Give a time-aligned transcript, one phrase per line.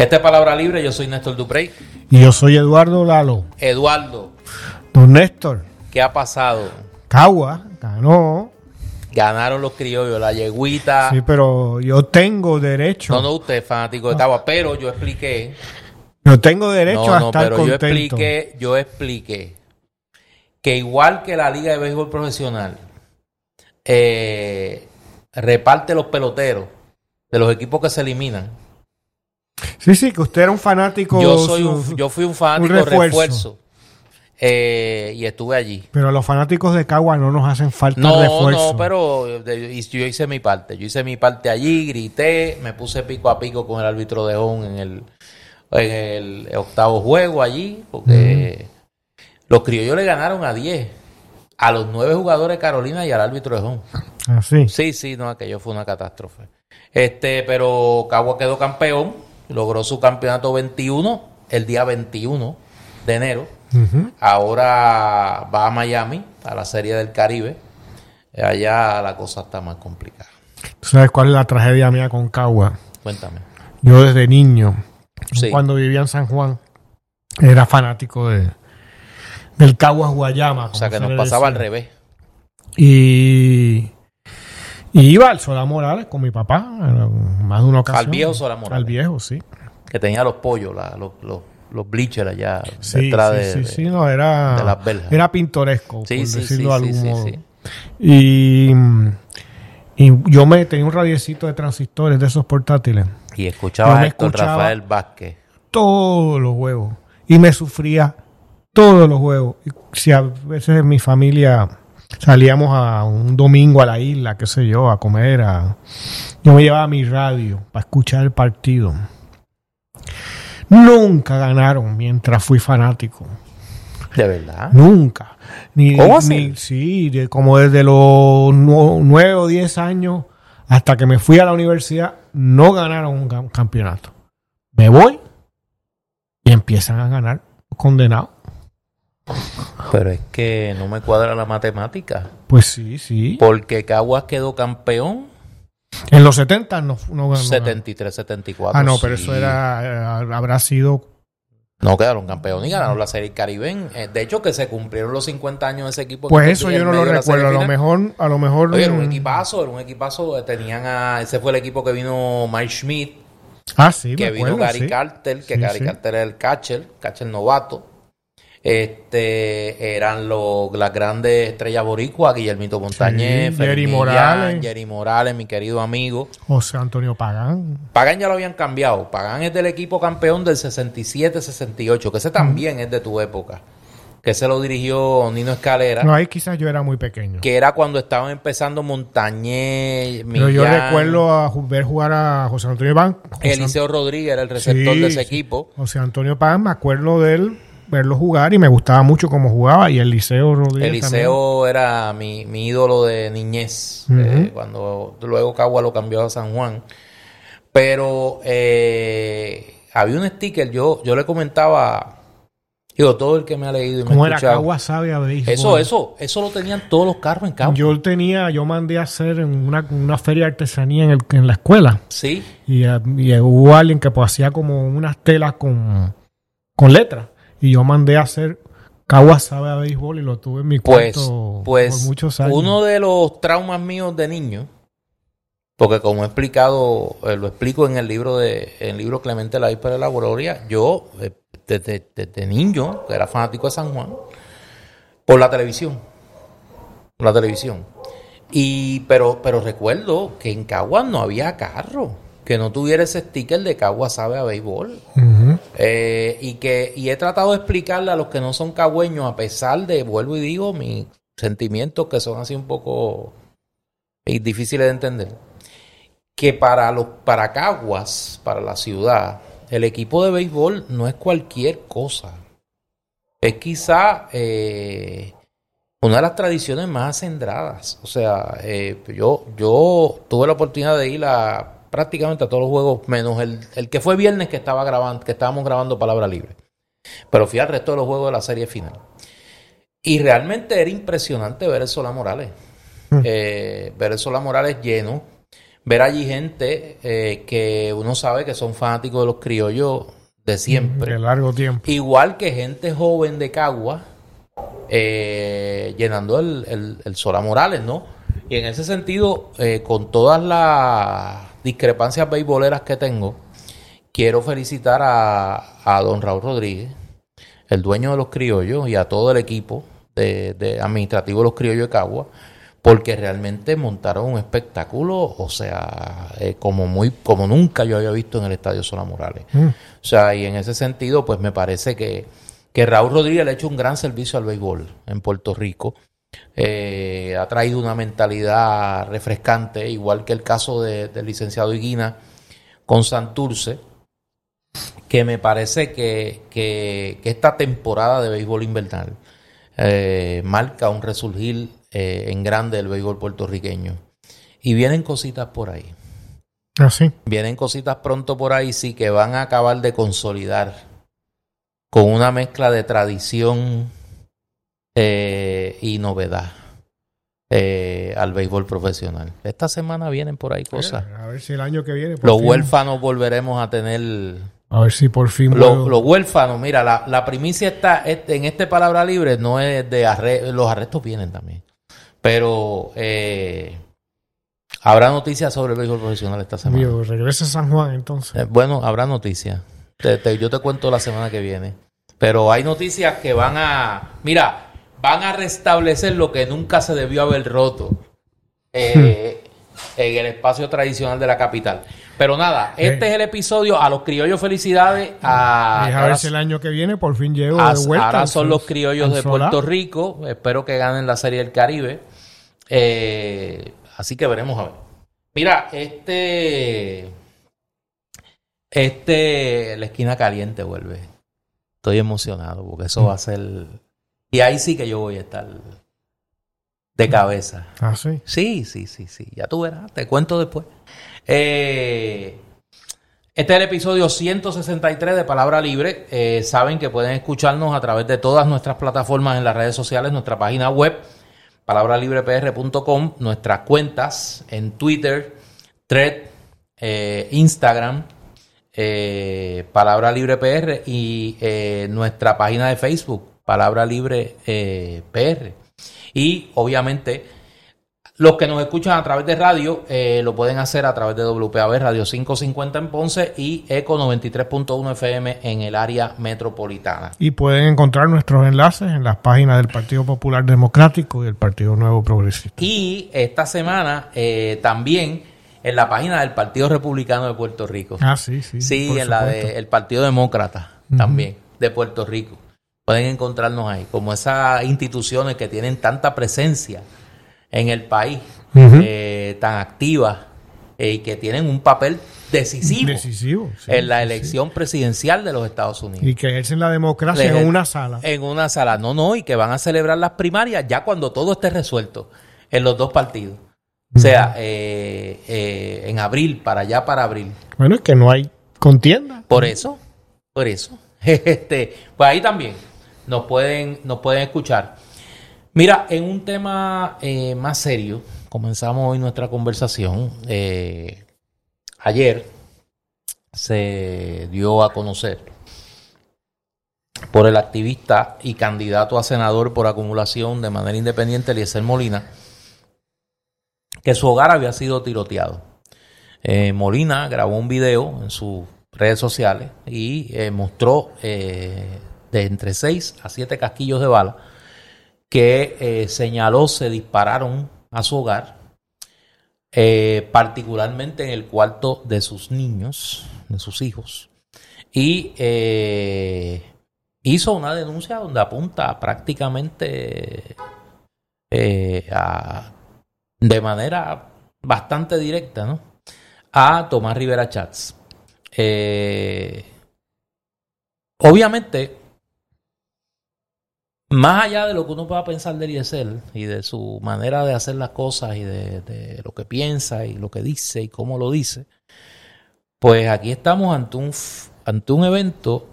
[0.00, 1.70] Esta es Palabra Libre, yo soy Néstor Duprey.
[2.08, 3.44] Y yo soy Eduardo Lalo.
[3.58, 4.30] Eduardo,
[4.94, 6.70] Don Néstor, ¿qué ha pasado?
[7.06, 8.50] Cagua ganó.
[9.12, 11.10] Ganaron los criollos, la yegüita.
[11.10, 13.12] Sí, pero yo tengo derecho.
[13.12, 15.54] No, no, usted es fanático de Cagua, pero yo expliqué.
[16.24, 19.56] Yo tengo derecho No, a no, estar pero yo expliqué, yo expliqué
[20.62, 22.78] que igual que la Liga de Béisbol Profesional
[23.84, 24.88] eh,
[25.34, 26.64] reparte los peloteros
[27.30, 28.48] de los equipos que se eliminan.
[29.80, 31.20] Sí, sí, que usted era un fanático.
[31.20, 33.02] Yo soy un, yo fui un fanático un refuerzo.
[33.18, 33.58] refuerzo,
[34.38, 35.84] eh, y estuve allí.
[35.90, 38.72] Pero los fanáticos de Cagua no nos hacen falta No, refuerzo.
[38.72, 40.76] no, pero de- y yo hice mi parte.
[40.78, 44.36] Yo hice mi parte allí, grité, me puse pico a pico con el árbitro de
[44.36, 45.02] Hon en el,
[45.72, 45.90] en
[46.48, 48.66] el octavo juego allí, porque
[49.48, 50.88] los criollos le ganaron a 10
[51.58, 53.82] a los nueve jugadores de Carolina y al árbitro de Hon.
[54.28, 54.68] Así.
[54.68, 56.48] Sí, sí, no, aquello fue una catástrofe.
[56.92, 59.14] Este, pero Cagua quedó campeón,
[59.50, 62.56] logró su campeonato 21 el día 21
[63.06, 63.48] de enero.
[64.20, 67.56] Ahora va a Miami, a la Serie del Caribe.
[68.36, 70.30] Allá la cosa está más complicada.
[70.80, 72.78] ¿Tú ¿Sabes cuál es la tragedia mía con Cagua?
[73.02, 73.40] Cuéntame.
[73.82, 74.76] Yo desde niño,
[75.32, 75.50] Sí.
[75.50, 76.58] cuando vivía en San Juan,
[77.40, 78.50] era fanático de
[79.56, 80.66] del Caguas Guayama.
[80.66, 81.88] O sea, que se nos pasaba al revés.
[82.76, 83.90] Y,
[84.92, 88.04] y iba al Solá Morales con mi papá, más de una ocasión.
[88.06, 88.76] Al viejo Solá Morales.
[88.76, 89.40] Al viejo, sí.
[89.88, 91.40] Que tenía los pollos, la- los, los,
[91.72, 95.12] los bleachers allá Sí, detrás sí, de, sí, sí, no, era, de las verjas.
[95.12, 97.26] era pintoresco, Sí, por sí, decirlo de algún modo.
[97.98, 98.72] Y,
[99.96, 104.56] y yo me tenía un radiecito de transistores de esos portátiles, Y escuchaba Héctor escuchaba-
[104.56, 105.36] Rafael Vázquez.
[105.70, 106.94] todos los juegos,
[107.26, 108.16] y me sufría
[108.72, 109.56] todos los juegos.
[109.64, 111.68] Y si a veces en mi familia
[112.18, 115.76] salíamos a un domingo a la isla, qué sé yo, a comer, a...
[116.42, 118.94] yo me llevaba mi radio para escuchar el partido.
[120.68, 123.26] Nunca ganaron mientras fui fanático.
[124.16, 124.70] De verdad.
[124.72, 125.36] Nunca.
[125.74, 126.52] Ni, ¿Cómo así?
[126.56, 130.24] sí, de- como desde los nu- nueve o diez años
[130.68, 134.12] hasta que me fui a la universidad, no ganaron un cam- campeonato.
[134.72, 135.18] Me voy
[136.44, 137.42] y empiezan a ganar
[137.76, 138.30] condenados.
[139.92, 142.26] Pero es que no me cuadra la matemática.
[142.46, 143.36] Pues sí, sí.
[143.38, 145.26] Porque Caguas quedó campeón
[146.10, 147.42] En los 70 no, no ganó.
[147.42, 148.70] 73-74.
[148.74, 149.24] Ah, no, pero sí.
[149.24, 151.06] eso era, eh, habrá sido.
[151.82, 153.74] No quedaron campeones y ganaron la Serie Caribe.
[153.94, 156.28] Eh, De hecho, que se cumplieron los 50 años de ese equipo.
[156.28, 157.48] Pues eso yo no lo recuerdo.
[157.48, 158.74] A lo mejor, a lo mejor.
[158.74, 160.38] Oye, era un equipazo, era un equipazo.
[160.38, 161.22] eh, Tenían a.
[161.22, 163.12] Ese fue el equipo que vino Mike Schmidt,
[163.76, 164.86] Ah, sí, que me vino acuerdo, Gary sí.
[164.88, 165.80] Carter, que Sí, Gary.
[165.80, 167.86] Carter era el catcher, catcher novato.
[168.62, 174.58] Este eran los, las grandes estrellas boricuas, Guillermito Montañez, Sí, Jerry Morales.
[174.60, 176.28] Jerry Morales, mi querido amigo.
[176.46, 177.78] José Antonio Pagán.
[177.92, 179.10] Pagán ya lo habían cambiado.
[179.10, 183.62] Pagán es del equipo campeón del 67-68, que ese también es de tu época.
[184.22, 187.40] Que se lo dirigió Nino Escalera, No, ahí quizás yo era muy pequeño.
[187.40, 192.94] que era cuando estaban empezando Montañez, Pero yo recuerdo a ver jugar a José Antonio
[192.94, 193.16] Pagán.
[193.40, 195.70] Eliseo Rodríguez era el receptor Sí, de ese equipo.
[195.76, 197.58] José Antonio Pagán, me acuerdo de él,
[197.90, 199.90] verlo jugar y me gustaba mucho cómo jugaba.
[199.90, 200.88] Y Eliseo Rodríguez.
[200.88, 206.54] Eliseo era mi, mi ídolo de niñez, eh, cuando luego Cagua lo cambió a San
[206.54, 206.82] Juan.
[207.72, 212.18] Pero eh, había un sticker, yo, yo le comentaba,
[212.96, 214.16] digo, todo el que me ha leído y me también.
[214.16, 214.58] ¿Cómo ha era escuchado.
[214.58, 215.54] Cagua sabe a béisbol?
[215.54, 217.74] Eso, eso, eso lo tenían todos los carros en Cagua.
[217.74, 221.46] Yo tenía, yo mandé a hacer en una, una feria de artesanía en, el, en
[221.46, 222.00] la escuela.
[222.08, 226.12] Sí, Y, eh, y hubo alguien que pues hacía como unas telas con,
[226.74, 227.26] con letras.
[227.60, 228.58] Y yo mandé a hacer
[229.10, 232.56] Cagua sabe a béisbol y lo tuve en mi pues, cuarto pues por muchos años.
[232.56, 234.68] uno de los traumas míos de niño,
[235.76, 239.58] porque como he explicado, eh, lo explico en el libro de, en el libro Clemente
[239.58, 241.32] la Víspera de la Gloria, yo eh,
[241.66, 244.10] desde, desde niño, que era fanático de San Juan,
[245.24, 245.98] por la televisión.
[247.16, 247.84] Por la televisión.
[248.52, 252.12] Y, pero, pero recuerdo que en Caguas no había carro.
[252.44, 255.00] Que no tuviera ese sticker de Caguas sabe a béisbol.
[255.16, 255.49] Ujú.
[255.78, 259.36] Eh, y que y he tratado de explicarle a los que no son cagüeños, a
[259.36, 261.06] pesar de, vuelvo y digo, mis
[261.36, 263.32] sentimientos que son así un poco
[264.24, 265.36] eh, difíciles de entender,
[266.34, 269.40] que para los para Caguas, para la ciudad,
[269.70, 272.34] el equipo de béisbol no es cualquier cosa.
[273.40, 275.32] Es quizá eh,
[276.02, 277.98] una de las tradiciones más acendradas.
[278.02, 282.70] O sea, eh, yo, yo tuve la oportunidad de ir a prácticamente a todos los
[282.70, 286.56] juegos, menos el, el que fue viernes que estaba grabando, que estábamos grabando Palabra Libre.
[287.30, 288.92] Pero fui al resto de los juegos de la serie final.
[290.02, 292.50] Y realmente era impresionante ver el Solá Morales.
[293.10, 293.20] Mm.
[293.24, 295.22] Eh, ver el Solá Morales lleno.
[295.84, 300.06] ver allí gente eh, que uno sabe que son fanáticos de los criollos
[300.44, 301.14] de siempre.
[301.14, 301.90] De largo tiempo.
[301.90, 304.04] Igual que gente joven de Cagua
[304.88, 308.04] eh, llenando el, el, el Sola Morales, ¿no?
[308.48, 313.36] Y en ese sentido, eh, con todas las discrepancias beisboleras que tengo,
[314.12, 316.90] quiero felicitar a, a don Raúl Rodríguez,
[317.68, 319.84] el dueño de los criollos, y a todo el equipo
[320.14, 322.26] de, de administrativo de los criollos de Cagua,
[322.82, 328.38] porque realmente montaron un espectáculo, o sea, eh, como muy, como nunca yo había visto
[328.38, 329.44] en el Estadio Sola Morales.
[329.52, 329.66] Mm.
[329.66, 332.26] O sea, y en ese sentido, pues me parece que,
[332.72, 335.94] que Raúl Rodríguez le ha hecho un gran servicio al béisbol en Puerto Rico.
[336.56, 342.16] Eh, ha traído una mentalidad refrescante, igual que el caso de- del licenciado Higuina
[342.86, 343.78] con Santurce,
[345.08, 349.16] que me parece que, que- que esta temporada de béisbol invernal
[349.76, 353.96] eh, marca un resurgir eh, en grande del béisbol puertorriqueño.
[354.60, 355.94] Y vienen cositas por ahí.
[356.78, 357.10] Así.
[357.24, 360.84] Vienen cositas pronto por ahí, sí, que van a acabar de consolidar
[361.90, 363.90] con una mezcla de tradición
[365.02, 366.52] eh, y novedad
[367.50, 369.32] eh, al béisbol profesional.
[369.44, 371.04] Esta semana vienen por ahí cosas.
[371.18, 372.16] A ver si el año que viene.
[372.22, 374.36] Los fin- huérfanos volveremos a tener...
[374.68, 375.58] A ver si por fin.
[375.58, 380.06] Los, huérfanos, mira, la, la primicia está este- en este palabra libre, no es de
[380.06, 381.62] arre- los arrestos vienen también.
[382.20, 383.76] Pero eh,
[384.82, 386.86] habrá noticias sobre el béisbol profesional esta semana.
[386.86, 388.36] Mío, regresa a San Juan entonces.
[388.42, 389.60] Eh, bueno, habrá noticias.
[389.96, 391.74] Te- te- yo te cuento la semana que viene.
[392.18, 394.10] Pero hay noticias que van a.
[394.22, 394.69] Mira,
[395.00, 397.90] van a restablecer lo que nunca se debió haber roto
[398.72, 399.42] eh,
[399.96, 401.82] en el espacio tradicional de la capital.
[402.18, 403.08] Pero nada, este Eh.
[403.08, 403.80] es el episodio.
[403.80, 405.12] A los criollos, felicidades.
[405.22, 408.06] A, Deja ver si el año que viene por fin llego a- de vuelta.
[408.06, 409.22] ahora son los criollos de.
[409.22, 410.20] Puerto Rico.
[410.26, 412.00] Espero que ganen la Serie del Caribe.
[412.68, 414.72] Eh, así que veremos a ver.
[415.34, 417.08] Mira, este.
[418.70, 419.76] Este.
[419.78, 421.00] La esquina caliente vuelve.
[421.76, 423.40] Estoy emocionado porque eso va a ser.
[424.30, 425.46] Y ahí sí que yo voy a estar
[426.94, 427.66] de cabeza.
[427.80, 428.20] Ah, sí.
[428.24, 429.26] Sí, sí, sí, sí.
[429.34, 430.66] Ya tú verás, te cuento después.
[431.26, 432.38] Eh,
[433.32, 436.06] este es el episodio 163 de Palabra Libre.
[436.10, 440.12] Eh, saben que pueden escucharnos a través de todas nuestras plataformas en las redes sociales,
[440.12, 440.98] nuestra página web,
[441.64, 445.36] palabralibrepr.com, nuestras cuentas en Twitter,
[445.86, 446.24] Thread,
[446.76, 448.04] eh, Instagram,
[448.74, 451.38] eh, Palabra Libre PR y
[451.88, 455.52] nuestra página de Facebook, Palabra Libre eh, PR.
[456.14, 457.26] Y obviamente
[458.18, 461.24] los que nos escuchan a través de radio eh, lo pueden hacer a través de
[461.24, 467.10] WPAB Radio 550 en Ponce y Eco 93.1 FM en el área metropolitana.
[467.18, 471.74] Y pueden encontrar nuestros enlaces en las páginas del Partido Popular Democrático y el Partido
[471.74, 472.54] Nuevo Progresista.
[472.62, 475.24] Y esta semana eh, también
[475.64, 477.98] en la página del Partido Republicano de Puerto Rico.
[478.00, 478.60] Ah, sí, sí.
[478.60, 482.38] Sí, en la del Partido Demócrata también, de Puerto Rico.
[482.84, 486.82] Pueden encontrarnos ahí, como esas instituciones que tienen tanta presencia
[487.50, 488.18] en el país,
[488.54, 490.18] eh, tan activas
[490.78, 492.00] eh, y que tienen un papel
[492.32, 493.50] decisivo, Decisivo.
[493.58, 495.82] sí, en la sí, elección presidencial de los Estados.
[495.82, 496.06] Unidos.
[496.06, 498.00] Y que ejercen la democracia en una sala.
[498.02, 501.32] En una sala, no, no, y que van a celebrar las primarias ya cuando todo
[501.32, 502.10] esté resuelto
[502.50, 503.36] en los dos partidos.
[503.94, 507.32] O sea, eh, eh, en abril, para allá para abril.
[507.58, 509.24] Bueno, es que no hay contienda.
[509.26, 509.78] Por eso,
[510.32, 510.78] por eso.
[511.02, 512.54] Este, pues ahí también
[513.10, 514.76] nos pueden, nos pueden escuchar.
[515.52, 520.12] Mira, en un tema eh, más serio, comenzamos hoy nuestra conversación.
[520.28, 521.04] Eh,
[521.80, 522.24] ayer
[523.32, 525.18] se dio a conocer
[527.10, 532.12] por el activista y candidato a senador por acumulación de manera independiente, Eliezer Molina,
[533.82, 535.42] que su hogar había sido tiroteado.
[536.22, 541.66] Eh, Molina grabó un video en sus redes sociales y eh, mostró eh,
[542.12, 544.16] de entre 6 a 7 casquillos de bala
[545.08, 548.38] que eh, señaló se dispararon a su hogar,
[549.52, 554.08] eh, particularmente en el cuarto de sus niños, de sus hijos,
[554.72, 556.44] y eh,
[557.02, 560.36] hizo una denuncia donde apunta prácticamente
[561.92, 562.52] a-
[563.18, 564.10] de manera
[564.42, 565.60] bastante directa, ¿no?
[566.32, 567.74] a Tomás Rivera Chats.
[570.98, 571.79] Obviamente,
[573.90, 577.34] más allá de lo que uno pueda pensar de Eliezer y de su manera de
[577.34, 581.10] hacer las cosas y de, lo que piensa y lo que dice y cómo lo
[581.10, 581.46] dice,
[582.60, 583.90] pues aquí estamos ante un,
[584.44, 585.46] ante un evento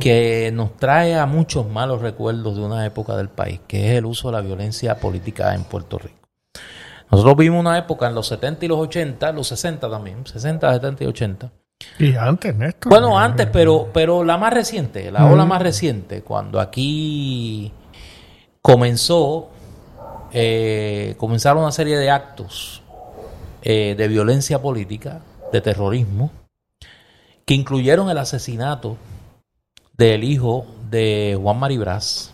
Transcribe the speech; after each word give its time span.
que 0.00 0.50
nos 0.52 0.76
trae 0.76 1.14
a 1.14 1.26
muchos 1.26 1.68
malos 1.68 2.00
recuerdos 2.02 2.56
de 2.56 2.62
una 2.62 2.84
época 2.84 3.16
del 3.16 3.28
país, 3.28 3.60
que 3.68 3.90
es 3.90 3.98
el 3.98 4.06
uso 4.06 4.28
de 4.28 4.32
la 4.32 4.40
violencia 4.40 4.98
política 4.98 5.54
en 5.54 5.64
Puerto 5.64 5.98
Rico. 5.98 6.28
Nosotros 7.10 7.36
vimos 7.36 7.60
una 7.60 7.78
época 7.78 8.08
en 8.08 8.14
los 8.14 8.26
70 8.28 8.64
y 8.64 8.68
los 8.68 8.78
80, 8.78 9.32
los 9.32 9.48
60 9.48 9.90
también, 9.90 10.26
60, 10.26 10.72
70 10.72 11.04
y 11.04 11.06
80. 11.06 11.52
Y 11.98 12.14
antes, 12.14 12.54
Néstor. 12.56 12.90
Bueno, 12.90 13.18
antes, 13.18 13.46
pero, 13.46 13.88
pero 13.92 14.24
la 14.24 14.38
más 14.38 14.52
reciente, 14.52 15.10
la 15.10 15.26
ola 15.26 15.44
más 15.44 15.62
reciente, 15.62 16.22
cuando 16.22 16.60
aquí 16.60 17.72
comenzó, 18.62 19.50
eh, 20.32 21.14
comenzaron 21.18 21.62
una 21.62 21.72
serie 21.72 21.96
de 21.98 22.10
actos 22.10 22.82
eh, 23.62 23.94
de 23.96 24.08
violencia 24.08 24.60
política, 24.62 25.20
de 25.52 25.60
terrorismo, 25.60 26.30
que 27.44 27.54
incluyeron 27.54 28.08
el 28.10 28.18
asesinato 28.18 28.96
del 29.96 30.24
hijo 30.24 30.66
de 30.90 31.38
Juan 31.40 31.58
Maribraz, 31.58 32.32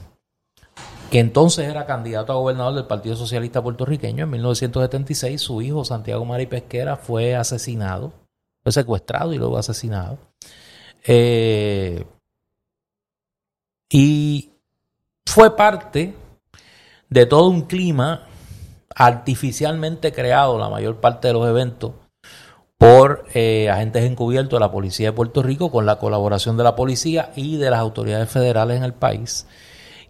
que 1.10 1.20
entonces 1.20 1.68
era 1.68 1.86
candidato 1.86 2.32
a 2.32 2.36
gobernador 2.36 2.74
del 2.74 2.86
Partido 2.86 3.16
Socialista 3.16 3.62
Puertorriqueño. 3.62 4.24
En 4.24 4.30
1976 4.30 5.40
su 5.40 5.62
hijo, 5.62 5.84
Santiago 5.84 6.24
Mari 6.24 6.46
Pesquera, 6.46 6.96
fue 6.96 7.34
asesinado, 7.34 8.12
fue 8.66 8.73
secuestrado 8.73 9.32
y 9.32 9.38
luego 9.38 9.58
asesinado. 9.58 10.18
Eh, 11.06 12.04
y 13.88 14.50
fue 15.25 15.54
parte 15.54 16.16
de 17.08 17.26
todo 17.26 17.46
un 17.46 17.62
clima 17.62 18.26
artificialmente 18.92 20.12
creado, 20.12 20.58
la 20.58 20.68
mayor 20.68 20.99
parte 20.99 21.28
de 21.28 21.35
los 21.35 21.49
eventos, 21.49 21.92
por 22.76 23.26
eh, 23.35 23.70
agentes 23.70 24.02
encubiertos 24.02 24.58
de 24.58 24.66
la 24.66 24.73
Policía 24.73 25.11
de 25.11 25.12
Puerto 25.12 25.44
Rico 25.44 25.70
con 25.70 25.87
la 25.87 26.00
colaboración 26.00 26.56
de 26.56 26.64
la 26.64 26.75
policía 26.75 27.30
y 27.37 27.58
de 27.58 27.70
las 27.70 27.78
autoridades 27.78 28.28
federales 28.28 28.78
en 28.78 28.82
el 28.82 28.94
país, 28.94 29.46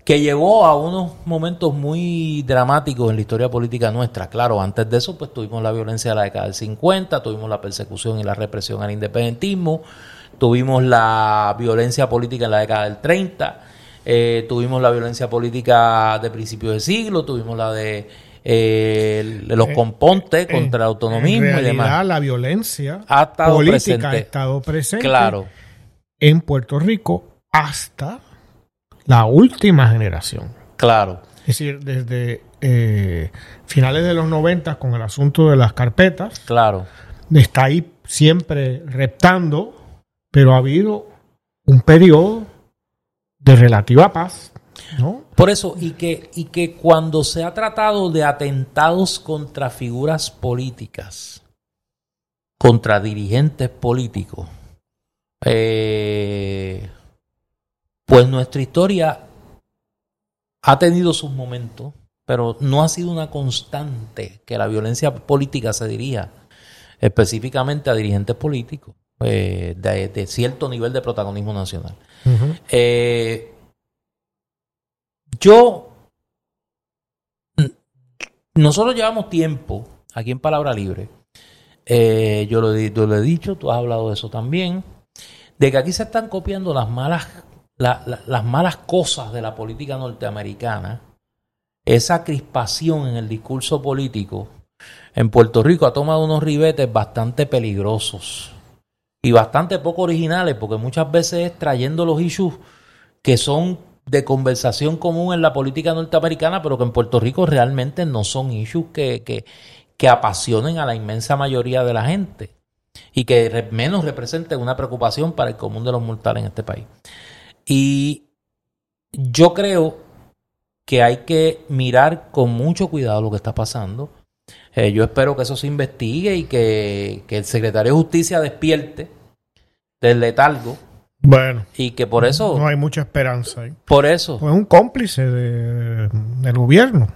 que 0.07 0.21
llevó 0.21 0.65
a 0.65 0.77
unos 0.77 1.15
momentos 1.25 1.75
muy 1.75 2.45
dramáticos 2.47 3.11
en 3.11 3.17
la 3.17 3.23
historia 3.23 3.51
política 3.51 3.91
nuestra. 3.91 4.29
Claro, 4.29 4.63
antes 4.63 4.89
de 4.89 4.99
eso 4.99 5.19
pues 5.19 5.35
tuvimos 5.35 5.61
la 5.65 5.73
violencia 5.73 6.13
de 6.13 6.15
la 6.15 6.23
década 6.23 6.45
del 6.45 6.55
50, 6.55 7.25
tuvimos 7.25 7.51
la 7.51 7.61
persecución 7.61 8.21
y 8.21 8.23
la 8.23 8.35
represión 8.35 8.85
al 8.85 8.93
independentismo, 8.93 9.83
tuvimos 10.39 10.85
la 10.85 11.57
violencia 11.59 12.09
política 12.09 12.45
en 12.45 12.53
la 12.53 12.61
década 12.61 12.85
del 12.85 12.99
30, 12.99 13.61
eh, 14.05 14.47
tuvimos 14.49 14.81
la 14.81 14.93
violencia 14.93 15.29
política 15.29 16.21
de 16.21 16.31
principios 16.31 16.75
de 16.75 16.81
siglo, 16.81 17.25
tuvimos 17.25 17.59
la 17.59 17.73
de 17.73 18.09
eh, 18.45 19.43
los 19.49 19.71
compontes 19.71 20.47
contra 20.47 20.77
el 20.77 20.85
autonomismo 20.85 21.49
en 21.49 21.59
y 21.59 21.63
demás. 21.63 22.07
La 22.07 22.21
violencia 22.21 23.01
ha 23.09 23.25
estado 23.25 23.57
política 23.57 23.73
presente. 23.73 24.07
ha 24.07 24.17
estado 24.17 24.63
presente 24.63 25.05
Claro, 25.05 25.47
en 26.21 26.43
Puerto 26.43 26.79
Rico 26.79 27.41
hasta 27.51 28.21
la 29.07 29.25
última 29.25 29.89
generación. 29.89 30.51
claro, 30.77 31.23
Es 31.41 31.59
decir, 31.59 31.81
desde 31.81 32.43
eh, 32.61 33.31
finales 33.67 34.05
de 34.05 34.15
los 34.15 34.27
90 34.27 34.79
con 34.79 34.95
el 34.95 35.03
asunto 35.03 35.49
de 35.49 35.57
las 35.57 35.73
carpetas, 35.73 36.41
claro. 36.41 36.87
está 37.33 37.65
ahí 37.65 37.93
siempre 38.05 38.83
reptando, 38.85 39.75
pero 40.31 40.55
ha 40.55 40.59
habido 40.59 41.07
un 41.65 41.81
periodo 41.81 42.47
de 43.39 43.57
relativa 43.57 44.13
paz, 44.13 44.53
¿no? 44.99 45.25
Por 45.35 45.51
eso, 45.51 45.77
y 45.79 45.93
que, 45.93 46.31
y 46.35 46.45
que 46.47 46.75
cuando 46.75 47.23
se 47.23 47.45
ha 47.45 47.55
tratado 47.55 48.11
de 48.11 48.25
atentados 48.25 49.21
contra 49.21 49.71
figuras 49.71 50.31
políticas, 50.31 51.43
contra 52.59 53.01
dirigentes 53.01 53.69
políticos, 53.69 54.49
eh, 55.45 56.89
pues 58.07 58.27
nuestra 58.29 58.63
historia 58.63 59.27
ha 60.63 60.79
tenido 60.79 61.13
sus 61.13 61.31
momentos, 61.31 61.93
pero 62.25 62.57
no 62.61 62.83
ha 62.83 62.89
sido 62.89 63.11
una 63.11 63.31
constante 63.31 64.41
que 64.47 64.57
la 64.57 64.67
violencia 64.69 65.15
política 65.15 65.73
se 65.73 65.87
dirija 65.87 66.31
específicamente 66.99 67.91
a 67.91 67.95
dirigentes 67.95 68.35
políticos 68.37 68.95
eh, 69.21 69.75
de, 69.77 70.09
de 70.09 70.27
cierto 70.27 70.69
nivel 70.69 70.93
de 70.93 71.03
protagonismo 71.03 71.53
nacional. 71.53 71.95
Eh, 72.71 73.53
yo. 75.39 75.93
Nosotros 78.55 78.95
llevamos 78.95 79.29
tiempo 79.29 79.87
aquí 80.15 80.31
en 80.31 80.41
Palabra 80.41 80.73
Libre. 80.73 81.11
eh, 81.85 82.47
yo, 82.51 82.61
lo, 82.61 82.77
yo 82.77 83.07
lo 83.07 83.15
he 83.17 83.21
dicho, 83.21 83.57
tú 83.57 83.71
has 83.71 83.79
hablado 83.79 84.09
de 84.09 84.15
eso 84.15 84.31
también. 84.31 84.83
De 85.59 85.71
que 85.71 85.79
aquí 85.79 85.93
se 85.93 86.05
están 86.05 86.29
copiando 86.29 86.75
las 86.75 86.89
malas, 86.89 87.29
la- 87.79 88.03
la- 88.07 88.21
las 88.27 88.45
malas 88.45 88.77
cosas 88.77 89.33
de 89.33 89.43
la 89.43 89.55
política 89.55 89.97
norteamericana. 89.97 91.01
Esa 91.85 92.25
crispación 92.25 93.07
en 93.07 93.17
el 93.17 93.29
discurso 93.29 93.81
político 93.81 94.49
en 95.15 95.31
Puerto 95.31 95.63
Rico 95.63 95.87
ha 95.87 95.93
tomado 95.93 96.25
unos 96.25 96.43
ribetes 96.43 96.93
bastante 96.93 97.47
peligrosos 97.47 98.53
y 99.23 99.33
bastante 99.33 99.79
poco 99.79 100.03
originales, 100.03 100.55
porque 100.57 100.77
muchas 100.77 101.11
veces 101.11 101.51
es 101.51 101.59
trayendo 101.59 102.05
los 102.05 102.21
issues 102.21 102.55
que 103.23 103.37
son 103.37 103.79
de 104.05 104.25
conversación 104.25 104.97
común 104.97 105.35
en 105.35 105.43
la 105.43 105.53
política 105.53 105.95
norteamericana, 105.95 106.63
pero 106.63 106.79
que 106.79 106.85
en 106.85 106.93
Puerto 106.93 107.19
Rico 107.19 107.45
realmente 107.45 108.07
no 108.07 108.23
son 108.23 108.53
issues 108.53 108.87
que, 108.93 109.25
que, 109.25 110.09
apasionen 110.09 110.79
a 110.79 110.87
la 110.87 110.95
inmensa 110.95 111.37
mayoría 111.37 111.83
de 111.83 111.93
la 111.93 112.05
gente 112.05 112.55
y 113.13 113.25
que 113.25 113.67
menos 113.73 114.05
representen 114.05 114.61
una 114.61 114.77
preocupación 114.77 115.33
para 115.33 115.51
el 115.51 115.57
común 115.57 115.85
de 115.85 115.91
los 115.91 116.03
mortales 116.03 116.43
en 116.43 116.49
este 116.49 116.63
país. 116.63 116.85
Y 117.67 118.25
yo 119.13 119.53
creo 119.55 119.99
que 120.87 121.03
hay 121.03 121.19
que 121.19 121.65
mirar 121.69 122.29
con 122.31 122.51
mucho 122.51 122.89
cuidado 122.89 123.21
lo 123.23 123.31
que 123.31 123.37
está 123.37 123.55
pasando. 123.55 124.11
Eh, 124.75 124.93
yo 124.93 125.03
espero 125.03 125.35
que 125.35 125.43
eso 125.43 125.57
se 125.57 125.67
investigue 125.67 126.37
y 126.37 126.45
que, 126.45 127.25
que 127.27 127.39
el 127.39 127.45
secretario 127.45 127.93
de 127.93 127.99
Justicia 127.99 128.39
despierte 128.41 129.09
del 130.01 130.21
letargo 130.21 130.77
Bueno, 131.21 131.67
y 131.77 131.93
que 131.93 132.07
por 132.07 132.25
eso, 132.25 132.57
no 132.57 132.69
hay 132.69 132.77
mucha 132.77 133.01
esperanza 133.01 133.63
ahí. 133.63 133.73
por 133.85 134.07
eso, 134.07 134.39
Pues 134.39 134.53
un 134.55 134.65
cómplice 134.67 135.25
de- 135.27 136.09
del 136.09 136.53
gobierno. 136.57 137.09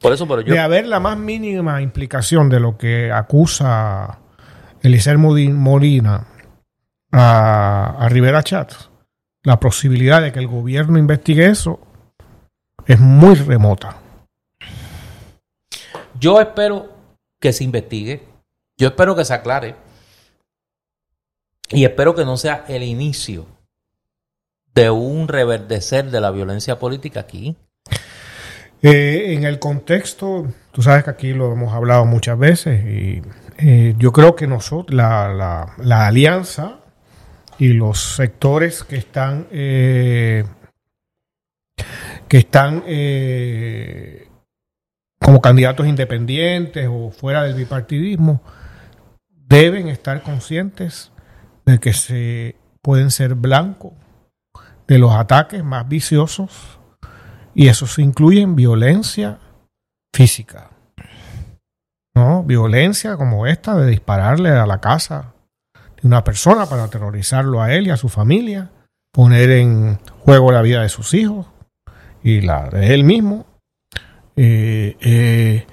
por 0.00 0.12
eso, 0.14 0.26
pero 0.26 0.40
yo, 0.40 0.54
de 0.54 0.60
haber 0.60 0.86
la 0.86 1.00
más 1.00 1.18
mínima 1.18 1.82
implicación 1.82 2.48
de 2.48 2.60
lo 2.60 2.78
que 2.78 3.12
acusa 3.12 4.20
Eliezer 4.80 5.18
Molina 5.18 6.26
a, 7.12 7.96
a 7.98 8.08
Rivera 8.08 8.42
Chat, 8.42 8.72
la 9.44 9.60
posibilidad 9.60 10.20
de 10.22 10.32
que 10.32 10.40
el 10.40 10.48
gobierno 10.48 10.98
investigue 10.98 11.46
eso 11.46 11.78
es 12.86 12.98
muy 12.98 13.34
remota. 13.36 13.98
yo 16.18 16.40
espero 16.40 16.90
que 17.40 17.52
se 17.52 17.64
investigue, 17.64 18.22
yo 18.78 18.88
espero 18.88 19.14
que 19.14 19.24
se 19.24 19.34
aclare 19.34 19.76
y 21.70 21.84
espero 21.84 22.14
que 22.14 22.24
no 22.24 22.36
sea 22.36 22.64
el 22.68 22.82
inicio 22.82 23.46
de 24.74 24.90
un 24.90 25.28
reverdecer 25.28 26.10
de 26.10 26.20
la 26.20 26.30
violencia 26.30 26.78
política 26.78 27.20
aquí. 27.20 27.56
Eh, 28.82 29.34
en 29.34 29.44
el 29.44 29.58
contexto, 29.58 30.46
tú 30.72 30.82
sabes 30.82 31.04
que 31.04 31.10
aquí 31.10 31.32
lo 31.32 31.52
hemos 31.52 31.72
hablado 31.72 32.04
muchas 32.06 32.38
veces 32.38 32.84
y 32.84 33.22
eh, 33.58 33.94
yo 33.98 34.12
creo 34.12 34.34
que 34.36 34.46
nosotros, 34.46 34.94
la, 34.94 35.32
la- 35.32 35.74
la 35.78 36.06
alianza 36.06 36.80
y 37.58 37.72
los 37.72 38.14
sectores 38.16 38.82
que 38.84 38.96
están 38.96 39.46
eh, 39.50 40.44
que 42.28 42.38
están 42.38 42.82
eh, 42.86 44.28
como 45.20 45.40
candidatos 45.40 45.86
independientes 45.86 46.88
o 46.90 47.10
fuera 47.10 47.44
del 47.44 47.54
bipartidismo 47.54 48.42
deben 49.28 49.88
estar 49.88 50.22
conscientes 50.22 51.12
de 51.64 51.78
que 51.78 51.92
se 51.92 52.56
pueden 52.82 53.10
ser 53.10 53.34
blancos 53.34 53.92
de 54.86 54.98
los 54.98 55.12
ataques 55.14 55.64
más 55.64 55.88
viciosos 55.88 56.78
y 57.54 57.68
eso 57.68 57.86
se 57.86 58.02
incluye 58.02 58.40
en 58.40 58.56
violencia 58.56 59.38
física. 60.12 60.70
¿No? 62.14 62.44
Violencia 62.44 63.16
como 63.16 63.46
esta 63.46 63.76
de 63.76 63.90
dispararle 63.90 64.50
a 64.50 64.66
la 64.66 64.80
casa 64.80 65.33
una 66.04 66.22
persona 66.22 66.66
para 66.66 66.84
aterrorizarlo 66.84 67.62
a 67.62 67.72
él 67.72 67.86
y 67.86 67.90
a 67.90 67.96
su 67.96 68.08
familia, 68.08 68.70
poner 69.10 69.50
en 69.50 69.98
juego 70.20 70.52
la 70.52 70.62
vida 70.62 70.82
de 70.82 70.88
sus 70.88 71.14
hijos 71.14 71.46
y 72.22 72.42
la 72.42 72.68
de 72.68 72.94
él 72.94 73.04
mismo. 73.04 73.46
Eh, 74.36 74.96
eh, 75.00 75.66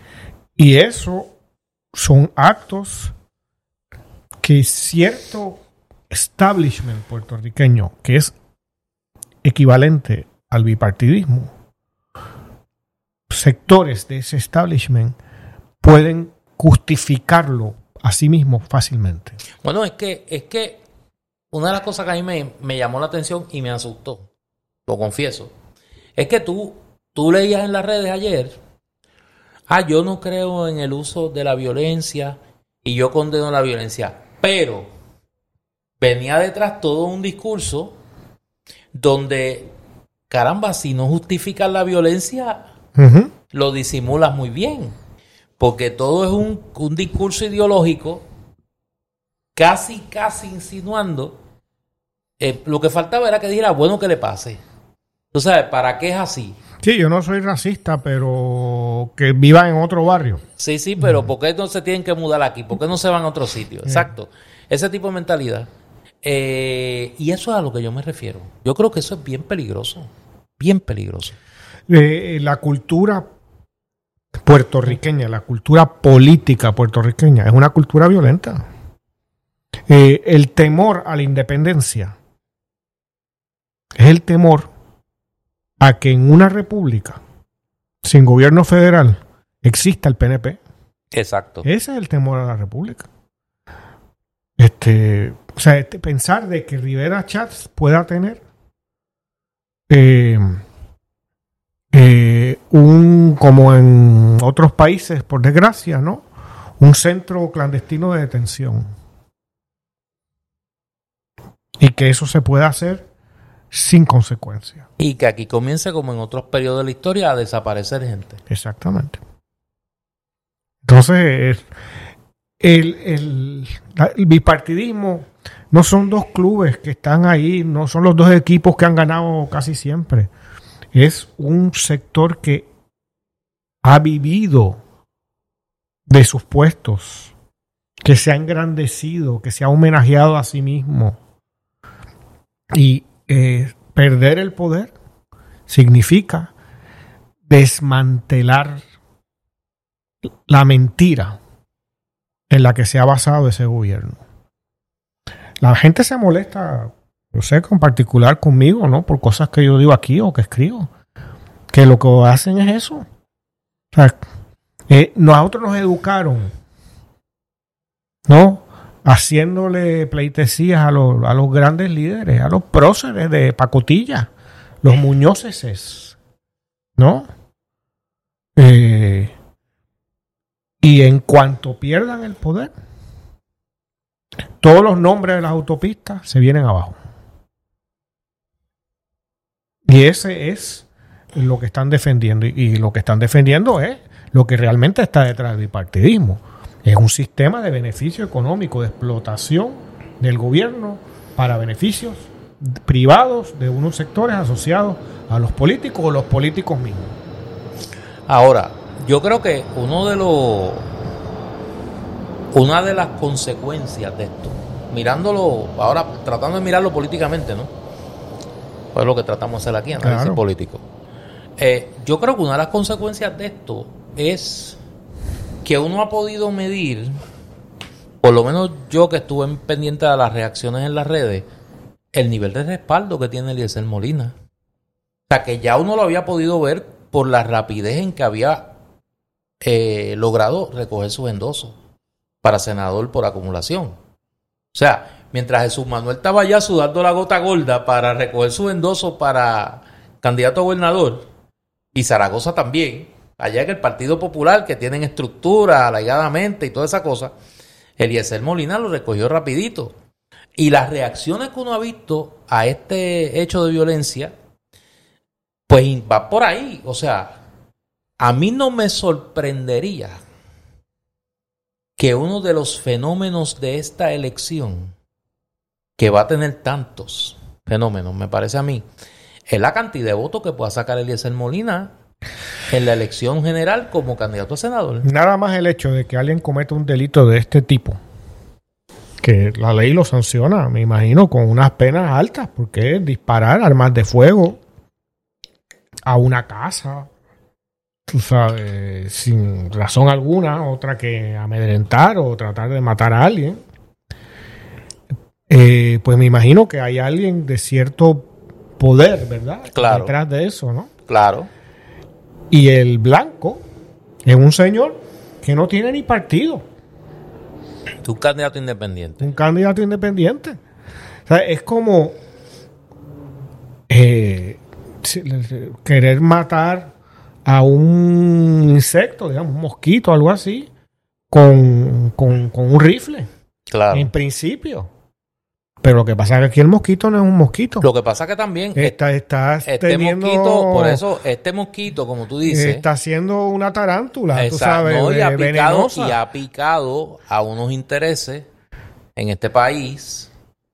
y 0.55 0.77
eso 0.77 1.27
son 1.93 2.31
actos 2.35 3.13
que 4.41 4.63
cierto 4.63 5.59
establishment 6.09 7.03
puertorriqueño, 7.05 7.93
que 8.01 8.15
es 8.15 8.33
equivalente 9.43 10.27
al 10.49 10.63
bipartidismo, 10.63 11.51
sectores 13.29 14.07
de 14.07 14.17
ese 14.17 14.37
establishment 14.37 15.15
pueden 15.79 16.31
justificarlo 16.57 17.75
a 18.01 18.11
sí 18.11 18.29
mismo 18.29 18.59
fácilmente. 18.59 19.33
Bueno, 19.63 19.83
es 19.85 19.91
que, 19.91 20.25
es 20.27 20.43
que 20.43 20.81
una 21.51 21.67
de 21.67 21.73
las 21.73 21.81
cosas 21.81 22.05
que 22.05 22.11
a 22.11 22.15
mí 22.15 22.23
me, 22.23 22.53
me 22.61 22.77
llamó 22.77 22.99
la 22.99 23.07
atención 23.07 23.47
y 23.51 23.61
me 23.61 23.69
asustó, 23.69 24.31
lo 24.87 24.97
confieso, 24.97 25.51
es 26.15 26.27
que 26.27 26.39
tú, 26.39 26.73
tú 27.13 27.31
leías 27.31 27.63
en 27.63 27.73
las 27.73 27.85
redes 27.85 28.11
ayer 28.11 28.71
ah, 29.71 29.87
yo 29.87 30.03
no 30.03 30.19
creo 30.19 30.67
en 30.67 30.79
el 30.79 30.91
uso 30.91 31.29
de 31.29 31.45
la 31.45 31.55
violencia 31.55 32.37
y 32.83 32.93
yo 32.93 33.09
condeno 33.09 33.51
la 33.51 33.61
violencia, 33.61 34.21
pero 34.41 34.85
venía 35.99 36.37
detrás 36.39 36.81
todo 36.81 37.05
un 37.05 37.21
discurso 37.21 37.93
donde, 38.91 39.69
caramba, 40.27 40.73
si 40.73 40.93
no 40.93 41.07
justificas 41.07 41.71
la 41.71 41.85
violencia, 41.85 42.65
lo 43.51 43.71
disimulas 43.71 44.35
muy 44.35 44.49
bien, 44.49 44.91
porque 45.61 45.91
todo 45.91 46.23
es 46.23 46.31
un, 46.31 46.59
un 46.73 46.95
discurso 46.95 47.45
ideológico 47.45 48.23
casi, 49.55 49.99
casi 50.09 50.47
insinuando 50.47 51.39
eh, 52.39 52.63
lo 52.65 52.81
que 52.81 52.89
faltaba 52.89 53.27
era 53.27 53.39
que 53.39 53.47
dijera, 53.47 53.69
bueno, 53.69 53.99
que 53.99 54.07
le 54.07 54.17
pase. 54.17 54.57
Tú 55.31 55.39
sabes, 55.39 55.65
¿para 55.65 55.99
qué 55.99 56.09
es 56.09 56.15
así? 56.15 56.55
Sí, 56.81 56.97
yo 56.97 57.09
no 57.09 57.21
soy 57.21 57.41
racista, 57.41 58.01
pero 58.01 59.13
que 59.15 59.33
viva 59.33 59.69
en 59.69 59.75
otro 59.75 60.03
barrio. 60.03 60.39
Sí, 60.55 60.79
sí, 60.79 60.95
pero 60.95 61.27
¿por 61.27 61.37
qué 61.37 61.53
no 61.53 61.67
se 61.67 61.83
tienen 61.83 62.03
que 62.03 62.15
mudar 62.15 62.41
aquí? 62.41 62.63
¿Por 62.63 62.79
qué 62.79 62.87
no 62.87 62.97
se 62.97 63.09
van 63.09 63.21
a 63.21 63.27
otro 63.27 63.45
sitio? 63.45 63.81
Exacto. 63.81 64.29
Ese 64.67 64.89
tipo 64.89 65.09
de 65.09 65.13
mentalidad. 65.13 65.67
Eh, 66.23 67.13
y 67.19 67.29
eso 67.29 67.51
es 67.51 67.57
a 67.57 67.61
lo 67.61 67.71
que 67.71 67.83
yo 67.83 67.91
me 67.91 68.01
refiero. 68.01 68.39
Yo 68.65 68.73
creo 68.73 68.89
que 68.89 69.01
eso 69.01 69.13
es 69.13 69.23
bien 69.23 69.43
peligroso. 69.43 70.07
Bien 70.57 70.79
peligroso. 70.79 71.35
Eh, 71.87 72.39
la 72.41 72.55
cultura 72.55 73.27
puertorriqueña, 74.43 75.27
la 75.27 75.41
cultura 75.41 76.01
política 76.01 76.73
puertorriqueña, 76.73 77.45
es 77.45 77.53
una 77.53 77.69
cultura 77.69 78.07
violenta. 78.07 78.65
el 79.87 80.51
temor 80.51 81.03
a 81.05 81.15
la 81.15 81.21
independencia 81.21 82.17
es 83.95 84.05
el 84.05 84.21
temor 84.21 84.69
a 85.79 85.99
que 85.99 86.11
en 86.11 86.31
una 86.31 86.49
república 86.49 87.21
sin 88.03 88.25
gobierno 88.25 88.63
federal 88.63 89.19
exista 89.61 90.09
el 90.09 90.15
PNP. 90.15 90.59
Exacto. 91.11 91.61
Ese 91.63 91.91
es 91.91 91.97
el 91.97 92.07
temor 92.07 92.39
a 92.39 92.45
la 92.45 92.55
república. 92.55 93.05
Este, 94.57 95.33
o 95.55 95.59
sea, 95.59 95.77
este, 95.77 95.99
pensar 95.99 96.47
de 96.47 96.65
que 96.65 96.77
Rivera 96.77 97.25
Chats 97.25 97.67
pueda 97.67 98.05
tener 98.05 98.41
eh, 99.89 100.37
eh, 101.91 102.59
un, 102.69 103.35
como 103.37 103.75
en 103.75 104.37
otros 104.41 104.71
países, 104.71 105.23
por 105.23 105.41
desgracia, 105.41 105.99
¿no? 105.99 106.23
Un 106.79 106.95
centro 106.95 107.51
clandestino 107.51 108.13
de 108.13 108.21
detención. 108.21 108.87
Y 111.79 111.89
que 111.89 112.09
eso 112.09 112.25
se 112.25 112.41
pueda 112.41 112.67
hacer 112.67 113.07
sin 113.69 114.05
consecuencia. 114.05 114.87
Y 114.97 115.15
que 115.15 115.27
aquí 115.27 115.47
comience, 115.47 115.91
como 115.91 116.13
en 116.13 116.19
otros 116.19 116.43
periodos 116.45 116.79
de 116.79 116.85
la 116.85 116.91
historia, 116.91 117.31
a 117.31 117.35
desaparecer 117.35 118.03
gente. 118.03 118.37
Exactamente. 118.47 119.19
Entonces, 120.81 121.65
el, 122.59 122.95
el, 123.03 123.67
el, 124.15 124.25
bipartidismo 124.25 125.25
no 125.71 125.83
son 125.83 126.09
dos 126.09 126.25
clubes 126.33 126.77
que 126.77 126.91
están 126.91 127.25
ahí, 127.25 127.63
no 127.63 127.87
son 127.87 128.03
los 128.03 128.15
dos 128.15 128.31
equipos 128.31 128.75
que 128.75 128.85
han 128.85 128.95
ganado 128.95 129.47
casi 129.49 129.75
siempre. 129.75 130.29
Es 130.91 131.33
un 131.37 131.73
sector 131.73 132.41
que 132.41 132.67
ha 133.83 133.99
vivido 133.99 134.83
de 136.05 136.23
sus 136.23 136.43
puestos, 136.43 137.33
que 137.95 138.15
se 138.15 138.31
ha 138.31 138.35
engrandecido, 138.35 139.41
que 139.41 139.51
se 139.51 139.63
ha 139.63 139.69
homenajeado 139.69 140.35
a 140.37 140.43
sí 140.43 140.61
mismo. 140.61 141.17
Y 142.75 143.05
eh, 143.27 143.73
perder 143.93 144.39
el 144.39 144.53
poder 144.53 144.93
significa 145.65 146.53
desmantelar 147.41 148.81
la 150.47 150.65
mentira 150.65 151.39
en 152.49 152.63
la 152.63 152.73
que 152.73 152.85
se 152.85 152.99
ha 152.99 153.05
basado 153.05 153.47
ese 153.47 153.65
gobierno. 153.65 154.17
La 155.59 155.75
gente 155.75 156.03
se 156.03 156.17
molesta, 156.17 156.93
yo 157.33 157.41
sé, 157.41 157.61
en 157.69 157.79
particular 157.79 158.39
conmigo, 158.39 158.87
¿no? 158.87 159.03
Por 159.03 159.19
cosas 159.19 159.49
que 159.49 159.63
yo 159.63 159.77
digo 159.77 159.93
aquí 159.93 160.19
o 160.19 160.33
que 160.33 160.41
escribo. 160.41 160.89
Que 161.71 161.85
lo 161.85 161.97
que 161.97 162.07
hacen 162.25 162.57
es 162.59 162.75
eso. 162.75 162.95
O 162.95 163.05
sea, 163.95 164.15
eh, 164.89 165.13
nosotros 165.15 165.63
nos 165.63 165.77
educaron, 165.77 166.51
¿no? 168.27 168.71
haciéndole 169.03 170.07
pleitesías 170.07 170.85
a 170.85 170.91
los, 170.91 171.23
a 171.23 171.33
los 171.33 171.51
grandes 171.51 171.89
líderes, 171.89 172.41
a 172.41 172.49
los 172.49 172.63
próceres 172.63 173.29
de 173.29 173.53
pacotilla, 173.53 174.29
los 174.81 174.95
muñoces, 174.95 176.17
¿no? 176.95 177.25
Eh, 178.55 179.33
y 180.81 181.01
en 181.01 181.19
cuanto 181.19 181.79
pierdan 181.79 182.23
el 182.23 182.35
poder, 182.35 182.71
todos 184.59 184.83
los 184.83 184.99
nombres 184.99 185.35
de 185.35 185.41
las 185.41 185.51
autopistas 185.51 186.27
se 186.29 186.39
vienen 186.39 186.65
abajo. 186.65 186.95
Y 189.91 190.05
ese 190.05 190.49
es 190.49 190.87
lo 191.35 191.59
que 191.59 191.65
están 191.65 191.89
defendiendo. 191.89 192.45
Y, 192.45 192.77
lo 192.77 192.91
que 192.91 192.99
están 192.99 193.19
defendiendo 193.19 193.79
es 193.79 193.97
lo 194.31 194.47
que 194.47 194.57
realmente 194.57 195.01
está 195.01 195.23
detrás 195.23 195.51
del 195.51 195.61
bipartidismo 195.61 196.39
es 196.83 196.95
un 196.95 197.09
sistema 197.09 197.61
de 197.61 197.71
beneficio 197.71 198.25
económico, 198.25 198.81
de 198.81 198.87
explotación 198.87 199.69
del 200.19 200.37
gobierno 200.37 200.97
para 201.35 201.57
beneficios 201.57 202.13
privados 202.85 203.57
de 203.59 203.69
unos 203.69 203.95
sectores 203.95 204.35
asociados 204.35 204.95
a 205.29 205.39
los 205.39 205.51
políticos 205.51 206.05
o 206.05 206.11
los 206.11 206.23
políticos 206.25 206.79
mismos. 206.79 207.03
Ahora, 208.27 208.71
yo 209.07 209.21
creo 209.21 209.41
que 209.41 209.63
uno 209.75 210.07
de 210.07 210.15
los 210.15 210.71
una 212.53 212.81
de 212.81 212.93
las 212.93 213.07
consecuencias 213.19 214.17
de 214.17 214.25
esto, 214.25 214.49
mirándolo, 214.93 215.67
ahora 215.77 216.05
tratando 216.25 216.57
de 216.57 216.63
mirarlo 216.63 216.91
políticamente, 216.91 217.55
¿no? 217.55 217.80
Pues 218.93 219.05
lo 219.05 219.15
que 219.15 219.23
tratamos 219.23 219.63
de 219.63 219.69
hacer 219.69 219.75
aquí, 219.81 219.93
análisis 219.93 220.21
claro. 220.23 220.35
político. 220.35 220.79
Eh, 221.57 221.93
yo 222.05 222.19
creo 222.19 222.35
que 222.35 222.41
una 222.41 222.53
de 222.53 222.57
las 222.57 222.67
consecuencias 222.67 223.37
de 223.37 223.45
esto 223.47 223.85
es 224.15 224.77
que 225.63 225.77
uno 225.77 226.01
ha 226.01 226.09
podido 226.09 226.51
medir, 226.51 227.11
por 228.19 228.33
lo 228.33 228.43
menos 228.43 228.71
yo 228.89 229.09
que 229.09 229.17
estuve 229.17 229.47
pendiente 229.65 230.05
de 230.05 230.17
las 230.17 230.33
reacciones 230.33 230.85
en 230.85 230.95
las 230.95 231.07
redes, 231.07 231.43
el 232.11 232.29
nivel 232.29 232.53
de 232.53 232.63
respaldo 232.63 233.19
que 233.19 233.29
tiene 233.29 233.51
Eliezer 233.51 233.83
Molina. 233.85 234.33
O 234.35 235.33
sea, 235.33 235.43
que 235.43 235.59
ya 235.59 235.77
uno 235.77 235.95
lo 235.95 236.01
había 236.01 236.25
podido 236.25 236.59
ver 236.59 236.85
por 237.11 237.27
la 237.27 237.43
rapidez 237.43 237.97
en 237.97 238.11
que 238.11 238.23
había 238.23 238.73
eh, 239.59 240.15
logrado 240.17 240.71
recoger 240.73 241.11
su 241.11 241.27
endoso 241.27 241.75
para 242.41 242.59
senador 242.59 243.11
por 243.11 243.25
acumulación. 243.25 243.85
O 243.85 244.77
sea, 244.77 245.20
mientras 245.31 245.63
Jesús 245.63 245.87
Manuel 245.87 246.17
estaba 246.17 246.43
ya 246.43 246.61
sudando 246.61 247.01
la 247.03 247.11
gota 247.11 247.39
gorda 247.39 247.85
para 247.85 248.13
recoger 248.13 248.51
su 248.51 248.69
endoso 248.69 249.17
para 249.17 249.81
candidato 250.19 250.61
a 250.61 250.63
gobernador, 250.63 251.31
y 251.93 252.03
Zaragoza 252.03 252.55
también, 252.55 253.09
allá 253.37 253.63
en 253.63 253.71
el 253.71 253.79
Partido 253.79 254.17
Popular, 254.17 254.65
que 254.65 254.75
tienen 254.75 255.03
estructura, 255.03 255.87
alegadamente 255.87 256.65
y 256.65 256.69
toda 256.69 256.85
esa 256.85 257.03
cosa, 257.03 257.33
Eliezer 257.97 258.41
Molina 258.41 258.79
lo 258.79 258.89
recogió 258.89 259.27
rapidito. 259.27 259.93
Y 260.55 260.69
las 260.69 260.89
reacciones 260.89 261.49
que 261.49 261.59
uno 261.59 261.73
ha 261.73 261.79
visto 261.79 262.39
a 262.47 262.65
este 262.65 263.41
hecho 263.41 263.65
de 263.65 263.71
violencia, 263.71 264.33
pues 265.67 266.01
va 266.09 266.29
por 266.29 266.43
ahí. 266.43 266.81
O 266.85 266.93
sea, 266.93 267.41
a 268.17 268.33
mí 268.33 268.51
no 268.51 268.71
me 268.71 268.89
sorprendería 268.89 270.09
que 271.97 272.15
uno 272.15 272.41
de 272.41 272.53
los 272.53 272.79
fenómenos 272.81 273.61
de 273.61 273.77
esta 273.77 274.13
elección, 274.13 274.93
que 276.01 276.09
va 276.09 276.21
a 276.21 276.27
tener 276.27 276.63
tantos 276.63 277.37
fenómenos, 277.63 278.15
me 278.15 278.27
parece 278.27 278.57
a 278.57 278.63
mí, 278.63 278.81
es 279.47 279.59
la 279.59 279.71
cantidad 279.71 280.07
de 280.07 280.13
votos 280.13 280.41
que 280.41 280.51
pueda 280.51 280.71
sacar 280.71 280.97
Eliezer 280.97 281.31
Molina 281.31 281.91
en 282.71 282.87
la 282.87 282.93
elección 282.93 283.43
general 283.43 283.91
como 283.91 284.15
candidato 284.15 284.55
a 284.55 284.57
senador. 284.57 285.05
Nada 285.05 285.37
más 285.37 285.55
el 285.55 285.67
hecho 285.67 285.91
de 285.91 286.07
que 286.07 286.17
alguien 286.17 286.39
cometa 286.39 286.73
un 286.73 286.87
delito 286.87 287.27
de 287.27 287.37
este 287.37 287.61
tipo, 287.61 287.93
que 289.21 289.53
la 289.55 289.75
ley 289.75 289.93
lo 289.93 290.03
sanciona, 290.03 290.69
me 290.69 290.81
imagino, 290.81 291.29
con 291.29 291.47
unas 291.47 291.69
penas 291.69 292.09
altas, 292.09 292.49
porque 292.55 292.95
es 292.95 293.05
disparar 293.05 293.61
armas 293.61 293.93
de 293.93 294.03
fuego 294.03 294.57
a 296.03 296.17
una 296.17 296.47
casa, 296.47 297.09
tú 298.05 298.19
sabes, 298.19 299.13
sin 299.13 299.71
razón 299.71 300.09
alguna, 300.09 300.67
otra 300.67 300.97
que 300.97 301.37
amedrentar 301.37 302.17
o 302.17 302.35
tratar 302.35 302.71
de 302.71 302.81
matar 302.81 303.13
a 303.13 303.23
alguien. 303.23 303.69
Eh, 305.53 305.99
pues 306.01 306.17
me 306.17 306.23
imagino 306.23 306.69
que 306.69 306.79
hay 306.79 306.97
alguien 306.97 307.45
de 307.45 307.57
cierto 307.57 308.23
poder, 308.77 309.25
¿verdad? 309.25 309.63
Claro. 309.73 310.05
Detrás 310.05 310.29
de 310.29 310.45
eso, 310.45 310.71
¿no? 310.71 310.87
Claro. 311.05 311.45
Y 312.49 312.69
el 312.69 312.99
blanco 312.99 313.59
es 314.23 314.33
un 314.33 314.53
señor 314.53 314.95
que 315.41 315.53
no 315.53 315.67
tiene 315.67 315.91
ni 315.91 316.03
partido. 316.03 316.61
Un 318.07 318.15
candidato 318.15 318.59
independiente. 318.59 319.25
Un 319.25 319.33
candidato 319.33 319.81
independiente. 319.81 320.51
O 320.51 321.27
sea, 321.27 321.39
es 321.39 321.63
como 321.63 322.13
eh, 323.89 324.57
querer 325.83 326.21
matar 326.21 326.93
a 327.43 327.61
un 327.61 328.67
insecto, 328.69 329.27
digamos, 329.27 329.53
un 329.53 329.61
mosquito, 329.61 330.13
algo 330.13 330.29
así, 330.29 330.69
con, 331.29 332.13
con, 332.15 332.49
con 332.51 332.73
un 332.73 332.79
rifle. 332.79 333.25
Claro. 333.65 333.99
En 333.99 334.09
principio. 334.09 335.00
Pero 335.81 335.97
lo 335.97 336.05
que 336.05 336.15
pasa 336.15 336.35
es 336.35 336.39
que 336.41 336.45
aquí 336.45 336.59
el 336.59 336.67
mosquito 336.67 337.09
no 337.09 337.17
es 337.17 337.23
un 337.23 337.35
mosquito. 337.35 337.79
Lo 337.81 337.91
que 337.93 338.03
pasa 338.03 338.27
que 338.27 338.35
también 338.35 338.73
Está, 338.75 339.11
está 339.11 339.55
este 339.55 339.79
teniendo- 339.79 340.27
mosquito, 340.27 340.71
por 340.73 340.87
eso, 340.87 341.19
este 341.23 341.51
mosquito, 341.53 342.05
como 342.05 342.27
tú 342.27 342.37
dices, 342.39 342.75
Está 342.75 342.91
haciendo 342.91 343.47
una 343.47 343.73
tarántula, 343.73 344.35
tú 344.35 344.41
Exacto, 344.55 344.65
sabes, 344.65 344.97
no, 345.01 345.11
y, 345.11 345.21
ha 345.21 345.35
picado, 345.35 345.87
y 345.95 346.11
ha 346.11 346.31
picado 346.31 347.19
a 347.27 347.41
unos 347.41 347.71
intereses 347.71 348.43
en 349.15 349.29
este 349.29 349.49
país 349.49 350.31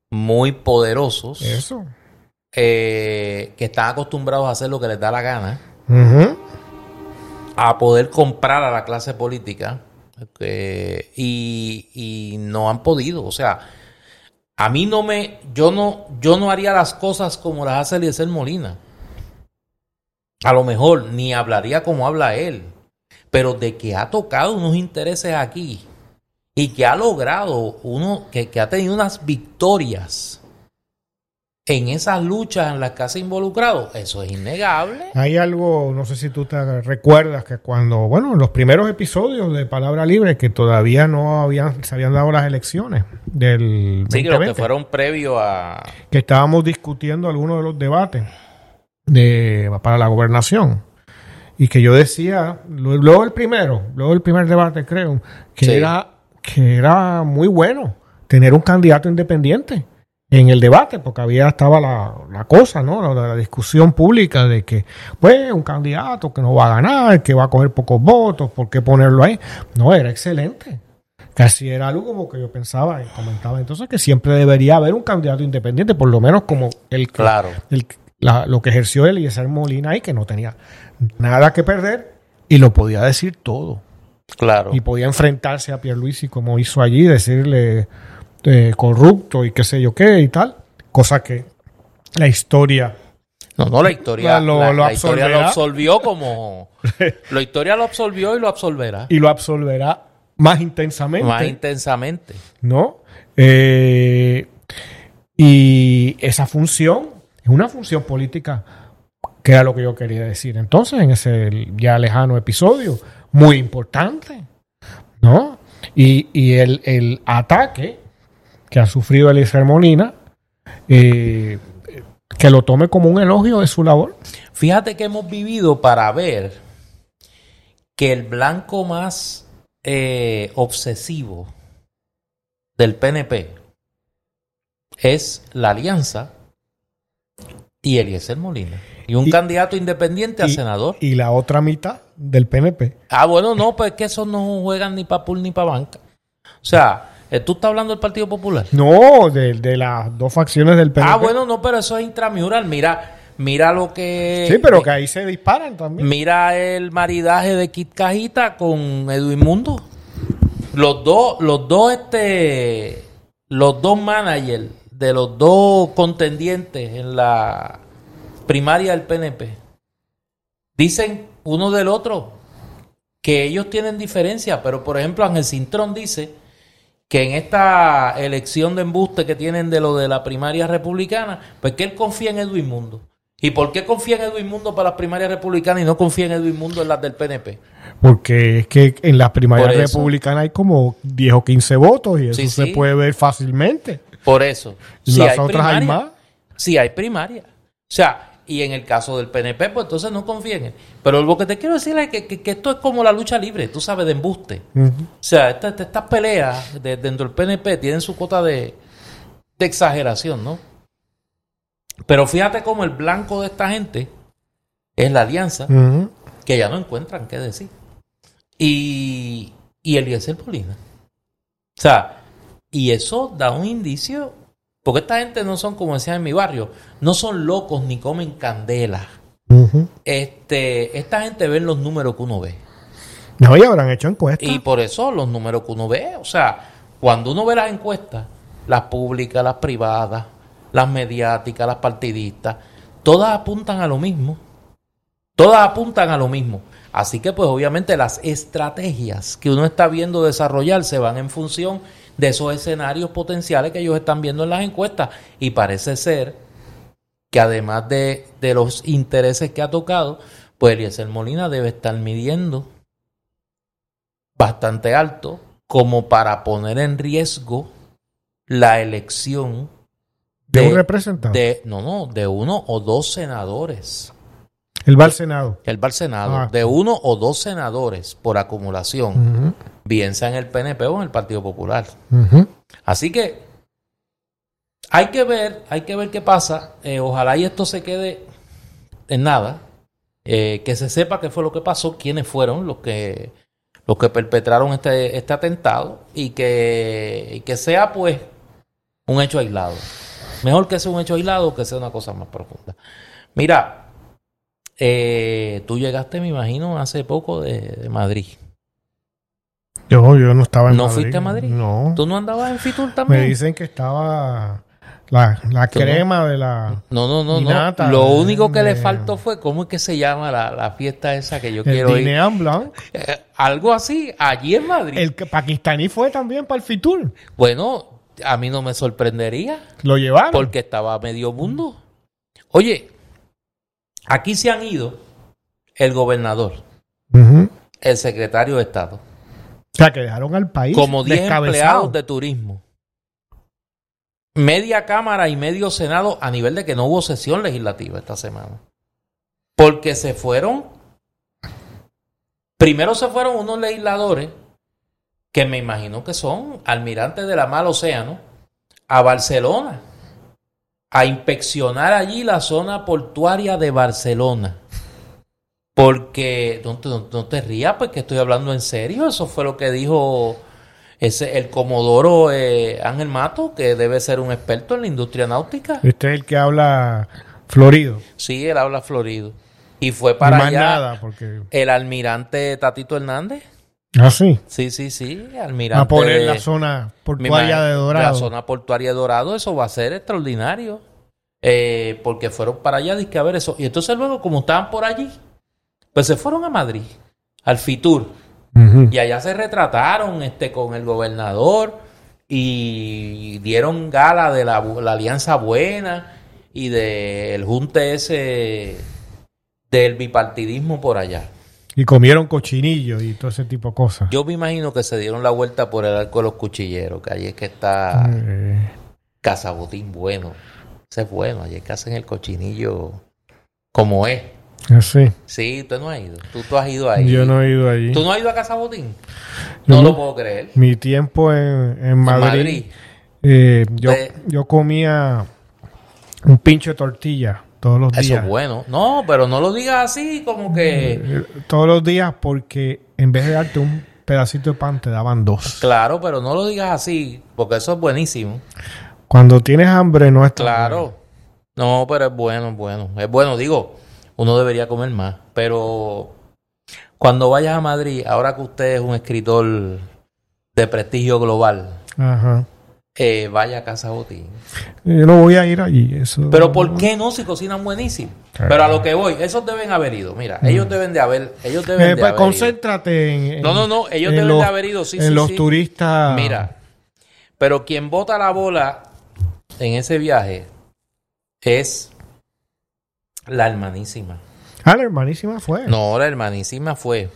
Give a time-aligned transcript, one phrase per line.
[0.09, 1.85] muy poderosos Eso.
[2.51, 5.59] eh, que están acostumbrados a hacer lo que les da la gana,
[7.55, 9.81] a poder comprar a la clase política
[10.39, 13.23] eh, y, y no han podido.
[13.25, 13.59] O sea,
[14.57, 18.27] a mí no me, yo no, yo no haría las cosas como las hace Eliezer
[18.27, 18.75] Molina.
[20.43, 22.63] A lo mejor ni hablaría como habla él,
[23.29, 25.81] pero de que ha tocado unos intereses aquí
[26.55, 30.41] y que ha logrado uno, que, que ha tenido unas victorias
[31.69, 35.03] en esas luchas en las que se ha involucrado, eso es innegable.
[35.13, 39.53] Hay algo, no sé si tú te recuerdas que cuando, bueno, en los primeros episodios
[39.53, 44.29] de Palabra Libre, que todavía no habían, se habían dado las elecciones del Sí, que
[44.29, 45.83] los que 2020, fueron previo a...
[46.09, 48.23] que estábamos discutiendo algunos de los debates
[49.05, 50.83] de, para la gobernación.
[51.57, 55.21] Y que yo decía, luego el primero, luego el primer debate creo,
[55.53, 55.73] que, Sí.
[55.73, 57.95] era, que era muy bueno
[58.27, 59.83] tener un candidato independiente
[60.29, 63.13] en el debate, porque había estaba la, la cosa, ¿no?
[63.13, 64.83] La, la discusión pública de que,
[65.19, 68.69] pues, un candidato que no va a ganar, que va a coger pocos votos, ¿por
[68.69, 69.39] qué ponerlo ahí?
[69.75, 70.79] No, era excelente.
[71.33, 75.03] Casi era algo como que yo pensaba y comentaba entonces que siempre debería haber un
[75.03, 77.49] candidato independiente, por lo menos como el que, Claro.
[77.69, 77.85] el-
[78.19, 80.55] la- lo que ejerció Eliezer Molina ahí, que no tenía
[81.19, 82.15] nada que perder
[82.49, 83.81] y lo podía decir todo.
[84.37, 84.71] Claro.
[84.73, 87.87] Y podía enfrentarse a Pierluisi como hizo allí, decirle
[88.43, 90.55] eh, corrupto y qué sé yo qué y tal.
[90.91, 91.45] Cosa que
[92.15, 92.95] la historia
[93.57, 96.69] No, no, la historia, Lo- la, lo la historia lo absolvió como...
[97.31, 99.05] la historia lo absolvió y lo absolverá.
[99.09, 100.03] y lo absolverá
[100.37, 101.27] más intensamente.
[101.27, 102.35] Más intensamente.
[102.61, 102.97] ¿no?
[103.35, 104.47] Eh,
[105.35, 107.09] y esa función
[107.43, 108.63] es una función política
[109.43, 112.99] que era lo que yo quería decir entonces en ese ya lejano episodio,
[113.31, 114.43] muy importante,
[115.21, 115.57] ¿no?
[115.95, 117.97] Y, y el, el ataque
[118.69, 120.13] que ha sufrido Eliezer Molina,
[120.87, 121.59] eh,
[122.37, 124.17] que lo tome como un elogio de su labor.
[124.53, 126.53] Fíjate que hemos vivido para ver
[127.95, 129.47] que el blanco más
[129.83, 131.47] eh, obsesivo
[132.77, 133.55] del PNP
[134.97, 136.33] es la alianza
[137.81, 138.81] y Eliezer Molina.
[139.07, 140.97] Y un Y- candidato independiente a y- senador.
[140.99, 142.97] Y la otra mitad del PNP.
[143.09, 145.99] Ah, bueno, no, pues que esos no juegan ni para pool ni para banca.
[146.61, 148.65] O sea, tú estás hablando del Partido Popular.
[148.71, 151.11] No, de, de las dos facciones del PNP.
[151.11, 152.65] Ah, bueno, no, pero eso es intramural.
[152.65, 154.47] Mira, mira lo que.
[154.49, 156.07] Sí, pero que ahí se disparan también.
[156.07, 159.81] Mira el maridaje de Kit Cajita con Edwin Mundo.
[160.73, 163.03] Los dos, los dos, este,
[163.49, 167.79] los dos managers de los dos contendientes en la
[168.47, 169.49] primaria del PNP
[170.75, 172.33] dicen uno del otro
[173.21, 176.33] que ellos tienen diferencia, pero por ejemplo Ángel Cintrón dice
[177.09, 181.73] que en esta elección de embuste que tienen de lo de la primaria republicana, pues
[181.73, 183.01] que él confía en Edwin Mundo.
[183.39, 186.31] ¿Y por qué confía en Edwin Mundo para las primarias republicanas y no confía en
[186.31, 187.59] Edwin Mundo en las del PNP?
[188.01, 192.41] Porque es que en las primarias republicanas hay como 10 o 15 votos y eso
[192.41, 192.71] Sí, se sí.
[192.71, 193.99] puede ver fácilmente.
[194.23, 194.75] Por eso.
[195.03, 196.05] Si las hay otras hay más.
[196.55, 197.43] Si hay primaria.
[197.45, 200.73] O sea, y en el caso del PNP, pues entonces no confía en él.
[201.03, 203.37] Pero lo que te quiero decir es que, que- que esto es como la lucha
[203.37, 204.61] libre, tú sabes, de embuste.
[204.99, 208.73] O sea, esta- esta- estas peleas de- dentro del PNP tienen su cuota de,
[209.59, 210.57] de exageración, ¿no?
[212.05, 214.07] Pero fíjate cómo el blanco de esta gente
[214.95, 215.67] es la alianza,
[216.45, 217.67] que ya no encuentran qué decir.
[218.57, 220.75] Y, y Eliezer Molina.
[221.77, 222.21] O sea,
[222.71, 224.33] y eso da un indicio,
[224.87, 226.69] porque esta gente no son, como decían en mi barrio,
[227.01, 229.05] no son locos ni comen candela.
[230.05, 232.55] Este, esta gente ve los números que uno ve.
[233.37, 234.47] No, y habrán hecho encuestas.
[234.47, 236.69] Y por eso los números que uno ve, o sea,
[237.01, 238.27] cuando uno ve las encuestas,
[238.65, 240.23] las públicas, las privadas,
[240.71, 242.55] las mediáticas, las partidistas,
[243.03, 244.37] todas apuntan a lo mismo.
[245.35, 246.61] Todas apuntan a lo mismo.
[246.93, 251.81] Así que pues obviamente las estrategias que uno está viendo desarrollarse van en función
[252.17, 255.09] de esos escenarios potenciales que ellos están viendo en las encuestas.
[255.39, 256.35] Y parece ser
[257.31, 260.19] que además de, de los intereses que ha tocado,
[260.57, 262.67] pues Eliezer Molina debe estar midiendo
[264.37, 267.69] bastante alto como para poner en riesgo
[268.45, 269.69] la elección
[270.47, 271.37] de un representante.
[271.37, 274.13] de no no de uno o dos senadores
[274.85, 275.59] Él va al Senado.
[275.65, 276.37] Él va al Senado.
[276.37, 276.49] Ah.
[276.49, 279.53] De uno o dos senadores por acumulación,
[279.87, 281.85] bien sea en el PNP o en el Partido Popular.
[282.85, 283.41] Así que
[284.89, 286.75] hay que ver, hay que ver qué pasa.
[286.83, 288.25] Eh, ojalá y esto se quede
[289.07, 289.61] en nada.
[290.29, 293.31] Eh, que se sepa qué fue lo que pasó, quiénes fueron los que
[293.87, 298.19] los que perpetraron este, este atentado y que, y que sea pues
[299.07, 299.73] un hecho aislado.
[300.43, 302.75] Mejor que sea un hecho aislado que sea una cosa más profunda.
[303.33, 303.85] Mira,
[304.77, 308.27] eh, tú llegaste, me imagino, hace poco de, de Madrid.
[309.89, 311.01] Yo, yo no estaba en ¿No Madrid.
[311.01, 311.49] fuiste a Madrid?
[311.49, 311.93] No.
[311.95, 313.25] ¿Tú no andabas en Fitur Me también?
[313.27, 314.63] dicen que estaba
[315.09, 315.85] la, la ¿Tú no?
[315.85, 316.81] crema de la...
[316.89, 317.89] No, no, no, no.
[317.89, 321.39] Lo único que le faltó fue, ¿cómo es que se llama la, la fiesta esa
[321.39, 322.07] que yo El quiero ir?
[322.37, 322.73] Blanc.
[322.93, 324.97] Eh, algo así, allí en Madrid.
[324.97, 327.13] El pakistaní fue también para el Fitur.
[327.37, 327.85] Bueno,
[328.25, 330.31] a mí no me sorprendería, Lo llevaron.
[330.31, 331.77] porque estaba medio mundo.
[332.49, 332.89] Oye,
[334.05, 334.99] aquí se han ido
[335.75, 336.53] el gobernador,
[337.81, 338.99] el secretario de Estado,
[339.77, 341.45] O sea, que dejaron al país como 10 descabezado.
[341.45, 342.63] empleados de turismo.
[344.33, 348.59] Media Cámara y medio Senado a nivel de que no hubo sesión legislativa esta semana.
[349.55, 350.65] Porque se fueron.
[352.57, 354.29] Primero se fueron unos legisladores
[355.31, 358.19] que me imagino que son almirantes de la mar océano
[358.87, 359.81] a Barcelona
[360.89, 364.55] a inspeccionar allí la zona portuaria de Barcelona.
[365.77, 369.07] Porque no te, no- no te rías, porque estoy hablando en serio.
[369.07, 370.35] Eso fue lo que dijo
[370.99, 375.79] ese, el comodoro eh, Ángel Mato, que debe ser un experto en la industria náutica.
[375.83, 377.07] Este es el que habla
[377.47, 378.01] florido.
[378.15, 379.33] Sí, él habla florido.
[379.79, 381.41] Y fue Y para más allá nada, porque...
[381.51, 383.43] el almirante Tatito Hernández.
[383.99, 384.39] Ah, sí.
[384.47, 385.83] Sí, sí, sí, almirante.
[385.83, 388.13] A poner la zona portuaria de Dorado.
[388.13, 390.81] La zona portuaria de Dorado, eso va a ser extraordinario.
[391.43, 393.55] Eh, porque fueron para allá, dizque a ver eso.
[393.59, 395.07] Y entonces luego, como estaban por allí,
[395.97, 396.83] pues se fueron a Madrid,
[397.43, 398.05] al Fitur.
[398.91, 401.79] Y allá se retrataron este, con el gobernador
[402.27, 406.13] y dieron gala de la alianza buena
[406.53, 408.77] y del junte ese
[409.71, 411.31] del bipartidismo por allá.
[411.75, 414.09] Y comieron cochinillo y todo ese tipo de cosas.
[414.11, 417.11] Yo me imagino que se dieron la vuelta por el arco de los cuchilleros, que
[417.11, 418.69] allí es que está Eh,
[419.19, 420.33] Cazabotín bueno.
[420.91, 422.91] Ese es bueno, allí es que hacen el cochinillo
[423.71, 424.36] como es.
[424.69, 425.11] Así.
[425.25, 426.17] Sí, tú no has ido.
[426.33, 427.07] Tú, tú has ido ahí.
[427.09, 427.91] Yo no he ido allí.
[427.91, 428.93] ¿Tú no has ido a Cazabotín?
[429.65, 429.89] Yo No no.
[429.89, 430.49] lo puedo creer.
[430.55, 432.65] Mi tiempo en, en Madrid, Madrid.
[433.23, 435.25] eh, yo, De- yo comía
[436.25, 438.23] un pincho de tortilla todos los Eso días.
[438.23, 438.65] es bueno.
[438.67, 440.93] No, pero no lo digas así como que...
[440.93, 445.25] Eh, todos los días porque en vez de darte un pedacito de pan te daban
[445.25, 445.57] dos.
[445.59, 448.39] Claro, pero no lo digas así, porque eso es buenísimo.
[449.07, 450.31] Cuando tienes hambre no es.
[450.33, 450.97] Claro.
[451.55, 452.89] No, pero es bueno, es bueno.
[452.97, 453.75] Es bueno, digo,
[454.17, 455.15] uno debería comer más.
[455.33, 456.11] Pero
[456.97, 459.45] cuando vayas a Madrid, ahora que usted es un escritor
[460.55, 462.45] de prestigio global, Ajá.
[462.95, 464.25] eh, vaya a Casa Botín.
[464.83, 465.95] Yo no voy a ir allí.
[465.95, 468.11] Eso, Pero ¿por qué no si cocinan buenísimo?
[468.35, 470.15] Pero a lo que voy, esos deben haber ido.
[470.15, 473.53] Mira, ellos deben de haber, ellos deben Eh, de pues, haber concéntrate en, en- No,
[473.53, 475.35] no, no, ellos en deben los- de haber ido, sí, en sí, los sí.
[475.35, 476.15] turistas.
[476.15, 476.57] Mira,
[477.37, 478.83] pero quien bota la bola
[479.59, 480.45] en ese viaje
[481.41, 481.91] es
[483.27, 484.17] la hermanísima.
[484.63, 485.67] Ah, la hermanísima fue.
[485.67, 487.09] No, la hermanísima fue.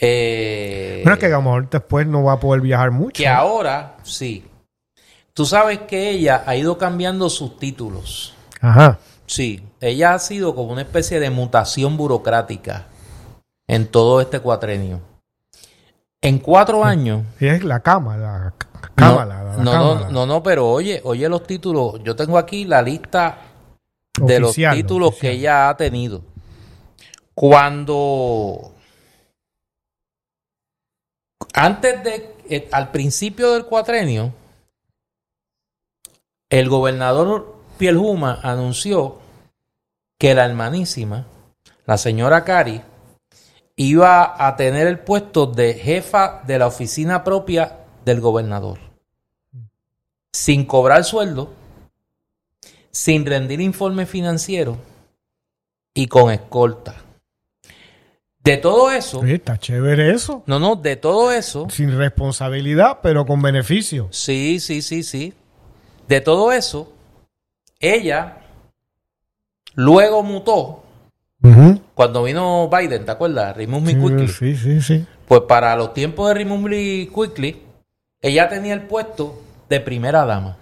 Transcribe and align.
Eh, 0.00 1.00
Bueno, 1.04 1.14
es 1.14 1.20
que 1.20 1.26
a 1.26 1.30
lo 1.30 1.42
mejor 1.42 1.68
después 1.68 2.06
no 2.06 2.24
va 2.24 2.34
a 2.34 2.40
poder 2.40 2.60
viajar 2.62 2.90
mucho. 2.90 3.12
que 3.22 3.28
ahora 3.28 3.96
sí. 4.02 4.46
Tú 5.34 5.44
sabes 5.46 5.80
que 5.80 6.10
ella 6.10 6.42
ha 6.46 6.56
ido 6.56 6.76
cambiando 6.78 7.28
sus 7.30 7.58
títulos. 7.58 8.34
Ajá. 8.60 8.98
Sí, 9.26 9.62
ella 9.80 10.14
ha 10.14 10.18
sido 10.18 10.54
como 10.54 10.72
una 10.72 10.82
especie 10.82 11.20
de 11.20 11.30
mutación 11.30 11.96
burocrática 11.96 12.86
en 13.68 13.86
todo 13.86 14.20
este 14.20 14.40
cuatrenio. 14.40 15.00
En 16.20 16.38
cuatro 16.38 16.84
años. 16.84 17.22
Y 17.38 17.46
es 17.46 17.64
la 17.64 17.80
cama, 17.80 18.16
la 18.16 18.52
c- 18.60 18.66
No, 18.96 19.16
cámara. 19.16 19.44
la 19.44 19.56
no, 19.56 19.62
no, 19.62 19.70
cámara. 19.94 20.10
no, 20.10 20.26
no, 20.26 20.42
pero 20.42 20.68
oye, 20.68 21.00
oye 21.04 21.28
los 21.28 21.44
títulos. 21.44 22.02
Yo 22.02 22.14
tengo 22.16 22.36
aquí 22.36 22.64
la 22.64 22.82
lista 22.82 23.38
de 24.26 24.40
los 24.40 24.54
títulos 24.54 25.08
oficial. 25.10 25.32
que 25.32 25.38
ella 25.38 25.68
ha 25.68 25.76
tenido. 25.76 26.22
Cuando 27.34 28.74
antes 31.54 32.04
de 32.04 32.34
eh, 32.48 32.68
al 32.72 32.90
principio 32.90 33.52
del 33.52 33.64
cuatrenio, 33.64 34.34
el 36.48 36.68
gobernador 36.68 37.54
Pielhuma 37.78 38.40
anunció 38.42 39.18
que 40.18 40.34
la 40.34 40.44
hermanísima, 40.44 41.26
la 41.86 41.96
señora 41.96 42.44
Cari, 42.44 42.82
iba 43.76 44.46
a 44.46 44.56
tener 44.56 44.86
el 44.86 44.98
puesto 44.98 45.46
de 45.46 45.74
jefa 45.74 46.42
de 46.46 46.58
la 46.58 46.66
oficina 46.66 47.24
propia 47.24 47.78
del 48.04 48.20
gobernador. 48.20 48.78
Sin 50.32 50.66
cobrar 50.66 51.04
sueldo, 51.04 51.54
sin 52.90 53.24
rendir 53.26 53.60
informe 53.60 54.06
financiero 54.06 54.78
y 55.94 56.06
con 56.06 56.30
escolta. 56.32 56.96
De 58.42 58.56
todo 58.56 58.90
eso, 58.90 59.22
está 59.24 59.58
chévere 59.58 60.12
eso. 60.12 60.42
no, 60.46 60.58
no, 60.58 60.74
de 60.74 60.96
todo 60.96 61.30
eso, 61.30 61.68
Sin 61.68 61.96
responsabilidad, 61.96 63.00
pero 63.02 63.26
con 63.26 63.42
beneficio. 63.42 64.08
sí, 64.10 64.60
sí, 64.60 64.80
sí, 64.80 65.02
sí. 65.02 65.34
De 66.08 66.20
todo 66.20 66.50
eso, 66.50 66.92
ella 67.78 68.38
luego 69.74 70.22
mutó 70.22 70.84
cuando 71.94 72.22
vino 72.22 72.68
Biden, 72.68 73.04
¿te 73.04 73.10
acuerdas? 73.10 73.56
Remove 73.56 73.82
me 73.82 73.92
sí, 73.92 73.98
quickly. 73.98 74.28
sí, 74.28 74.56
sí, 74.56 74.80
sí. 74.82 75.06
Pues 75.26 75.42
para 75.42 75.74
los 75.76 75.94
tiempos 75.94 76.28
de 76.28 76.34
Remove 76.34 76.68
me 76.68 77.08
quickly, 77.08 77.62
ella 78.20 78.48
tenía 78.48 78.74
el 78.74 78.82
puesto 78.82 79.40
de 79.68 79.80
primera 79.80 80.24
dama. 80.26 80.56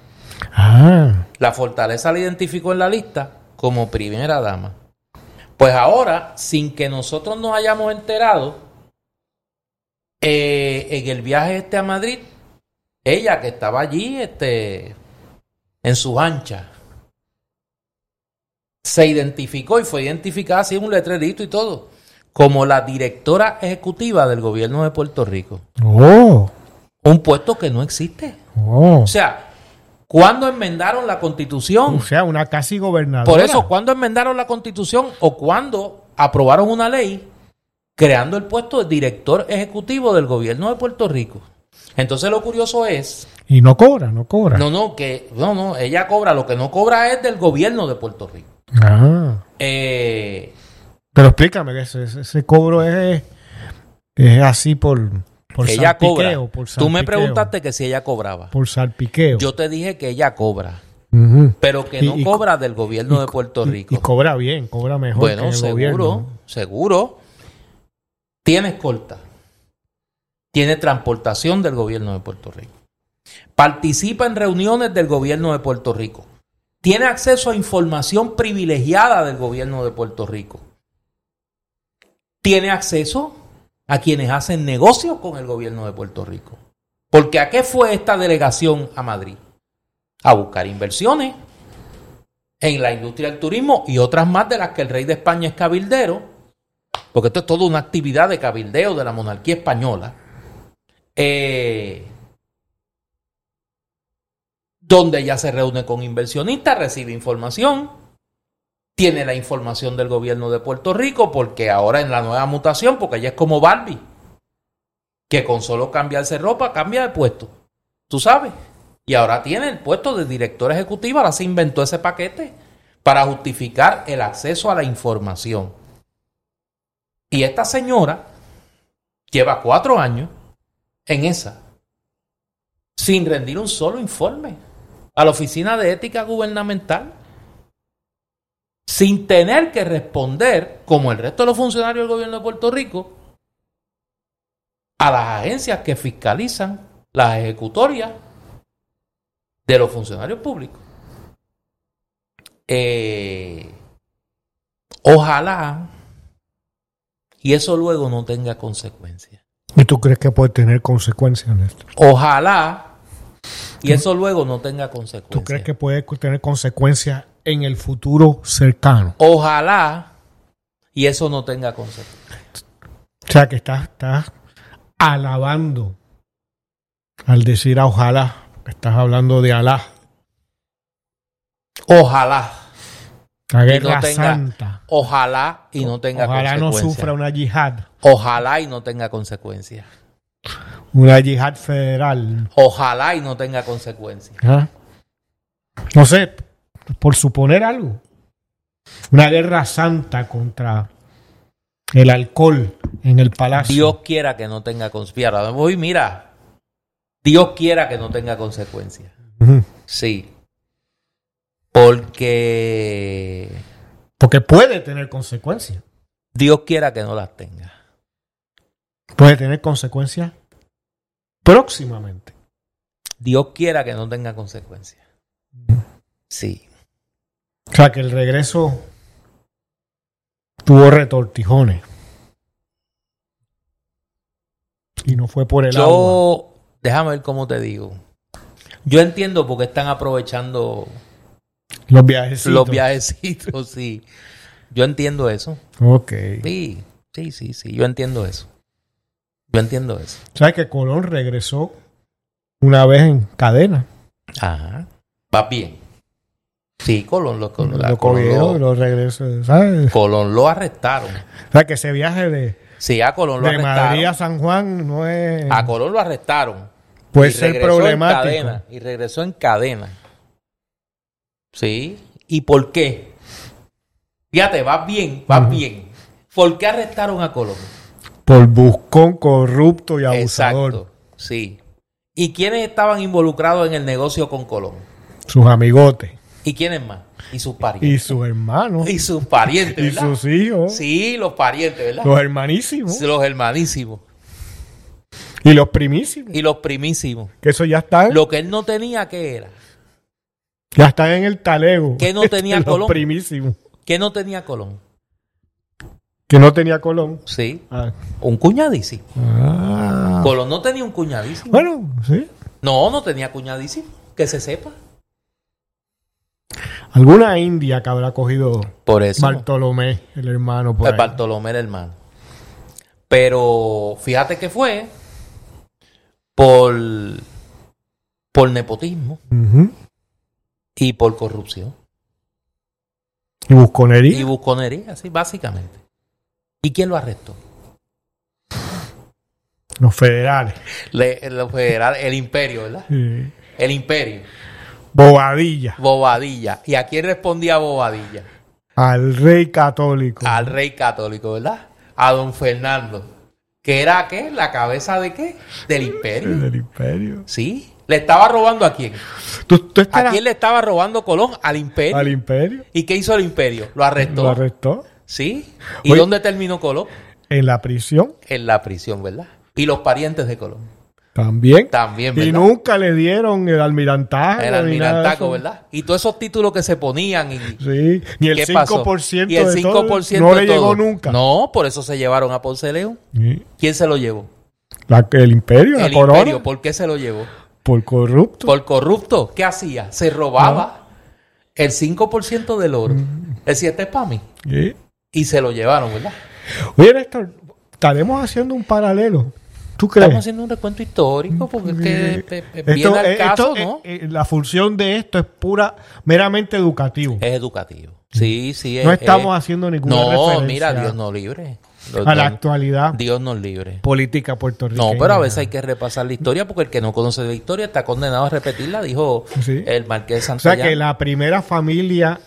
Ah, 0.53 1.27
La 1.39 1.53
fortaleza 1.53 2.13
la 2.13 2.19
identificó 2.19 2.73
en 2.73 2.79
la 2.81 2.89
lista 2.89 3.31
como 3.57 3.91
primera 3.91 4.41
dama. 4.41 4.75
Pues 5.57 5.75
ahora, 5.75 6.35
sin 6.37 6.75
que 6.75 6.89
nosotros 6.89 7.39
nos 7.39 7.55
hayamos 7.55 7.93
enterado, 7.93 8.57
eh, 10.21 10.87
en 10.91 11.09
el 11.09 11.23
viaje 11.23 11.57
este 11.59 11.77
a 11.77 11.83
Madrid, 11.83 12.19
ella 13.05 13.41
que 13.41 13.49
estaba 13.49 13.81
allí 13.81 14.21
este, 14.21 14.95
en 15.83 15.97
sus 15.97 16.19
anchas, 16.19 16.65
se 18.85 19.07
identificó 19.07 19.79
y 19.81 19.85
fue 19.85 20.03
identificada 20.05 20.61
así 20.61 20.77
en 20.77 20.85
un 20.85 20.91
letrerito 20.91 21.43
y 21.43 21.49
todo, 21.49 21.89
como 22.33 22.65
la 22.65 22.83
directora 22.83 23.59
ejecutiva 23.61 24.27
del 24.29 24.41
gobierno 24.41 24.85
de 24.85 24.91
Puerto 24.93 25.25
Rico. 25.25 25.61
Oh, 25.85 26.51
Un 27.03 27.19
puesto 27.23 27.57
que 27.59 27.71
no 27.71 27.83
existe. 27.83 28.37
oh. 28.57 29.01
O 29.03 29.07
sea, 29.07 29.48
¿cuándo 30.09 30.49
enmendaron 30.49 31.07
la 31.07 31.21
constitución? 31.21 31.95
O 31.97 32.01
sea, 32.01 32.25
una 32.25 32.47
casi 32.47 32.79
gobernadora. 32.79 33.31
Por 33.31 33.41
eso, 33.41 33.69
¿cuándo 33.69 33.93
enmendaron 33.93 34.37
la 34.37 34.47
constitución 34.49 35.07
o 35.21 35.37
cuándo 35.37 36.07
aprobaron 36.17 36.69
una 36.71 36.89
ley 36.89 37.29
creando 37.95 38.37
el 38.37 38.45
puesto 38.45 38.83
de 38.83 38.89
director 38.89 39.47
ejecutivo 39.49 40.13
del 40.15 40.27
gobierno 40.27 40.71
de 40.71 40.77
Puerto 40.77 41.07
Rico? 41.09 41.41
Entonces 41.97 42.31
lo 42.31 42.43
curioso 42.43 42.87
es, 42.87 43.29
Y 43.49 43.61
no 43.61 43.77
cobra, 43.77 44.11
no 44.11 44.25
cobra. 44.25 44.57
no, 44.59 44.71
no, 44.71 44.95
que, 44.97 45.29
no, 45.37 45.55
no, 45.55 45.77
ella 45.77 46.07
cobra, 46.07 46.33
lo 46.35 46.47
que 46.47 46.57
no 46.57 46.71
cobra 46.71 47.13
es 47.13 47.23
del 47.23 47.37
gobierno 47.37 47.87
de 47.87 47.95
Puerto 47.97 48.29
Rico. 48.33 48.49
Ah. 48.81 49.35
Eh, 49.59 50.55
Pero 51.13 51.29
explícame 51.29 51.73
que 51.73 51.81
ese, 51.81 52.05
ese- 52.05 52.21
ese 52.21 52.45
cobro 52.47 52.83
es, 52.85 53.23
es 54.15 54.43
así 54.43 54.75
por, 54.75 55.11
por 55.59 55.71
ella 55.71 55.99
cobra. 55.99 56.39
Por 56.51 56.69
Tú 56.69 56.89
me 56.89 57.03
preguntaste 57.05 57.61
que 57.61 57.73
si 57.73 57.85
ella 57.85 58.05
cobraba. 58.05 58.51
Por 58.51 58.69
salpiqueo. 58.69 59.39
Yo 59.39 59.55
te 59.55 59.69
dije 59.69 59.97
que 59.99 60.09
ella 60.11 60.35
cobra, 60.35 60.81
pero 61.61 61.85
que 61.89 62.01
no 62.03 62.17
y- 62.17 62.25
cobra 62.25 62.57
del 62.57 62.75
gobierno 62.75 63.17
y- 63.17 63.21
de 63.21 63.27
Puerto 63.27 63.65
Rico. 63.65 63.95
Y, 63.95 63.99
cobra 63.99 64.37
bien, 64.37 64.69
cobra 64.69 64.99
mejor 64.99 65.27
que 65.27 65.33
en 65.33 65.39
Bueno, 65.39 65.49
el 65.51 65.55
seguro, 65.57 65.73
gobierno. 65.73 66.27
seguro. 66.47 67.19
Tiene 68.45 68.69
escolta. 68.69 69.19
Tiene 70.53 70.77
transportación 70.77 71.61
del 71.63 71.75
gobierno 71.75 72.13
de 72.15 72.21
Puerto 72.21 72.51
Rico. 72.51 72.73
Participa 73.55 74.27
en 74.27 74.37
reuniones 74.37 74.95
del 74.95 75.07
gobierno 75.07 75.53
de 75.53 75.59
Puerto 75.59 75.93
Rico. 75.93 76.25
Tiene 76.81 77.07
acceso 77.07 77.51
a 77.51 77.57
información 77.57 78.37
privilegiada 78.37 79.25
del 79.25 79.37
gobierno 79.37 79.85
de 79.85 79.91
Puerto 79.91 80.25
Rico. 80.25 80.61
Tiene 82.41 82.71
acceso 82.71 83.35
a 83.89 83.99
quienes 84.01 84.31
hacen 84.31 84.65
negocios 84.65 85.19
con 85.19 85.39
el 85.39 85.47
gobierno 85.47 85.87
de 85.87 85.93
Puerto 85.93 86.25
Rico. 86.25 86.59
Porque 87.11 87.41
¿a 87.41 87.49
qué 87.49 87.63
fue 87.63 87.95
esta 87.95 88.17
delegación 88.19 88.91
a 88.95 89.03
Madrid? 89.03 89.37
A 90.23 90.35
buscar 90.35 90.67
inversiones 90.67 91.35
en 92.61 92.83
la 92.83 92.93
industria 92.93 93.31
del 93.31 93.41
turismo 93.41 93.85
y 93.87 93.99
otras 93.99 94.27
más 94.29 94.49
de 94.49 94.59
las 94.59 94.71
que 94.71 94.83
el 94.83 94.91
rey 94.91 95.05
de 95.05 95.15
España 95.15 95.49
es 95.49 95.55
cabildero, 95.55 96.23
porque 97.13 97.29
esto 97.29 97.41
es 97.41 97.47
toda 97.47 97.65
una 97.65 97.79
actividad 97.79 98.29
de 98.29 98.39
cabildeo 98.39 98.95
de 98.95 99.05
la 99.05 99.13
monarquía 99.13 99.55
española, 99.55 100.15
eh, 101.17 102.07
donde 104.81 105.21
ella 105.21 105.39
se 105.39 105.51
reúne 105.51 105.87
con 105.87 106.03
inversionistas, 106.03 106.79
recibe 106.79 107.13
información, 107.13 107.91
tiene 108.99 109.25
la 109.25 109.33
información 109.33 109.97
del 109.97 110.09
gobierno 110.09 110.51
de 110.51 110.59
Puerto 110.59 110.93
Rico, 110.93 111.31
porque 111.31 111.71
ahora 111.71 112.01
en 112.01 112.11
la 112.11 112.21
nueva 112.21 112.45
mutación, 112.47 112.99
porque 112.99 113.19
ella 113.19 113.29
es 113.29 113.35
como 113.37 113.61
Barbie, 113.61 114.01
que 115.29 115.45
con 115.45 115.63
solo 115.63 115.93
cambiarse 115.93 116.37
ropa 116.37 116.73
cambia 116.73 117.03
de 117.03 117.11
puesto, 117.11 117.49
tú 118.09 118.19
sabes. 118.19 118.53
Y 119.07 119.15
ahora 119.15 119.41
tiene 119.45 119.69
el 119.69 119.79
puesto 119.79 120.17
de 120.17 120.25
director 120.25 120.73
ejecutivo, 120.73 121.21
ahora 121.21 121.31
se 121.31 121.45
inventó 121.45 121.81
ese 121.81 122.01
paquete 122.01 122.53
para 123.05 123.25
justificar 123.25 124.03
el 124.09 124.21
acceso 124.21 124.69
a 124.69 124.75
la 124.75 124.83
información. 124.83 125.73
Y 127.31 127.45
esta 127.45 127.65
señora 127.65 128.27
lleva 129.31 129.63
cuatro 129.63 130.01
años 130.01 130.29
en 131.07 131.25
esa, 131.25 131.63
sin 132.97 133.27
rendir 133.27 133.61
un 133.61 133.69
solo 133.69 134.01
informe 134.01 134.57
a 135.15 135.25
la 135.25 135.31
Oficina 135.31 135.77
de 135.77 135.93
Ética 135.93 136.25
Gubernamental, 136.25 137.13
sin 138.89 139.27
tener 139.27 139.71
que 139.71 139.85
responder, 139.85 140.81
como 140.87 141.13
el 141.13 141.19
resto 141.19 141.43
de 141.43 141.49
los 141.49 141.57
funcionarios 141.59 142.05
del 142.05 142.09
gobierno 142.09 142.39
de 142.39 142.43
Puerto 142.43 142.71
Rico, 142.71 143.13
a 144.99 145.11
las 145.11 145.41
agencias 145.41 145.81
que 145.81 145.95
fiscalizan 145.95 146.89
las 147.13 147.37
ejecutorias 147.37 148.13
de 149.67 149.79
los 149.79 149.91
funcionarios 149.91 150.39
públicos. 150.39 150.81
Eh, 152.67 153.71
ojalá 155.03 155.91
y 157.43 157.53
eso 157.53 157.77
luego 157.77 158.09
no 158.09 158.25
tenga 158.25 158.57
consecuencias. 158.57 159.43
¿Y 159.77 159.85
tú 159.85 160.01
crees 160.01 160.19
que 160.19 160.31
puede 160.31 160.49
tener 160.49 160.81
consecuencias, 160.81 161.55
Néstor? 161.55 161.91
Ojalá 161.97 162.95
y 163.83 163.93
eso 163.93 164.15
luego 164.15 164.47
no 164.47 164.63
tenga 164.63 164.91
consecuencias. 164.91 165.31
¿Tú 165.31 165.45
crees 165.45 165.63
que 165.63 165.75
puede 165.75 166.03
tener 166.19 166.41
consecuencias 166.41 167.27
en 167.51 167.63
el 167.65 167.77
futuro 167.77 168.41
cercano? 168.45 169.15
Ojalá 169.19 170.13
y 170.93 171.07
eso 171.07 171.29
no 171.29 171.45
tenga 171.45 171.75
consecuencias. 171.75 172.65
O 173.29 173.33
sea, 173.33 173.49
que 173.49 173.57
estás, 173.57 173.83
estás 173.85 174.33
alabando 174.99 175.97
al 177.27 177.45
decir 177.45 177.79
a 177.81 177.87
ojalá. 177.87 178.35
Estás 178.67 178.95
hablando 178.97 179.41
de 179.41 179.53
Alá, 179.55 179.83
Ojalá, 181.87 182.53
la 183.53 183.65
Y 183.65 183.67
guerra 183.69 183.95
no 183.95 184.01
tenga- 184.03 184.15
santa. 184.35 184.83
ojalá 184.89 185.69
y 185.73 185.85
no 185.87 186.01
tenga 186.01 186.25
Ojalá 186.27 186.57
no 186.57 186.67
consecuencias. 186.67 186.95
sufra 186.97 187.13
una 187.15 187.31
yihad, 187.31 187.81
Ojalá 188.03 188.61
y 188.61 188.67
no 188.67 188.83
tenga 188.83 189.09
consecuencias. 189.09 189.87
una 190.93 191.19
yihad 191.21 191.55
federal. 191.55 192.51
Ojalá 192.57 193.15
y 193.15 193.21
no 193.23 193.37
tenga 193.39 193.63
consecuencias. 193.63 194.37
¿Ah? 194.45 194.69
No 195.95 196.05
sé, 196.05 196.35
por 196.99 197.15
suponer 197.15 197.63
algo. 197.65 198.01
Una 199.11 199.29
guerra 199.29 199.65
santa 199.65 200.29
contra 200.29 200.91
el 201.93 202.11
alcohol 202.11 202.77
en 203.03 203.19
el 203.19 203.31
palacio. 203.31 203.75
Dios 203.75 203.99
quiera 204.05 204.37
que 204.37 204.49
no 204.49 204.63
tenga 204.63 204.91
consecuencias. 204.91 205.35
Ahora 205.35 205.51
voy, 205.51 205.77
mira, 205.77 206.35
Dios 207.23 207.53
quiera 207.57 207.89
que 207.89 207.99
no 207.99 208.11
tenga 208.11 208.37
consecuencias. 208.37 209.13
Sí. 209.87 210.31
Porque 211.73 213.51
Porque 214.19 214.41
puede 214.41 214.81
tener 214.81 215.09
consecuencias. 215.09 215.83
Dios 216.33 216.61
quiera 216.67 216.93
que 216.93 217.03
no 217.03 217.15
las 217.15 217.37
tenga. 217.37 217.73
Puede 219.17 219.37
tener 219.37 219.61
consecuencias 219.61 220.33
próximamente. 221.43 222.35
Dios 223.19 223.49
quiera 223.55 223.85
que 223.85 223.95
no 223.95 224.09
tenga 224.09 224.35
consecuencias. 224.35 225.07
Sí. 226.29 226.69
O 227.71 227.75
sea, 227.75 227.93
que 227.93 228.01
el 228.01 228.11
regreso 228.11 228.81
tuvo 230.65 230.91
retortijones. 230.91 231.83
Y 235.05 235.17
no 235.17 235.29
fue 235.29 235.47
por 235.47 235.65
el 235.65 235.77
agua. 235.77 235.87
Yo, 235.89 236.55
déjame 236.83 237.11
ver 237.11 237.23
cómo 237.23 237.47
te 237.47 237.61
digo. 237.61 237.95
Yo 238.85 239.01
entiendo 239.01 239.47
por 239.47 239.59
qué 239.59 239.65
están 239.65 239.87
aprovechando 239.87 240.89
Los 241.89 242.05
viajes. 242.05 242.47
los 242.47 242.69
viajecitos, 242.69 243.69
sí. 243.71 244.03
Yo 244.71 244.85
entiendo 244.85 245.31
eso. 245.31 245.59
Ok. 245.81 246.13
Sí, 246.43 246.83
sí, 247.15 247.33
sí, 247.33 247.55
sí. 247.55 247.73
Yo 247.73 247.85
entiendo 247.85 248.27
eso. 248.27 248.49
Yo 249.51 249.61
entiendo 249.61 249.99
eso. 249.99 250.19
¿Sabes 250.35 250.55
que 250.55 250.69
Colón 250.69 251.05
regresó 251.05 251.73
una 252.61 252.85
vez 252.85 253.03
en 253.03 253.21
cadena? 253.37 253.87
Ajá. 254.41 254.87
Va 255.35 255.49
bien. 255.49 255.78
Sí, 256.81 257.03
Colón 257.05 257.41
lo, 257.41 257.53
Colón, 257.53 257.79
lo 257.83 257.97
cogieron, 257.99 258.39
lo- 258.39 258.59
lo 258.59 258.75
regresó. 258.75 259.43
¿Sabes? 259.45 259.91
Colón 259.91 260.35
lo 260.35 260.49
arrestaron. 260.49 261.11
O 261.11 261.53
sea, 261.53 261.65
que 261.67 261.75
ese 261.75 261.93
viaje 261.93 262.31
de, 262.31 262.57
Sí, 262.79 263.01
a 263.03 263.13
Colón 263.15 263.43
lo 263.43 263.49
de 263.51 263.59
Madrid 263.59 264.05
a. 264.05 264.15
San 264.15 264.39
Juan 264.39 264.87
no 264.87 265.07
es. 265.07 265.47
A 265.51 265.65
Colón 265.67 265.93
lo 265.93 265.99
arrestaron. 265.99 266.71
puede 267.11 267.31
Y 267.31 267.33
ser 267.35 267.61
problemático. 267.61 268.23
cadena, 268.23 268.63
y 268.71 268.79
regresó 268.79 269.23
en 269.23 269.33
cadena. 269.33 269.89
Sí. 271.53 271.99
¿Y 272.29 272.43
por 272.43 272.71
qué? 272.73 273.13
Fíjate, 274.31 274.63
vas 274.63 274.87
bien, 274.87 275.25
vas 275.27 275.49
bien. 275.51 275.89
¿Por 276.35 276.57
qué 276.59 276.67
arrestaron 276.69 277.21
a 277.23 277.33
Colón? 277.33 277.57
Por 278.25 278.47
buscón, 278.47 279.15
corrupto 279.17 279.99
y 279.99 280.05
abusador. 280.05 280.73
Exacto. 280.75 280.91
Sí. 281.17 281.59
¿Y 282.15 282.33
quiénes 282.33 282.69
estaban 282.69 283.01
involucrados 283.01 283.67
en 283.67 283.75
el 283.75 283.85
negocio 283.85 284.29
con 284.29 284.45
Colón? 284.45 284.75
Sus 285.27 285.47
amigotes. 285.47 286.13
¿Y 286.49 286.55
quiénes 286.55 286.85
más? 286.87 287.01
Y 287.33 287.39
sus 287.39 287.57
Y 287.57 287.59
parientes. 287.59 288.03
sus 288.05 288.27
hermanos. 288.27 288.89
Y, 288.89 288.99
sus 288.99 289.27
parientes, 289.27 289.85
Y 289.85 289.95
sus 289.97 290.25
hijos. 290.25 290.75
Sí, 290.75 291.17
los 291.19 291.35
parientes, 291.35 291.85
¿verdad? 291.85 292.05
Los 292.05 292.19
hermanísimos. 292.19 293.01
Los 293.03 293.23
hermanísimos. 293.23 294.01
Y 295.45 295.53
los 295.53 295.69
primísimos. 295.69 296.35
Y 296.35 296.41
los 296.41 296.57
primísimos. 296.59 297.31
Que 297.43 297.51
eso 297.51 297.65
ya 297.67 297.79
está. 297.79 298.09
Lo 298.09 298.29
que 298.29 298.39
él 298.39 298.49
no 298.49 298.63
tenía, 298.63 299.09
¿qué 299.09 299.37
era? 299.37 299.49
Ya 300.75 300.87
está 300.87 301.15
en 301.17 301.25
el 301.25 301.39
talego. 301.39 301.97
¿Qué 301.99 302.13
no 302.15 302.23
tenía 302.31 302.57
los 302.57 302.65
Colón? 302.65 302.89
primísimos. 302.89 303.55
¿Qué 303.85 303.99
no 303.99 304.11
tenía 304.13 304.45
Colón? 304.47 304.79
Que 306.27 306.39
no 306.39 306.53
tenía 306.55 306.81
Colón. 306.81 307.21
Sí, 307.27 307.63
Ah. 307.71 307.93
un 308.23 308.37
cuñadísimo. 308.39 309.05
Ah. 309.17 310.21
Colón 310.23 310.49
no 310.49 310.61
tenía 310.63 310.83
un 310.85 310.93
cuñadísimo. 310.93 311.51
Bueno, 311.51 311.91
sí. 312.07 312.27
No, 312.63 312.91
no 312.91 313.03
tenía 313.03 313.31
cuñadísimo. 313.33 313.87
Que 314.17 314.27
se 314.27 314.41
sepa. 314.41 314.71
Alguna 316.93 317.39
india 317.39 317.83
que 317.83 317.91
habrá 317.91 318.13
cogido 318.13 318.61
Por 318.85 319.03
eso. 319.03 319.27
Bartolomé, 319.27 320.01
el 320.17 320.29
hermano. 320.29 320.77
Por 320.77 320.89
el 320.89 320.95
ahí. 320.95 320.99
Bartolomé 320.99 321.51
era 321.51 321.59
hermano. 321.61 321.93
Pero 323.09 323.97
fíjate 324.01 324.37
que 324.39 324.49
fue 324.51 324.87
por, 326.35 326.75
por 328.33 328.51
nepotismo 328.51 329.19
y 330.77 330.93
por 330.95 331.17
corrupción. 331.17 331.75
Y 333.49 333.55
busconería. 333.55 334.19
Y 334.19 334.23
busconería, 334.25 334.95
sí, 334.97 335.09
básicamente. 335.09 335.79
¿Y 336.63 336.73
quién 336.73 336.89
lo 336.91 336.97
arrestó? 336.97 337.35
Los 339.81 339.95
federales. 339.95 340.55
Le- 340.93 341.31
los 341.31 341.51
federales, 341.51 342.03
el 342.05 342.15
imperio, 342.15 342.65
¿verdad? 342.65 342.85
Sí. 342.89 343.33
El 343.57 343.71
imperio. 343.71 344.23
Bobadilla. 344.99 345.77
Bobadilla. 345.79 346.61
¿Y 346.67 346.75
a 346.75 346.85
quién 346.87 347.05
respondía 347.05 347.59
Bobadilla? 347.59 348.25
Al 348.75 349.17
rey 349.17 349.51
católico. 349.53 350.27
Al 350.27 350.47
rey 350.47 350.73
católico, 350.73 351.35
¿verdad? 351.35 351.69
A 351.95 352.11
don 352.13 352.35
Fernando. 352.35 353.05
¿Que 353.63 353.81
era 353.83 354.09
qué? 354.09 354.33
¿La 354.33 354.51
cabeza 354.51 354.99
de 355.01 355.15
qué? 355.15 355.37
Del 355.69 355.83
imperio. 355.85 356.37
Del 356.39 356.57
imperio. 356.57 357.23
Sí. 357.27 357.73
¿Le 357.87 357.97
estaba 357.97 358.27
robando 358.27 358.65
a 358.65 358.75
quién? 358.75 358.93
¿Tú, 359.47 359.59
tú 359.71 359.87
¿A 359.93 360.11
quién 360.11 360.25
le 360.25 360.31
estaba 360.31 360.61
robando 360.61 361.05
Colón? 361.05 361.31
Al 361.43 361.57
imperio. 361.57 361.97
Al 361.97 362.09
imperio. 362.09 362.65
¿Y 362.73 362.83
qué 362.83 362.97
hizo 362.97 363.15
el 363.15 363.23
imperio? 363.25 363.69
Lo 363.77 363.85
arrestó. 363.85 364.25
Lo 364.25 364.31
arrestó 364.31 364.85
¿Sí? 365.07 365.55
¿Y 365.85 365.93
Oye. 365.93 366.01
dónde 366.01 366.19
terminó 366.21 366.59
Colón? 366.59 366.87
en 367.31 367.47
la 367.47 367.61
prisión 367.61 368.15
En 368.27 368.47
la 368.47 368.63
prisión, 368.63 369.03
¿verdad? 369.03 369.29
Y 369.55 369.65
los 369.67 369.79
parientes 369.81 370.27
de 370.27 370.37
Colón. 370.39 370.78
También. 371.25 371.69
También, 371.69 372.19
y 372.19 372.33
nunca 372.33 372.79
le 372.79 372.95
dieron 372.95 373.49
el 373.49 373.61
almirantaje. 373.61 374.49
El 374.49 374.55
almirantaco. 374.55 375.31
¿verdad? 375.31 375.63
Y 375.71 375.83
todos 375.83 376.01
esos 376.01 376.19
títulos 376.19 376.53
que 376.53 376.63
se 376.63 376.77
ponían 376.77 377.33
y... 377.33 377.39
Sí, 377.39 378.03
ni 378.19 378.29
el 378.29 378.37
¿Qué 378.37 378.47
5% 378.47 378.55
pasó? 378.55 378.83
Y 379.29 379.37
el 379.37 379.55
de 379.55 379.63
todo, 379.63 379.87
5% 379.89 380.19
no 380.21 380.35
le 380.35 380.47
todo. 380.47 380.55
llegó 380.55 380.77
nunca. 380.77 381.13
No, 381.13 381.51
por 381.53 381.67
eso 381.67 381.83
se 381.83 381.99
llevaron 381.99 382.33
a 382.33 382.41
Ponce 382.43 382.73
León. 382.73 382.99
Sí. 383.15 383.43
¿Quién 383.59 383.75
se 383.75 383.87
lo 383.87 383.97
llevó? 383.97 384.27
La- 384.87 385.07
el 385.13 385.33
imperio, 385.33 385.79
la 385.79 385.87
el 385.87 385.93
corona, 385.93 386.19
imperio. 386.19 386.43
¿Por 386.43 386.61
qué 386.61 386.73
se 386.73 386.87
lo 386.87 386.97
llevó? 386.97 387.25
por 387.63 387.85
corrupto. 387.85 388.47
Por 388.47 388.65
corrupto. 388.65 389.31
¿Qué 389.35 389.45
hacía? 389.45 389.93
Se 389.93 390.09
robaba 390.09 390.87
el 391.55 391.71
5% 391.71 392.57
del 392.57 392.75
oro. 392.75 392.95
Decía, 393.45 393.71
este 393.71 393.83
es 393.83 393.89
para 393.89 394.07
mí. 394.07 394.21
Sí. 394.49 394.75
Y 395.13 395.25
se 395.27 395.43
lo 395.43 395.53
llevaron, 395.53 395.93
¿verdad? 395.93 396.13
Oye, 396.77 396.95
Néstor, 396.95 397.31
estaremos 397.73 398.25
haciendo 398.25 398.55
un 398.55 398.65
paralelo. 398.65 399.33
¿Tú 399.79 399.89
crees? 399.89 400.07
Estamos 400.07 400.21
haciendo 400.23 400.43
un 400.43 400.51
recuento 400.51 400.83
histórico 400.83 401.49
porque 401.49 401.71
es 401.71 401.77
que 401.79 402.15
eh, 402.15 402.25
eh, 402.31 402.45
Esto- 402.55 402.75
viene 402.75 402.99
al 402.99 403.07
eh, 403.07 403.17
caso, 403.17 403.55
esto, 403.57 403.65
¿no? 403.65 403.81
eh, 403.85 404.01
eh, 404.03 404.09
la 404.11 404.25
función 404.27 404.77
de 404.77 404.97
esto 404.97 405.19
es 405.21 405.25
pura, 405.25 405.77
meramente 406.05 406.57
educativo. 406.57 407.17
Es 407.21 407.33
educativo. 407.35 407.93
Sí, 408.11 408.53
sí. 408.55 408.81
no 408.85 408.93
es- 408.93 409.01
estamos 409.01 409.35
es- 409.35 409.39
haciendo 409.45 409.71
ninguna 409.71 409.95
No, 409.95 410.11
referencia 410.11 410.47
mira, 410.73 410.75
Dios 410.81 410.95
nos 410.95 411.13
libre. 411.13 411.59
A 412.05 412.15
la 412.15 412.27
actualidad 412.27 412.93
Dios 412.95 413.19
nos 413.21 413.41
libre. 413.41 413.79
política 413.83 414.37
puertorriqueña. 414.37 414.93
No, 414.93 414.99
pero 414.99 415.15
a 415.15 415.19
veces 415.19 415.39
hay 415.39 415.47
que 415.47 415.63
repasar 415.63 416.05
la 416.07 416.13
historia 416.13 416.47
porque 416.47 416.63
el 416.65 416.71
que 416.71 416.81
no 416.83 416.93
conoce 416.93 417.23
la 417.25 417.33
historia 417.33 417.65
está 417.67 417.85
condenado 417.85 418.25
a 418.27 418.29
repetirla, 418.31 418.83
dijo 418.83 419.25
Sí. 419.41 419.63
el 419.67 419.87
marqués 419.87 420.27
de 420.27 420.33
O 420.35 420.39
sea 420.39 420.57
que 420.57 420.75
la 420.77 420.99
primera 420.99 421.41
familia 421.41 422.21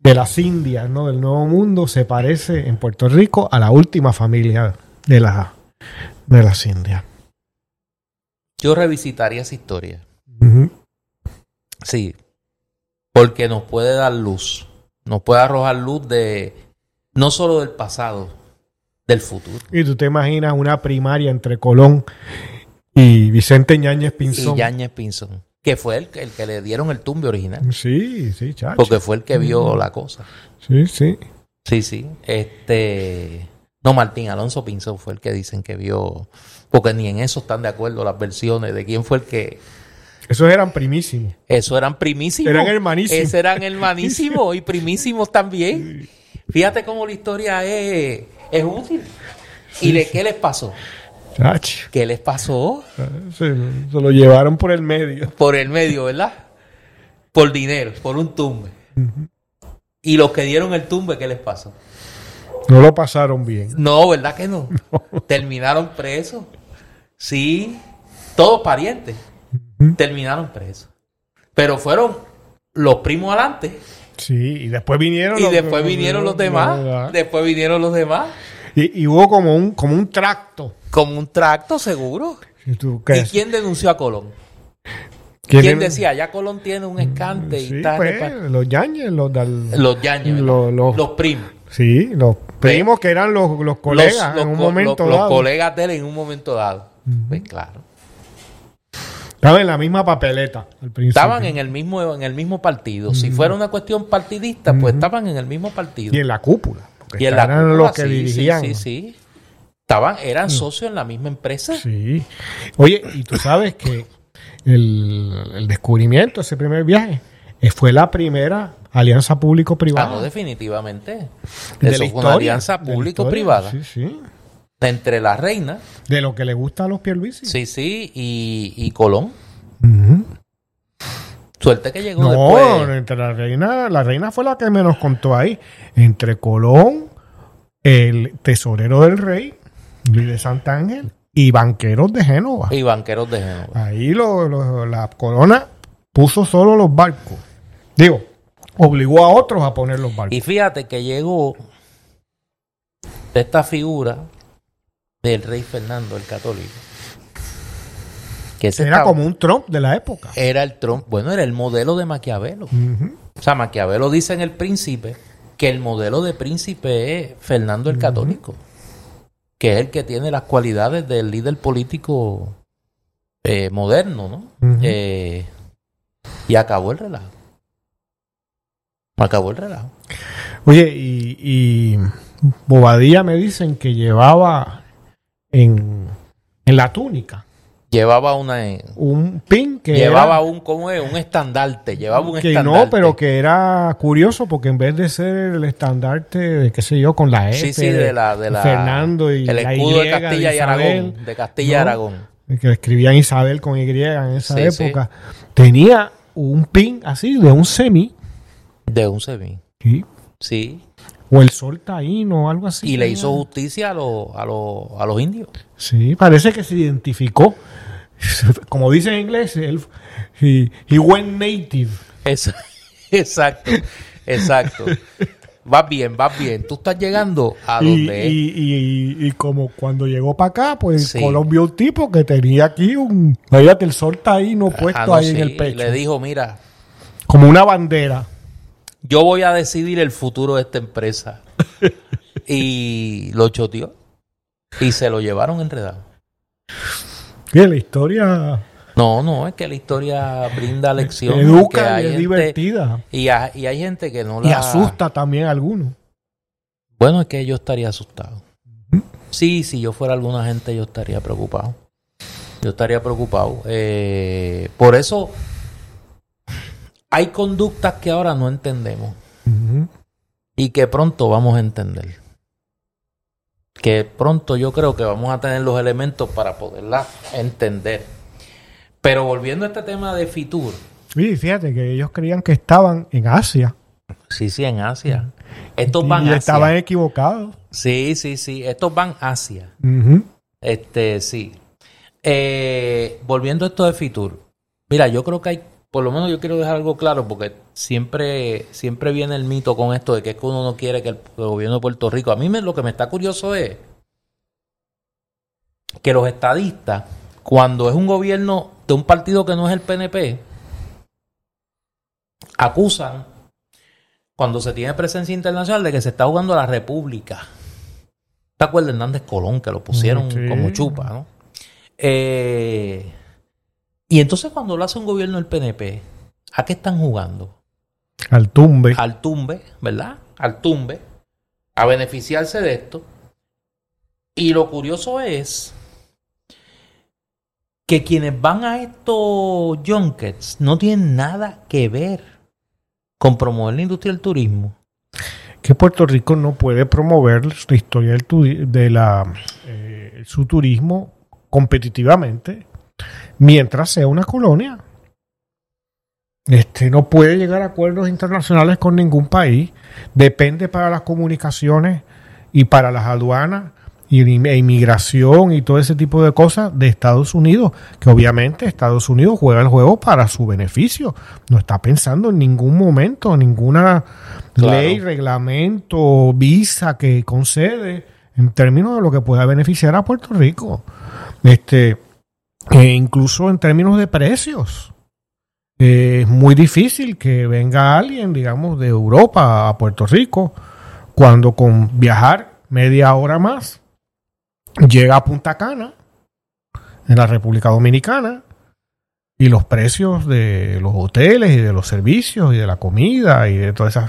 de 0.00 0.14
las 0.14 0.38
Indias, 0.38 0.88
¿no? 0.90 1.06
Del 1.06 1.20
Nuevo 1.20 1.46
Mundo 1.46 1.86
se 1.88 2.04
parece 2.04 2.68
en 2.68 2.76
Puerto 2.76 3.08
Rico 3.08 3.48
a 3.50 3.58
la 3.58 3.70
última 3.70 4.12
familia 4.12 4.74
de, 5.06 5.18
la, 5.20 5.54
de 6.38 6.42
las 6.42 6.66
Indias. 6.66 7.04
Yo 8.58 8.74
revisitaría 8.74 9.42
esa 9.42 9.54
historia. 9.54 10.00
Sí. 11.84 12.14
Porque 13.12 13.48
nos 13.48 13.64
puede 13.64 13.94
dar 13.94 14.12
luz. 14.12 14.68
Nos 15.04 15.22
puede 15.22 15.42
arrojar 15.42 15.76
luz 15.76 16.06
de 16.06 16.54
no 17.14 17.30
solo 17.30 17.60
del 17.60 17.70
pasado, 17.70 18.30
del 19.06 19.20
futuro. 19.20 19.58
Y 19.72 19.84
tú 19.84 19.96
te 19.96 20.06
imaginas 20.06 20.54
una 20.54 20.80
primaria 20.80 21.30
entre 21.30 21.58
Colón 21.58 22.04
y 22.94 23.30
Vicente 23.30 23.76
Ñáñez 23.78 24.12
Pinzón. 24.12 24.54
Y 24.54 24.58
Yáñez 24.58 24.90
Pinzón, 24.90 25.42
que 25.62 25.76
fue 25.76 25.96
el, 25.96 26.08
el 26.14 26.30
que 26.30 26.46
le 26.46 26.62
dieron 26.62 26.90
el 26.90 27.00
tumbe 27.00 27.28
original. 27.28 27.72
Sí, 27.72 28.32
sí, 28.32 28.54
chacho. 28.54 28.76
Porque 28.76 29.00
fue 29.00 29.16
el 29.16 29.24
que 29.24 29.38
vio 29.38 29.76
la 29.76 29.90
cosa. 29.90 30.24
Sí, 30.66 30.86
sí. 30.86 31.18
Sí, 31.64 31.82
sí. 31.82 32.06
Este. 32.22 33.48
No, 33.82 33.94
Martín 33.94 34.28
Alonso 34.28 34.64
Pinzón 34.64 34.98
fue 34.98 35.14
el 35.14 35.20
que 35.20 35.32
dicen 35.32 35.62
que 35.62 35.76
vio. 35.76 36.28
Porque 36.70 36.94
ni 36.94 37.08
en 37.08 37.18
eso 37.18 37.40
están 37.40 37.62
de 37.62 37.68
acuerdo 37.68 38.04
las 38.04 38.18
versiones 38.18 38.74
de 38.74 38.84
quién 38.84 39.04
fue 39.04 39.18
el 39.18 39.24
que. 39.24 39.58
Esos 40.28 40.50
eran 40.50 40.72
primísimos. 40.72 41.34
Eso 41.48 41.76
eran 41.76 41.98
primísimos. 41.98 42.50
Eran 42.50 42.66
hermanísimos. 42.66 43.22
Esos 43.22 43.34
eran 43.34 43.62
hermanísimos 43.62 44.56
y 44.56 44.60
primísimos 44.60 45.30
también. 45.30 46.08
Fíjate 46.48 46.84
cómo 46.84 47.06
la 47.06 47.12
historia 47.12 47.64
es, 47.64 48.22
es 48.50 48.64
útil. 48.64 49.02
¿Y 49.80 49.92
de 49.92 50.08
qué 50.08 50.22
les 50.22 50.34
pasó? 50.34 50.72
Chacho. 51.36 51.88
¿Qué 51.90 52.06
les 52.06 52.20
pasó? 52.20 52.84
Se, 53.36 53.54
se 53.54 54.00
lo 54.00 54.10
llevaron 54.10 54.56
por 54.56 54.70
el 54.70 54.82
medio. 54.82 55.30
Por 55.30 55.56
el 55.56 55.68
medio, 55.68 56.04
¿verdad? 56.04 56.32
Por 57.32 57.52
dinero, 57.52 57.92
por 58.02 58.16
un 58.16 58.34
tumbe. 58.34 58.70
Y 60.02 60.16
los 60.16 60.32
que 60.32 60.42
dieron 60.42 60.74
el 60.74 60.84
tumbe, 60.84 61.16
¿qué 61.16 61.26
les 61.26 61.38
pasó? 61.38 61.72
No 62.68 62.80
lo 62.80 62.94
pasaron 62.94 63.44
bien. 63.44 63.68
No, 63.76 64.08
¿verdad 64.08 64.34
que 64.34 64.48
no? 64.48 64.68
Terminaron 65.26 65.90
presos. 65.96 66.44
Sí, 67.16 67.78
todos 68.36 68.60
parientes. 68.62 69.16
Terminaron 69.96 70.52
presos. 70.52 70.88
Pero 71.54 71.78
fueron 71.78 72.16
los 72.74 72.96
primos 72.96 73.32
adelante. 73.34 73.78
Sí, 74.16 74.34
y 74.34 74.68
después 74.68 74.98
vinieron 74.98 75.38
Y 75.38 75.42
los- 75.42 75.52
después 75.52 75.84
vinieron 75.84 76.24
los 76.24 76.36
demás. 76.36 77.12
Después 77.12 77.44
vinieron 77.44 77.80
los 77.82 77.92
demás. 77.94 78.28
Y, 78.74 79.02
y 79.02 79.06
hubo 79.06 79.28
como 79.28 79.54
un, 79.56 79.72
como 79.72 79.94
un 79.94 80.08
tracto. 80.08 80.74
Como 80.90 81.18
un 81.18 81.26
tracto, 81.26 81.78
seguro. 81.78 82.38
¿Y 82.64 82.74
tú 82.74 83.02
qué? 83.04 83.18
¿Y 83.18 83.22
quién 83.24 83.50
denunció 83.50 83.90
a 83.90 83.96
Colón? 83.96 84.28
¿Quién 85.46 85.78
decía? 85.78 86.14
Ya 86.14 86.30
Colón 86.30 86.60
tiene 86.60 86.86
un 86.86 86.98
escante 87.00 87.60
y 87.60 87.76
está 87.76 87.96
pues, 87.96 88.20
los 88.50 88.68
yañes, 88.68 89.10
los. 89.12 89.30
Los- 89.32 90.72
los- 90.72 90.96
los 90.96 91.10
primos. 91.10 91.46
Sí, 91.70 92.10
los 92.14 92.36
primos 92.62 92.98
que 93.00 93.08
eran 93.10 93.34
los, 93.34 93.60
los 93.60 93.78
colegas 93.78 94.28
Los- 94.28 94.34
los 94.36 94.44
en 94.44 94.48
un 94.50 94.58
momento 94.58 95.02
los- 95.04 95.10
los 95.10 95.18
dado. 95.18 95.28
colegas 95.30 95.76
de 95.76 95.84
él 95.84 95.90
en 95.90 96.04
un 96.04 96.14
momento 96.14 96.54
dado. 96.54 96.88
Pues 97.28 97.42
claro. 97.42 97.82
Estaban 99.34 99.60
en 99.60 99.66
la 99.66 99.76
misma 99.78 100.04
papeleta 100.04 100.60
al 100.80 100.90
principio. 100.92 101.08
Estaban 101.08 101.44
en 101.44 101.58
el 101.58 101.68
mismo, 101.68 102.14
en 102.14 102.22
el 102.22 102.32
mismo 102.34 102.62
partido. 102.62 103.12
Si 103.12 103.30
fuera 103.32 103.54
una 103.54 103.68
cuestión 103.68 104.06
partidista, 104.08 104.72
pues 104.72 104.94
estaban 104.94 105.26
en 105.26 105.36
el 105.36 105.46
mismo 105.46 105.70
partido. 105.70 106.14
Y 106.14 106.20
en 106.20 106.28
la 106.28 106.38
cúpula. 106.38 106.82
porque 107.08 107.24
Y 107.24 107.26
en 107.26 107.34
la 107.36 107.44
eran 107.44 107.58
cúpula, 107.64 107.74
los 107.76 107.92
que 107.92 108.02
sí, 108.02 108.08
dirigían. 108.08 108.60
Sí, 108.60 108.74
sí, 108.74 108.74
sí. 108.82 109.16
Estaban, 109.80 110.16
eran 110.22 110.48
socios 110.48 110.88
en 110.90 110.94
la 110.94 111.02
misma 111.04 111.28
empresa. 111.28 111.74
Sí. 111.76 112.22
Oye, 112.76 113.02
y 113.14 113.24
tú 113.24 113.36
sabes 113.36 113.74
que 113.74 114.06
el, 114.64 115.34
el 115.54 115.66
descubrimiento, 115.66 116.40
ese 116.42 116.56
primer 116.56 116.84
viaje, 116.84 117.20
fue 117.74 117.92
la 117.92 118.12
primera 118.12 118.74
alianza 118.92 119.34
Ah, 119.34 119.40
público-privada. 119.40 120.08
no, 120.10 120.20
definitivamente. 120.20 121.28
de 121.80 121.90
Eso 121.90 122.04
la 122.04 122.10
fue 122.10 122.20
una 122.20 122.32
alianza 122.34 122.80
público-privada 122.80 123.70
Sí, 123.70 123.82
sí. 123.84 124.20
entre 124.80 125.20
la 125.20 125.36
reina, 125.36 125.78
De 126.08 126.20
lo 126.20 126.34
que 126.34 126.44
le 126.44 126.54
gusta 126.54 126.84
a 126.84 126.88
los 126.88 127.00
Pierluisi. 127.00 127.46
sí, 127.46 127.66
sí, 127.66 128.10
y, 128.14 128.74
y 128.76 128.90
Colón. 128.90 129.32
Suerte 131.60 131.92
que 131.92 132.02
llegó 132.02 132.22
No, 132.24 132.30
después. 132.56 132.88
entre 132.98 133.16
la 133.16 133.32
reina, 133.32 133.88
la 133.88 134.02
reina 134.02 134.32
fue 134.32 134.42
la 134.44 134.58
que 134.58 134.68
me 134.70 134.82
nos 134.82 134.96
contó 134.98 135.36
ahí. 135.36 135.58
Entre 135.94 136.36
Colón, 136.36 137.04
el 137.84 138.34
tesorero 138.42 139.02
del 139.02 139.16
rey, 139.18 139.54
Luis 140.10 140.26
de 140.26 140.38
Santa 140.38 140.76
Ángel, 140.76 141.12
y 141.32 141.50
banqueros 141.52 142.12
de 142.12 142.24
Génova. 142.24 142.68
Y 142.72 142.82
banqueros 142.82 143.30
de 143.30 143.38
Génova. 143.40 143.68
Ahí 143.86 144.08
lo- 144.12 144.48
lo- 144.48 144.84
la 144.86 145.08
corona 145.08 145.66
puso 146.12 146.44
solo 146.44 146.74
los 146.76 146.92
barcos. 146.94 147.38
Digo, 147.96 148.20
obligó 148.78 149.24
a 149.24 149.28
otros 149.28 149.62
a 149.62 149.74
poner 149.74 149.98
los 150.00 150.14
barcos. 150.14 150.36
Y 150.36 150.40
fíjate 150.40 150.84
que 150.86 151.02
llegó 151.02 151.54
esta 153.34 153.62
figura 153.62 154.18
del 155.22 155.42
rey 155.42 155.62
Fernando 155.62 156.16
el 156.16 156.24
Católico. 156.24 156.68
Que 158.58 158.68
Era 158.68 158.84
estaba- 158.84 159.04
como 159.04 159.24
un 159.26 159.36
Trump 159.38 159.66
de 159.68 159.80
la 159.80 159.96
época. 159.96 160.30
era 160.36 160.62
el 160.62 160.78
Trump, 160.78 161.04
bueno, 161.08 161.32
era 161.32 161.42
el 161.42 161.52
modelo 161.52 161.96
de 161.96 162.06
Maquiavelo. 162.06 162.66
O 163.34 163.42
sea, 163.42 163.54
Maquiavelo 163.54 164.10
dice 164.10 164.34
en 164.34 164.40
El 164.40 164.50
Príncipe 164.52 165.16
que 165.56 165.68
el 165.68 165.80
modelo 165.80 166.22
de 166.22 166.34
príncipe 166.34 167.20
es 167.20 167.34
Fernando 167.40 167.88
el 167.90 167.98
Católico, 167.98 168.54
que 169.58 169.72
es 169.74 169.78
el 169.80 169.90
que 169.90 170.02
tiene 170.04 170.30
las 170.30 170.42
cualidades 170.42 171.08
del 171.08 171.30
líder 171.30 171.56
político 171.56 172.54
eh, 173.44 173.70
moderno, 173.70 174.28
¿no? 174.28 174.44
Eh, 174.82 175.44
y 176.48 176.54
acabó 176.56 176.92
el 176.92 176.98
relajo. 176.98 177.26
Acabó 179.16 179.50
el 179.50 179.56
relajo. 179.56 179.90
Oye, 180.64 180.88
y, 180.94 181.36
y 181.40 181.98
Bobadilla 182.66 183.22
me 183.22 183.34
dicen 183.36 183.76
que 183.76 183.94
llevaba 183.94 184.82
en, 185.50 186.06
en 186.64 186.76
la 186.76 186.92
túnica 186.92 187.44
Llevaba 187.90 188.34
una. 188.36 188.56
un 188.96 189.42
pin 189.46 189.78
que 189.80 189.92
llevaba 189.94 190.36
era- 190.36 190.40
un, 190.40 190.60
¿cómo 190.60 190.90
es? 190.90 191.02
Un 191.02 191.14
estandarte. 191.18 191.98
Llevaba 191.98 192.26
un 192.26 192.40
que 192.40 192.48
estandarte. 192.48 192.84
no, 192.86 192.90
pero 192.90 193.14
que 193.14 193.38
era 193.38 193.94
curioso 194.00 194.46
porque 194.46 194.70
en 194.70 194.78
vez 194.78 194.96
de 194.96 195.10
ser 195.10 195.36
el 195.56 195.64
estandarte 195.64 196.38
de 196.38 196.72
qué 196.72 196.80
sé 196.80 196.98
yo 196.98 197.12
con 197.14 197.30
la 197.30 197.50
F 197.50 197.58
Sí, 197.58 197.72
sí, 197.74 197.88
de 197.90 198.14
la. 198.14 198.34
De 198.34 198.50
la 198.50 198.62
Fernando 198.62 199.30
y 199.30 199.46
el 199.46 199.56
la 199.62 199.74
escudo 199.74 200.02
Y 200.02 200.08
de 200.08 200.10
Castilla 200.10 200.52
y 200.52 200.56
Isabel, 200.56 200.86
Aragón. 200.96 201.24
De 201.26 201.36
Castilla 201.36 201.72
y. 201.72 201.74
Aragón. 201.74 202.14
que 202.62 202.72
escribían 202.72 203.14
Isabel 203.14 203.60
con 203.60 203.76
Y 203.78 203.82
en 203.82 204.36
esa 204.36 204.54
Sí, 204.54 204.70
sí. 204.70 204.84
época, 204.84 205.10
tenía 205.52 206.12
un 206.34 206.64
pin 206.64 207.00
así 207.04 207.36
de 207.38 207.52
un 207.52 207.66
semi 207.66 208.14
De 208.92 209.08
un 209.08 209.20
semi. 209.20 209.58
¿sí? 209.80 210.04
Sí. 210.40 210.80
o 211.30 211.40
el 211.40 211.50
sol 211.50 211.80
taíno 211.80 212.46
o 212.46 212.50
algo 212.50 212.66
así. 212.66 212.90
Y 212.90 212.96
le 212.96 213.08
hizo 213.08 213.32
justicia 213.32 213.90
a, 213.90 213.94
los 213.94 214.28
a, 214.34 214.44
los 214.44 214.88
a 214.98 215.06
los 215.06 215.20
indios. 215.20 215.48
Sí, 215.76 216.14
parece 216.16 216.52
que 216.52 216.62
se 216.64 216.74
identificó. 216.76 217.54
Como 218.68 218.90
dice 218.90 219.12
en 219.12 219.20
inglés, 219.20 219.56
él, 219.56 219.80
he, 220.40 220.70
he 220.88 220.98
went 220.98 221.38
native. 221.38 221.90
Exacto. 223.10 223.70
Exacto. 224.26 224.84
Vas 225.64 225.88
bien, 225.88 226.16
vas 226.16 226.36
bien. 226.38 226.66
Tú 226.66 226.74
estás 226.74 226.98
llegando 226.98 227.54
a 227.66 227.82
Y, 227.82 227.86
donde 228.06 228.26
es. 228.26 228.32
y, 228.32 228.50
y- 228.56 229.26
y 229.28 229.32
como 229.32 229.68
cuando 229.68 230.06
llegó 230.06 230.36
para 230.36 230.48
acá, 230.48 230.78
pues 230.78 231.08
Sí. 231.08 231.20
Colón 231.20 231.48
vio 231.48 231.62
un 231.64 231.76
tipo 231.76 232.10
que 232.10 232.24
tenía 232.24 232.64
aquí 232.66 232.96
un. 232.96 233.38
Fíjate, 233.50 233.84
el 233.84 233.92
sol 233.92 234.18
taíno 234.18 234.70
puesto 234.70 235.00
Ah, 235.00 235.06
no, 235.06 235.14
ahí 235.14 235.28
en 235.30 235.36
el 235.36 235.56
pecho. 235.56 235.78
Le 235.78 235.92
dijo, 235.92 236.18
mira, 236.18 236.58
Como 237.26 237.48
una 237.48 237.64
bandera. 237.64 238.26
Yo 239.02 239.24
voy 239.24 239.42
a 239.42 239.52
decidir 239.52 239.98
el 239.98 240.10
futuro 240.10 240.56
de 240.56 240.62
esta 240.62 240.78
empresa. 240.78 241.42
y 242.46 243.30
lo 243.34 243.48
choteó. 243.48 243.94
Y 244.80 244.92
se 244.92 245.10
lo 245.10 245.20
llevaron 245.20 245.60
enredado. 245.60 246.02
Y 247.52 247.66
la 247.66 247.76
historia 247.76 248.62
No, 248.96 249.22
no, 249.22 249.46
es 249.46 249.54
que 249.54 249.68
la 249.68 249.74
historia 249.74 250.48
brinda 250.56 250.94
lección. 250.94 251.38
educa 251.38 252.00
y 252.00 252.04
es 252.04 252.10
gente- 252.12 252.18
divertida. 252.18 253.04
Y, 253.10 253.28
ha- 253.28 253.50
y 253.54 253.66
hay 253.66 253.78
gente 253.78 254.10
que 254.10 254.24
no 254.24 254.40
la... 254.40 254.48
Y 254.48 254.52
asusta 254.52 255.10
también 255.10 255.44
a 255.44 255.50
algunos. 255.50 255.92
Bueno, 256.98 257.20
es 257.20 257.26
que 257.26 257.44
yo 257.44 257.56
estaría 257.56 257.88
asustado. 257.88 258.42
Sí, 259.30 259.64
si 259.64 259.80
yo 259.80 259.92
fuera 259.92 260.14
alguna 260.14 260.44
gente, 260.44 260.74
yo 260.76 260.82
estaría 260.84 261.20
preocupado. 261.20 261.74
Yo 262.62 262.70
estaría 262.70 263.02
preocupado. 263.02 263.62
Eh, 263.66 264.68
por 264.76 264.94
eso 264.94 265.30
hay 267.12 267.26
conductas 267.26 267.94
que 268.00 268.10
ahora 268.10 268.34
no 268.34 268.48
entendemos 268.48 269.14
y 270.56 270.70
que 270.70 270.86
pronto 270.86 271.28
vamos 271.28 271.56
a 271.56 271.60
entender. 271.60 272.16
Que 273.74 274.04
pronto 274.04 274.56
yo 274.56 274.72
creo 274.72 274.96
que 274.96 275.04
vamos 275.04 275.30
a 275.30 275.38
tener 275.38 275.60
los 275.60 275.78
elementos 275.78 276.30
para 276.30 276.56
poderlas 276.56 277.06
entender. 277.34 278.04
Pero 279.02 279.24
volviendo 279.24 279.66
a 279.66 279.68
este 279.68 279.82
tema 279.82 280.14
de 280.14 280.26
Fitur, 280.26 280.72
Sí, 281.12 281.36
fíjate 281.36 281.74
que 281.74 281.92
ellos 281.92 282.10
creían 282.10 282.40
que 282.40 282.52
estaban 282.52 283.06
en 283.10 283.26
Asia. 283.26 283.74
sí, 284.30 284.48
sí, 284.48 284.64
en 284.64 284.80
Asia. 284.80 285.30
Estos 285.76 286.08
van 286.08 286.26
y 286.26 286.32
estaban 286.32 286.74
equivocados. 286.76 287.54
Sí, 287.70 288.14
sí, 288.16 288.38
sí. 288.38 288.64
Estos 288.64 288.94
van 288.94 289.16
Asia. 289.20 289.68
Este, 290.62 291.20
sí. 291.20 291.52
Eh, 292.22 293.20
volviendo 293.26 293.66
a 293.66 293.68
esto 293.68 293.84
de 293.84 293.92
Fitur. 293.92 294.40
Mira, 294.88 295.08
yo 295.08 295.22
creo 295.22 295.42
que 295.42 295.48
hay, 295.50 295.62
por 295.92 296.02
lo 296.02 296.10
menos 296.10 296.30
yo 296.30 296.40
quiero 296.40 296.56
dejar 296.56 296.76
algo 296.76 296.96
claro, 296.96 297.28
porque 297.28 297.54
siempre, 297.74 298.66
siempre 298.70 299.12
viene 299.12 299.36
el 299.36 299.44
mito 299.44 299.76
con 299.76 299.94
esto 299.94 300.14
de 300.14 300.22
que 300.22 300.30
es 300.30 300.36
que 300.36 300.46
uno 300.46 300.64
no 300.64 300.74
quiere 300.74 301.02
que 301.02 301.10
el, 301.10 301.18
el 301.36 301.44
gobierno 301.44 301.76
de 301.76 301.80
Puerto 301.82 302.08
Rico. 302.08 302.32
A 302.32 302.36
mí 302.36 302.48
me, 302.48 302.62
lo 302.62 302.74
que 302.74 302.82
me 302.82 302.88
está 302.90 303.10
curioso 303.10 303.54
es 303.54 303.76
que 306.00 306.14
los 306.14 306.26
estadistas, 306.26 307.04
cuando 307.42 307.90
es 307.90 307.94
un 307.94 308.06
gobierno 308.06 308.70
de 308.88 308.94
un 308.94 309.04
partido 309.04 309.44
que 309.44 309.54
no 309.54 309.68
es 309.68 309.74
el 309.74 309.82
PNP, 309.82 310.40
acusan 312.56 313.26
cuando 314.34 314.62
se 314.62 314.72
tiene 314.72 314.94
presencia 314.94 315.34
internacional 315.34 315.82
de 315.82 315.92
que 315.92 316.00
se 316.00 316.08
está 316.08 316.24
jugando 316.24 316.54
a 316.54 316.56
la 316.56 316.66
República. 316.66 317.46
¿Te 318.56 318.64
acuerdas 318.64 318.86
de 318.86 318.92
Hernández 318.92 319.22
Colón 319.26 319.60
que 319.60 319.70
lo 319.70 319.84
pusieron 319.84 320.30
Sí. 320.30 320.48
como 320.48 320.70
chupa, 320.70 321.04
no? 321.04 321.26
Eh, 321.98 323.12
y 324.12 324.20
entonces 324.20 324.52
cuando 324.52 324.76
lo 324.76 324.84
hace 324.84 324.98
un 324.98 325.06
gobierno 325.06 325.36
del 325.36 325.46
PNP, 325.46 326.02
¿a 326.52 326.66
qué 326.66 326.74
están 326.74 326.98
jugando? 326.98 327.62
Al 328.28 328.50
tumbe. 328.50 328.92
Al 328.98 329.22
tumbe, 329.22 329.62
¿verdad? 329.80 330.18
Al 330.36 330.60
tumbe, 330.60 331.00
a 331.74 331.86
beneficiarse 331.86 332.60
de 332.60 332.74
esto. 332.74 333.02
Y 334.34 334.52
lo 334.52 334.68
curioso 334.68 335.18
es 335.18 335.72
que 337.86 338.04
quienes 338.04 338.38
van 338.38 338.64
a 338.64 338.82
estos 338.82 339.78
junkets 339.86 340.60
no 340.60 340.76
tienen 340.76 341.16
nada 341.16 341.64
que 341.66 341.88
ver 341.88 342.22
con 343.16 343.38
promover 343.38 343.76
la 343.76 343.80
industria 343.80 344.12
del 344.12 344.20
turismo. 344.20 344.76
que 345.62 345.74
Puerto 345.74 346.04
Rico 346.04 346.36
no 346.36 346.52
puede 346.52 346.84
promover 346.84 347.46
la 347.46 347.74
historia 347.74 348.10
del 348.10 348.70
de 348.70 348.90
la 348.90 349.32
eh, 349.64 350.22
su 350.26 350.44
turismo 350.44 351.14
competitivamente 351.48 352.66
mientras 353.42 353.90
sea 353.90 354.06
una 354.06 354.22
colonia. 354.22 354.78
Este 356.46 356.90
no 356.90 357.08
puede 357.10 357.36
llegar 357.36 357.62
a 357.62 357.66
acuerdos 357.66 358.08
internacionales 358.08 358.78
con 358.78 358.94
ningún 358.94 359.26
país. 359.26 359.72
Depende 360.14 360.68
para 360.68 360.90
las 360.90 361.00
comunicaciones 361.00 362.02
y 362.52 362.64
para 362.64 362.92
las 362.92 363.06
aduanas 363.06 363.72
y 364.08 364.20
e 364.20 364.56
inmigración 364.56 365.52
y 365.52 365.62
todo 365.62 365.78
ese 365.78 365.96
tipo 365.96 366.22
de 366.22 366.32
cosas 366.32 366.78
de 366.78 366.86
Estados 366.86 367.34
Unidos, 367.34 367.72
que 367.98 368.10
obviamente 368.10 368.66
Estados 368.66 369.08
Unidos 369.08 369.38
juega 369.40 369.60
el 369.62 369.68
juego 369.68 369.98
para 369.98 370.28
su 370.28 370.46
beneficio. 370.46 371.14
No 371.48 371.58
está 371.58 371.80
pensando 371.80 372.30
en 372.30 372.38
ningún 372.38 372.76
momento, 372.76 373.36
ninguna 373.36 374.04
Claro. 374.52 374.72
ley, 374.72 375.00
reglamento, 375.00 376.32
visa 376.34 376.96
que 376.96 377.24
concede 377.24 378.06
en 378.36 378.50
términos 378.50 378.94
de 378.96 379.00
lo 379.00 379.10
que 379.10 379.20
pueda 379.20 379.46
beneficiar 379.46 379.94
a 379.96 380.04
Puerto 380.04 380.34
Rico. 380.34 380.84
Este, 381.42 381.96
e 382.70 382.84
incluso 382.92 383.50
en 383.50 383.58
términos 383.58 383.98
de 383.98 384.06
precios. 384.06 384.92
Es 385.78 386.28
muy 386.28 386.54
difícil 386.54 387.18
que 387.18 387.46
venga 387.46 387.98
alguien, 387.98 388.32
digamos, 388.32 388.78
de 388.78 388.88
Europa 388.88 389.68
a 389.68 389.78
Puerto 389.78 390.06
Rico, 390.06 390.52
cuando 391.14 391.52
con 391.52 391.98
viajar 391.98 392.60
media 392.68 393.14
hora 393.14 393.38
más 393.38 393.80
llega 394.88 395.16
a 395.16 395.24
Punta 395.24 395.56
Cana, 395.58 395.94
en 397.08 397.16
la 397.16 397.26
República 397.26 397.68
Dominicana, 397.70 398.42
y 399.38 399.48
los 399.48 399.64
precios 399.64 400.26
de 400.26 400.78
los 400.80 400.92
hoteles 400.94 401.50
y 401.50 401.60
de 401.60 401.72
los 401.72 401.88
servicios 401.88 402.54
y 402.54 402.58
de 402.58 402.66
la 402.66 402.76
comida 402.76 403.48
y 403.48 403.56
de 403.56 403.72
todo 403.72 403.88
ese 403.88 404.00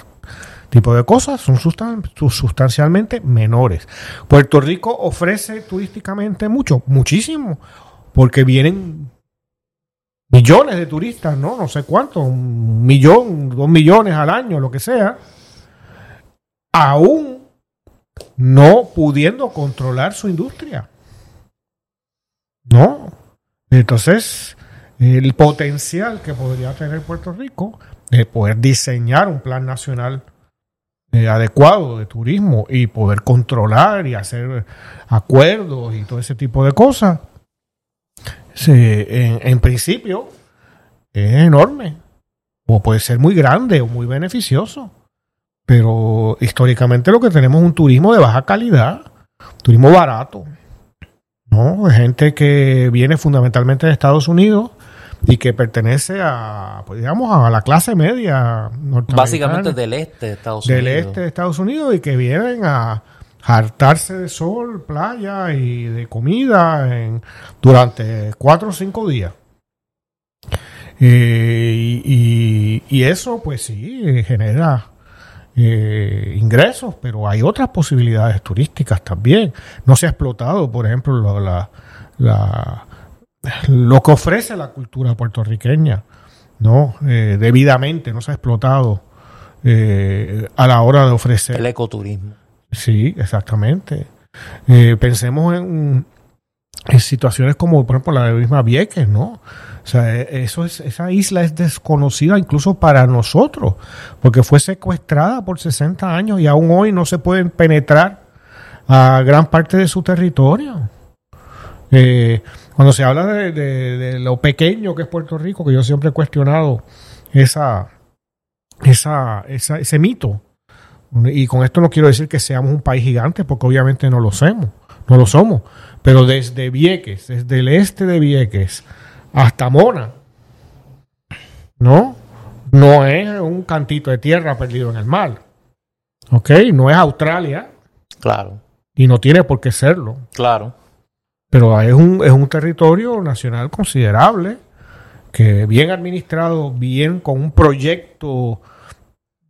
tipo 0.69 0.93
de 0.95 1.03
cosas 1.03 1.41
son 1.41 1.55
sustan- 1.57 2.03
su- 2.15 2.29
sustancialmente 2.29 3.19
menores. 3.21 3.87
Puerto 4.27 4.61
Rico 4.61 4.95
ofrece 4.95 5.61
turísticamente 5.61 6.49
mucho, 6.49 6.83
muchísimo, 6.85 7.57
porque 8.13 8.43
vienen 8.43 9.09
millones 10.29 10.77
de 10.77 10.85
turistas, 10.85 11.37
¿no? 11.37 11.57
No 11.57 11.67
sé 11.67 11.83
cuánto, 11.83 12.21
un 12.21 12.85
millón, 12.85 13.49
dos 13.49 13.69
millones 13.69 14.13
al 14.13 14.29
año, 14.29 14.59
lo 14.59 14.71
que 14.71 14.79
sea, 14.79 15.17
aún 16.73 17.47
no 18.37 18.89
pudiendo 18.95 19.49
controlar 19.49 20.13
su 20.13 20.27
industria. 20.27 20.89
No. 22.65 23.11
Entonces, 23.69 24.57
el 24.99 25.33
potencial 25.33 26.21
que 26.21 26.33
podría 26.33 26.73
tener 26.73 27.01
Puerto 27.01 27.33
Rico 27.33 27.79
de 28.09 28.25
poder 28.25 28.59
diseñar 28.59 29.27
un 29.27 29.39
plan 29.39 29.65
nacional 29.65 30.23
eh, 31.11 31.27
adecuado 31.27 31.99
de 31.99 32.05
turismo 32.05 32.65
y 32.69 32.87
poder 32.87 33.21
controlar 33.21 34.07
y 34.07 34.15
hacer 34.15 34.65
acuerdos 35.07 35.93
y 35.95 36.03
todo 36.03 36.19
ese 36.19 36.35
tipo 36.35 36.65
de 36.65 36.71
cosas, 36.71 37.19
se- 38.53 39.25
en, 39.27 39.39
en 39.41 39.59
principio 39.59 40.29
es 41.13 41.33
enorme. 41.33 41.97
O 42.67 42.81
puede 42.81 42.99
ser 42.99 43.19
muy 43.19 43.35
grande 43.35 43.81
o 43.81 43.87
muy 43.87 44.05
beneficioso. 44.05 44.89
Pero 45.65 46.37
históricamente 46.41 47.11
lo 47.11 47.19
que 47.19 47.29
tenemos 47.29 47.61
es 47.61 47.65
un 47.67 47.73
turismo 47.73 48.13
de 48.13 48.19
baja 48.19 48.43
calidad, 48.45 49.01
turismo 49.61 49.91
barato. 49.91 50.45
¿no? 51.49 51.87
De 51.87 51.93
gente 51.93 52.33
que 52.33 52.89
viene 52.91 53.15
fundamentalmente 53.17 53.85
de 53.85 53.93
Estados 53.93 54.27
Unidos 54.27 54.71
y 55.27 55.37
que 55.37 55.53
pertenece 55.53 56.19
a, 56.21 56.83
pues, 56.85 56.99
digamos, 56.99 57.31
a 57.31 57.49
la 57.49 57.61
clase 57.61 57.95
media 57.95 58.69
norteamericana 58.81 59.15
Básicamente 59.15 59.73
del 59.73 59.93
este 59.93 60.25
de 60.27 60.31
Estados 60.33 60.65
del 60.65 60.85
Unidos. 60.85 61.05
este 61.07 61.21
de 61.21 61.27
Estados 61.27 61.59
Unidos 61.59 61.95
y 61.95 61.99
que 61.99 62.17
vienen 62.17 62.65
a 62.65 63.03
hartarse 63.45 64.17
de 64.17 64.29
sol, 64.29 64.83
playa 64.85 65.53
y 65.53 65.83
de 65.85 66.07
comida 66.07 66.87
durante 67.61 68.33
cuatro 68.37 68.69
o 68.69 68.73
cinco 68.73 69.07
días. 69.07 69.33
Eh, 70.99 72.01
y, 72.05 72.83
y- 72.89 73.03
eso, 73.03 73.41
pues 73.43 73.63
sí, 73.65 74.23
genera 74.23 74.85
eh, 75.55 76.35
ingresos, 76.37 76.95
pero 77.01 77.27
hay 77.27 77.41
otras 77.41 77.69
posibilidades 77.69 78.41
turísticas 78.41 79.03
también. 79.03 79.51
No 79.85 79.95
se 79.95 80.05
ha 80.05 80.09
explotado, 80.09 80.71
por 80.71 80.85
ejemplo, 80.85 81.13
lo, 81.15 81.39
la, 81.39 81.69
la- 82.19 82.85
lo 83.67 84.01
que 84.01 84.11
ofrece 84.11 84.55
la 84.55 84.69
cultura 84.69 85.15
puertorriqueña, 85.15 86.03
¿no? 86.59 86.95
Eh, 87.05 87.37
debidamente, 87.39 88.13
no 88.13 88.21
se 88.21 88.31
ha 88.31 88.35
explotado 88.35 89.01
eh, 89.63 90.47
a 90.55 90.67
la 90.67 90.81
hora 90.81 91.05
de 91.05 91.11
ofrecer. 91.11 91.57
El 91.57 91.65
ecoturismo. 91.65 92.35
Sí, 92.73 93.13
exactamente. 93.17 94.07
Eh, 94.67 94.97
pensemos 94.99 95.55
en, 95.55 96.05
situaciones 96.99 97.55
como, 97.55 97.85
por 97.85 97.95
ejemplo, 97.95 98.13
la 98.13 98.31
misma 98.31 98.61
Vieques, 98.61 99.07
¿no? 99.07 99.39
O 99.83 99.87
sea, 99.87 100.15
e- 100.15 100.43
esa 100.43 101.11
isla 101.11 101.43
es 101.43 101.55
desconocida 101.55 102.37
incluso 102.37 102.73
para 102.75 103.05
nosotros, 103.07 103.75
porque 104.21 104.43
fue 104.43 104.59
secuestrada 104.59 105.45
por 105.45 105.59
60 105.59 106.15
años 106.15 106.39
y 106.41 106.47
aún 106.47 106.69
hoy 106.71 106.91
no 106.91 107.05
se 107.05 107.19
pueden 107.19 107.49
penetrar 107.51 108.23
a 108.87 109.21
gran 109.25 109.47
parte 109.49 109.77
de 109.77 109.87
su 109.87 110.01
territorio. 110.03 110.89
Eh, 111.91 112.41
cuando 112.75 112.91
se 112.91 113.03
habla 113.03 113.25
de, 113.27 113.51
de- 113.51 113.97
de 113.97 114.19
lo 114.19 114.37
pequeño 114.37 114.95
que 114.95 115.03
es 115.03 115.07
Puerto 115.07 115.37
Rico, 115.37 115.63
que 115.63 115.73
yo 115.73 115.83
siempre 115.83 116.09
he 116.09 116.13
cuestionado 116.13 116.83
esa, 117.31 117.89
esa, 118.83 119.41
esa- 119.47 119.79
ese 119.79 119.99
mito. 119.99 120.41
Y 121.25 121.45
con 121.47 121.63
esto 121.63 121.79
no 121.79 121.89
quiero 121.89 122.07
decir 122.07 122.27
que 122.27 122.39
seamos 122.39 122.71
un 122.71 122.81
país 122.81 123.03
gigante, 123.03 123.43
porque 123.43 123.67
obviamente 123.67 124.09
no 124.09 124.19
lo 124.19 124.31
somos, 124.31 124.67
no 125.07 125.17
lo 125.17 125.25
somos. 125.25 125.61
Pero 126.01 126.25
desde 126.25 126.69
Vieques, 126.69 127.27
desde 127.27 127.59
el 127.59 127.67
este 127.67 128.05
de 128.05 128.19
Vieques 128.19 128.83
hasta 129.31 129.69
Mona, 129.69 130.11
¿no? 131.77 132.15
No 132.71 133.05
es 133.05 133.39
un 133.39 133.61
cantito 133.63 134.09
de 134.09 134.17
tierra 134.17 134.57
perdido 134.57 134.89
en 134.89 134.97
el 134.97 135.05
mar. 135.05 135.43
¿Ok? 136.31 136.49
No 136.73 136.89
es 136.89 136.95
Australia 136.95 137.69
Claro, 138.19 138.59
y 138.95 139.07
no 139.07 139.19
tiene 139.19 139.43
por 139.43 139.59
qué 139.59 139.71
serlo. 139.71 140.17
claro. 140.33 140.73
Pero 141.49 141.79
es 141.81 141.93
un, 141.93 142.23
es 142.25 142.31
un 142.31 142.47
territorio 142.47 143.21
nacional 143.21 143.69
considerable, 143.69 144.57
que 145.31 145.67
bien 145.67 145.91
administrado, 145.91 146.71
bien 146.71 147.19
con 147.19 147.39
un 147.39 147.51
proyecto 147.51 148.59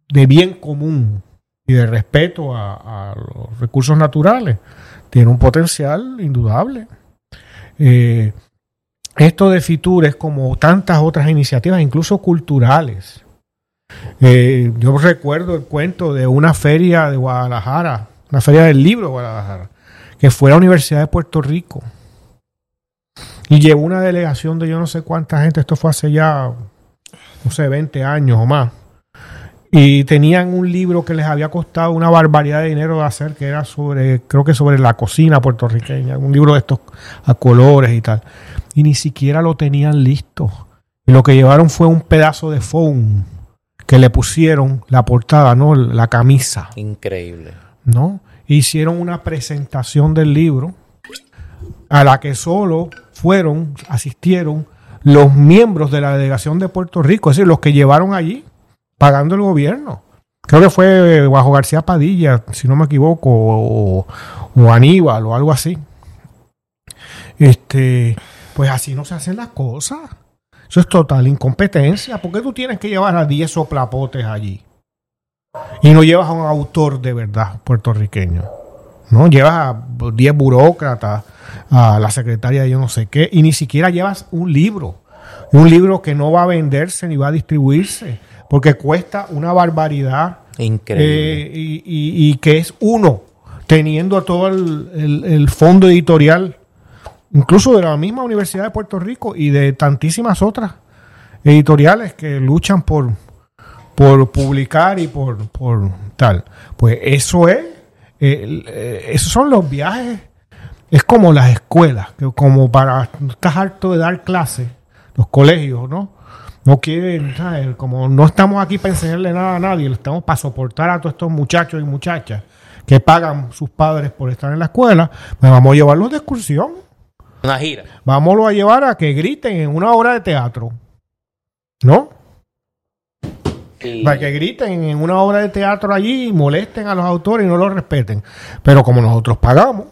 de 0.09 0.26
bien 0.26 0.55
común 0.55 1.24
y 1.66 1.74
de 1.74 1.86
respeto 1.86 2.55
a, 2.55 3.16
los 3.16 3.59
recursos 3.59 3.97
naturales, 3.97 4.57
tiene 5.09 5.30
un 5.30 5.39
potencial 5.39 6.18
indudable. 6.20 6.88
Eh, 7.80 8.34
esto 9.16 9.49
de 9.49 9.61
Fitur 9.61 10.05
es 10.05 10.16
como 10.16 10.55
tantas 10.57 10.99
otras 10.99 11.30
iniciativas, 11.30 11.82
incluso 11.82 12.18
culturales. 12.18 13.24
Eh, 14.20 14.74
yo 14.80 14.97
recuerdo 14.97 15.55
el 15.55 15.64
cuento 15.64 16.14
de 16.14 16.26
una 16.26 16.53
feria 16.53 17.09
de 17.11 17.18
Guadalajara, 17.18 18.07
una 18.32 18.41
feria 18.41 18.64
del 18.64 18.82
libro 18.82 19.07
de 19.07 19.11
Guadalajara, 19.11 19.70
que 20.18 20.32
fue 20.32 20.49
a 20.49 20.51
la 20.51 20.57
Universidad 20.57 21.01
de 21.01 21.07
Puerto 21.07 21.41
Rico 21.41 21.84
y 23.49 23.59
llevó 23.59 23.82
una 23.82 24.01
delegación 24.01 24.57
de 24.59 24.68
yo 24.68 24.80
no 24.80 24.88
sé 24.88 25.01
cuánta 25.01 25.41
gente, 25.41 25.59
esto 25.59 25.76
fue 25.76 25.91
hace 25.91 26.11
ya, 26.11 26.51
no 27.43 27.51
sé, 27.51 27.68
20 27.68 28.03
años 28.03 28.39
o 28.39 28.45
más. 28.45 28.72
Y 29.76 30.03
tenían 30.03 30.53
un 30.53 30.71
libro 30.71 31.03
que 31.03 31.15
les 31.15 31.26
había 31.26 31.49
costado 31.49 31.93
una 31.93 32.09
barbaridad 32.09 32.61
de 32.61 32.69
dinero 32.69 32.99
de 32.99 33.05
hacer, 33.05 33.34
que 33.34 33.47
era 33.47 33.65
sobre, 33.65 34.21
creo 34.21 34.43
que 34.43 34.53
sobre 34.53 34.78
la 34.78 34.93
cocina 34.93 35.41
puertorriqueña, 35.41 36.15
un 36.19 36.32
libro 36.32 36.53
de 36.53 36.59
estos 36.59 36.80
a 37.26 37.34
colores 37.34 37.91
y 37.91 37.99
tal. 38.01 38.21
Y 38.76 38.84
ni 38.84 38.93
siquiera 38.93 39.41
lo 39.41 39.55
tenían 39.55 40.03
listo. 40.03 40.51
Y 41.07 41.11
lo 41.11 41.24
que 41.24 41.34
llevaron 41.34 41.71
fue 41.71 41.88
un 41.88 42.01
pedazo 42.01 42.51
de 42.51 42.61
foam 42.61 43.26
que 43.88 43.97
le 43.97 44.11
pusieron 44.11 44.86
la 44.89 45.05
portada, 45.05 45.55
¿no? 45.55 45.74
La 45.74 46.07
camisa. 46.07 46.69
Increíble. 46.76 47.53
¿no? 47.84 48.19
Hicieron 48.45 49.01
una 49.01 49.24
presentación 49.24 50.13
del 50.13 50.36
libro 50.36 50.76
a 51.89 52.03
la 52.03 52.19
que 52.19 52.36
solo 52.36 52.89
fueron, 53.11 53.74
asistieron 53.88 54.67
los 55.01 55.34
miembros 55.34 55.91
de 55.91 56.01
la 56.01 56.15
delegación 56.15 56.59
de 56.59 56.69
Puerto 56.69 57.01
Rico, 57.01 57.32
es 57.32 57.38
decir, 57.38 57.47
los 57.47 57.59
que 57.59 57.74
llevaron 57.74 58.13
allí, 58.13 58.45
pagando 59.04 59.36
el 59.36 59.41
gobierno. 59.41 60.01
Creo 60.47 60.62
que 60.62 60.70
fue 60.70 61.28
bajo 61.28 61.51
García 61.51 61.82
Padilla, 61.82 62.41
si 62.54 62.70
no 62.70 62.78
me 62.78 62.86
equivoco, 62.86 63.30
o, 63.30 64.08
o 64.56 64.72
Aníbal 64.72 65.26
o 65.26 65.36
algo 65.36 65.51
así. 65.51 65.78
Este, 67.38 68.16
pues 68.54 68.70
así 68.70 68.95
no 68.95 69.04
se 69.04 69.16
hacen 69.16 69.36
las 69.36 69.49
cosas. 69.49 69.99
Eso 70.70 70.80
es 70.80 70.88
total 70.88 71.28
incompetencia. 71.28 72.18
¿Por 72.22 72.32
qué 72.32 72.39
tú 72.39 72.54
tienes 72.54 72.80
que 72.80 72.88
llevar 72.88 73.18
a 73.18 73.26
10 73.26 73.51
soplapotes 73.51 74.24
allí? 74.24 74.64
Y 75.82 75.91
no 75.91 76.04
llevas 76.04 76.30
a 76.30 76.32
un 76.32 76.45
autor 76.45 77.01
de 77.01 77.12
verdad 77.12 77.60
puertorriqueño. 77.66 78.43
No 79.12 79.28
llevas 79.28 79.54
a 79.54 79.84
10 80.14 80.34
burócratas, 80.34 81.26
a 81.70 81.99
la 81.99 82.10
secretaria 82.10 82.64
de 82.64 82.70
yo 82.70 82.80
no 82.80 82.88
sé 82.88 83.08
qué, 83.08 83.28
y 83.30 83.41
ni 83.41 83.51
siquiera 83.51 83.89
llevas 83.89 84.28
un 84.32 84.54
libro. 84.54 85.04
Un 85.51 85.70
libro 85.70 86.01
que 86.01 86.16
no 86.16 86.32
va 86.32 86.43
a 86.43 86.47
venderse 86.47 87.06
ni 87.10 87.18
va 87.18 87.28
a 87.28 87.32
distribuirse, 87.32 88.20
porque 88.49 88.75
cuesta 88.75 89.27
una 89.29 89.51
barbaridad 89.53 90.39
Increíble. 90.57 91.43
eh, 91.43 91.51
y, 91.53 91.73
y- 91.85 92.29
y 92.31 92.35
que 92.37 92.57
es 92.57 92.73
uno, 92.79 93.21
teniendo 93.67 94.21
todo 94.23 94.47
el, 94.47 94.89
el- 94.93 95.23
el 95.25 95.49
fondo 95.49 95.87
editorial, 95.87 96.57
incluso 97.33 97.75
de 97.75 97.81
la 97.83 97.97
misma 97.97 98.23
Universidad 98.23 98.65
de 98.65 98.69
Puerto 98.71 98.99
Rico 98.99 99.35
y 99.35 99.49
de 99.49 99.73
tantísimas 99.73 100.41
otras 100.41 100.73
editoriales 101.43 102.13
que 102.13 102.39
luchan 102.39 102.83
por, 102.83 103.11
por 103.95 104.31
publicar 104.31 104.99
y 104.99 105.07
por, 105.07 105.37
por 105.49 105.89
tal. 106.15 106.43
Pues 106.77 106.99
eso 107.01 107.47
es, 107.47 107.65
eh, 108.19 109.09
esos 109.11 109.31
son 109.31 109.49
los 109.49 109.69
viajes, 109.69 110.19
es 110.91 111.03
como 111.03 111.33
las 111.33 111.51
escuelas, 111.51 112.09
que 112.17 112.31
como 112.35 112.71
para, 112.71 113.09
estás 113.29 113.57
harto 113.57 113.91
de 113.93 113.97
dar 113.97 114.23
clases, 114.23 114.67
los 115.15 115.27
colegios, 115.27 115.89
¿no? 115.89 116.09
No 116.66 116.80
quieren, 116.80 117.36
¿sabes? 117.36 117.76
como 117.76 118.07
no 118.07 118.26
estamos 118.26 118.64
aquí 118.64 118.78
para 118.78 118.93
enseñarle 118.93 119.34
nada 119.34 119.57
a 119.57 119.59
nadie, 119.59 119.91
estamos 119.91 120.24
para 120.24 120.38
soportar 120.38 120.89
a 120.89 121.01
todos 121.01 121.14
estos 121.14 121.30
muchachos 121.30 121.82
y 121.82 121.84
muchachas 121.84 122.43
que 122.86 122.99
pagan 122.99 123.51
sus 123.51 123.70
padres 123.70 124.11
por 124.11 124.30
estar 124.30 124.51
en 124.51 124.59
la 124.59 124.66
escuela, 124.66 125.09
pues 125.39 125.51
vamos 125.51 125.72
a 125.72 125.76
llevarlos 125.76 126.11
de 126.11 126.18
excursión. 126.18 126.74
Una 127.43 127.57
gira. 127.57 127.84
Vámonos 128.05 128.47
a 128.47 128.53
llevar 128.53 128.84
a 128.86 128.95
que 128.95 129.14
griten 129.14 129.57
en 129.57 129.76
una 129.76 129.91
obra 129.91 130.14
de 130.14 130.22
teatro. 130.22 130.72
¿No? 131.84 132.09
Para 134.05 134.18
que 134.18 134.32
griten 134.32 134.86
en 134.86 135.01
una 135.01 135.20
obra 135.20 135.39
de 135.39 135.49
teatro 135.49 135.93
allí 135.93 136.28
y 136.28 136.34
molesten 136.34 136.88
a 136.88 136.95
los 136.95 137.03
autores 137.03 137.45
y 137.45 137.49
no 137.49 137.57
los 137.57 137.74
respeten. 137.74 138.24
Pero 138.61 138.82
como 138.82 139.01
nosotros 139.01 139.38
pagamos, 139.39 139.88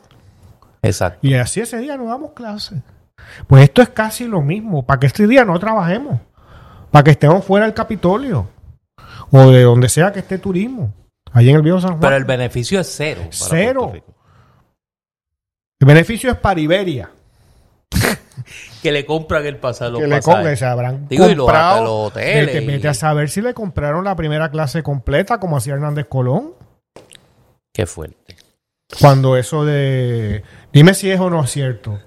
Exacto. 0.81 1.19
y 1.27 1.33
así 1.33 1.59
ese 1.59 1.77
día 1.79 1.97
no 1.97 2.05
damos 2.05 2.31
clase. 2.31 2.81
Pues 3.47 3.63
esto 3.63 3.81
es 3.81 3.89
casi 3.89 4.27
lo 4.27 4.41
mismo. 4.41 4.85
Para 4.85 5.01
que 5.01 5.07
este 5.07 5.27
día 5.27 5.43
no 5.43 5.59
trabajemos. 5.59 6.21
Para 6.91 7.03
que 7.03 7.11
estemos 7.11 7.43
fuera 7.45 7.65
del 7.65 7.73
Capitolio. 7.73 8.49
O 9.31 9.49
de 9.49 9.63
donde 9.63 9.87
sea 9.89 10.11
que 10.11 10.19
esté 10.19 10.37
turismo. 10.37 10.93
Allí 11.31 11.49
en 11.49 11.55
el 11.55 11.61
viejo 11.61 11.79
San 11.79 11.91
Juan. 11.91 12.01
Pero 12.01 12.15
el 12.17 12.25
beneficio 12.25 12.79
es 12.79 12.87
cero. 12.93 13.21
para 13.21 13.31
Cero. 13.49 13.91
El 15.79 15.87
beneficio 15.87 16.29
es 16.31 16.37
para 16.37 16.59
Iberia. 16.59 17.09
Que 18.81 18.91
le 18.91 19.05
compran 19.05 19.45
el 19.45 19.57
pasaje. 19.57 19.91
los 19.91 20.01
que 20.01 20.07
le 20.07 20.21
compren, 20.21 20.57
se 20.57 20.65
habrán 20.65 21.07
Digo, 21.07 21.27
y 21.29 21.35
los- 21.35 21.45
comprado. 21.45 21.93
hoteles 22.03 22.47
vete, 22.47 22.65
vete 22.65 22.87
a 22.87 22.93
saber 22.93 23.29
si 23.29 23.41
le 23.41 23.53
compraron 23.53 24.03
la 24.03 24.15
primera 24.15 24.49
clase 24.49 24.81
completa, 24.83 25.39
como 25.39 25.57
hacía 25.57 25.73
Hernández 25.75 26.07
Colón. 26.09 26.53
Qué 27.73 27.85
fuerte. 27.85 28.35
Cuando 28.99 29.37
eso 29.37 29.63
de. 29.63 30.43
Dime 30.73 30.93
si 30.95 31.09
es 31.11 31.19
o 31.19 31.29
no 31.29 31.43
es 31.43 31.51
cierto. 31.51 31.99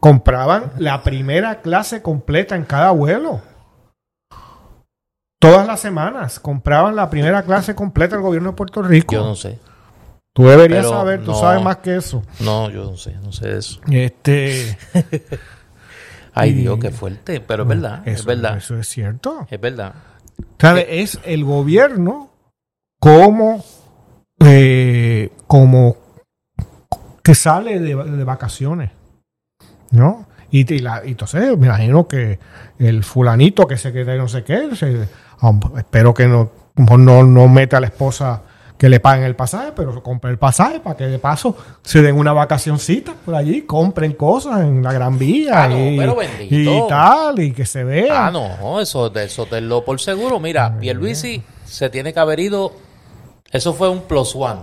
Compraban 0.00 0.72
la 0.78 1.02
primera 1.02 1.60
clase 1.60 2.00
completa 2.02 2.54
en 2.56 2.64
cada 2.64 2.90
vuelo. 2.92 3.42
Todas 5.42 5.66
las 5.66 5.80
semanas 5.80 6.40
compraban 6.40 6.96
la 6.96 7.10
primera 7.10 7.42
clase 7.42 7.74
completa 7.74 8.14
del 8.16 8.22
gobierno 8.22 8.50
de 8.50 8.56
Puerto 8.56 8.82
Rico. 8.82 9.12
Yo 9.14 9.24
no 9.24 9.34
sé. 9.34 9.58
Tú 10.34 10.44
deberías 10.46 10.86
Pero 10.86 10.96
saber, 10.98 11.24
tú 11.24 11.32
no. 11.32 11.38
sabes 11.40 11.62
más 11.62 11.76
que 11.78 11.96
eso. 11.96 12.22
No, 12.40 12.70
yo 12.70 12.84
no 12.84 12.96
sé. 12.96 13.14
No 13.22 13.32
sé 13.32 13.58
eso. 13.58 13.80
Este, 13.90 14.78
Ay, 16.34 16.52
Dios, 16.52 16.78
qué 16.80 16.90
fuerte. 16.90 17.40
Pero 17.40 17.64
es 17.64 17.68
verdad. 17.68 18.02
eso, 18.06 18.20
es 18.20 18.24
verdad. 18.24 18.56
Eso 18.56 18.78
es 18.78 18.88
cierto. 18.88 19.46
Es 19.50 19.60
verdad. 19.60 19.94
¿Sabe? 20.58 21.02
Es 21.02 21.18
el 21.24 21.44
gobierno 21.44 22.30
como, 22.98 23.62
eh, 24.40 25.30
como 25.46 25.96
que 27.22 27.34
sale 27.34 27.78
de, 27.80 27.94
de 27.94 28.24
vacaciones, 28.24 28.90
¿no? 29.90 30.26
Y, 30.50 30.72
y 30.72 30.78
la- 30.80 31.02
y 31.04 31.10
entonces 31.10 31.56
me 31.58 31.66
imagino 31.66 32.06
que 32.08 32.38
el 32.78 33.04
fulanito 33.04 33.66
que 33.66 33.76
se 33.76 33.92
quede 33.92 34.16
no 34.18 34.28
sé 34.28 34.44
qué, 34.44 34.74
se- 34.76 35.08
um, 35.42 35.60
espero 35.76 36.14
que 36.14 36.26
no, 36.26 36.50
no, 36.76 37.24
no 37.24 37.48
meta 37.48 37.76
a 37.76 37.80
la 37.80 37.88
esposa 37.88 38.42
que 38.78 38.88
le 38.88 38.98
paguen 38.98 39.24
el 39.24 39.36
pasaje, 39.36 39.70
pero 39.76 40.02
compre 40.02 40.32
el 40.32 40.38
pasaje 40.38 40.80
para 40.80 40.96
que 40.96 41.06
de 41.06 41.20
paso 41.20 41.56
se 41.82 42.02
den 42.02 42.16
una 42.16 42.32
vacacioncita 42.32 43.14
por 43.24 43.36
allí, 43.36 43.62
compren 43.62 44.14
cosas 44.14 44.62
en 44.62 44.82
la 44.82 44.92
Gran 44.92 45.18
Vía 45.18 45.64
Ah, 45.64 45.68
no, 45.68 45.78
y, 45.78 45.96
pero 45.96 46.16
bendito. 46.16 46.54
y 46.54 46.88
tal, 46.88 47.38
y 47.38 47.52
que 47.52 47.64
se 47.64 47.84
vea. 47.84 48.26
Ah, 48.26 48.30
no, 48.32 48.80
eso, 48.80 49.14
eso 49.14 49.46
te 49.46 49.60
lo 49.60 49.84
por 49.84 50.00
seguro. 50.00 50.40
Mira, 50.40 50.78
Pierluisi 50.80 51.42
se 51.64 51.90
tiene 51.90 52.12
que 52.12 52.18
haber 52.18 52.40
ido 52.40 52.72
Eso 53.52 53.72
fue 53.72 53.88
un 53.88 54.00
plus 54.02 54.34
one. 54.34 54.62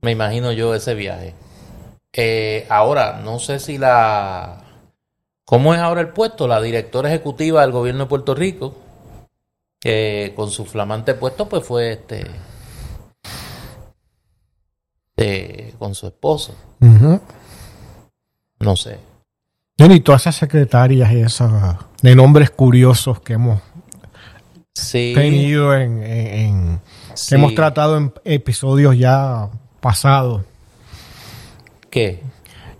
Me 0.00 0.12
imagino 0.12 0.50
yo 0.52 0.74
ese 0.74 0.94
viaje. 0.94 1.34
Eh, 2.14 2.66
ahora, 2.70 3.20
no 3.22 3.38
sé 3.38 3.58
si 3.58 3.76
la... 3.76 4.62
¿Cómo 5.44 5.74
es 5.74 5.80
ahora 5.80 6.00
el 6.00 6.08
puesto? 6.08 6.48
La 6.48 6.62
directora 6.62 7.10
ejecutiva 7.10 7.60
del 7.60 7.72
gobierno 7.72 8.04
de 8.04 8.08
Puerto 8.08 8.34
Rico, 8.34 8.74
que 9.80 10.32
con 10.36 10.50
su 10.50 10.66
flamante 10.66 11.14
puesto, 11.14 11.48
pues 11.48 11.64
fue 11.64 11.92
este... 11.92 12.26
eh, 15.16 15.74
con 15.78 15.94
su 15.94 16.06
esposo. 16.06 16.54
No 18.58 18.76
sé. 18.76 18.98
Y 19.78 20.00
todas 20.00 20.22
esas 20.22 20.36
secretarias 20.36 21.10
y 21.12 21.20
esas 21.20 21.76
de 22.02 22.14
nombres 22.14 22.50
curiosos 22.50 23.20
que 23.20 23.32
hemos 23.34 23.60
Sí. 24.74 25.12
tenido 25.14 25.74
en, 25.74 26.02
en- 26.02 26.26
en- 26.34 26.80
sí. 27.14 27.30
que 27.30 27.34
hemos 27.36 27.54
tratado 27.54 27.96
en 27.96 28.12
episodios 28.24 28.96
ya 28.96 29.48
pasados 29.80 30.42
¿Qué? 31.90 32.22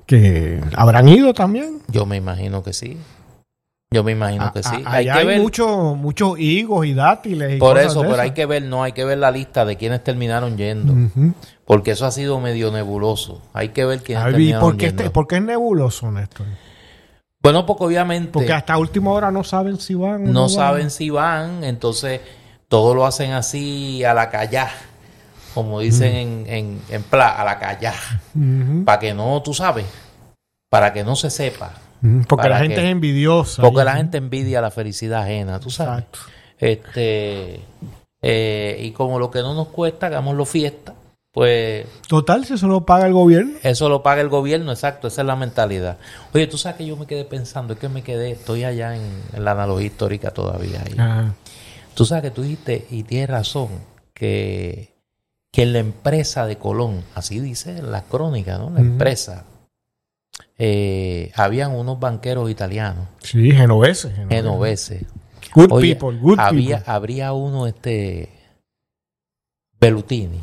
que 0.06 0.62
habrán 0.76 1.08
ido 1.08 1.34
también. 1.34 1.80
Yo 1.88 2.06
me 2.06 2.16
imagino 2.16 2.62
que 2.62 2.72
sí. 2.72 2.96
Yo 3.92 4.04
me 4.04 4.12
imagino 4.12 4.52
que 4.52 4.62
sí. 4.62 4.68
a- 4.84 4.92
Hay 4.92 5.08
allá 5.08 5.12
que 5.14 5.18
hay 5.18 5.26
ver. 5.26 5.40
muchos 5.40 5.96
muchos 5.96 6.38
higos 6.38 6.86
y 6.86 6.94
dátiles. 6.94 7.56
Y 7.56 7.58
Por 7.58 7.74
cosas 7.76 7.90
eso, 7.90 8.02
de 8.02 8.08
pero 8.10 8.22
hay 8.22 8.30
que 8.30 8.46
ver, 8.46 8.62
no, 8.62 8.84
hay 8.84 8.92
que 8.92 9.04
ver 9.04 9.18
la 9.18 9.32
lista 9.32 9.64
de 9.64 9.76
quienes 9.76 10.04
terminaron 10.04 10.56
yendo. 10.56 10.94
Porque 11.64 11.90
eso 11.92 12.06
ha 12.06 12.12
sido 12.12 12.38
medio 12.40 12.70
nebuloso. 12.70 13.42
Hay 13.52 13.70
que 13.70 13.84
ver 13.84 14.00
quiénes 14.02 14.24
¿y 14.28 14.30
terminaron 14.30 14.60
¿por 14.68 14.76
qué, 14.76 14.86
yendo. 14.86 15.02
este- 15.02 15.10
por 15.12 15.26
qué 15.26 15.36
es 15.36 15.42
nebuloso, 15.42 16.10
Néstor? 16.12 16.46
Bueno, 17.42 17.66
porque 17.66 17.84
obviamente 17.84 18.30
Porque 18.30 18.52
hasta 18.52 18.76
última 18.78 19.10
hora 19.10 19.30
no 19.32 19.42
saben 19.42 19.78
si 19.80 19.94
van 19.94 20.30
no 20.32 20.42
van. 20.42 20.50
saben 20.50 20.90
si 20.90 21.10
van, 21.10 21.64
entonces 21.64 22.20
todo 22.68 22.94
lo 22.94 23.06
hacen 23.06 23.32
así 23.32 24.04
a 24.04 24.14
la 24.14 24.30
callá, 24.30 24.68
como 25.54 25.80
dicen 25.80 26.14
en, 26.14 26.44
en, 26.46 26.80
en 26.90 27.02
pla, 27.02 27.40
a 27.40 27.44
la 27.44 27.58
callá, 27.58 27.94
Ujú. 28.36 28.84
para 28.84 28.98
que 29.00 29.14
no, 29.14 29.42
tú 29.42 29.52
sabes, 29.54 29.86
para 30.68 30.92
que 30.92 31.02
no 31.02 31.16
se 31.16 31.28
sepa. 31.30 31.72
Porque 32.28 32.48
la 32.48 32.58
gente 32.58 32.76
que- 32.76 32.84
es 32.86 32.90
envidiosa. 32.92 33.62
Porque 33.62 33.82
y- 33.82 33.84
la 33.84 33.96
gente 33.96 34.18
envidia 34.18 34.60
la 34.60 34.70
felicidad 34.70 35.22
ajena, 35.22 35.60
tú 35.60 35.70
sabes. 35.70 36.04
Exacto. 36.04 36.18
Este, 36.58 37.60
eh, 38.22 38.76
y 38.80 38.90
como 38.92 39.18
lo 39.18 39.30
que 39.30 39.40
no 39.40 39.54
nos 39.54 39.68
cuesta, 39.68 40.06
hagámoslo 40.06 40.44
fiesta, 40.44 40.94
pues 41.32 41.86
Total, 42.08 42.44
si 42.44 42.54
eso 42.54 42.66
lo 42.68 42.84
paga 42.84 43.06
el 43.06 43.12
gobierno. 43.12 43.52
eso 43.62 43.88
lo 43.88 44.02
paga 44.02 44.20
el 44.20 44.28
gobierno, 44.28 44.72
exacto, 44.72 45.08
esa 45.08 45.22
es 45.22 45.26
la 45.26 45.36
mentalidad. 45.36 45.98
Oye, 46.34 46.46
tú 46.46 46.58
sabes 46.58 46.78
que 46.78 46.86
yo 46.86 46.96
me 46.96 47.06
quedé 47.06 47.24
pensando, 47.24 47.74
es 47.74 47.78
que 47.78 47.88
me 47.88 48.02
quedé, 48.02 48.32
estoy 48.32 48.64
allá 48.64 48.96
en, 48.96 49.02
en 49.32 49.44
la 49.44 49.52
analogía 49.52 49.86
histórica 49.86 50.30
todavía. 50.32 50.82
ahí. 50.84 50.94
Ajá. 50.98 51.34
Tú 51.94 52.04
sabes 52.04 52.24
que 52.24 52.30
tú 52.30 52.42
dijiste, 52.42 52.86
y 52.90 53.02
tienes 53.04 53.30
razón, 53.30 53.68
que, 54.14 54.92
que 55.52 55.62
en 55.62 55.72
la 55.72 55.78
empresa 55.78 56.46
de 56.46 56.56
Colón, 56.56 57.02
así 57.14 57.40
dice 57.40 57.80
la 57.82 58.02
crónica, 58.02 58.58
¿no? 58.58 58.70
La 58.70 58.80
empresa, 58.80 59.44
eh, 60.62 61.32
habían 61.36 61.72
unos 61.72 61.98
banqueros 61.98 62.50
italianos, 62.50 63.08
Sí, 63.22 63.50
genoveses. 63.50 64.12
genoveses. 64.28 65.06
Good 65.54 65.72
Oye, 65.72 65.96
people, 65.96 66.18
good 66.18 66.38
había, 66.38 66.76
people. 66.78 66.92
habría 66.92 67.32
uno, 67.32 67.66
este, 67.66 68.28
Bellutini. 69.80 70.38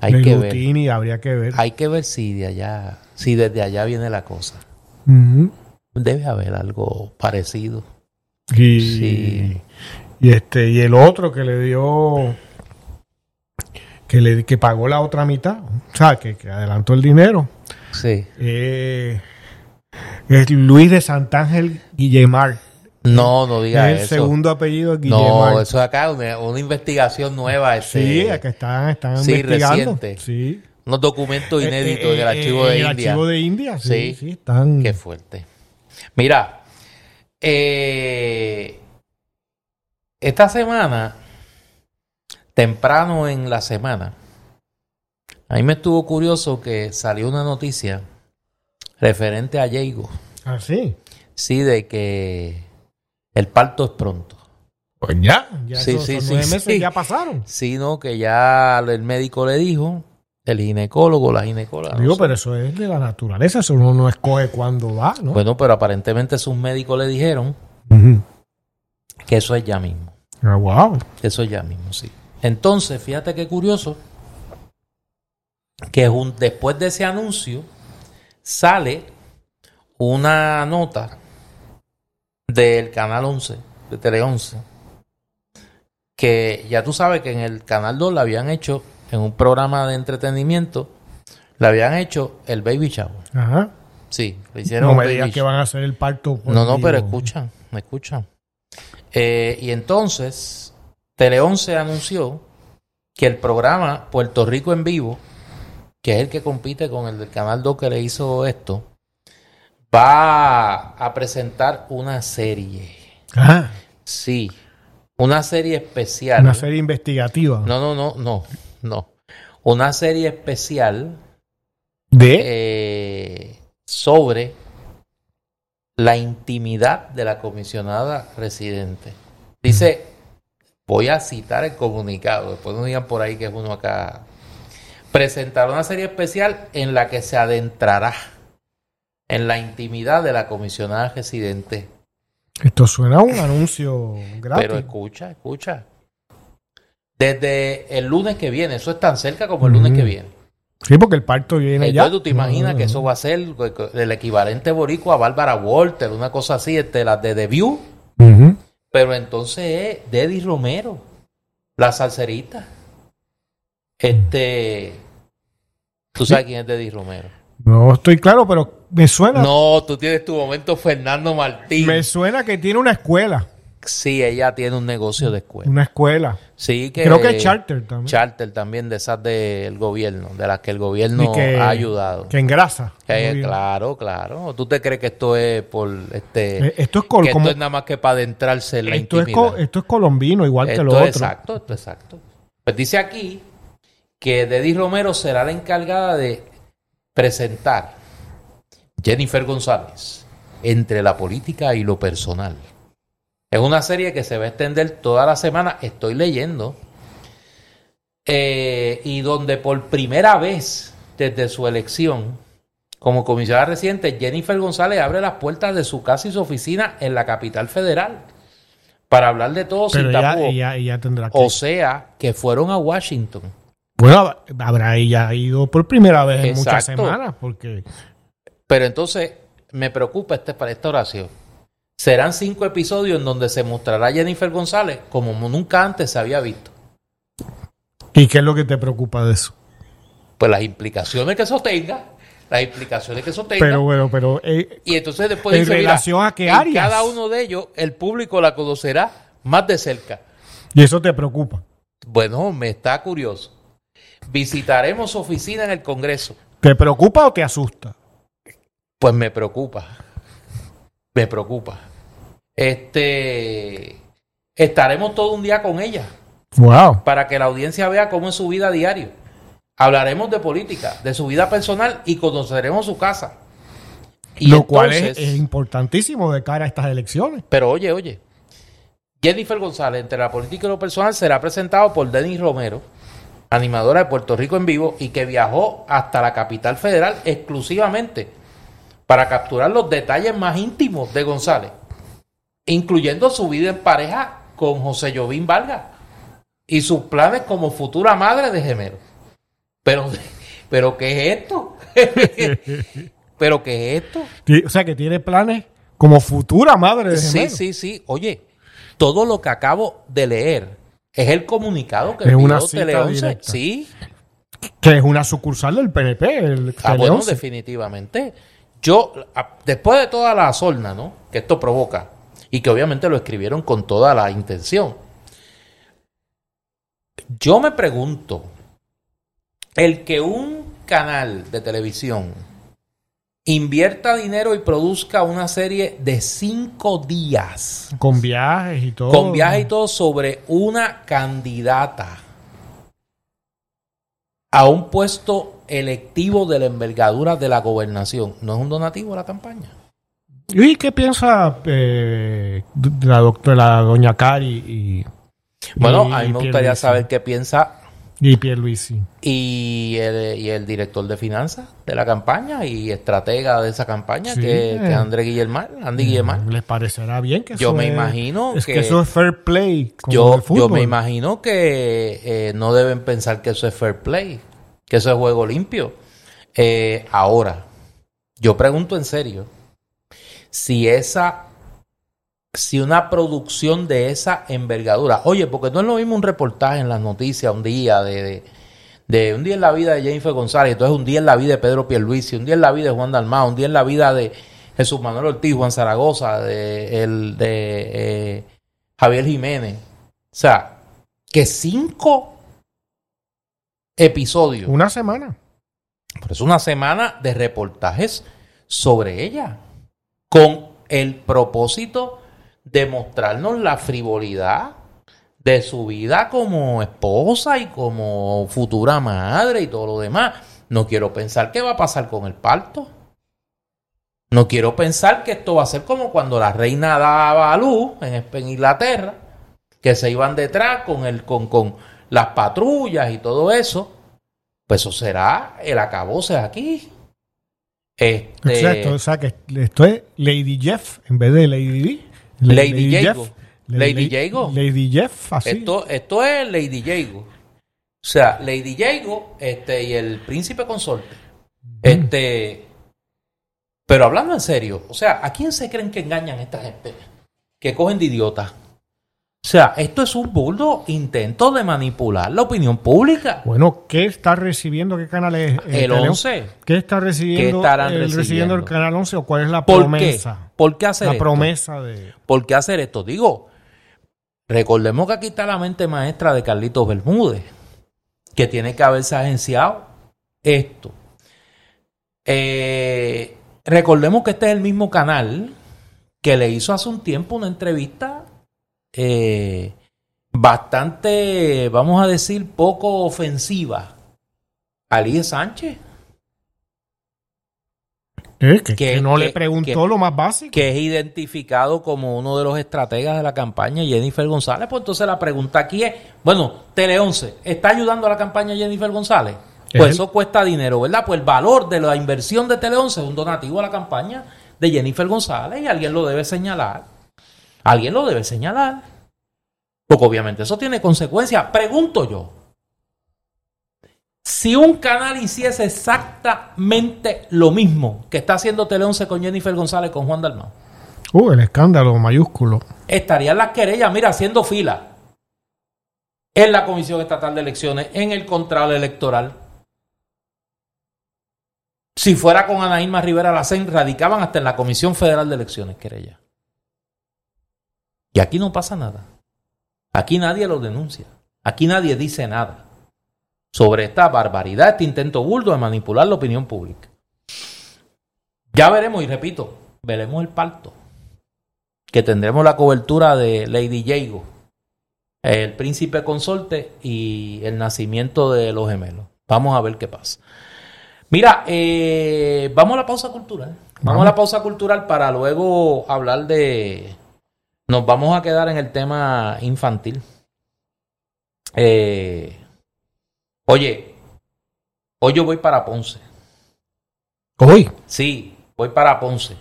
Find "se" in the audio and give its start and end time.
137.22-137.36, 204.24-204.36, 233.48-233.64, 236.12-236.18, 429.94-430.10, 455.50-455.70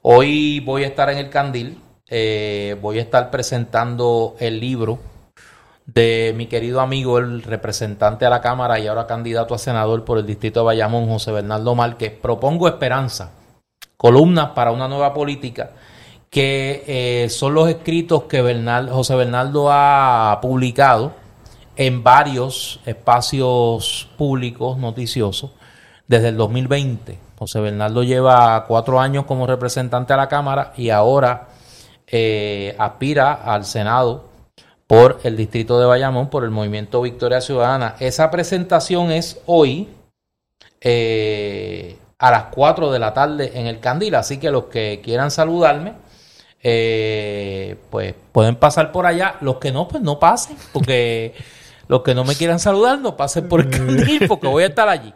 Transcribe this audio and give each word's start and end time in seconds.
Hoy 0.00 0.60
voy 0.60 0.84
a 0.84 0.86
estar 0.86 1.10
en 1.10 1.18
el 1.18 1.28
Candil. 1.28 1.78
Eh, 2.08 2.78
voy 2.80 2.98
a 2.98 3.02
estar 3.02 3.30
presentando 3.30 4.34
el 4.38 4.60
libro 4.60 4.98
de 5.84 6.32
mi 6.34 6.46
querido 6.46 6.80
amigo, 6.80 7.18
el 7.18 7.42
representante 7.42 8.24
a 8.24 8.30
la 8.30 8.40
Cámara 8.40 8.78
y 8.78 8.86
ahora 8.86 9.06
candidato 9.06 9.54
a 9.54 9.58
senador 9.58 10.06
por 10.06 10.16
el 10.16 10.24
distrito 10.24 10.60
de 10.60 10.66
Bayamón, 10.66 11.06
José 11.06 11.30
Bernardo 11.30 11.74
Márquez. 11.74 12.12
Propongo 12.12 12.66
esperanza, 12.66 13.32
columnas 13.98 14.52
para 14.52 14.72
una 14.72 14.88
nueva 14.88 15.12
política, 15.12 15.72
que 16.34 16.82
eh, 16.88 17.28
son 17.28 17.54
los 17.54 17.68
escritos 17.68 18.24
que 18.24 18.42
José 18.90 19.14
Bernardo 19.14 19.68
ha 19.70 20.40
publicado 20.42 21.12
en 21.76 22.02
varios 22.02 22.80
espacios 22.86 24.08
públicos 24.18 24.76
noticiosos 24.76 25.52
desde 26.08 26.30
el 26.30 26.36
2020. 26.36 27.20
José 27.38 27.60
Bernardo 27.60 28.02
lleva 28.02 28.64
cuatro 28.66 28.98
años 28.98 29.26
como 29.26 29.46
representante 29.46 30.12
a 30.12 30.16
la 30.16 30.28
Cámara 30.28 30.72
y 30.76 30.90
ahora 30.90 31.50
eh, 32.08 32.74
aspira 32.80 33.34
al 33.34 33.64
Senado 33.64 34.24
por 34.88 35.20
el 35.22 35.36
distrito 35.36 35.78
de 35.78 35.86
Bayamón, 35.86 36.30
por 36.30 36.42
el 36.42 36.50
movimiento 36.50 37.00
Victoria 37.00 37.40
Ciudadana. 37.40 37.94
Esa 38.00 38.32
presentación 38.32 39.12
es 39.12 39.40
hoy 39.46 39.88
eh, 40.80 41.96
a 42.18 42.32
las 42.32 42.46
4 42.46 42.90
de 42.90 42.98
la 42.98 43.14
tarde 43.14 43.52
en 43.54 43.68
el 43.68 43.78
Candil, 43.78 44.16
así 44.16 44.38
que 44.38 44.50
los 44.50 44.64
que 44.64 45.00
quieran 45.00 45.30
saludarme, 45.30 46.02
eh, 46.66 47.76
pues 47.90 48.14
pueden 48.32 48.56
pasar 48.56 48.90
por 48.90 49.04
allá. 49.04 49.36
Los 49.42 49.56
que 49.56 49.70
no, 49.70 49.86
pues 49.86 50.02
no 50.02 50.18
pasen, 50.18 50.56
porque 50.72 51.34
los 51.88 52.02
que 52.02 52.14
no 52.14 52.24
me 52.24 52.34
quieran 52.34 52.58
saludar, 52.58 52.98
no 52.98 53.16
pasen 53.16 53.48
por 53.48 53.60
el 53.60 53.70
candil 53.70 54.26
porque 54.26 54.48
voy 54.48 54.64
a 54.64 54.68
estar 54.68 54.88
allí. 54.88 55.12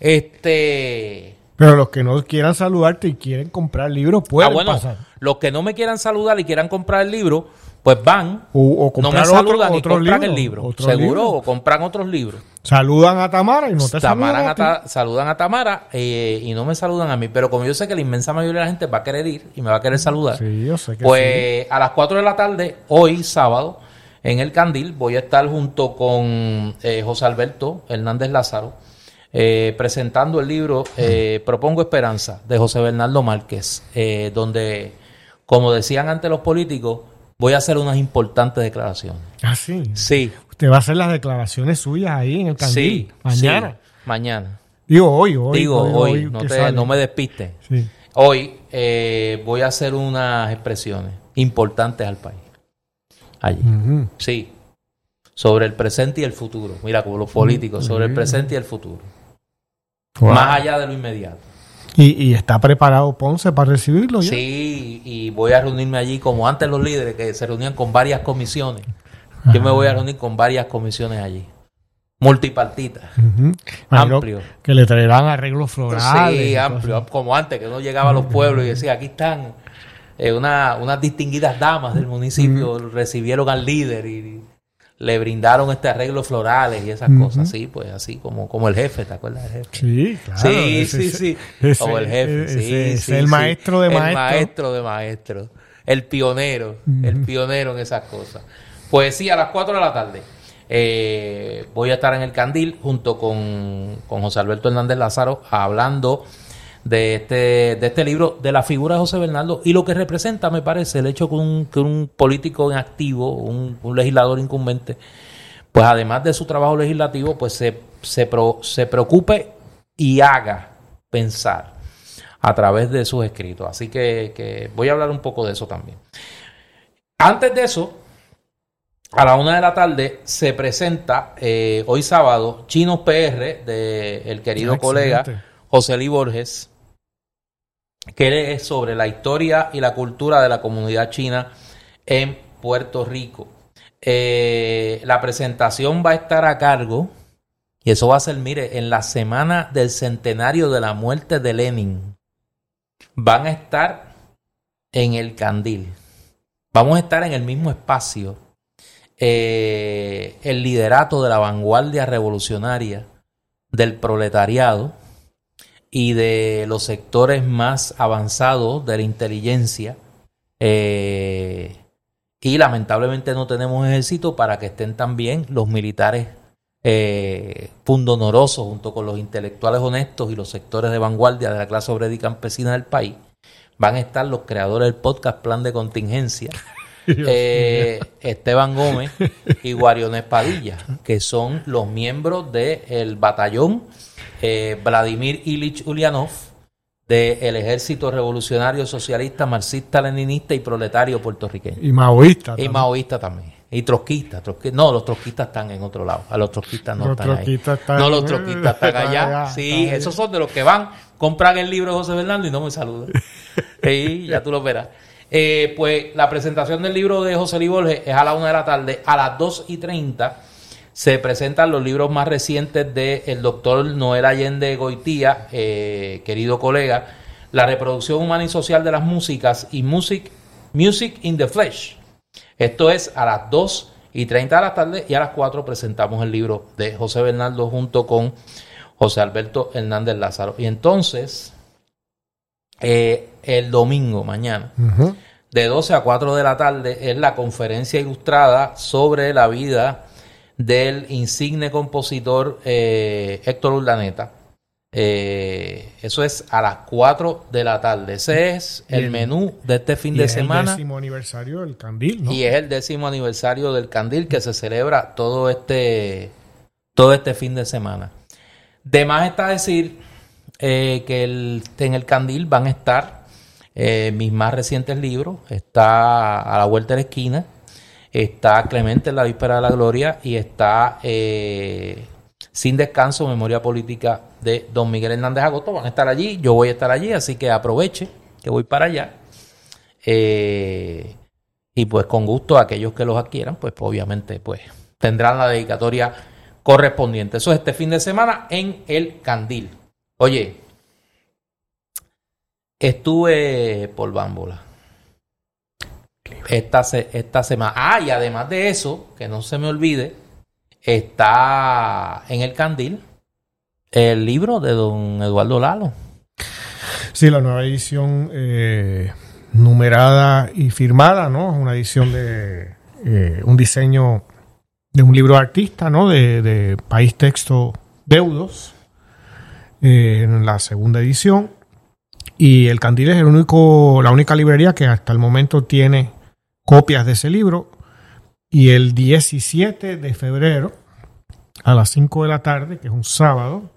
Este. 0.00 1.36
Pero 1.56 1.76
los 1.76 1.88
que 1.88 2.04
no 2.04 2.22
quieran 2.24 2.54
saludarte 2.54 3.08
y 3.08 3.14
quieren 3.14 3.48
comprar 3.48 3.88
el 3.88 3.94
libro, 3.94 4.22
pueden 4.22 4.50
ah, 4.50 4.54
bueno, 4.54 4.72
pasar. 4.72 4.98
Los 5.20 5.38
que 5.38 5.50
no 5.50 5.62
me 5.62 5.74
quieran 5.74 5.98
saludar 5.98 6.38
y 6.38 6.44
quieran 6.44 6.68
comprar 6.68 7.02
el 7.02 7.10
libro, 7.10 7.48
pues 7.94 8.04
van, 8.04 8.42
o, 8.52 8.92
no 9.00 9.10
me 9.10 9.24
saludan 9.24 9.74
y 9.74 9.80
compran 9.80 10.22
el 10.22 10.34
libro. 10.34 10.74
Seguro, 10.76 11.30
o 11.30 11.42
compran 11.42 11.80
otros 11.80 12.06
libros. 12.06 12.42
Saludan 12.62 13.18
a 13.18 13.30
Tamara 13.30 13.70
y 13.70 13.72
no 13.72 13.88
te 13.88 13.98
saludan. 13.98 14.60
A 14.60 14.82
saludan 14.86 15.26
a 15.26 15.38
Tamara 15.38 15.88
eh, 15.90 16.38
y 16.42 16.52
no 16.52 16.66
me 16.66 16.74
saludan 16.74 17.10
a 17.10 17.16
mí. 17.16 17.28
Pero 17.28 17.48
como 17.48 17.64
yo 17.64 17.72
sé 17.72 17.88
que 17.88 17.94
la 17.94 18.02
inmensa 18.02 18.34
mayoría 18.34 18.60
de 18.60 18.66
la 18.66 18.70
gente 18.70 18.84
va 18.84 18.98
a 18.98 19.02
querer 19.02 19.26
ir 19.26 19.46
y 19.56 19.62
me 19.62 19.70
va 19.70 19.76
a 19.76 19.80
querer 19.80 19.98
saludar, 19.98 20.38
pues 21.00 21.66
a 21.70 21.78
las 21.78 21.90
4 21.92 22.18
de 22.18 22.22
la 22.22 22.36
tarde, 22.36 22.76
hoy 22.88 23.24
sábado, 23.24 23.80
en 24.22 24.38
el 24.40 24.52
Candil. 24.52 24.92
Voy 24.92 25.16
a 25.16 25.20
estar 25.20 25.48
junto 25.48 25.96
con 25.96 26.76
eh, 26.82 27.00
José 27.02 27.24
Alberto 27.24 27.86
Hernández 27.88 28.30
Lázaro 28.30 28.74
eh, 29.32 29.74
presentando 29.78 30.40
el 30.40 30.48
libro 30.48 30.84
eh, 30.98 31.42
Propongo 31.42 31.80
Esperanza 31.80 32.42
de 32.46 32.58
José 32.58 32.80
Bernardo 32.82 33.22
Márquez, 33.22 33.82
donde, 34.34 34.92
como 35.46 35.72
decían 35.72 36.10
antes 36.10 36.28
los 36.28 36.40
políticos, 36.40 37.00
voy 37.40 37.52
a 37.52 37.58
hacer 37.58 37.78
unas 37.78 37.96
importantes 37.96 38.62
declaraciones. 38.64 39.20
Ah, 39.42 39.54
sí. 39.54 39.82
Sí. 39.94 40.32
Usted 40.50 40.70
va 40.70 40.76
a 40.76 40.78
hacer 40.78 40.96
las 40.96 41.12
declaraciones 41.12 41.78
suyas 41.78 42.10
ahí 42.10 42.40
en 42.40 42.48
el 42.48 42.56
Candil. 42.56 42.74
Sí. 42.74 43.08
Mañana. 43.22 43.76
mañana. 44.04 44.58
Digo 44.86 45.16
hoy, 45.16 45.36
hoy. 45.36 45.58
Digo 45.58 45.80
hoy, 45.80 46.24
no, 46.30 46.40
no, 46.72 46.86
me 46.86 46.96
despiste. 46.96 47.54
Hoy 48.14 48.54
voy 49.44 49.60
a 49.60 49.68
hacer 49.68 49.94
unas 49.94 50.52
expresiones 50.52 51.12
importantes 51.36 52.06
al 52.06 52.16
país 52.16 52.40
allí. 53.40 53.62
Sí. 54.18 54.52
Sobre 55.34 55.66
el 55.66 55.74
presente 55.74 56.22
y 56.22 56.24
el 56.24 56.32
futuro. 56.32 56.74
Mira, 56.82 57.04
como 57.04 57.18
los 57.18 57.30
políticos, 57.30 57.86
sobre 57.86 58.06
el 58.06 58.14
presente 58.14 58.54
y 58.54 58.56
el 58.56 58.64
futuro. 58.64 59.00
Más 60.20 60.60
allá 60.60 60.78
de 60.80 60.88
lo 60.88 60.92
inmediato. 60.92 61.38
¿Y, 61.96 62.34
está 62.34 62.60
preparado 62.60 63.18
Ponce 63.18 63.52
para 63.52 63.72
recibirlo 63.72 64.20
ya? 64.20 64.30
Sí, 64.30 65.02
y 65.04 65.30
voy 65.30 65.52
a 65.52 65.60
reunirme 65.60 65.98
allí 65.98 66.18
como 66.18 66.46
antes 66.46 66.68
los 66.68 66.82
líderes 66.82 67.14
que 67.14 67.34
se 67.34 67.46
reunían 67.46 67.74
con 67.74 67.92
varias 67.92 68.20
comisiones. 68.20 68.84
Yo 69.52 69.62
me 69.62 69.70
voy 69.70 69.86
a 69.86 69.94
reunir 69.94 70.16
con 70.16 70.36
varias 70.36 70.66
comisiones 70.66 71.20
allí. 71.20 71.46
Multipartitas. 72.20 73.04
Amplio. 73.90 74.40
Que 74.62 74.74
le 74.74 74.86
traerán 74.86 75.26
arreglos 75.26 75.70
florales. 75.70 76.48
Sí, 76.48 76.56
amplio. 76.56 77.06
Como 77.06 77.34
antes, 77.34 77.58
que 77.58 77.66
uno 77.66 77.80
llegaba 77.80 78.10
a 78.10 78.12
los 78.12 78.26
pueblos 78.26 78.64
y 78.64 78.68
decía, 78.68 78.92
aquí 78.92 79.06
están 79.06 79.54
eh, 80.18 80.32
una, 80.32 80.76
unas 80.80 81.00
distinguidas 81.00 81.60
damas 81.60 81.94
del 81.94 82.08
municipio 82.08 82.78
recibieron 82.78 83.48
al 83.48 83.64
líder 83.64 84.04
y 84.06 84.37
le 84.98 85.18
brindaron 85.20 85.70
este 85.70 85.88
arreglo 85.88 86.24
florales 86.24 86.84
y 86.84 86.90
esas 86.90 87.08
cosas, 87.18 87.48
sí, 87.48 87.68
pues 87.68 87.88
así 87.90 88.16
como, 88.16 88.48
como 88.48 88.68
el 88.68 88.74
jefe, 88.74 89.04
¿te 89.04 89.14
acuerdas 89.14 89.44
del 89.44 89.52
jefe? 89.52 89.68
Sí, 89.72 90.18
claro. 90.24 90.40
Sí, 90.40 90.86
sí, 90.86 91.10
sí. 91.10 91.38
como 91.78 91.98
el 91.98 92.08
jefe, 92.08 92.48
sí, 92.48 92.98
sí, 92.98 93.14
El 93.14 93.28
maestro 93.28 93.80
de 93.80 93.90
maestro. 93.90 94.08
El 94.08 94.14
maestro 94.14 94.72
de 94.72 94.82
maestro. 94.82 95.48
El 95.86 96.04
pionero, 96.04 96.76
el 97.02 97.24
pionero 97.24 97.72
en 97.72 97.78
esas 97.78 98.04
cosas. 98.04 98.42
Pues 98.90 99.14
sí, 99.16 99.30
a 99.30 99.36
las 99.36 99.50
4 99.50 99.74
de 99.74 99.80
la 99.80 99.92
tarde. 99.92 100.22
Eh, 100.68 101.66
voy 101.74 101.90
a 101.90 101.94
estar 101.94 102.12
en 102.12 102.20
el 102.20 102.32
Candil 102.32 102.78
junto 102.82 103.18
con, 103.18 103.96
con 104.06 104.20
José 104.20 104.40
Alberto 104.40 104.68
Hernández 104.68 104.98
Lázaro 104.98 105.42
hablando 105.50 106.26
de 106.88 107.16
este, 107.16 107.76
de 107.76 107.86
este 107.86 108.04
libro, 108.04 108.38
de 108.40 108.50
la 108.50 108.62
figura 108.62 108.94
de 108.94 109.00
José 109.00 109.18
Bernardo 109.18 109.60
y 109.64 109.72
lo 109.72 109.84
que 109.84 109.92
representa, 109.92 110.48
me 110.50 110.62
parece, 110.62 111.00
el 111.00 111.06
hecho 111.06 111.28
que 111.28 111.34
un, 111.34 111.66
que 111.66 111.80
un 111.80 112.10
político 112.14 112.72
en 112.72 112.78
activo, 112.78 113.32
un, 113.34 113.78
legislador 113.94 114.38
incumbente, 114.38 114.96
pues 115.70 115.84
además 115.84 116.24
de 116.24 116.32
su 116.32 116.46
trabajo 116.46 116.76
legislativo, 116.76 117.36
pues 117.36 117.52
se, 117.52 117.78
se, 118.00 118.28
se 118.62 118.86
preocupe 118.86 119.52
y 119.96 120.20
haga 120.20 120.70
pensar 121.10 121.74
a 122.40 122.54
través 122.54 122.90
de 122.90 123.04
sus 123.04 123.24
escritos. 123.24 123.68
Así 123.68 123.88
que, 123.88 124.70
voy 124.74 124.88
a 124.88 124.92
hablar 124.92 125.10
un 125.10 125.20
poco 125.20 125.44
de 125.44 125.52
eso 125.52 125.66
también. 125.66 125.98
Antes 127.18 127.54
de 127.54 127.64
eso, 127.64 127.98
a 129.12 129.24
la 129.26 129.36
una 129.36 129.56
de 129.56 129.60
la 129.60 129.74
tarde 129.74 130.20
se 130.24 130.54
presenta 130.54 131.34
eh, 131.38 131.82
hoy 131.86 132.02
sábado 132.02 132.64
Chino 132.68 133.04
PR 133.04 133.64
de 133.64 134.22
el 134.26 134.42
querido 134.42 134.74
ah, 134.74 134.78
colega 134.78 135.24
José 135.68 135.96
Luis 135.96 136.10
Borges, 136.10 136.67
que 138.14 138.52
es 138.52 138.62
sobre 138.66 138.94
la 138.94 139.06
historia 139.06 139.70
y 139.72 139.80
la 139.80 139.94
cultura 139.94 140.42
de 140.42 140.48
la 140.48 140.60
comunidad 140.60 141.10
china 141.10 141.52
en 142.06 142.38
Puerto 142.60 143.04
Rico. 143.04 143.48
Eh, 144.00 145.00
la 145.04 145.20
presentación 145.20 146.02
va 146.04 146.10
a 146.10 146.14
estar 146.14 146.44
a 146.44 146.58
cargo, 146.58 147.10
Y 147.84 147.92
eso 147.92 148.08
va 148.08 148.16
a 148.16 148.20
ser, 148.20 148.36
mire, 148.36 148.76
en 148.76 148.90
la 148.90 149.02
semana 149.02 149.70
del 149.72 149.88
centenario 149.88 150.68
de 150.68 150.80
la 150.80 150.92
muerte 150.92 151.40
de 151.40 151.54
Lenin, 151.54 152.16
van 153.14 153.46
a 153.46 153.50
estar 153.50 154.14
en 154.92 155.14
el 155.14 155.34
candil. 155.34 155.88
Vamos 156.72 156.96
a 156.96 157.00
estar 157.00 157.22
en 157.22 157.32
el 157.32 157.42
mismo 157.42 157.70
espacio. 157.70 158.36
Eh, 159.16 160.36
el 160.42 160.62
liderato 160.62 161.22
de 161.22 161.30
la 161.30 161.38
vanguardia 161.38 162.04
revolucionaria 162.04 163.06
del 163.70 163.94
proletariado 163.94 164.92
y 165.90 166.12
de 166.12 166.66
los 166.68 166.82
sectores 166.82 167.44
más 167.44 167.94
avanzados 167.98 168.84
de 168.84 168.96
la 168.96 169.02
inteligencia. 169.02 169.96
Eh, 170.60 171.76
y 172.40 172.58
lamentablemente 172.58 173.32
no 173.32 173.46
tenemos 173.46 173.86
ejército 173.86 174.36
para 174.36 174.58
que 174.58 174.66
estén 174.66 174.94
también 174.94 175.46
los 175.48 175.66
militares 175.66 176.28
eh, 176.84 177.70
pundonorosos 177.82 178.64
junto 178.64 178.94
con 178.94 179.04
los 179.06 179.18
intelectuales 179.18 179.80
honestos 179.80 180.30
y 180.30 180.36
los 180.36 180.48
sectores 180.48 180.92
de 180.92 180.98
vanguardia 180.98 181.50
de 181.50 181.58
la 181.58 181.66
clase 181.66 181.90
obrera 181.90 182.14
y 182.14 182.18
campesina 182.18 182.72
del 182.72 182.84
país. 182.84 183.14
Van 183.78 183.96
a 183.96 184.00
estar 184.00 184.26
los 184.26 184.40
creadores 184.42 184.86
del 184.86 184.94
podcast 184.94 185.38
Plan 185.38 185.62
de 185.62 185.72
Contingencia, 185.72 186.50
eh, 187.06 188.00
Esteban 188.20 188.76
Gómez 188.76 189.10
y 189.62 189.72
Guariones 189.72 190.22
Padilla, 190.22 190.78
que 191.02 191.20
son 191.20 191.62
los 191.66 191.88
miembros 191.88 192.52
del 192.52 193.16
batallón 193.16 193.82
eh, 194.42 194.80
Vladimir 194.82 195.42
Ilich 195.44 195.86
Ulyanov 195.86 196.30
del 197.08 197.56
Ejército 197.56 198.10
Revolucionario 198.10 198.84
Socialista, 198.86 199.46
Marxista, 199.46 200.02
Leninista 200.02 200.54
y 200.54 200.60
Proletario 200.60 201.22
puertorriqueño. 201.22 201.78
Y 201.80 201.90
maoísta. 201.90 202.54
Y 202.58 202.68
maoísta 202.68 203.18
también. 203.18 203.54
Y 203.70 203.82
trotskista, 203.82 204.42
No, 204.72 204.92
los 204.92 205.04
trotskistas 205.04 205.48
están 205.48 205.70
en 205.70 205.82
otro 205.82 206.04
lado. 206.04 206.24
A 206.30 206.38
los 206.38 206.50
trotskistas 206.50 206.96
no 206.96 207.12
están 207.12 207.30
ahí. 207.30 207.60
no, 207.88 208.08
los 208.08 208.24
trotskistas 208.24 208.74
están 208.74 208.96
allá. 208.96 209.46
sí, 209.46 209.88
esos 209.90 210.14
son 210.14 210.30
de 210.32 210.38
los 210.38 210.50
que 210.50 210.62
van, 210.62 210.90
compran 211.16 211.58
el 211.58 211.68
libro 211.68 211.92
de 211.92 211.98
José 211.98 212.14
Bernardo 212.14 212.46
y 212.46 212.50
no 212.50 212.62
me 212.62 212.70
saludan. 212.70 213.12
sí, 213.82 214.26
ya 214.26 214.42
tú 214.42 214.50
lo 214.50 214.62
verás. 214.62 214.88
Eh, 215.30 215.74
pues 215.76 216.16
la 216.16 216.28
presentación 216.30 216.82
del 216.82 216.94
libro 216.94 217.22
de 217.22 217.34
José 217.34 217.58
Luis 217.58 218.00
es 218.06 218.14
a 218.14 218.24
la 218.24 218.32
una 218.34 218.46
de 218.46 218.52
la 218.52 218.64
tarde. 218.64 219.02
A 219.04 219.16
las 219.16 219.38
dos 219.38 219.64
y 219.68 219.76
treinta 219.76 220.42
se 220.98 221.20
presentan 221.20 221.70
los 221.70 221.84
libros 221.84 222.10
más 222.10 222.26
recientes 222.26 222.92
del 222.92 223.40
doctor 223.40 223.84
Noel 223.84 224.24
Allende 224.24 224.74
Goitía, 224.74 225.46
eh, 225.52 226.22
querido 226.24 226.58
colega, 226.58 227.14
La 227.52 227.66
reproducción 227.66 228.20
humana 228.20 228.42
y 228.42 228.48
social 228.48 228.82
de 228.82 228.90
las 228.90 229.04
músicas 229.04 229.68
y 229.70 229.84
Music, 229.84 230.28
Music 230.72 231.20
in 231.22 231.36
the 231.36 231.46
Flesh. 231.46 231.96
Esto 232.58 232.90
es 232.90 233.12
a 233.14 233.24
las 233.24 233.48
2 233.48 233.92
y 234.12 234.26
30 234.26 234.56
de 234.56 234.60
la 234.60 234.74
tarde 234.74 235.06
y 235.08 235.14
a 235.14 235.20
las 235.20 235.30
4 235.30 235.64
presentamos 235.64 236.20
el 236.24 236.32
libro 236.32 236.66
de 236.76 236.96
José 236.96 237.22
Bernardo 237.22 237.70
junto 237.70 238.04
con 238.04 238.34
José 238.96 239.20
Alberto 239.20 239.70
Hernández 239.74 240.16
Lázaro. 240.16 240.56
Y 240.58 240.66
entonces, 240.66 241.52
eh, 242.80 243.28
el 243.44 243.70
domingo, 243.70 244.24
mañana, 244.24 244.72
de 245.52 245.64
12 245.64 245.94
a 245.94 246.00
4 246.00 246.34
de 246.34 246.42
la 246.42 246.56
tarde, 246.56 247.08
es 247.08 247.16
la 247.16 247.36
conferencia 247.36 248.00
ilustrada 248.00 248.76
sobre 248.76 249.32
la 249.32 249.46
vida 249.46 250.06
del 250.58 251.06
insigne 251.08 251.70
compositor 251.70 252.60
eh, 252.64 253.40
Héctor 253.44 253.72
Urdaneta. 253.74 254.32
Eh, 254.90 255.92
eso 256.02 256.24
es 256.24 256.44
a 256.50 256.60
las 256.60 256.78
4 256.88 257.46
de 257.52 257.64
la 257.64 257.80
tarde. 257.80 258.14
Ese 258.14 258.56
es 258.56 258.84
el, 258.88 259.10
menú 259.10 259.54
de 259.62 259.76
este 259.76 259.96
fin 259.96 260.16
de 260.16 260.28
semana. 260.28 260.62
Es 260.62 260.68
el 260.70 260.76
décimo 260.76 260.98
aniversario 260.98 261.60
del 261.60 261.76
Candil, 261.76 262.24
¿no? 262.24 262.32
Y 262.32 262.42
es 262.42 262.54
el 262.54 262.68
décimo 262.68 263.06
aniversario 263.06 263.72
del 263.72 263.88
Candil 263.88 264.26
que 264.26 264.40
se 264.40 264.52
celebra 264.52 265.14
todo 265.14 265.48
este, 265.48 266.30
todo 266.94 267.14
este 267.14 267.34
fin 267.34 267.54
de 267.54 267.64
semana. 267.64 268.10
De 268.82 269.04
más 269.04 269.28
está 269.28 269.48
decir 269.48 269.98
eh, 270.58 271.04
que 271.06 271.22
en 271.78 271.94
el 271.94 272.04
Candil 272.04 272.46
van 272.46 272.66
a 272.66 272.70
estar 272.70 273.18
mis 274.12 274.32
más 274.32 274.52
recientes 274.52 274.98
libros. 274.98 275.36
Está 275.50 276.40
a 276.40 276.58
la 276.58 276.64
vuelta 276.64 276.94
de 276.94 277.02
la 277.02 277.08
esquina 277.08 277.44
está 278.12 278.62
Clemente 278.64 279.10
en 279.10 279.16
la 279.16 279.24
víspera 279.24 279.56
de 279.56 279.62
la 279.62 279.70
gloria 279.70 280.18
y 280.22 280.36
está 280.36 280.98
eh, 281.02 282.04
Sin 282.52 282.76
Descanso, 282.76 283.26
Memoria 283.28 283.60
Política 283.62 284.20
de 284.40 284.68
Don 284.72 284.90
Miguel 284.90 285.12
Hernández 285.12 285.44
Agosto. 285.44 285.72
Van 285.72 285.84
a 285.84 285.88
estar 285.88 286.08
allí, 286.08 286.38
yo 286.40 286.54
voy 286.54 286.68
a 286.68 286.72
estar 286.72 286.90
allí, 286.90 287.12
así 287.12 287.36
que 287.36 287.50
aproveche 287.50 288.08
que 288.42 288.50
voy 288.50 288.64
para 288.64 288.86
allá. 288.86 289.14
Eh, 290.04 291.14
y 291.74 291.84
pues 291.86 292.06
con 292.06 292.26
gusto 292.26 292.58
aquellos 292.58 292.92
que 292.92 293.04
los 293.04 293.16
adquieran, 293.16 293.56
pues 293.56 293.74
obviamente 293.78 294.40
pues 294.40 294.60
tendrán 294.98 295.38
la 295.38 295.48
dedicatoria 295.48 296.12
correspondiente. 296.62 297.36
Eso 297.36 297.52
es 297.52 297.58
este 297.58 297.72
fin 297.72 297.90
de 297.90 298.00
semana 298.00 298.46
en 298.50 298.82
el 298.88 299.20
Candil. 299.20 299.70
Oye, 300.18 300.56
estuve 302.80 303.88
por 303.94 304.12
Bámbola 304.12 304.67
esta, 306.48 306.80
esta 307.12 307.42
semana. 307.42 307.72
Ah, 307.74 308.00
y 308.00 308.10
además 308.10 308.48
de 308.48 308.68
eso, 308.68 309.14
que 309.16 309.28
no 309.28 309.42
se 309.42 309.58
me 309.58 309.68
olvide, 309.68 310.14
está 310.82 312.24
en 312.28 312.42
el 312.42 312.52
candil 312.54 313.00
el 313.90 314.24
libro 314.24 314.60
de 314.60 314.72
don 314.72 315.22
Eduardo 315.22 315.60
Lalo. 315.60 315.92
Sí, 317.12 317.30
la 317.30 317.40
nueva 317.40 317.64
edición 317.64 318.30
eh, 318.32 319.12
numerada 319.52 320.50
y 320.54 320.70
firmada, 320.70 321.28
¿no? 321.28 321.52
Una 321.52 321.74
edición 321.74 322.12
de 322.12 322.74
eh, 323.04 323.40
un 323.44 323.56
diseño 323.56 324.24
de 324.92 325.02
un 325.02 325.14
libro 325.14 325.36
artista, 325.36 325.90
¿no? 325.90 326.08
De, 326.08 326.76
País 326.88 327.14
Texto 327.14 327.72
Deudos, 328.06 328.74
eh, 329.82 330.22
en 330.24 330.44
la 330.44 330.58
segunda 330.58 331.00
edición. 331.00 331.50
Y 332.36 332.68
el 332.68 332.78
Candil 332.78 333.10
es 333.10 333.16
el 333.16 333.26
único, 333.26 334.00
la 334.02 334.10
única 334.10 334.36
librería 334.36 334.74
que 334.74 334.86
hasta 334.86 335.12
el 335.12 335.18
momento 335.18 335.64
tiene 335.64 336.10
copias 336.68 337.06
de 337.06 337.12
ese 337.12 337.30
libro. 337.30 337.70
Y 338.50 338.70
el 338.70 338.94
17 338.94 339.96
de 339.96 340.14
febrero, 340.14 340.72
a 341.64 341.74
las 341.74 341.88
5 341.88 342.24
de 342.24 342.28
la 342.28 342.42
tarde, 342.42 342.78
que 342.78 342.88
es 342.88 342.92
un 342.92 343.04
sábado, 343.04 343.70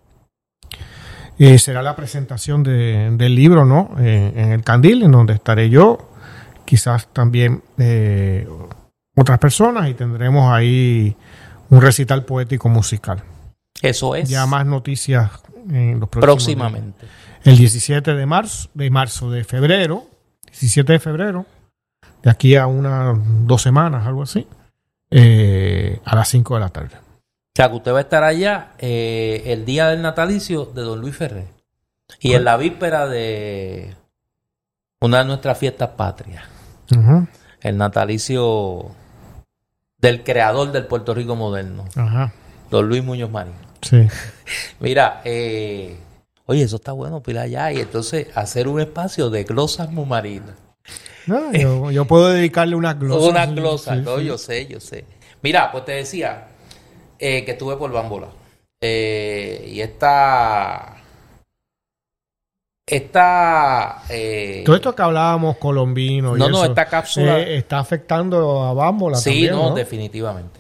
eh, 1.40 1.58
será 1.58 1.82
la 1.82 1.96
presentación 1.96 2.64
del 2.64 3.34
libro, 3.34 3.64
¿no? 3.64 3.96
Eh, 3.98 4.34
en 4.36 4.52
el 4.52 4.64
Candil, 4.66 5.04
en 5.04 5.12
donde 5.12 5.34
estaré 5.34 5.70
yo, 5.70 6.12
quizás 6.66 7.08
también 7.14 7.64
eh, 7.78 8.46
otras 9.16 9.40
personas, 9.40 9.90
y 9.90 9.94
tendremos 9.94 10.52
ahí 10.52 11.16
un 11.70 11.82
recital 11.82 12.26
poético 12.26 12.68
musical. 12.68 13.24
Eso 13.82 14.16
es. 14.16 14.30
Ya 14.30 14.46
más 14.46 14.66
noticias 14.66 15.32
en 15.70 16.02
los 16.02 16.10
próximamente. 16.10 17.06
El 17.46 17.58
17 17.58 18.14
de 18.14 18.26
marzo, 18.26 18.70
de 18.74 18.90
marzo, 18.90 19.32
de 19.32 19.46
febrero, 19.46 20.08
17 20.48 20.92
de 20.92 21.00
febrero, 21.00 21.46
de 22.24 22.30
aquí 22.30 22.56
a 22.56 22.68
unas 22.68 23.18
dos 23.46 23.62
semanas, 23.62 24.06
algo 24.06 24.24
así, 24.24 24.48
eh, 25.10 26.00
a 26.06 26.16
las 26.16 26.30
5 26.30 26.56
de 26.56 26.60
la 26.60 26.70
tarde. 26.70 26.96
O 26.96 27.56
sea, 27.56 27.70
que 27.70 27.76
usted 27.76 27.94
va 27.94 27.98
a 27.98 28.02
estar 28.02 28.24
allá 28.24 28.72
eh, 28.80 29.44
el 29.48 29.66
día 29.66 29.88
del 29.88 30.02
natalicio 30.02 30.66
de 30.66 30.82
don 30.84 31.02
Luis 31.02 31.16
Ferrer 31.16 31.48
y 32.20 32.34
en 32.34 32.46
la 32.46 32.58
víspera 32.58 33.08
de 33.08 33.96
una 35.02 35.20
de 35.20 35.26
nuestras 35.26 35.58
fiestas 35.58 35.90
patrias, 35.90 36.44
el 37.62 37.78
natalicio 37.78 38.92
del 39.98 40.24
creador 40.24 40.72
del 40.72 40.86
Puerto 40.86 41.14
Rico 41.14 41.36
moderno, 41.36 41.86
don 42.70 42.88
Luis 42.88 43.04
Muñoz 43.04 43.30
Marín. 43.30 43.54
Sí. 43.82 44.08
Mira, 44.80 45.22
eh, 45.26 45.98
oye, 46.46 46.64
eso 46.64 46.78
está 46.78 46.92
bueno, 46.92 47.22
pila 47.22 47.42
allá, 47.42 47.72
y 47.72 47.80
entonces 47.80 48.28
hacer 48.36 48.68
un 48.68 48.80
espacio 48.80 49.30
de 49.30 49.44
glosas 49.44 49.92
mumarinas. 49.92 50.56
No, 51.28 51.92
yo, 51.92 52.06
puedo 52.06 52.30
dedicarle 52.30 52.76
una 52.76 52.94
glosa. 52.94 53.30
Una 53.30 53.46
glosa, 53.46 53.96
no, 53.96 54.20
yo 54.20 54.38
sé, 54.38 54.68
yo 54.68 54.80
sé. 54.80 55.06
Mira, 55.42 55.72
pues 55.72 55.86
te 55.86 55.94
decía 55.94 56.48
eh, 57.20 57.44
que 57.46 57.52
estuve 57.52 57.78
por 57.78 57.92
Bambola. 57.92 58.30
Eh, 58.82 59.70
y 59.72 59.82
esta. 59.82 60.98
Esta. 62.86 64.04
Eh, 64.10 64.64
Todo 64.66 64.76
esto 64.76 64.96
que 64.96 65.02
hablábamos 65.02 65.58
colombino. 65.58 66.36
No, 66.36 66.50
no, 66.50 66.66
esta 66.66 66.86
cápsula. 66.86 67.40
está 67.40 67.80
afectando 67.80 68.64
a 68.64 68.74
Bambola 68.74 69.18
sí, 69.18 69.48
no, 69.50 69.74
definitivamente. 69.74 70.60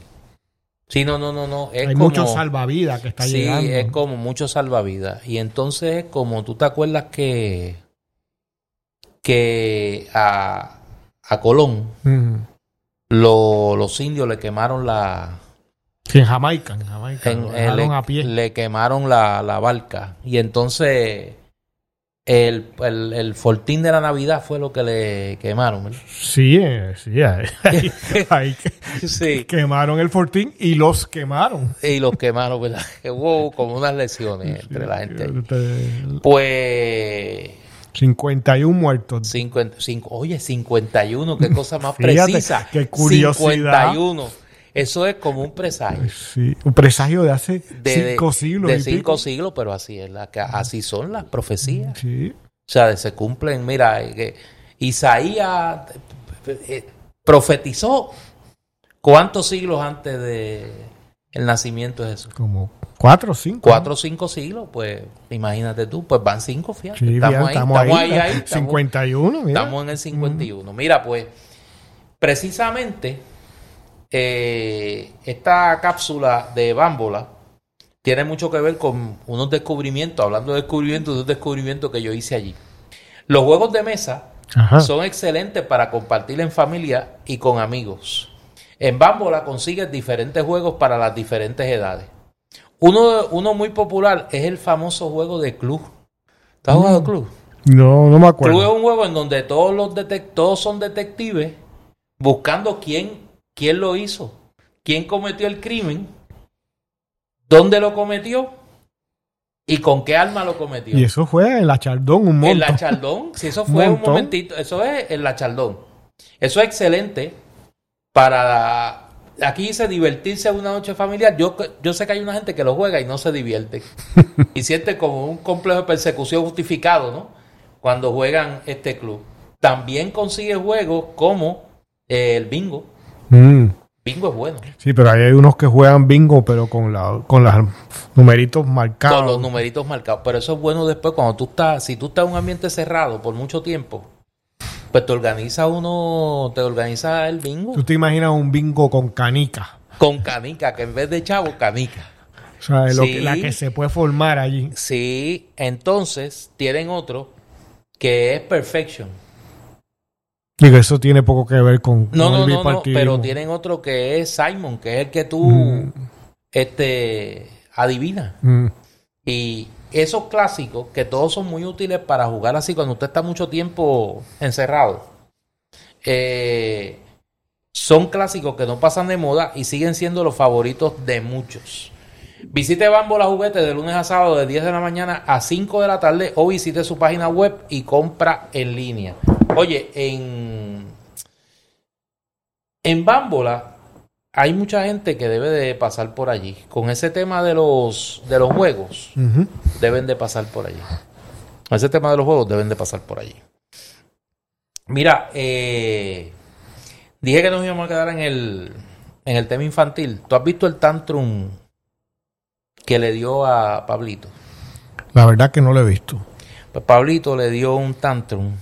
Sí, 0.87 1.05
no, 1.05 1.17
no, 1.17 1.31
no, 1.31 1.47
no. 1.47 1.71
Hay 1.73 1.95
mucho 1.95 2.27
salvavidas 2.27 3.01
que 3.01 3.07
está 3.07 3.25
llegando. 3.25 3.61
Sí, 3.61 3.73
es 3.73 3.91
como 3.91 4.17
mucho 4.17 4.47
salvavidas. 4.47 5.25
Y 5.25 5.37
entonces, 5.37 6.05
como 6.09 6.43
tú 6.43 6.55
te 6.55 6.65
acuerdas 6.65 7.05
que 7.05 7.77
que 9.23 10.07
a, 10.13 10.77
a 11.23 11.39
Colón 11.39 11.89
los 13.09 13.99
indios 13.99 14.27
le 14.27 14.39
quemaron 14.39 14.85
la... 14.85 15.37
en 16.13 16.25
Jamaica, 16.25 16.73
en 16.75 16.85
Jamaica. 16.85 17.33
le, 17.75 17.83
a 17.93 18.01
pie. 18.03 18.23
le, 18.23 18.53
quemaron 18.53 19.09
la, 19.09 19.41
la, 19.43 19.59
barca. 19.59 20.15
Y 20.23 20.37
entonces 20.37 21.33
el, 22.25 22.71
el, 22.79 23.13
el 23.13 23.35
fortín 23.35 23.81
de 23.81 23.91
la 23.91 23.99
Navidad 23.99 24.43
fue 24.45 24.59
lo 24.59 24.71
que 24.71 24.83
le 24.83 25.37
quemaron. 25.41 25.83
¿verdad? 25.85 25.99
Sí, 26.07 26.57
eh, 26.61 26.93
sí, 26.95 27.21
ahí, 27.21 27.45
ahí- 27.63 27.91
ahí 28.29 28.53
que- 28.55 28.71
Sí. 29.07 29.43
quemaron 29.45 29.99
el 29.99 30.09
Fortín 30.09 30.53
y 30.59 30.75
los 30.75 31.07
quemaron. 31.07 31.75
Y 31.83 31.99
los 31.99 32.15
quemaron, 32.17 32.61
¿verdad? 32.61 32.81
Hubo 33.05 33.51
como 33.51 33.75
unas 33.75 33.93
lesiones 33.95 34.61
entre 34.63 34.85
la 34.85 34.99
gente. 34.99 35.25
Este, 35.25 36.19
Pues 36.21 37.51
51 37.93 38.77
muertos. 38.77 39.27
55, 39.27 40.09
oye, 40.11 40.39
51, 40.39 41.37
qué 41.37 41.49
cosa 41.51 41.79
más 41.79 41.95
Fíjate, 41.95 42.31
precisa. 42.31 42.67
qué 42.71 42.87
curiosidad. 42.87 43.91
51. 43.91 44.29
Eso 44.73 45.05
es 45.05 45.15
como 45.15 45.41
un 45.43 45.51
presagio. 45.51 46.09
Sí, 46.09 46.55
un 46.63 46.73
presagio 46.73 47.23
de 47.23 47.31
hace 47.31 47.61
De, 47.83 48.11
cinco 48.11 48.31
siglos. 48.31 48.71
De 48.71 48.79
cinco 48.79 48.97
pico. 48.97 49.17
siglos, 49.17 49.53
pero 49.53 49.73
así 49.73 49.99
es. 49.99 50.09
La, 50.09 50.27
que- 50.27 50.39
así 50.39 50.81
son 50.81 51.11
las 51.11 51.25
profecías. 51.25 51.97
Sí. 51.99 52.33
O 52.33 52.71
sea, 52.71 52.95
se 52.95 53.11
cumplen. 53.11 53.65
Mira, 53.65 54.01
eh, 54.01 54.33
Isaías 54.79 55.81
eh, 56.47 56.59
eh, 56.69 56.85
profetizó 57.25 58.11
cuántos 59.01 59.47
siglos 59.47 59.81
antes 59.81 60.17
de 60.19 60.71
el 61.31 61.45
nacimiento 61.45 62.03
de 62.03 62.11
Jesús. 62.11 62.33
Como 62.33 62.71
cuatro 62.97 63.31
o 63.31 63.35
cinco. 63.35 63.61
Cuatro 63.69 63.93
o 63.93 63.95
cinco 63.95 64.27
siglos, 64.27 64.67
pues 64.71 65.03
imagínate 65.29 65.87
tú, 65.87 66.05
pues 66.05 66.21
van 66.23 66.41
cinco, 66.41 66.73
fíjate. 66.73 66.99
Sí, 66.99 67.15
estamos, 67.15 67.29
bien, 67.29 67.41
ahí, 67.41 67.47
estamos 67.53 67.77
ahí, 67.79 67.91
ahí, 67.91 68.31
estamos- 68.37 68.45
51, 68.69 69.41
mira. 69.43 69.59
Estamos 69.61 69.83
en 69.83 69.89
el 69.89 69.97
51. 69.97 70.73
Mira, 70.73 71.01
pues, 71.03 71.25
precisamente, 72.19 73.19
eh, 74.11 75.13
esta 75.25 75.79
cápsula 75.81 76.49
de 76.53 76.73
Bámbola 76.73 77.27
tiene 78.01 78.23
mucho 78.23 78.49
que 78.51 78.59
ver 78.59 78.77
con 78.77 79.17
unos 79.27 79.49
descubrimientos, 79.49 80.25
hablando 80.25 80.53
de 80.53 80.61
descubrimientos, 80.61 81.15
de 81.15 81.21
un 81.21 81.27
descubrimiento 81.27 81.91
que 81.91 82.01
yo 82.01 82.11
hice 82.13 82.35
allí. 82.35 82.55
Los 83.27 83.43
juegos 83.43 83.71
de 83.71 83.83
mesa 83.83 84.25
Ajá. 84.55 84.81
son 84.81 85.05
excelentes 85.05 85.63
para 85.63 85.89
compartir 85.89 86.41
en 86.41 86.51
familia 86.51 87.17
y 87.25 87.37
con 87.37 87.59
amigos. 87.59 88.30
En 88.83 88.97
Bámbola 88.97 89.43
consigues 89.43 89.91
diferentes 89.91 90.43
juegos 90.43 90.75
para 90.79 90.97
las 90.97 91.13
diferentes 91.13 91.67
edades. 91.67 92.07
Uno, 92.79 93.27
uno 93.29 93.53
muy 93.53 93.69
popular 93.69 94.27
es 94.31 94.43
el 94.45 94.57
famoso 94.57 95.11
juego 95.11 95.39
de 95.39 95.55
club. 95.55 95.81
¿Tú 96.63 96.71
has 96.71 96.77
jugado 96.77 97.03
club? 97.03 97.27
No, 97.65 98.09
no 98.09 98.17
me 98.17 98.25
Club 98.39 98.59
es 98.59 98.65
acuerdo. 98.65 98.73
un 98.73 98.81
juego 98.81 99.05
en 99.05 99.13
donde 99.13 99.43
todos 99.43 99.71
los 99.75 99.93
todos 100.33 100.59
son 100.59 100.79
detectives 100.79 101.53
buscando 102.17 102.79
quién, 102.79 103.19
quién 103.53 103.79
lo 103.79 103.95
hizo, 103.95 104.33
quién 104.83 105.03
cometió 105.05 105.45
el 105.45 105.59
crimen, 105.61 106.07
dónde 107.47 107.79
lo 107.79 107.93
cometió 107.93 108.49
y 109.67 109.77
con 109.77 110.03
qué 110.03 110.17
arma 110.17 110.43
lo 110.43 110.57
cometió. 110.57 110.97
Y 110.97 111.03
eso 111.03 111.27
fue 111.27 111.59
en 111.59 111.67
la 111.67 111.77
Chardón 111.77 112.23
un 112.23 112.29
En 112.29 112.39
montón. 112.39 112.59
la 112.59 112.75
Chaldón, 112.75 113.31
si 113.35 113.45
eso 113.47 113.63
fue 113.65 113.85
un 113.85 113.91
Montón. 113.91 114.13
momentito, 114.13 114.55
eso 114.55 114.83
es 114.83 115.11
en 115.11 115.21
la 115.23 115.35
Chaldón. 115.35 115.77
Eso 116.39 116.59
es 116.61 116.65
excelente 116.65 117.31
para 118.13 119.11
aquí 119.41 119.67
dice 119.67 119.87
divertirse 119.87 120.51
una 120.51 120.71
noche 120.71 120.95
familiar. 120.95 121.35
Yo, 121.37 121.55
yo 121.81 121.93
sé 121.93 122.05
que 122.05 122.13
hay 122.13 122.19
una 122.19 122.33
gente 122.33 122.55
que 122.55 122.63
lo 122.63 122.75
juega 122.75 122.99
y 122.99 123.05
no 123.05 123.17
se 123.17 123.31
divierte. 123.31 123.81
y 124.53 124.63
siente 124.63 124.97
como 124.97 125.25
un 125.25 125.37
complejo 125.37 125.81
de 125.81 125.87
persecución 125.87 126.43
justificado, 126.43 127.11
¿no? 127.11 127.29
Cuando 127.79 128.11
juegan 128.11 128.61
este 128.65 128.97
club. 128.97 129.21
También 129.59 130.11
consigue 130.11 130.55
juegos 130.55 131.05
como 131.15 131.63
eh, 132.07 132.35
el 132.37 132.45
bingo. 132.45 132.85
Mm. 133.29 133.67
Bingo 134.03 134.29
es 134.29 134.35
bueno. 134.35 134.57
Sí, 134.77 134.93
pero 134.93 135.11
hay 135.11 135.31
unos 135.31 135.55
que 135.55 135.67
juegan 135.67 136.07
bingo, 136.07 136.43
pero 136.43 136.65
con 136.67 136.91
la 136.91 137.21
con 137.27 137.43
los 137.43 137.53
numeritos 138.15 138.65
marcados. 138.65 139.17
Con 139.17 139.27
los 139.27 139.39
numeritos 139.39 139.85
marcados. 139.85 140.21
Pero 140.23 140.39
eso 140.39 140.53
es 140.53 140.59
bueno 140.59 140.87
después 140.87 141.13
cuando 141.13 141.35
tú 141.35 141.43
estás, 141.43 141.83
si 141.83 141.95
tú 141.97 142.07
estás 142.07 142.25
en 142.25 142.31
un 142.31 142.37
ambiente 142.37 142.71
cerrado 142.71 143.21
por 143.21 143.35
mucho 143.35 143.61
tiempo, 143.61 144.03
pues 144.91 145.05
te 145.05 145.11
organiza 145.13 145.67
uno, 145.67 146.51
te 146.53 146.61
organiza 146.61 147.27
el 147.29 147.39
bingo 147.39 147.73
Tú 147.73 147.83
te 147.83 147.93
imaginas 147.93 148.31
un 148.31 148.51
bingo 148.51 148.89
con 148.89 149.09
canica. 149.09 149.77
con 149.97 150.19
canica, 150.19 150.73
que 150.73 150.83
en 150.83 150.95
vez 150.95 151.09
de 151.09 151.23
chavo, 151.23 151.57
canica. 151.57 152.07
O 152.59 152.63
sea, 152.63 152.85
lo 152.93 153.03
Sí. 153.03 153.13
que- 153.13 153.21
la 153.21 153.35
que 153.35 153.51
se 153.51 153.71
puede 153.71 153.89
formar 153.89 154.37
allí. 154.39 154.69
Sí, 154.75 155.49
entonces 155.55 156.51
tienen 156.57 156.89
otro 156.89 157.29
que 157.99 158.35
es 158.35 158.41
Perfection. 158.41 159.09
Digo, 160.59 160.77
eso 160.77 160.99
tiene 160.99 161.23
poco 161.23 161.45
que 161.47 161.59
ver 161.61 161.81
con, 161.81 162.09
No, 162.11 162.25
con 162.25 162.33
no, 162.33 162.43
el 162.45 162.49
no, 162.53 162.83
pero 162.83 163.19
tienen 163.19 163.49
otro 163.49 163.81
que 163.81 164.19
es 164.19 164.29
Simon, 164.29 164.77
que 164.77 164.93
es 165.01 165.05
el 165.07 165.11
que 165.11 165.23
tú 165.23 165.49
Mm. 165.49 165.93
este 166.51 167.47
adivinas. 167.75 168.33
Mm. 168.41 168.67
Y 169.25 169.67
esos 169.91 170.25
clásicos, 170.25 170.87
que 170.93 171.05
todos 171.05 171.33
son 171.33 171.47
muy 171.47 171.65
útiles 171.65 171.99
para 171.99 172.27
jugar 172.27 172.55
así 172.55 172.75
cuando 172.75 172.93
usted 172.93 173.07
está 173.07 173.21
mucho 173.21 173.49
tiempo 173.49 174.23
encerrado, 174.39 175.05
eh, 176.03 176.99
son 177.73 178.07
clásicos 178.07 178.55
que 178.55 178.65
no 178.65 178.79
pasan 178.79 179.07
de 179.07 179.17
moda 179.17 179.51
y 179.55 179.63
siguen 179.63 179.95
siendo 179.95 180.23
los 180.23 180.35
favoritos 180.35 181.05
de 181.05 181.21
muchos. 181.21 181.91
Visite 182.43 182.87
Bambola 182.89 183.25
Juguete 183.25 183.59
de 183.59 183.73
lunes 183.73 183.95
a 183.95 184.03
sábado 184.03 184.35
de 184.35 184.47
10 184.47 184.65
de 184.65 184.71
la 184.71 184.79
mañana 184.79 185.23
a 185.27 185.41
5 185.41 185.81
de 185.81 185.87
la 185.87 185.99
tarde 185.99 186.33
o 186.35 186.47
visite 186.47 186.83
su 186.83 186.97
página 186.97 187.27
web 187.27 187.55
y 187.69 187.83
compra 187.83 188.49
en 188.51 188.75
línea. 188.75 189.15
Oye, 189.55 189.91
en, 189.93 190.87
en 192.83 193.05
Bambola 193.05 193.70
hay 194.33 194.53
mucha 194.53 194.83
gente 194.85 195.17
que 195.17 195.27
debe 195.27 195.49
de 195.49 195.75
pasar 195.75 196.15
por 196.15 196.29
allí. 196.29 196.57
Con 196.69 196.89
ese 196.89 197.09
tema 197.09 197.43
de 197.43 197.53
los, 197.53 198.23
de 198.29 198.39
los 198.39 198.53
juegos, 198.53 199.13
deben 199.79 200.07
de 200.07 200.15
pasar 200.15 200.45
por 200.45 200.67
allí. 200.67 200.81
Con 201.67 201.75
ese 201.75 201.89
tema 201.89 202.11
de 202.11 202.17
los 202.17 202.25
juegos, 202.25 202.47
deben 202.47 202.69
de 202.69 202.75
pasar 202.75 203.01
por 203.01 203.19
allí. 203.19 203.35
Mira, 204.87 205.29
eh, 205.33 206.31
dije 207.19 207.41
que 207.41 207.51
nos 207.51 207.63
íbamos 207.63 207.85
a 207.85 207.87
quedar 207.87 208.09
en 208.09 208.19
el, 208.19 208.73
en 209.25 209.37
el 209.37 209.47
tema 209.47 209.63
infantil. 209.63 210.21
¿Tú 210.27 210.35
has 210.35 210.43
visto 210.43 210.67
el 210.67 210.75
tantrum 210.75 211.49
que 212.85 212.99
le 212.99 213.11
dio 213.11 213.45
a 213.45 213.85
Pablito? 213.85 214.29
La 215.13 215.25
verdad 215.25 215.51
que 215.51 215.61
no 215.61 215.73
lo 215.73 215.81
he 215.81 215.89
visto. 215.89 216.25
Pues 216.71 216.85
Pablito 216.85 217.35
le 217.35 217.49
dio 217.49 217.75
un 217.75 217.93
tantrum 217.95 218.53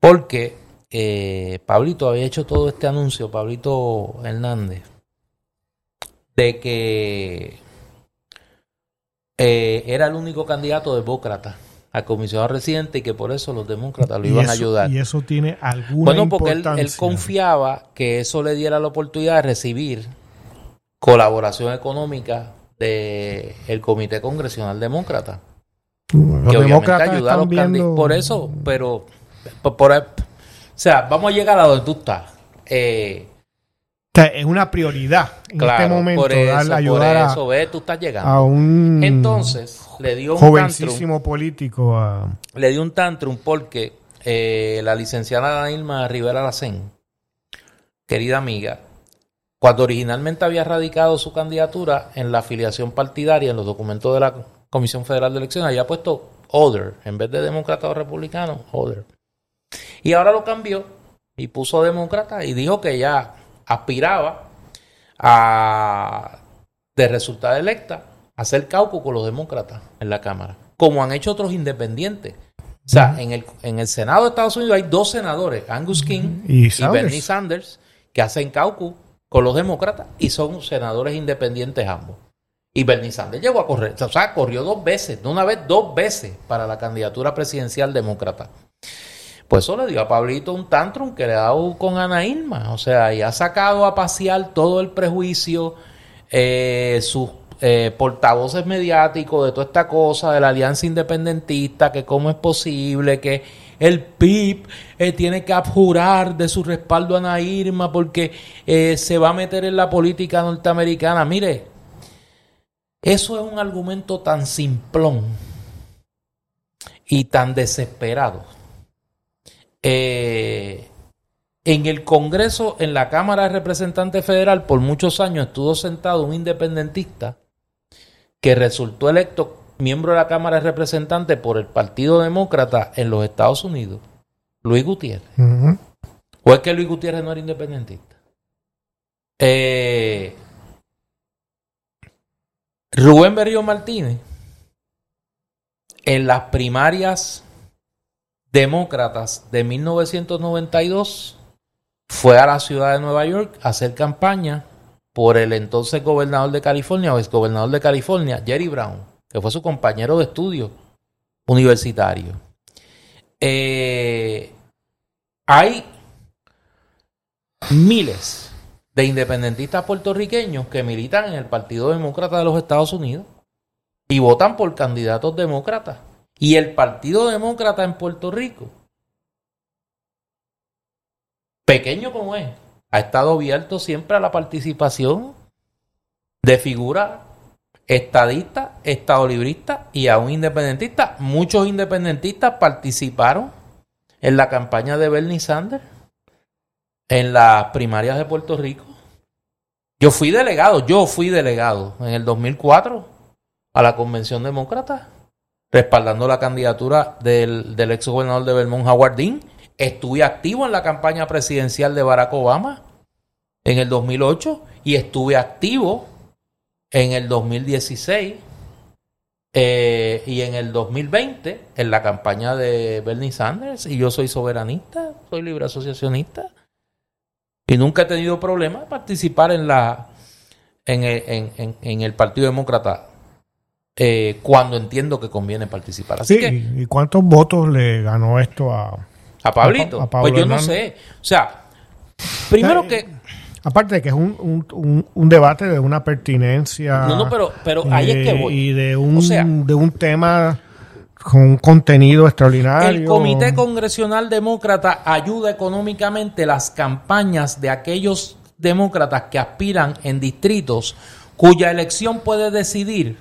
porque 0.00 0.56
eh, 0.92 1.58
Pablito 1.64 2.08
había 2.08 2.24
hecho 2.24 2.44
todo 2.44 2.68
este 2.68 2.86
anuncio, 2.86 3.30
Pablito 3.30 4.16
Hernández, 4.24 4.82
de 6.36 6.60
que 6.60 7.58
eh, 9.38 9.82
era 9.86 10.06
el 10.06 10.14
único 10.14 10.44
candidato 10.46 10.94
demócrata 10.94 11.56
a 11.92 12.04
comisionado 12.04 12.48
residente 12.48 12.98
y 12.98 13.02
que 13.02 13.12
por 13.14 13.32
eso 13.32 13.52
los 13.52 13.66
demócratas 13.68 14.18
lo 14.20 14.26
iban 14.26 14.48
a 14.48 14.52
ayudar. 14.52 14.90
Y 14.90 14.98
eso 14.98 15.20
tiene 15.22 15.58
alguna 15.60 16.04
Bueno, 16.12 16.28
porque 16.28 16.52
él, 16.52 16.64
él 16.78 16.90
confiaba 16.96 17.88
que 17.94 18.20
eso 18.20 18.42
le 18.42 18.54
diera 18.54 18.80
la 18.80 18.88
oportunidad 18.88 19.36
de 19.36 19.42
recibir 19.42 20.06
colaboración 20.98 21.72
económica 21.72 22.52
del 22.78 23.80
Comité 23.80 24.20
Congresional 24.20 24.80
Demócrata 24.80 25.40
Los 26.12 26.50
que 26.50 26.58
obviamente 26.58 26.88
los 27.36 27.48
viendo- 27.48 27.58
candidatos. 27.58 27.96
Por 27.96 28.12
eso, 28.12 28.50
pero. 28.64 29.06
Por, 29.62 30.04
sea, 30.82 31.02
vamos 31.02 31.30
a 31.32 31.34
llegar 31.34 31.58
a 31.58 31.66
donde 31.66 31.84
tú 31.84 31.92
estás. 31.92 32.32
Eh, 32.66 33.26
O 34.14 34.20
sea, 34.20 34.26
es 34.26 34.44
una 34.44 34.70
prioridad 34.70 35.32
en 35.48 35.58
claro, 35.58 35.82
este 35.84 35.94
momento 35.94 36.22
por 36.22 36.32
eso, 36.32 36.52
darle 36.52 36.68
por 36.70 36.78
ayudar 36.78 37.16
a- 37.16 37.26
eso, 37.32 37.46
ve, 37.46 37.66
tú 37.68 37.78
estás 37.78 37.98
llegando. 38.00 38.30
a, 38.30 38.42
un 38.44 39.00
Entonces, 39.02 39.80
le 40.00 40.14
dio 40.16 40.34
un 40.34 40.40
tantrum. 40.40 40.50
jovencísimo 40.60 41.22
político 41.22 41.96
a 41.98 42.28
Le 42.54 42.70
dio 42.70 42.82
un 42.82 42.90
tantrum 42.92 43.36
porque 43.42 43.92
eh, 44.24 44.80
la 44.84 44.94
licenciada 44.94 45.70
Irma 45.70 46.06
Rivera 46.08 46.42
Lacén, 46.42 46.90
querida 48.06 48.38
amiga, 48.38 48.80
cuando 49.58 49.84
originalmente 49.84 50.44
había 50.44 50.64
radicado 50.64 51.18
su 51.18 51.32
candidatura 51.32 52.10
en 52.14 52.32
la 52.32 52.38
afiliación 52.38 52.90
partidaria, 52.92 53.50
en 53.50 53.56
los 53.56 53.66
documentos 53.66 54.12
de 54.14 54.20
la 54.20 54.34
Comisión 54.70 55.04
Federal 55.04 55.32
de 55.32 55.38
Elecciones, 55.38 55.68
había 55.68 55.86
puesto 55.86 56.30
Other, 56.48 56.94
en 57.04 57.16
vez 57.18 57.30
de 57.30 57.40
demócrata 57.40 57.88
o 57.88 57.94
republicano, 57.94 58.60
Other. 58.72 59.04
Y 60.02 60.12
ahora 60.12 60.32
lo 60.32 60.44
cambió 60.44 60.84
y 61.36 61.48
puso 61.48 61.82
demócrata 61.82 62.44
y 62.44 62.54
dijo 62.54 62.80
que 62.80 62.98
ya 62.98 63.34
aspiraba 63.66 64.48
a, 65.18 66.38
de 66.96 67.08
resultar 67.08 67.58
electa, 67.58 68.04
a 68.36 68.42
hacer 68.42 68.68
caucus 68.68 69.02
con 69.02 69.14
los 69.14 69.24
demócratas 69.24 69.82
en 70.00 70.10
la 70.10 70.20
Cámara, 70.20 70.56
como 70.76 71.02
han 71.02 71.12
hecho 71.12 71.32
otros 71.32 71.52
independientes. 71.52 72.34
O 72.84 72.88
sea, 72.88 73.14
en 73.18 73.30
el, 73.30 73.44
en 73.62 73.78
el 73.78 73.86
Senado 73.86 74.24
de 74.24 74.30
Estados 74.30 74.56
Unidos 74.56 74.74
hay 74.74 74.82
dos 74.82 75.10
senadores, 75.10 75.70
Angus 75.70 76.02
King 76.02 76.42
Y. 76.48 76.68
Bernie 76.90 77.22
Sanders, 77.22 77.78
que 78.12 78.22
hacen 78.22 78.50
caucus 78.50 78.94
con 79.28 79.44
los 79.44 79.54
demócratas 79.54 80.08
y 80.18 80.30
son 80.30 80.60
senadores 80.62 81.14
independientes 81.14 81.86
ambos. 81.86 82.16
Y 82.74 82.84
Bernie 82.84 83.12
Sanders 83.12 83.42
llegó 83.42 83.60
a 83.60 83.66
correr, 83.66 83.94
o 84.00 84.08
sea, 84.08 84.34
corrió 84.34 84.64
dos 84.64 84.82
veces, 84.82 85.20
no 85.22 85.30
una 85.30 85.44
vez, 85.44 85.60
dos 85.68 85.94
veces 85.94 86.32
para 86.48 86.66
la 86.66 86.78
candidatura 86.78 87.34
presidencial 87.34 87.92
demócrata. 87.92 88.48
Pues 89.52 89.66
eso 89.66 89.76
le 89.76 89.86
dio 89.86 90.00
a 90.00 90.08
Pablito 90.08 90.54
un 90.54 90.64
tantrum 90.64 91.14
que 91.14 91.26
le 91.26 91.34
ha 91.34 91.42
dado 91.42 91.76
con 91.76 91.98
Ana 91.98 92.24
Irma. 92.24 92.72
O 92.72 92.78
sea, 92.78 93.12
y 93.12 93.20
ha 93.20 93.30
sacado 93.32 93.84
a 93.84 93.94
pasear 93.94 94.54
todo 94.54 94.80
el 94.80 94.92
prejuicio, 94.92 95.74
eh, 96.30 97.00
sus 97.02 97.28
eh, 97.60 97.94
portavoces 97.94 98.64
mediáticos 98.64 99.44
de 99.44 99.52
toda 99.52 99.66
esta 99.66 99.86
cosa 99.86 100.32
de 100.32 100.40
la 100.40 100.48
alianza 100.48 100.86
independentista, 100.86 101.92
que 101.92 102.02
cómo 102.02 102.30
es 102.30 102.36
posible 102.36 103.20
que 103.20 103.44
el 103.78 104.00
PIB 104.00 104.66
eh, 104.98 105.12
tiene 105.12 105.44
que 105.44 105.52
abjurar 105.52 106.34
de 106.34 106.48
su 106.48 106.64
respaldo 106.64 107.14
a 107.14 107.18
Ana 107.18 107.38
Irma 107.38 107.92
porque 107.92 108.32
eh, 108.66 108.96
se 108.96 109.18
va 109.18 109.28
a 109.28 109.34
meter 109.34 109.66
en 109.66 109.76
la 109.76 109.90
política 109.90 110.40
norteamericana. 110.40 111.26
Mire, 111.26 111.66
eso 113.02 113.38
es 113.38 113.52
un 113.52 113.58
argumento 113.58 114.20
tan 114.20 114.46
simplón 114.46 115.26
y 117.06 117.24
tan 117.24 117.54
desesperado. 117.54 118.61
Eh, 119.82 120.88
en 121.64 121.86
el 121.86 122.04
Congreso, 122.04 122.76
en 122.78 122.94
la 122.94 123.08
Cámara 123.08 123.44
de 123.44 123.50
Representantes 123.50 124.24
Federal, 124.24 124.64
por 124.64 124.80
muchos 124.80 125.20
años 125.20 125.48
estuvo 125.48 125.74
sentado 125.74 126.24
un 126.24 126.34
independentista 126.34 127.38
que 128.40 128.54
resultó 128.54 129.08
electo 129.08 129.62
miembro 129.78 130.12
de 130.12 130.18
la 130.18 130.28
Cámara 130.28 130.56
de 130.56 130.62
Representantes 130.62 131.38
por 131.38 131.58
el 131.58 131.66
Partido 131.66 132.20
Demócrata 132.20 132.92
en 132.96 133.10
los 133.10 133.24
Estados 133.24 133.64
Unidos, 133.64 134.00
Luis 134.62 134.84
Gutiérrez. 134.84 135.28
¿O 136.44 136.52
es 136.52 136.60
que 136.60 136.72
Luis 136.72 136.88
Gutiérrez 136.88 137.22
no 137.22 137.30
era 137.30 137.40
independentista? 137.40 138.16
Eh, 139.38 140.34
Rubén 142.92 143.34
Berrío 143.34 143.62
Martínez, 143.62 144.18
en 146.04 146.26
las 146.26 146.42
primarias 146.50 147.44
demócratas 148.52 149.50
de 149.50 149.64
1992, 149.64 151.38
fue 152.08 152.38
a 152.38 152.46
la 152.46 152.60
ciudad 152.60 152.92
de 152.92 153.00
Nueva 153.00 153.24
York 153.24 153.58
a 153.62 153.70
hacer 153.70 153.94
campaña 153.94 154.64
por 155.12 155.38
el 155.38 155.52
entonces 155.52 156.04
gobernador 156.04 156.50
de 156.50 156.60
California 156.60 157.14
o 157.14 157.18
ex 157.18 157.30
gobernador 157.30 157.70
de 157.70 157.80
California, 157.80 158.42
Jerry 158.44 158.68
Brown, 158.68 158.98
que 159.28 159.40
fue 159.40 159.50
su 159.50 159.62
compañero 159.62 160.18
de 160.18 160.24
estudio 160.24 160.70
universitario. 161.46 162.34
Eh, 163.40 164.52
hay 165.46 165.84
miles 167.70 168.50
de 168.94 169.04
independentistas 169.04 169.84
puertorriqueños 169.84 170.68
que 170.68 170.82
militan 170.82 171.26
en 171.26 171.34
el 171.34 171.46
Partido 171.46 171.90
Demócrata 171.90 172.38
de 172.38 172.44
los 172.44 172.58
Estados 172.58 172.92
Unidos 172.92 173.24
y 174.08 174.18
votan 174.18 174.56
por 174.56 174.74
candidatos 174.74 175.34
demócratas. 175.34 175.98
Y 176.38 176.56
el 176.56 176.74
Partido 176.74 177.28
Demócrata 177.28 177.84
en 177.84 177.94
Puerto 177.94 178.30
Rico, 178.30 178.68
pequeño 181.64 182.12
como 182.12 182.34
es, 182.34 182.50
ha 182.90 182.98
estado 182.98 183.32
abierto 183.32 183.78
siempre 183.78 184.16
a 184.16 184.20
la 184.20 184.30
participación 184.30 185.34
de 186.42 186.58
figuras 186.58 187.20
estadistas, 187.86 188.70
estadolibristas 188.84 189.86
y 189.92 190.08
aún 190.08 190.30
independentistas. 190.30 191.20
Muchos 191.20 191.66
independentistas 191.66 192.54
participaron 192.58 193.52
en 194.20 194.36
la 194.36 194.48
campaña 194.48 194.98
de 194.98 195.08
Bernie 195.08 195.40
Sanders 195.40 195.84
en 197.08 197.32
las 197.32 197.66
primarias 197.66 198.16
de 198.16 198.24
Puerto 198.24 198.56
Rico. 198.56 198.84
Yo 200.00 200.10
fui 200.10 200.30
delegado, 200.30 200.86
yo 200.86 201.06
fui 201.06 201.28
delegado 201.28 201.94
en 202.00 202.08
el 202.08 202.24
2004 202.24 203.06
a 203.74 203.82
la 203.82 203.94
Convención 203.94 204.42
Demócrata, 204.42 205.08
respaldando 205.72 206.28
la 206.28 206.38
candidatura 206.38 207.16
del, 207.22 207.74
del 207.74 207.92
ex 207.92 208.06
gobernador 208.06 208.44
de 208.44 208.52
Vermont, 208.52 208.86
Howard 208.86 209.16
Dean. 209.16 209.40
Estuve 209.78 210.22
activo 210.22 210.66
en 210.66 210.72
la 210.72 210.82
campaña 210.82 211.26
presidencial 211.26 211.94
de 211.94 212.02
Barack 212.02 212.32
Obama 212.34 212.82
en 213.64 213.78
el 213.78 213.88
2008 213.88 214.62
y 214.84 214.96
estuve 214.96 215.36
activo 215.36 216.06
en 216.90 217.12
el 217.12 217.26
2016 217.26 218.34
eh, 219.54 220.22
y 220.26 220.40
en 220.42 220.54
el 220.54 220.72
2020 220.72 221.60
en 221.76 221.90
la 221.90 222.02
campaña 222.02 222.54
de 222.54 223.00
Bernie 223.00 223.32
Sanders. 223.32 223.86
Y 223.86 223.96
yo 223.96 224.10
soy 224.10 224.28
soberanista, 224.28 225.14
soy 225.30 225.42
libre 225.42 225.64
asociacionista. 225.64 226.50
Y 227.66 227.78
nunca 227.78 228.02
he 228.02 228.06
tenido 228.06 228.38
problema 228.38 228.80
de 228.80 228.86
participar 228.86 229.52
en 229.52 229.66
la 229.66 230.08
en 230.84 231.04
el, 231.04 231.52
en, 231.80 232.00
el 232.00 232.14
Partido 232.14 232.46
Demócrata 232.46 233.08
eh, 233.96 234.38
cuando 234.42 234.76
entiendo 234.76 235.20
que 235.20 235.28
conviene 235.28 235.66
participar. 235.66 236.22
Así 236.22 236.38
sí, 236.38 236.72
¿Y 236.76 236.86
cuántos 236.86 237.22
votos 237.22 237.68
le 237.68 238.02
ganó 238.02 238.38
esto 238.38 238.72
a, 238.72 239.06
a 239.42 239.52
Pablito? 239.52 240.08
pues 240.08 240.32
yo 240.34 240.46
no 240.46 240.58
sé. 240.58 240.96
O 241.20 241.24
sea, 241.24 241.64
primero 242.50 242.86
que... 242.86 243.22
Aparte 243.64 243.94
de 243.94 244.02
que 244.02 244.08
es 244.08 244.14
un, 244.14 244.36
un, 244.72 245.06
un, 245.14 245.28
debate 245.28 245.66
de 245.66 245.78
una 245.78 246.02
pertinencia. 246.02 247.06
No, 247.06 247.14
no, 247.14 247.28
pero, 247.30 247.52
pero 247.62 247.84
ahí 247.92 248.10
es 248.10 248.26
que 248.26 248.34
voy. 248.34 248.54
Y 248.54 248.72
de 248.72 248.96
un, 248.96 249.64
de 249.64 249.74
un 249.74 249.92
tema 249.92 250.58
con 251.22 251.42
un 251.42 251.56
contenido 251.58 252.26
extraordinario. 252.26 252.88
El 252.88 253.04
Comité 253.04 253.54
Congresional 253.54 254.28
Demócrata 254.28 255.02
ayuda 255.04 255.50
económicamente 255.50 256.44
las 256.44 256.72
campañas 256.72 257.60
de 257.60 257.70
aquellos 257.70 258.36
demócratas 258.58 259.24
que 259.30 259.38
aspiran 259.38 259.94
en 260.02 260.18
distritos 260.18 260.96
cuya 261.36 261.70
elección 261.70 262.20
puede 262.20 262.50
decidir 262.50 263.16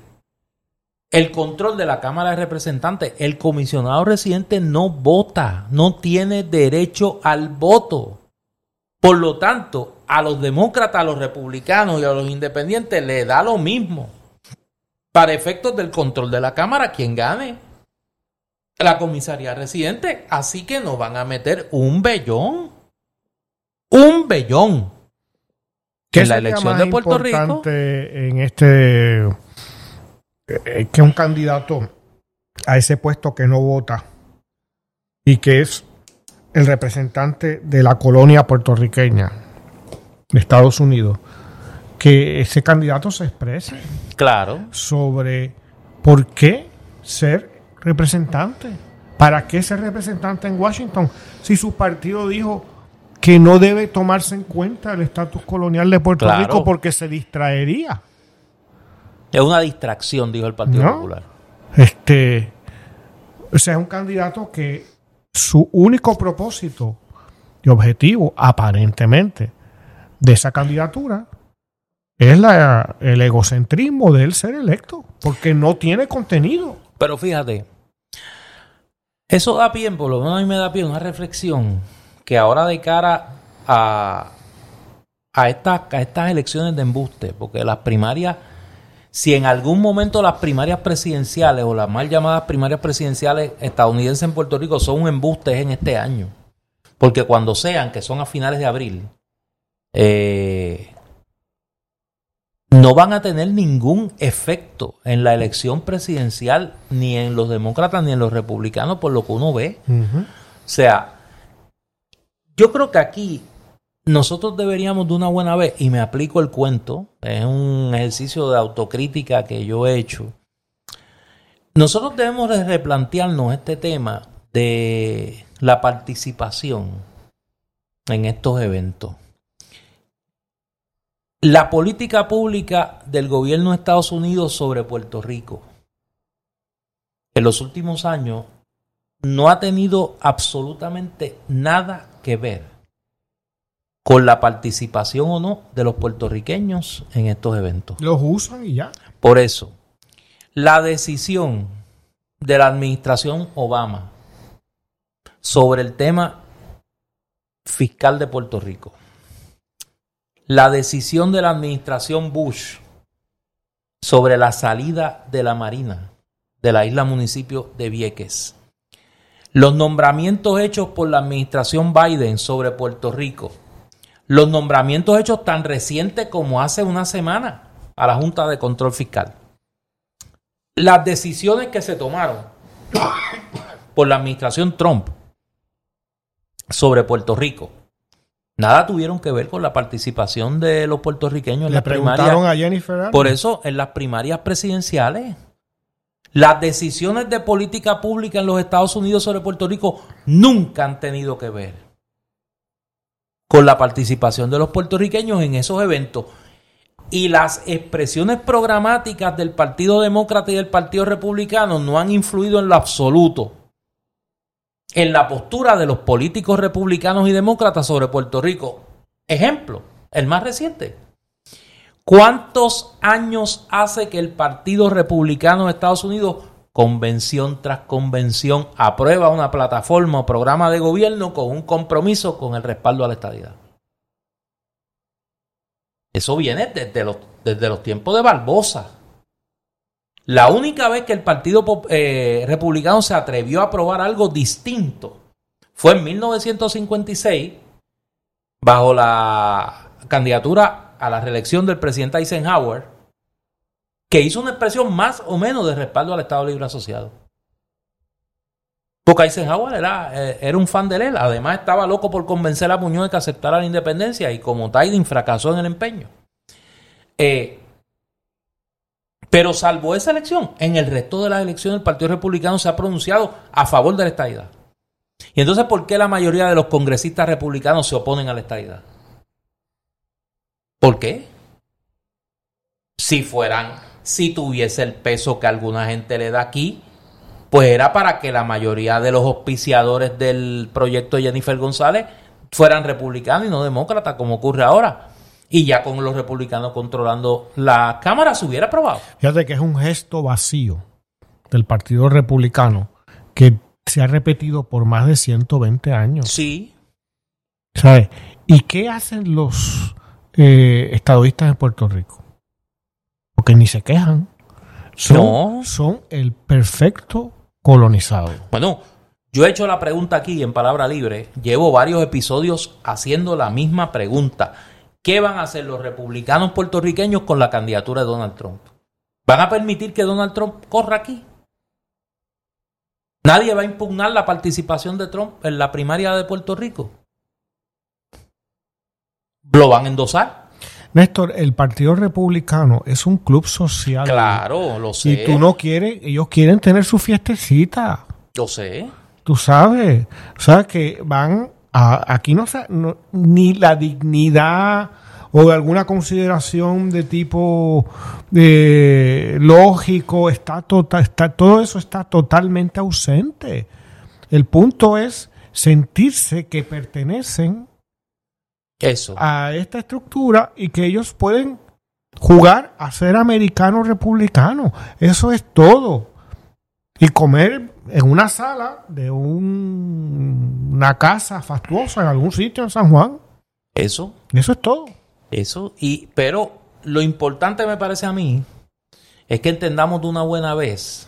el 1.12 1.32
control 1.32 1.78
de 1.78 1.86
la 1.86 2.00
Cámara 2.00 2.32
de 2.32 2.38
Representantes. 2.38 3.14
El 3.20 3.38
comisionado 3.38 4.06
residente 4.06 4.62
no 4.62 4.90
vota, 4.90 5.68
no 5.70 5.96
tiene 5.96 6.44
derecho 6.44 7.20
al 7.24 7.50
voto. 7.50 8.20
Por 9.02 9.18
lo 9.18 9.38
tanto, 9.38 9.98
a 10.08 10.22
los 10.22 10.42
demócratas, 10.42 11.02
a 11.02 11.04
los 11.04 11.18
republicanos 11.18 12.02
y 12.02 12.06
a 12.06 12.14
los 12.14 12.30
independientes 12.30 13.04
le 13.04 13.26
da 13.26 13.44
lo 13.44 13.58
mismo. 13.58 14.10
Para 15.12 15.34
efectos 15.34 15.76
del 15.76 15.92
control 15.92 16.32
de 16.32 16.40
la 16.40 16.54
Cámara, 16.54 16.92
quien 16.92 17.16
gane 17.16 17.58
la 18.80 18.98
comisaría 18.98 19.54
residente. 19.54 20.26
Así 20.30 20.66
que 20.66 20.80
nos 20.80 20.98
van 20.98 21.18
a 21.18 21.26
meter 21.26 21.68
un 21.72 22.02
bellón. 22.02 22.72
Un 23.90 24.28
bellón. 24.28 24.92
Que 26.10 26.22
en 26.22 26.30
la 26.30 26.38
elección 26.38 26.78
de 26.78 26.86
Puerto 26.88 27.18
Rico. 27.18 27.62
En 27.66 28.40
este. 28.40 29.28
Eh, 30.66 30.88
que 30.92 31.02
un 31.02 31.12
candidato 31.12 31.90
a 32.66 32.78
ese 32.78 32.98
puesto 32.98 33.34
que 33.34 33.48
no 33.48 33.62
vota 33.62 34.04
y 35.26 35.38
que 35.38 35.62
es 35.62 35.86
el 36.54 36.66
representante 36.66 37.62
de 37.64 37.84
la 37.84 37.96
colonia 37.96 38.46
puertorriqueña 38.46 39.32
de 40.30 40.40
Estados 40.40 40.80
Unidos, 40.80 41.20
que 41.98 42.42
ese 42.42 42.64
candidato 42.64 43.12
se 43.12 43.26
exprese. 43.26 43.80
Claro. 44.16 44.66
Sobre 44.72 45.54
por 46.02 46.28
qué 46.28 46.68
ser 47.02 47.50
representante. 47.80 48.70
¿Para 49.18 49.48
qué 49.48 49.62
ser 49.62 49.82
representante 49.82 50.48
en 50.48 50.60
Washington 50.60 51.10
si 51.44 51.56
su 51.56 51.76
partido 51.76 52.28
dijo 52.28 52.66
que 53.20 53.38
no 53.38 53.60
debe 53.60 53.88
tomarse 53.88 54.34
en 54.34 54.44
cuenta 54.44 54.94
el 54.94 55.04
estatus 55.04 55.44
colonial 55.44 55.90
de 55.92 56.00
Puerto 56.00 56.28
Rico 56.36 56.64
porque 56.64 56.92
se 56.92 57.08
distraería? 57.08 58.02
Es 59.32 59.42
una 59.42 59.60
distracción, 59.60 60.32
dijo 60.32 60.48
el 60.48 60.54
Partido 60.54 60.92
Popular. 60.92 61.24
Este, 61.76 62.52
o 63.52 63.58
sea, 63.58 63.74
es 63.74 63.80
un 63.80 63.86
candidato 63.86 64.52
que 64.52 64.86
su 65.34 65.70
único 65.72 66.18
propósito 66.18 66.98
y 67.64 67.70
objetivo, 67.70 68.34
aparentemente, 68.36 69.52
de 70.20 70.34
esa 70.34 70.52
candidatura 70.52 71.28
es 72.18 72.38
la, 72.38 72.98
el 73.00 73.22
egocentrismo 73.22 74.12
de 74.12 74.24
él 74.24 74.34
ser 74.34 74.54
electo, 74.56 75.04
porque 75.22 75.54
no 75.54 75.76
tiene 75.78 76.08
contenido. 76.08 76.78
Pero 76.98 77.18
fíjate, 77.18 77.66
eso 79.28 79.56
da 79.56 79.72
pie, 79.72 79.90
por 79.92 80.12
lo 80.12 80.20
menos 80.20 80.38
a 80.38 80.42
mí 80.42 80.46
me 80.46 80.58
da 80.58 80.72
pie 80.72 80.86
una 80.86 81.00
reflexión 81.00 81.80
que 82.26 82.38
ahora 82.38 82.66
de 82.66 82.80
cara 82.80 83.30
a, 83.68 84.32
a, 85.34 85.50
estas, 85.50 85.82
a 85.92 86.02
estas 86.02 86.30
elecciones 86.30 86.76
de 86.76 86.82
embuste, 86.84 87.34
porque 87.34 87.64
las 87.64 87.78
primarias, 87.78 88.38
si 89.12 89.36
en 89.36 89.46
algún 89.46 89.82
momento 89.82 90.22
las 90.22 90.36
primarias 90.36 90.80
presidenciales 90.80 91.66
o 91.66 91.76
las 91.76 91.90
mal 91.90 92.10
llamadas 92.10 92.44
primarias 92.44 92.80
presidenciales 92.80 93.52
estadounidenses 93.60 94.24
en 94.24 94.32
Puerto 94.32 94.58
Rico 94.58 94.80
son 94.80 95.02
un 95.02 95.10
embuste 95.10 95.60
en 95.60 95.72
este 95.72 95.98
año, 95.98 96.30
porque 96.98 97.26
cuando 97.26 97.54
sean, 97.54 97.92
que 97.92 98.02
son 98.02 98.22
a 98.22 98.26
finales 98.26 98.60
de 98.60 98.66
abril, 98.66 99.10
eh, 99.94 100.96
no 102.70 102.96
van 102.96 103.12
a 103.12 103.22
tener 103.22 103.50
ningún 103.50 104.14
efecto 104.18 104.96
en 105.04 105.26
la 105.26 105.34
elección 105.34 105.82
presidencial, 105.82 106.76
ni 106.90 107.18
en 107.18 107.36
los 107.36 107.50
demócratas 107.50 108.02
ni 108.04 108.14
en 108.14 108.20
los 108.20 108.32
republicanos, 108.32 109.00
por 109.00 109.12
lo 109.12 109.26
que 109.26 109.34
uno 109.34 109.52
ve. 109.52 109.78
O 109.90 110.70
sea, 110.70 111.16
yo 112.56 112.72
creo 112.72 112.90
que 112.92 113.00
aquí 113.00 113.42
nosotros 114.06 114.58
deberíamos 114.58 115.08
de 115.08 115.14
una 115.14 115.28
buena 115.28 115.56
vez, 115.56 115.76
y 115.80 115.90
me 115.90 116.00
aplico 116.00 116.40
el 116.40 116.50
cuento, 116.50 117.08
es 117.22 117.46
un 117.46 117.92
ejercicio 117.94 118.50
de 118.50 118.58
autocrítica 118.58 119.44
que 119.44 119.66
yo 119.66 119.86
he 119.86 119.98
hecho. 119.98 120.34
Nosotros 121.76 122.16
debemos 122.16 122.50
de 122.50 122.64
replantearnos 122.64 123.54
este 123.54 123.78
tema 123.78 124.28
de 124.52 125.46
la 125.60 125.80
participación 125.80 126.92
en 128.08 128.26
estos 128.26 128.62
eventos. 128.62 129.16
La 131.40 131.70
política 131.70 132.28
pública 132.28 133.00
del 133.06 133.28
gobierno 133.28 133.72
de 133.72 133.78
Estados 133.78 134.12
Unidos 134.12 134.54
sobre 134.54 134.84
Puerto 134.84 135.22
Rico 135.22 135.62
en 137.34 137.44
los 137.44 137.62
últimos 137.62 138.06
años 138.06 138.46
no 139.22 139.50
ha 139.50 139.60
tenido 139.60 140.18
absolutamente 140.20 141.38
nada 141.48 142.10
que 142.22 142.36
ver 142.36 142.71
con 144.04 144.26
la 144.26 144.40
participación 144.40 145.30
o 145.30 145.40
no 145.40 145.62
de 145.74 145.84
los 145.84 145.96
puertorriqueños 145.96 147.06
en 147.14 147.28
estos 147.28 147.58
eventos. 147.58 148.00
Los 148.02 148.20
usan 148.22 148.66
y 148.66 148.76
ya. 148.76 148.92
Por 149.20 149.38
eso, 149.38 149.72
la 150.54 150.82
decisión 150.82 151.68
de 152.40 152.58
la 152.58 152.68
administración 152.68 153.50
Obama 153.56 154.12
sobre 155.40 155.82
el 155.82 155.94
tema 155.94 156.42
fiscal 157.66 158.20
de 158.20 158.28
Puerto 158.28 158.60
Rico, 158.60 158.94
la 160.48 160.70
decisión 160.70 161.32
de 161.32 161.42
la 161.42 161.52
administración 161.52 162.34
Bush 162.34 162.78
sobre 164.02 164.38
la 164.38 164.52
salida 164.52 165.26
de 165.32 165.44
la 165.44 165.54
Marina 165.54 166.12
de 166.62 166.72
la 166.72 166.86
isla 166.86 167.04
municipio 167.04 167.72
de 167.78 167.90
Vieques, 167.90 168.56
los 169.52 169.74
nombramientos 169.74 170.60
hechos 170.60 170.90
por 170.90 171.10
la 171.10 171.20
administración 171.20 171.94
Biden 171.94 172.38
sobre 172.38 172.72
Puerto 172.72 173.12
Rico, 173.12 173.52
los 174.32 174.48
nombramientos 174.48 175.20
hechos 175.20 175.44
tan 175.44 175.66
recientes 175.66 176.30
como 176.30 176.62
hace 176.62 176.84
una 176.84 177.04
semana 177.04 177.64
a 177.98 178.08
la 178.08 178.16
Junta 178.16 178.48
de 178.48 178.58
Control 178.58 178.94
Fiscal, 178.94 179.34
las 180.78 181.04
decisiones 181.04 181.68
que 181.68 181.82
se 181.82 181.98
tomaron 181.98 182.38
por 183.94 184.08
la 184.08 184.16
administración 184.16 184.78
Trump 184.78 185.10
sobre 186.70 187.04
Puerto 187.04 187.36
Rico, 187.36 187.72
nada 188.56 188.86
tuvieron 188.86 189.20
que 189.20 189.34
ver 189.34 189.50
con 189.50 189.62
la 189.62 189.74
participación 189.74 190.62
de 190.62 190.88
los 190.88 191.02
puertorriqueños 191.02 191.66
en 191.66 191.72
Le 191.72 191.76
las 191.76 191.84
preguntaron 191.84 192.26
primarias. 192.26 192.54
a 192.54 192.56
Jennifer. 192.56 192.96
Aniston. 192.96 193.12
Por 193.12 193.28
eso, 193.28 193.60
en 193.66 193.76
las 193.76 193.88
primarias 193.88 194.40
presidenciales, 194.40 195.36
las 196.32 196.62
decisiones 196.62 197.30
de 197.30 197.42
política 197.42 198.00
pública 198.00 198.40
en 198.40 198.46
los 198.46 198.62
Estados 198.62 198.96
Unidos 198.96 199.24
sobre 199.24 199.42
Puerto 199.42 199.68
Rico 199.68 200.02
nunca 200.26 200.86
han 200.86 201.02
tenido 201.02 201.38
que 201.38 201.50
ver 201.50 201.91
con 203.52 203.66
la 203.66 203.78
participación 203.78 204.50
de 204.50 204.58
los 204.58 204.70
puertorriqueños 204.70 205.42
en 205.42 205.56
esos 205.56 205.84
eventos. 205.84 206.24
Y 207.10 207.28
las 207.28 207.64
expresiones 207.66 208.40
programáticas 208.40 209.36
del 209.36 209.50
Partido 209.50 210.00
Demócrata 210.00 210.54
y 210.54 210.56
del 210.56 210.70
Partido 210.70 211.04
Republicano 211.04 211.78
no 211.78 212.00
han 212.00 212.12
influido 212.12 212.60
en 212.60 212.70
lo 212.70 212.76
absoluto 212.76 213.52
en 214.94 215.12
la 215.12 215.28
postura 215.28 215.76
de 215.76 215.86
los 215.86 216.00
políticos 216.00 216.62
republicanos 216.62 217.28
y 217.28 217.34
demócratas 217.34 217.88
sobre 217.88 218.08
Puerto 218.08 218.42
Rico. 218.42 218.84
Ejemplo, 219.28 219.82
el 220.12 220.28
más 220.28 220.44
reciente. 220.44 220.96
¿Cuántos 222.06 222.98
años 223.02 223.68
hace 223.70 224.08
que 224.08 224.20
el 224.20 224.30
Partido 224.30 224.90
Republicano 224.90 225.66
de 225.66 225.72
Estados 225.72 226.06
Unidos, 226.06 226.46
convención 226.74 227.62
tras 227.62 227.82
convención, 227.82 228.70
aprueba 228.78 229.30
una 229.30 229.52
plataforma 229.52 230.20
o 230.20 230.26
programa 230.26 230.72
de 230.72 230.80
gobierno 230.80 231.34
con 231.34 231.50
un 231.50 231.62
compromiso 231.64 232.38
con 232.38 232.56
el 232.56 232.64
respaldo 232.64 233.04
a 233.04 233.08
la 233.08 233.16
estadidad? 233.16 233.56
Eso 236.14 236.36
viene 236.36 236.68
desde 236.68 237.04
los, 237.04 237.18
desde 237.44 237.70
los 237.70 237.84
tiempos 237.84 238.16
de 238.16 238.22
Barbosa. 238.22 238.92
La 240.26 240.50
única 240.50 240.88
vez 240.88 241.04
que 241.04 241.14
el 241.14 241.24
Partido 241.24 241.84
eh, 241.90 242.46
Republicano 242.48 243.02
se 243.02 243.14
atrevió 243.14 243.62
a 243.62 243.66
aprobar 243.66 244.02
algo 244.02 244.28
distinto 244.28 245.18
fue 245.74 245.94
en 245.94 246.04
1956, 246.04 247.54
bajo 248.64 248.94
la 248.94 249.90
candidatura 250.08 250.96
a 251.00 251.10
la 251.10 251.22
reelección 251.22 251.66
del 251.66 251.80
presidente 251.80 252.20
Eisenhower, 252.20 252.86
que 254.12 254.20
hizo 254.20 254.42
una 254.42 254.50
expresión 254.50 254.94
más 254.94 255.24
o 255.26 255.38
menos 255.38 255.66
de 255.66 255.74
respaldo 255.74 256.14
al 256.14 256.20
Estado 256.20 256.46
Libre 256.46 256.66
Asociado. 256.66 257.12
Porque 259.06 259.24
Eisenhower 259.24 259.74
era, 259.74 260.12
eh, 260.14 260.38
era 260.42 260.58
un 260.58 260.68
fan 260.68 260.90
de 260.90 260.98
él. 260.98 261.16
Además, 261.16 261.60
estaba 261.60 261.88
loco 261.88 262.12
por 262.12 262.26
convencer 262.26 262.70
a 262.70 262.78
Muñoz 262.78 263.06
de 263.06 263.10
que 263.10 263.16
aceptara 263.16 263.60
la 263.60 263.66
independencia 263.66 264.30
y 264.30 264.40
como 264.40 264.70
Tiding 264.70 265.06
fracasó 265.06 265.54
en 265.54 265.60
el 265.60 265.66
empeño. 265.66 266.10
Eh, 267.18 267.58
pero 269.30 269.54
salvo 269.54 269.96
esa 269.96 270.12
elección, 270.12 270.52
en 270.60 270.76
el 270.76 270.88
resto 270.88 271.24
de 271.24 271.30
las 271.30 271.42
elecciones 271.42 271.78
el 271.78 271.84
Partido 271.84 272.10
Republicano 272.10 272.60
se 272.60 272.68
ha 272.68 272.76
pronunciado 272.76 273.34
a 273.54 273.66
favor 273.66 273.96
de 273.96 274.04
la 274.04 274.10
estadidad. 274.10 274.52
Y 275.34 275.40
entonces, 275.40 275.64
¿por 275.66 275.88
qué 275.88 275.98
la 275.98 276.10
mayoría 276.10 276.50
de 276.50 276.56
los 276.56 276.66
congresistas 276.66 277.30
republicanos 277.30 277.88
se 277.88 277.96
oponen 277.96 278.28
a 278.28 278.34
la 278.34 278.42
estadidad? 278.42 278.82
¿Por 280.80 281.00
qué? 281.00 281.28
Si 282.98 283.24
fueran, 283.24 283.91
si 284.04 284.34
tuviese 284.34 284.84
el 284.84 284.94
peso 284.94 285.40
que 285.40 285.48
alguna 285.48 285.86
gente 285.88 286.18
le 286.18 286.32
da 286.32 286.42
aquí, 286.42 286.82
pues 287.50 287.70
era 287.70 287.94
para 287.94 288.20
que 288.20 288.32
la 288.32 288.44
mayoría 288.44 289.00
de 289.00 289.12
los 289.12 289.24
auspiciadores 289.26 290.18
del 290.18 290.70
proyecto 290.74 291.18
de 291.18 291.24
Jennifer 291.24 291.58
González 291.58 292.06
fueran 292.52 292.84
republicanos 292.84 293.48
y 293.48 293.50
no 293.50 293.64
demócratas, 293.64 294.16
como 294.16 294.36
ocurre 294.36 294.64
ahora. 294.64 295.10
Y 295.50 295.66
ya 295.66 295.84
con 295.84 296.02
los 296.04 296.16
republicanos 296.16 296.72
controlando 296.72 297.52
la 297.58 298.00
Cámara 298.02 298.34
se 298.36 298.46
hubiera 298.46 298.68
aprobado. 298.68 299.02
Fíjate 299.20 299.46
que 299.46 299.54
es 299.54 299.60
un 299.60 299.76
gesto 299.76 300.24
vacío 300.24 300.84
del 301.50 301.66
Partido 301.66 302.08
Republicano 302.08 302.90
que 303.34 303.60
se 303.86 304.02
ha 304.02 304.08
repetido 304.08 304.64
por 304.64 304.86
más 304.86 305.08
de 305.08 305.18
120 305.18 305.92
años. 305.92 306.30
Sí, 306.30 306.74
¿Sabes? 307.76 308.10
¿Y 308.48 308.62
qué 308.62 308.90
hacen 308.90 309.34
los 309.36 309.96
eh, 310.34 310.90
estadistas 310.94 311.50
en 311.50 311.56
Puerto 311.56 311.88
Rico? 311.88 312.24
Porque 313.42 313.56
ni 313.56 313.66
se 313.66 313.82
quejan. 313.82 314.28
Son, 314.96 315.18
No. 315.18 315.62
son 315.64 316.02
el 316.12 316.32
perfecto 316.32 317.32
colonizado. 317.64 318.30
Bueno, 318.52 318.82
yo 319.34 319.48
he 319.48 319.50
hecho 319.50 319.66
la 319.66 319.80
pregunta 319.80 320.18
aquí 320.18 320.44
en 320.44 320.54
Palabra 320.54 320.88
Libre. 320.88 321.30
Llevo 321.42 321.72
varios 321.72 322.04
episodios 322.04 322.78
haciendo 322.84 323.36
la 323.36 323.50
misma 323.50 323.92
pregunta. 323.92 324.54
¿Qué 325.02 325.20
van 325.22 325.40
a 325.40 325.42
hacer 325.42 325.66
los 325.66 325.82
republicanos 325.82 326.52
puertorriqueños 326.52 327.24
con 327.24 327.40
la 327.40 327.50
candidatura 327.50 328.02
de 328.02 328.08
Donald 328.12 328.36
Trump? 328.36 328.62
¿Van 329.26 329.40
a 329.40 329.50
permitir 329.50 329.92
que 329.92 330.04
Donald 330.04 330.34
Trump 330.34 330.64
corra 330.70 330.98
aquí? 330.98 331.26
¿Nadie 333.24 333.56
va 333.56 333.64
a 333.64 333.66
impugnar 333.66 334.12
la 334.12 334.24
participación 334.24 335.00
de 335.00 335.08
Trump 335.08 335.44
en 335.44 335.58
la 335.58 335.72
primaria 335.72 336.12
de 336.16 336.26
Puerto 336.26 336.54
Rico? 336.54 336.92
¿Lo 339.52 339.68
van 339.68 339.86
a 339.86 339.88
endosar? 339.88 340.41
Néstor, 340.94 341.34
el 341.36 341.54
Partido 341.54 341.96
Republicano 341.96 342.84
es 342.86 343.06
un 343.06 343.18
club 343.18 343.46
social. 343.46 344.06
Claro, 344.06 344.78
lo 344.80 344.94
sé. 344.94 345.10
Y 345.12 345.26
tú 345.26 345.40
no 345.40 345.56
quieres, 345.56 346.00
ellos 346.04 346.28
quieren 346.28 346.60
tener 346.60 346.84
su 346.84 347.00
fiestecita. 347.00 348.06
Lo 348.36 348.48
sé. 348.48 348.90
Tú 349.24 349.36
sabes. 349.36 350.06
O 350.38 350.40
sea, 350.42 350.64
que 350.66 351.00
van 351.04 351.50
a. 351.72 352.14
Aquí 352.14 352.34
no, 352.34 352.46
se- 352.48 352.66
no- 352.70 352.98
ni 353.14 353.54
la 353.54 353.76
dignidad 353.76 354.90
o 355.34 355.50
alguna 355.52 355.86
consideración 355.86 356.90
de 356.90 357.04
tipo 357.04 357.86
eh, 358.36 359.38
lógico 359.40 360.30
está, 360.30 360.62
tota- 360.62 361.00
está 361.00 361.30
todo 361.30 361.62
eso 361.62 361.80
está 361.80 362.04
totalmente 362.04 362.80
ausente. 362.82 363.68
El 364.30 364.46
punto 364.46 364.98
es 364.98 365.30
sentirse 365.54 366.48
que 366.48 366.64
pertenecen 366.64 367.68
Eso. 368.82 369.16
a 369.18 369.54
esta 369.54 369.80
estructura 369.80 370.54
y 370.56 370.70
que 370.70 370.86
ellos 370.86 371.14
pueden 371.14 371.60
jugar 372.20 372.74
a 372.78 372.92
ser 372.92 373.16
americanos 373.16 373.88
republicanos. 373.88 374.72
Eso 375.00 375.32
es 375.32 375.44
todo. 375.54 376.08
Y 377.00 377.08
comer 377.10 377.74
en 377.90 378.10
una 378.10 378.28
sala 378.30 378.86
de 378.88 379.10
un- 379.10 380.70
una 380.74 380.98
casa 380.98 381.42
fastuosa 381.42 382.02
en 382.02 382.08
algún 382.08 382.32
sitio 382.32 382.64
en 382.64 382.70
San 382.70 382.90
Juan. 382.92 383.18
Eso. 383.74 384.14
Eso 384.34 384.52
es 384.52 384.62
todo. 384.62 384.86
Eso, 385.32 385.74
y, 385.80 386.10
pero 386.14 386.60
lo 386.84 387.02
importante 387.02 387.66
me 387.66 387.78
parece 387.78 388.06
a 388.06 388.12
mí 388.12 388.44
es 389.30 389.40
que 389.40 389.50
entendamos 389.50 390.02
de 390.02 390.08
una 390.08 390.24
buena 390.24 390.54
vez 390.56 391.08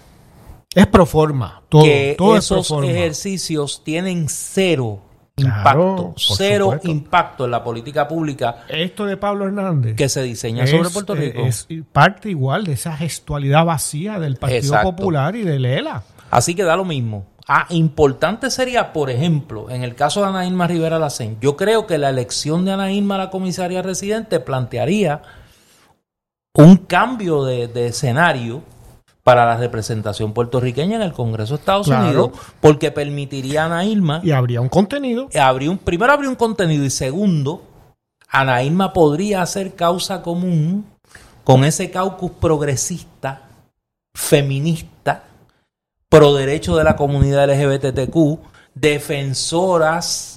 Es 0.73 0.87
pro 0.87 1.05
forma. 1.05 1.61
Todo, 1.69 1.83
que 1.83 2.15
todo 2.17 2.37
esos 2.37 2.71
ejercicios 2.83 3.83
tienen 3.83 4.27
cero 4.29 4.99
impacto, 5.35 6.13
cero 6.17 6.65
supuesto. 6.65 6.91
impacto 6.91 7.45
en 7.45 7.51
la 7.51 7.63
política 7.63 8.07
pública 8.07 8.65
Esto 8.69 9.05
de 9.05 9.17
Pablo 9.17 9.47
Hernández 9.47 9.95
que 9.95 10.07
se 10.07 10.21
diseña 10.21 10.67
sobre 10.67 10.89
Puerto 10.89 11.15
Rico. 11.15 11.41
es 11.41 11.67
parte 11.91 12.29
igual 12.29 12.65
de 12.65 12.73
esa 12.73 12.95
gestualidad 12.95 13.65
vacía 13.65 14.19
del 14.19 14.35
Partido 14.37 14.59
Exacto. 14.59 14.95
Popular 14.95 15.35
y 15.35 15.41
de 15.43 15.59
Lela. 15.59 16.03
Así 16.29 16.55
que 16.55 16.63
da 16.63 16.75
lo 16.75 16.85
mismo. 16.85 17.25
Ah, 17.47 17.65
importante 17.69 18.49
sería, 18.49 18.93
por 18.93 19.09
ejemplo, 19.09 19.69
en 19.69 19.83
el 19.83 19.95
caso 19.95 20.21
de 20.21 20.27
Ana 20.27 20.45
Irma 20.45 20.65
Rivera 20.65 20.97
Lacén, 20.97 21.37
yo 21.41 21.57
creo 21.57 21.87
que 21.87 21.97
la 21.97 22.09
elección 22.09 22.63
de 22.63 22.71
Ana 22.71 22.91
Irma 22.91 23.15
a 23.15 23.17
la 23.17 23.29
comisaría 23.29 23.81
residente 23.81 24.39
plantearía 24.39 25.21
un 26.53 26.77
cambio 26.77 27.43
de, 27.43 27.67
de 27.67 27.87
escenario 27.87 28.63
para 29.23 29.45
la 29.45 29.57
representación 29.57 30.33
puertorriqueña 30.33 30.97
en 30.97 31.01
el 31.01 31.13
Congreso 31.13 31.53
de 31.53 31.59
Estados 31.61 31.87
Claro. 31.87 32.05
Unidos, 32.25 32.31
porque 32.59 32.91
permitiría 32.91 33.63
a 33.63 33.65
Ana 33.67 33.85
Irma 33.85 34.19
Y 34.23 34.31
habría 34.31 34.59
un 34.61 34.69
contenido. 34.69 35.29
un, 35.69 35.77
primero 35.77 36.11
abrir 36.11 36.29
un 36.29 36.35
contenido 36.35 36.83
y 36.83 36.89
segundo 36.89 37.63
Ana 38.29 38.63
Irma 38.63 38.91
podría 38.93 39.41
hacer 39.41 39.75
causa 39.75 40.21
común 40.21 40.85
con 41.43 41.63
ese 41.63 41.91
caucus 41.91 42.31
progresista, 42.31 43.43
feminista, 44.15 45.23
pro 46.09 46.33
derecho 46.33 46.75
de 46.75 46.83
la 46.83 46.95
comunidad 46.95 47.47
LGBTQ, 47.49 48.39
defensoras 48.73 50.32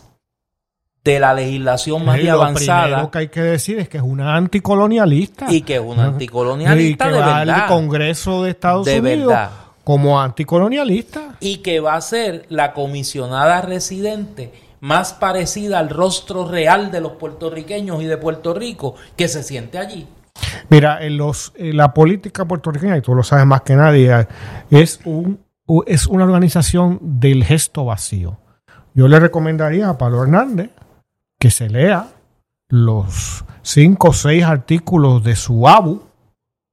de 1.12 1.20
la 1.20 1.32
legislación 1.34 2.04
más 2.04 2.22
lo 2.22 2.32
avanzada. 2.32 3.00
Lo 3.02 3.10
que 3.10 3.18
hay 3.18 3.28
que 3.28 3.40
decir 3.40 3.78
es 3.78 3.88
que 3.88 3.98
es 3.98 4.02
una 4.02 4.36
anticolonialista. 4.36 5.46
Y 5.48 5.62
que 5.62 5.76
es 5.76 5.80
una 5.80 6.06
anticolonialista 6.06 7.04
y 7.06 7.08
que 7.08 7.14
de 7.14 7.20
va 7.20 7.38
verdad. 7.38 7.60
al 7.62 7.66
Congreso 7.68 8.42
de 8.42 8.50
Estados 8.50 8.86
De 8.86 8.98
Unidos 9.00 9.28
verdad. 9.28 9.50
como 9.84 10.20
anticolonialista. 10.20 11.36
y 11.40 11.58
que 11.58 11.80
va 11.80 11.94
a 11.94 12.00
ser 12.00 12.44
la 12.48 12.72
comisionada 12.72 13.62
residente 13.62 14.52
más 14.80 15.12
parecida 15.14 15.78
al 15.78 15.88
rostro 15.90 16.46
real 16.48 16.90
de 16.90 17.00
los 17.00 17.12
puertorriqueños 17.12 18.02
y 18.02 18.06
de 18.06 18.16
Puerto 18.16 18.52
Rico 18.52 18.94
que 19.16 19.28
se 19.28 19.42
siente 19.42 19.78
allí. 19.78 20.06
Mira, 20.68 20.98
en 21.04 21.16
los, 21.16 21.52
en 21.56 21.76
la 21.76 21.94
política 21.94 22.44
puertorriqueña, 22.44 22.96
y 22.96 23.00
tú 23.00 23.14
lo 23.14 23.22
sabes 23.22 23.46
más 23.46 23.62
que 23.62 23.74
nadie, 23.76 24.26
es, 24.70 25.00
un, 25.04 25.40
es 25.86 26.06
una 26.08 26.24
organización 26.24 26.98
del 27.00 27.44
gesto 27.44 27.84
vacío. 27.84 28.38
Yo 28.92 29.08
le 29.08 29.18
recomendaría 29.20 29.88
a 29.88 29.96
Pablo 29.96 30.22
Hernández 30.22 30.70
que 31.38 31.50
se 31.50 31.68
lea 31.68 32.08
los 32.68 33.44
cinco 33.62 34.08
o 34.08 34.12
seis 34.12 34.44
artículos 34.44 35.22
de 35.22 35.36
su 35.36 35.68
ABU, 35.68 36.02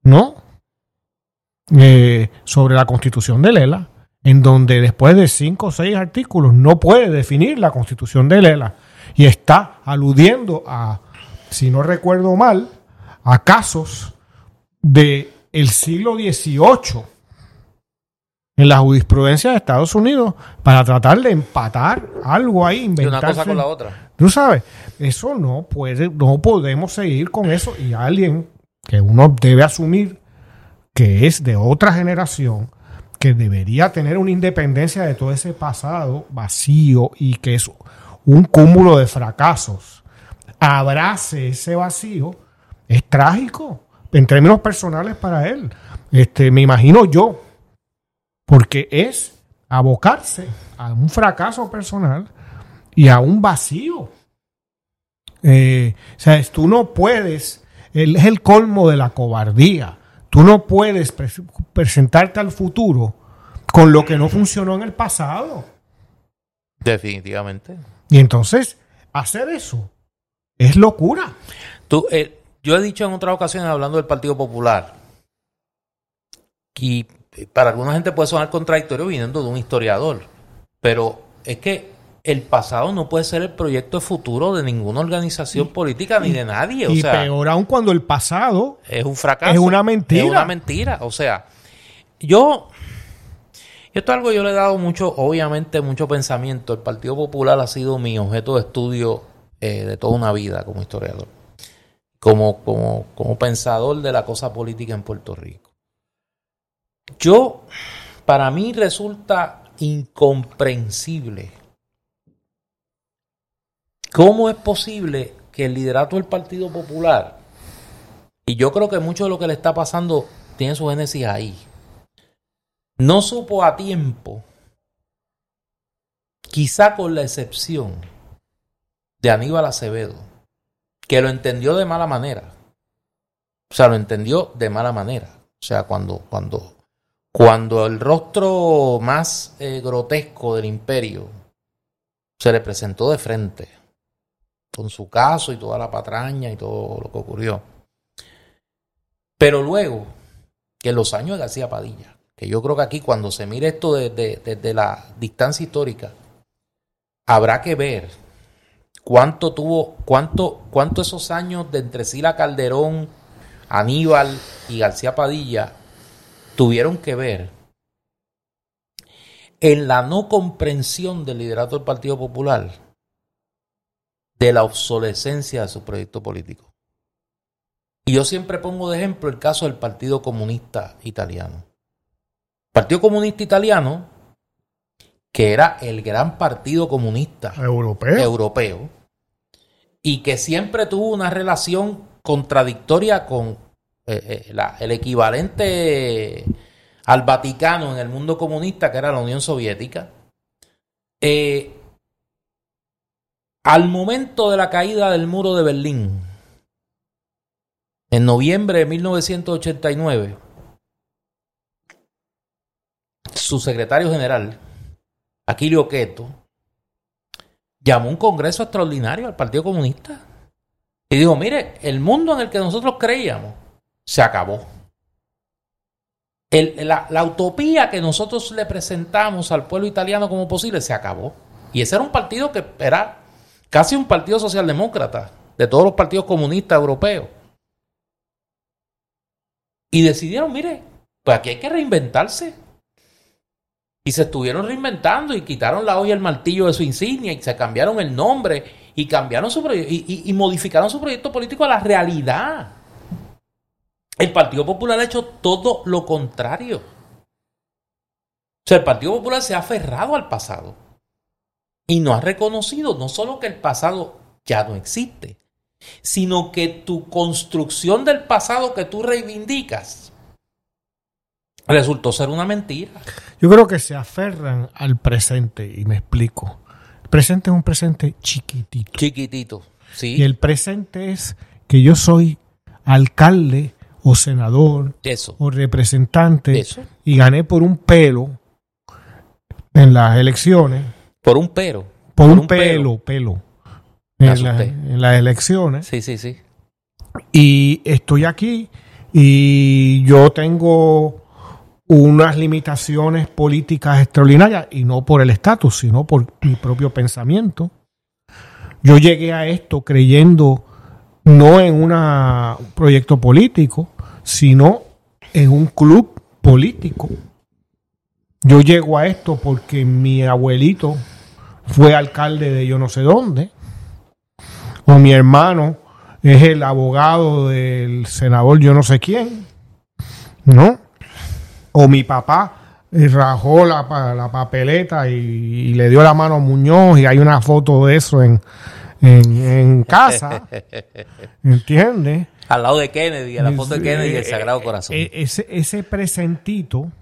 ¿no? 0.02 0.36
Eh, 1.70 2.30
sobre 2.44 2.74
la 2.74 2.84
constitución 2.84 3.40
de 3.42 3.52
Lela, 3.52 3.88
en 4.22 4.42
donde 4.42 4.80
después 4.80 5.16
de 5.16 5.28
cinco 5.28 5.66
o 5.66 5.70
seis 5.70 5.96
artículos 5.96 6.52
no 6.52 6.78
puede 6.78 7.10
definir 7.10 7.58
la 7.58 7.70
constitución 7.70 8.28
de 8.28 8.42
Lela 8.42 8.74
y 9.14 9.26
está 9.26 9.78
aludiendo 9.84 10.64
a, 10.66 11.00
si 11.50 11.70
no 11.70 11.82
recuerdo 11.82 12.36
mal, 12.36 12.68
a 13.22 13.44
casos 13.44 14.14
de 14.82 15.32
el 15.52 15.68
siglo 15.68 16.14
XVIII 16.16 17.04
en 18.56 18.68
la 18.68 18.78
jurisprudencia 18.78 19.50
de 19.50 19.56
Estados 19.56 19.94
Unidos 19.94 20.34
para 20.62 20.84
tratar 20.84 21.20
de 21.20 21.30
empatar 21.30 22.06
algo 22.24 22.66
ahí, 22.66 22.92
una 22.98 23.20
cosa 23.20 23.44
con 23.44 23.56
la 23.56 23.66
otra. 23.66 24.03
Tú 24.16 24.28
sabes, 24.28 24.62
eso 24.98 25.34
no 25.34 25.66
puede, 25.68 26.08
no 26.08 26.40
podemos 26.40 26.92
seguir 26.92 27.30
con 27.30 27.50
eso. 27.50 27.74
Y 27.78 27.92
alguien 27.92 28.48
que 28.86 29.00
uno 29.00 29.34
debe 29.40 29.62
asumir 29.62 30.20
que 30.92 31.26
es 31.26 31.42
de 31.42 31.56
otra 31.56 31.92
generación, 31.92 32.70
que 33.18 33.34
debería 33.34 33.90
tener 33.90 34.16
una 34.18 34.30
independencia 34.30 35.02
de 35.02 35.14
todo 35.14 35.32
ese 35.32 35.52
pasado 35.52 36.26
vacío 36.30 37.10
y 37.16 37.36
que 37.36 37.54
es 37.54 37.70
un 38.24 38.44
cúmulo 38.44 38.98
de 38.98 39.06
fracasos, 39.06 40.04
abrace 40.60 41.48
ese 41.48 41.74
vacío, 41.74 42.36
es 42.86 43.02
trágico 43.04 43.82
en 44.12 44.26
términos 44.26 44.60
personales 44.60 45.16
para 45.16 45.48
él. 45.48 45.70
Este, 46.12 46.50
me 46.50 46.60
imagino 46.60 47.06
yo, 47.06 47.42
porque 48.46 48.88
es 48.92 49.42
abocarse 49.68 50.46
a 50.78 50.92
un 50.92 51.08
fracaso 51.08 51.68
personal 51.70 52.28
y 52.94 53.08
a 53.08 53.18
un 53.20 53.40
vacío. 53.42 54.10
Eh, 55.42 55.94
o 56.16 56.20
sea, 56.20 56.42
tú 56.44 56.66
no 56.68 56.94
puedes, 56.94 57.64
el- 57.92 58.16
es 58.16 58.24
el 58.24 58.40
colmo 58.42 58.88
de 58.88 58.96
la 58.96 59.10
cobardía. 59.10 59.98
Tú 60.30 60.42
no 60.42 60.66
puedes 60.66 61.16
pres- 61.16 61.44
presentarte 61.72 62.40
al 62.40 62.50
futuro 62.50 63.14
con 63.72 63.92
lo 63.92 64.04
que 64.04 64.16
no 64.16 64.28
funcionó 64.28 64.74
en 64.74 64.82
el 64.82 64.92
pasado. 64.92 65.64
Definitivamente. 66.80 67.76
Y 68.10 68.18
entonces, 68.18 68.78
hacer 69.12 69.48
eso 69.48 69.90
es 70.58 70.76
locura. 70.76 71.32
Tú, 71.88 72.06
eh, 72.10 72.38
yo 72.62 72.76
he 72.76 72.82
dicho 72.82 73.04
en 73.04 73.12
otras 73.12 73.34
ocasiones, 73.34 73.68
hablando 73.70 73.96
del 73.96 74.06
Partido 74.06 74.36
Popular, 74.36 74.94
y 76.78 77.04
para 77.52 77.70
alguna 77.70 77.92
gente 77.92 78.12
puede 78.12 78.26
sonar 78.26 78.50
contradictorio 78.50 79.06
viniendo 79.06 79.42
de 79.42 79.48
un 79.48 79.56
historiador, 79.56 80.22
pero 80.80 81.22
es 81.44 81.58
que 81.58 81.92
el 82.24 82.40
pasado 82.40 82.90
no 82.92 83.10
puede 83.10 83.22
ser 83.22 83.42
el 83.42 83.52
proyecto 83.52 83.98
de 83.98 84.00
futuro 84.00 84.54
de 84.54 84.62
ninguna 84.62 85.00
organización 85.00 85.68
política 85.68 86.18
ni 86.20 86.32
de 86.32 86.46
nadie. 86.46 86.86
O 86.86 86.90
y 86.90 87.02
sea, 87.02 87.12
peor 87.12 87.48
aún 87.50 87.66
cuando 87.66 87.92
el 87.92 88.00
pasado 88.00 88.78
es 88.88 89.04
un 89.04 89.14
fracaso. 89.14 89.52
Es 89.52 89.58
una 89.58 89.82
mentira. 89.82 90.24
Es 90.24 90.30
una 90.30 90.44
mentira. 90.46 90.98
O 91.02 91.10
sea, 91.10 91.46
yo. 92.18 92.68
Esto 93.92 94.10
es 94.10 94.16
algo 94.16 94.30
que 94.30 94.36
yo 94.36 94.42
le 94.42 94.50
he 94.50 94.54
dado 94.54 94.76
mucho, 94.78 95.14
obviamente, 95.14 95.82
mucho 95.82 96.08
pensamiento. 96.08 96.72
El 96.72 96.80
Partido 96.80 97.14
Popular 97.14 97.60
ha 97.60 97.66
sido 97.66 97.98
mi 97.98 98.18
objeto 98.18 98.54
de 98.54 98.62
estudio 98.62 99.22
eh, 99.60 99.84
de 99.84 99.96
toda 99.98 100.16
una 100.16 100.32
vida 100.32 100.64
como 100.64 100.80
historiador. 100.80 101.28
Como, 102.18 102.64
como, 102.64 103.04
como 103.14 103.38
pensador 103.38 104.00
de 104.00 104.10
la 104.10 104.24
cosa 104.24 104.52
política 104.52 104.94
en 104.94 105.02
Puerto 105.02 105.36
Rico. 105.36 105.72
Yo, 107.20 107.64
para 108.24 108.50
mí 108.50 108.72
resulta 108.72 109.64
incomprensible 109.78 111.63
cómo 114.14 114.48
es 114.48 114.54
posible 114.54 115.34
que 115.50 115.64
el 115.64 115.74
liderato 115.74 116.14
del 116.14 116.24
Partido 116.24 116.70
Popular 116.70 117.44
y 118.46 118.54
yo 118.54 118.72
creo 118.72 118.88
que 118.88 119.00
mucho 119.00 119.24
de 119.24 119.30
lo 119.30 119.40
que 119.40 119.48
le 119.48 119.54
está 119.54 119.74
pasando 119.74 120.28
tiene 120.56 120.76
su 120.76 120.88
génesis 120.88 121.26
ahí. 121.26 121.58
No 122.96 123.22
supo 123.22 123.64
a 123.64 123.74
tiempo, 123.74 124.44
quizá 126.42 126.94
con 126.94 127.16
la 127.16 127.22
excepción 127.22 128.00
de 129.20 129.30
Aníbal 129.30 129.64
Acevedo, 129.64 130.14
que 131.00 131.20
lo 131.20 131.28
entendió 131.28 131.74
de 131.74 131.86
mala 131.86 132.06
manera. 132.06 132.52
O 133.68 133.74
sea, 133.74 133.88
lo 133.88 133.96
entendió 133.96 134.52
de 134.54 134.70
mala 134.70 134.92
manera. 134.92 135.28
O 135.36 135.66
sea, 135.66 135.84
cuando, 135.84 136.18
cuando, 136.30 136.76
cuando 137.32 137.86
el 137.86 137.98
rostro 137.98 139.00
más 139.02 139.56
eh, 139.58 139.80
grotesco 139.82 140.54
del 140.54 140.66
imperio 140.66 141.28
se 142.38 142.52
le 142.52 142.60
presentó 142.60 143.10
de 143.10 143.18
frente, 143.18 143.68
con 144.74 144.90
su 144.90 145.08
caso 145.08 145.52
y 145.52 145.56
toda 145.56 145.78
la 145.78 145.90
patraña 145.90 146.50
y 146.50 146.56
todo 146.56 147.00
lo 147.02 147.10
que 147.10 147.18
ocurrió. 147.18 147.62
Pero 149.38 149.62
luego, 149.62 150.06
que 150.78 150.90
en 150.90 150.96
los 150.96 151.14
años 151.14 151.36
de 151.36 151.40
García 151.40 151.68
Padilla, 151.68 152.16
que 152.36 152.48
yo 152.48 152.62
creo 152.62 152.76
que 152.76 152.82
aquí 152.82 153.00
cuando 153.00 153.30
se 153.30 153.46
mire 153.46 153.68
esto 153.68 153.94
desde 153.94 154.36
de, 154.36 154.56
de 154.56 154.74
la 154.74 155.04
distancia 155.18 155.64
histórica, 155.64 156.12
habrá 157.26 157.60
que 157.60 157.74
ver 157.74 158.10
cuánto 159.02 159.52
tuvo, 159.52 159.96
cuánto, 160.04 160.62
cuánto 160.70 161.02
esos 161.02 161.30
años 161.30 161.70
de 161.70 161.78
entre 161.78 162.04
Sila 162.04 162.36
Calderón, 162.36 163.08
Aníbal 163.68 164.38
y 164.68 164.78
García 164.78 165.14
Padilla 165.14 165.72
tuvieron 166.56 166.98
que 166.98 167.14
ver 167.14 167.50
en 169.60 169.88
la 169.88 170.02
no 170.02 170.28
comprensión 170.28 171.24
del 171.24 171.38
liderato 171.38 171.76
del 171.76 171.84
Partido 171.84 172.18
Popular 172.18 172.83
de 174.38 174.52
la 174.52 174.64
obsolescencia 174.64 175.62
de 175.62 175.68
su 175.68 175.82
proyecto 175.84 176.22
político. 176.22 176.72
Y 178.04 178.12
yo 178.12 178.24
siempre 178.24 178.58
pongo 178.58 178.90
de 178.90 178.98
ejemplo 178.98 179.28
el 179.30 179.38
caso 179.38 179.64
del 179.64 179.76
Partido 179.76 180.20
Comunista 180.20 180.96
Italiano. 181.04 181.56
El 181.56 182.72
Partido 182.72 183.00
Comunista 183.00 183.42
Italiano, 183.42 184.08
que 185.32 185.52
era 185.52 185.78
el 185.80 186.02
gran 186.02 186.36
partido 186.38 186.88
comunista 186.88 187.54
europeo. 187.56 188.18
europeo, 188.18 188.88
y 190.02 190.22
que 190.22 190.36
siempre 190.36 190.86
tuvo 190.86 191.08
una 191.14 191.30
relación 191.30 192.06
contradictoria 192.22 193.26
con 193.26 193.58
eh, 194.06 194.44
eh, 194.48 194.52
la- 194.52 194.76
el 194.80 194.90
equivalente 194.92 196.44
al 197.06 197.22
Vaticano 197.22 197.92
en 197.92 197.98
el 197.98 198.08
mundo 198.10 198.36
comunista, 198.36 198.92
que 198.92 198.98
era 198.98 199.12
la 199.12 199.20
Unión 199.20 199.40
Soviética. 199.40 200.10
Eh, 201.22 201.74
al 203.64 203.88
momento 203.88 204.50
de 204.50 204.58
la 204.58 204.68
caída 204.68 205.10
del 205.10 205.26
muro 205.26 205.54
de 205.54 205.62
Berlín, 205.62 206.20
en 208.10 208.26
noviembre 208.26 208.80
de 208.80 208.86
1989, 208.86 210.36
su 213.34 213.58
secretario 213.58 214.10
general, 214.10 214.58
Aquilio 215.46 215.88
Queto, 215.88 216.28
llamó 217.80 218.10
un 218.10 218.16
congreso 218.16 218.62
extraordinario 218.62 219.26
al 219.26 219.36
Partido 219.36 219.64
Comunista 219.64 220.20
y 221.08 221.16
dijo, 221.16 221.34
mire, 221.34 221.78
el 221.82 222.00
mundo 222.00 222.34
en 222.34 222.42
el 222.42 222.50
que 222.50 222.58
nosotros 222.58 222.96
creíamos 223.00 223.54
se 224.04 224.22
acabó. 224.22 224.66
La, 226.50 227.06
la 227.10 227.24
utopía 227.24 227.90
que 227.90 228.00
nosotros 228.00 228.52
le 228.52 228.64
presentamos 228.66 229.50
al 229.50 229.66
pueblo 229.66 229.88
italiano 229.88 230.28
como 230.28 230.46
posible 230.46 230.80
se 230.80 230.92
acabó. 230.92 231.34
Y 231.72 231.82
ese 231.82 231.96
era 231.96 232.04
un 232.04 232.12
partido 232.12 232.52
que 232.52 232.64
era 232.78 233.23
casi 233.74 233.96
un 233.96 234.04
partido 234.04 234.38
socialdemócrata 234.38 235.32
de 235.58 235.66
todos 235.66 235.82
los 235.82 235.94
partidos 235.94 236.26
comunistas 236.26 236.78
europeos. 236.78 237.26
Y 239.90 240.02
decidieron, 240.02 240.52
mire, 240.52 240.80
pues 241.24 241.36
aquí 241.36 241.48
hay 241.48 241.58
que 241.58 241.68
reinventarse. 241.68 242.54
Y 244.04 244.12
se 244.12 244.22
estuvieron 244.22 244.68
reinventando 244.68 245.34
y 245.34 245.40
quitaron 245.40 245.84
la 245.84 245.98
olla 245.98 246.10
y 246.10 246.12
el 246.12 246.20
martillo 246.20 246.66
de 246.66 246.72
su 246.72 246.84
insignia 246.84 247.32
y 247.32 247.42
se 247.42 247.56
cambiaron 247.56 247.98
el 247.98 248.14
nombre 248.14 248.92
y 248.94 249.08
cambiaron 249.08 249.50
su 249.50 249.60
proyecto 249.60 249.92
y, 249.92 250.32
modificaron 250.34 250.88
su 250.88 251.00
proyecto 251.00 251.32
político 251.32 251.64
a 251.64 251.68
la 251.68 251.80
realidad. 251.80 252.68
El 254.16 254.32
Partido 254.32 254.64
Popular 254.64 255.00
ha 255.00 255.04
hecho 255.04 255.24
todo 255.24 255.82
lo 255.86 256.06
contrario. 256.06 256.76
O 256.76 258.68
sea, 258.68 258.76
el 258.76 258.84
Partido 258.84 259.16
Popular 259.16 259.42
se 259.42 259.52
ha 259.52 259.58
aferrado 259.58 260.14
al 260.14 260.28
pasado 260.28 260.83
y 261.86 262.00
no 262.00 262.14
ha 262.14 262.20
reconocido 262.20 262.96
no 262.98 263.08
solo 263.08 263.38
que 263.38 263.46
el 263.46 263.56
pasado 263.56 264.18
ya 264.44 264.64
no 264.64 264.74
existe, 264.74 265.38
sino 266.02 266.52
que 266.52 266.68
tu 266.68 267.08
construcción 267.08 268.04
del 268.04 268.24
pasado 268.24 268.74
que 268.74 268.84
tú 268.84 269.02
reivindicas 269.02 270.12
resultó 271.66 272.12
ser 272.12 272.28
una 272.28 272.44
mentira. 272.44 272.92
Yo 273.40 273.48
creo 273.48 273.66
que 273.66 273.78
se 273.78 273.94
aferran 273.94 274.70
al 274.74 274.98
presente 274.98 275.72
y 275.76 275.84
me 275.84 275.98
explico. 275.98 276.60
El 277.02 277.10
presente 277.10 277.50
es 277.50 277.54
un 277.54 277.62
presente 277.62 278.14
chiquitito. 278.22 278.92
Chiquitito, 278.96 279.62
sí. 279.94 280.16
Y 280.16 280.22
el 280.22 280.36
presente 280.36 281.12
es 281.12 281.36
que 281.66 281.82
yo 281.82 281.96
soy 281.96 282.38
alcalde 282.84 283.74
o 284.02 284.14
senador 284.14 284.94
o 285.38 285.50
representante 285.50 286.66
y 287.04 287.16
gané 287.16 287.44
por 287.44 287.62
un 287.62 287.78
pelo 287.78 288.38
en 289.72 289.94
las 289.94 290.18
elecciones. 290.18 290.84
Por 291.24 291.38
un 291.38 291.48
pelo. 291.48 291.86
Por, 292.14 292.28
un, 292.28 292.46
pelo, 292.46 292.98
pelo. 292.98 293.40
en, 294.18 295.00
las 295.00 295.18
elecciones. 295.18 295.86
Sí, 295.86 296.02
sí, 296.02 296.18
sí. 296.18 296.36
Y 297.32 297.80
estoy 297.86 298.26
aquí 298.26 298.68
y 299.10 300.04
yo 300.04 300.30
tengo 300.32 301.22
unas 301.86 302.36
limitaciones 302.36 303.26
políticas 303.26 304.02
extraordinarias 304.02 304.68
y 304.70 304.84
no 304.84 305.06
por 305.06 305.22
el 305.22 305.30
estatus, 305.30 305.78
sino 305.78 306.06
por 306.06 306.26
mi 306.42 306.56
propio 306.56 306.92
pensamiento. 306.92 307.70
Yo 308.82 308.98
llegué 308.98 309.32
a 309.32 309.46
esto 309.46 309.80
creyendo 309.80 310.62
no 311.24 311.58
en 311.58 311.82
un 311.82 312.66
proyecto 312.74 313.18
político, 313.18 313.88
sino 314.22 314.82
en 315.32 315.50
un 315.50 315.66
club 315.68 316.20
político. 316.42 317.08
Yo 318.42 318.60
llego 318.60 318.98
a 318.98 319.06
esto 319.06 319.40
porque 319.42 319.86
mi 319.86 320.22
abuelito 320.22 320.98
fue 321.66 321.94
alcalde 321.94 322.52
de 322.52 322.66
yo 322.66 322.78
no 322.78 322.88
sé 322.88 323.02
dónde, 323.02 323.50
o 324.84 324.98
mi 324.98 325.12
hermano 325.12 325.78
es 326.22 326.42
el 326.42 326.62
abogado 326.62 327.48
del 327.48 328.06
senador 328.06 328.58
yo 328.60 328.74
no 328.74 328.82
sé 328.82 328.98
quién, 329.00 329.46
¿no? 330.44 330.84
o 331.76 331.88
mi 331.88 332.04
papá 332.04 332.84
eh, 332.92 333.08
rajó 333.08 333.64
la, 333.64 334.14
la 334.14 334.30
papeleta 334.30 335.08
y, 335.08 335.74
le 335.74 335.88
dio 335.88 336.02
la 336.02 336.14
mano 336.14 336.36
a 336.36 336.38
Muñoz 336.38 337.00
y 337.00 337.06
hay 337.06 337.18
una 337.18 337.40
foto 337.40 337.86
de 337.86 337.96
eso 337.96 338.22
en, 338.22 338.40
en, 339.02 339.82
casa. 339.82 340.46
¿Entiendes? 341.42 342.28
Al 342.48 342.62
lado 342.62 342.78
de 342.78 342.90
Kennedy, 342.90 343.38
a 343.38 343.42
la 343.42 343.52
foto 343.52 343.74
de 343.74 343.82
Kennedy 343.82 344.12
y 344.12 344.16
el 344.16 344.24
Sagrado 344.24 344.62
Corazón. 344.62 344.94
Eh, 344.96 345.10
ese, 345.12 345.46
ese 345.50 345.82
presentito. 345.82 346.92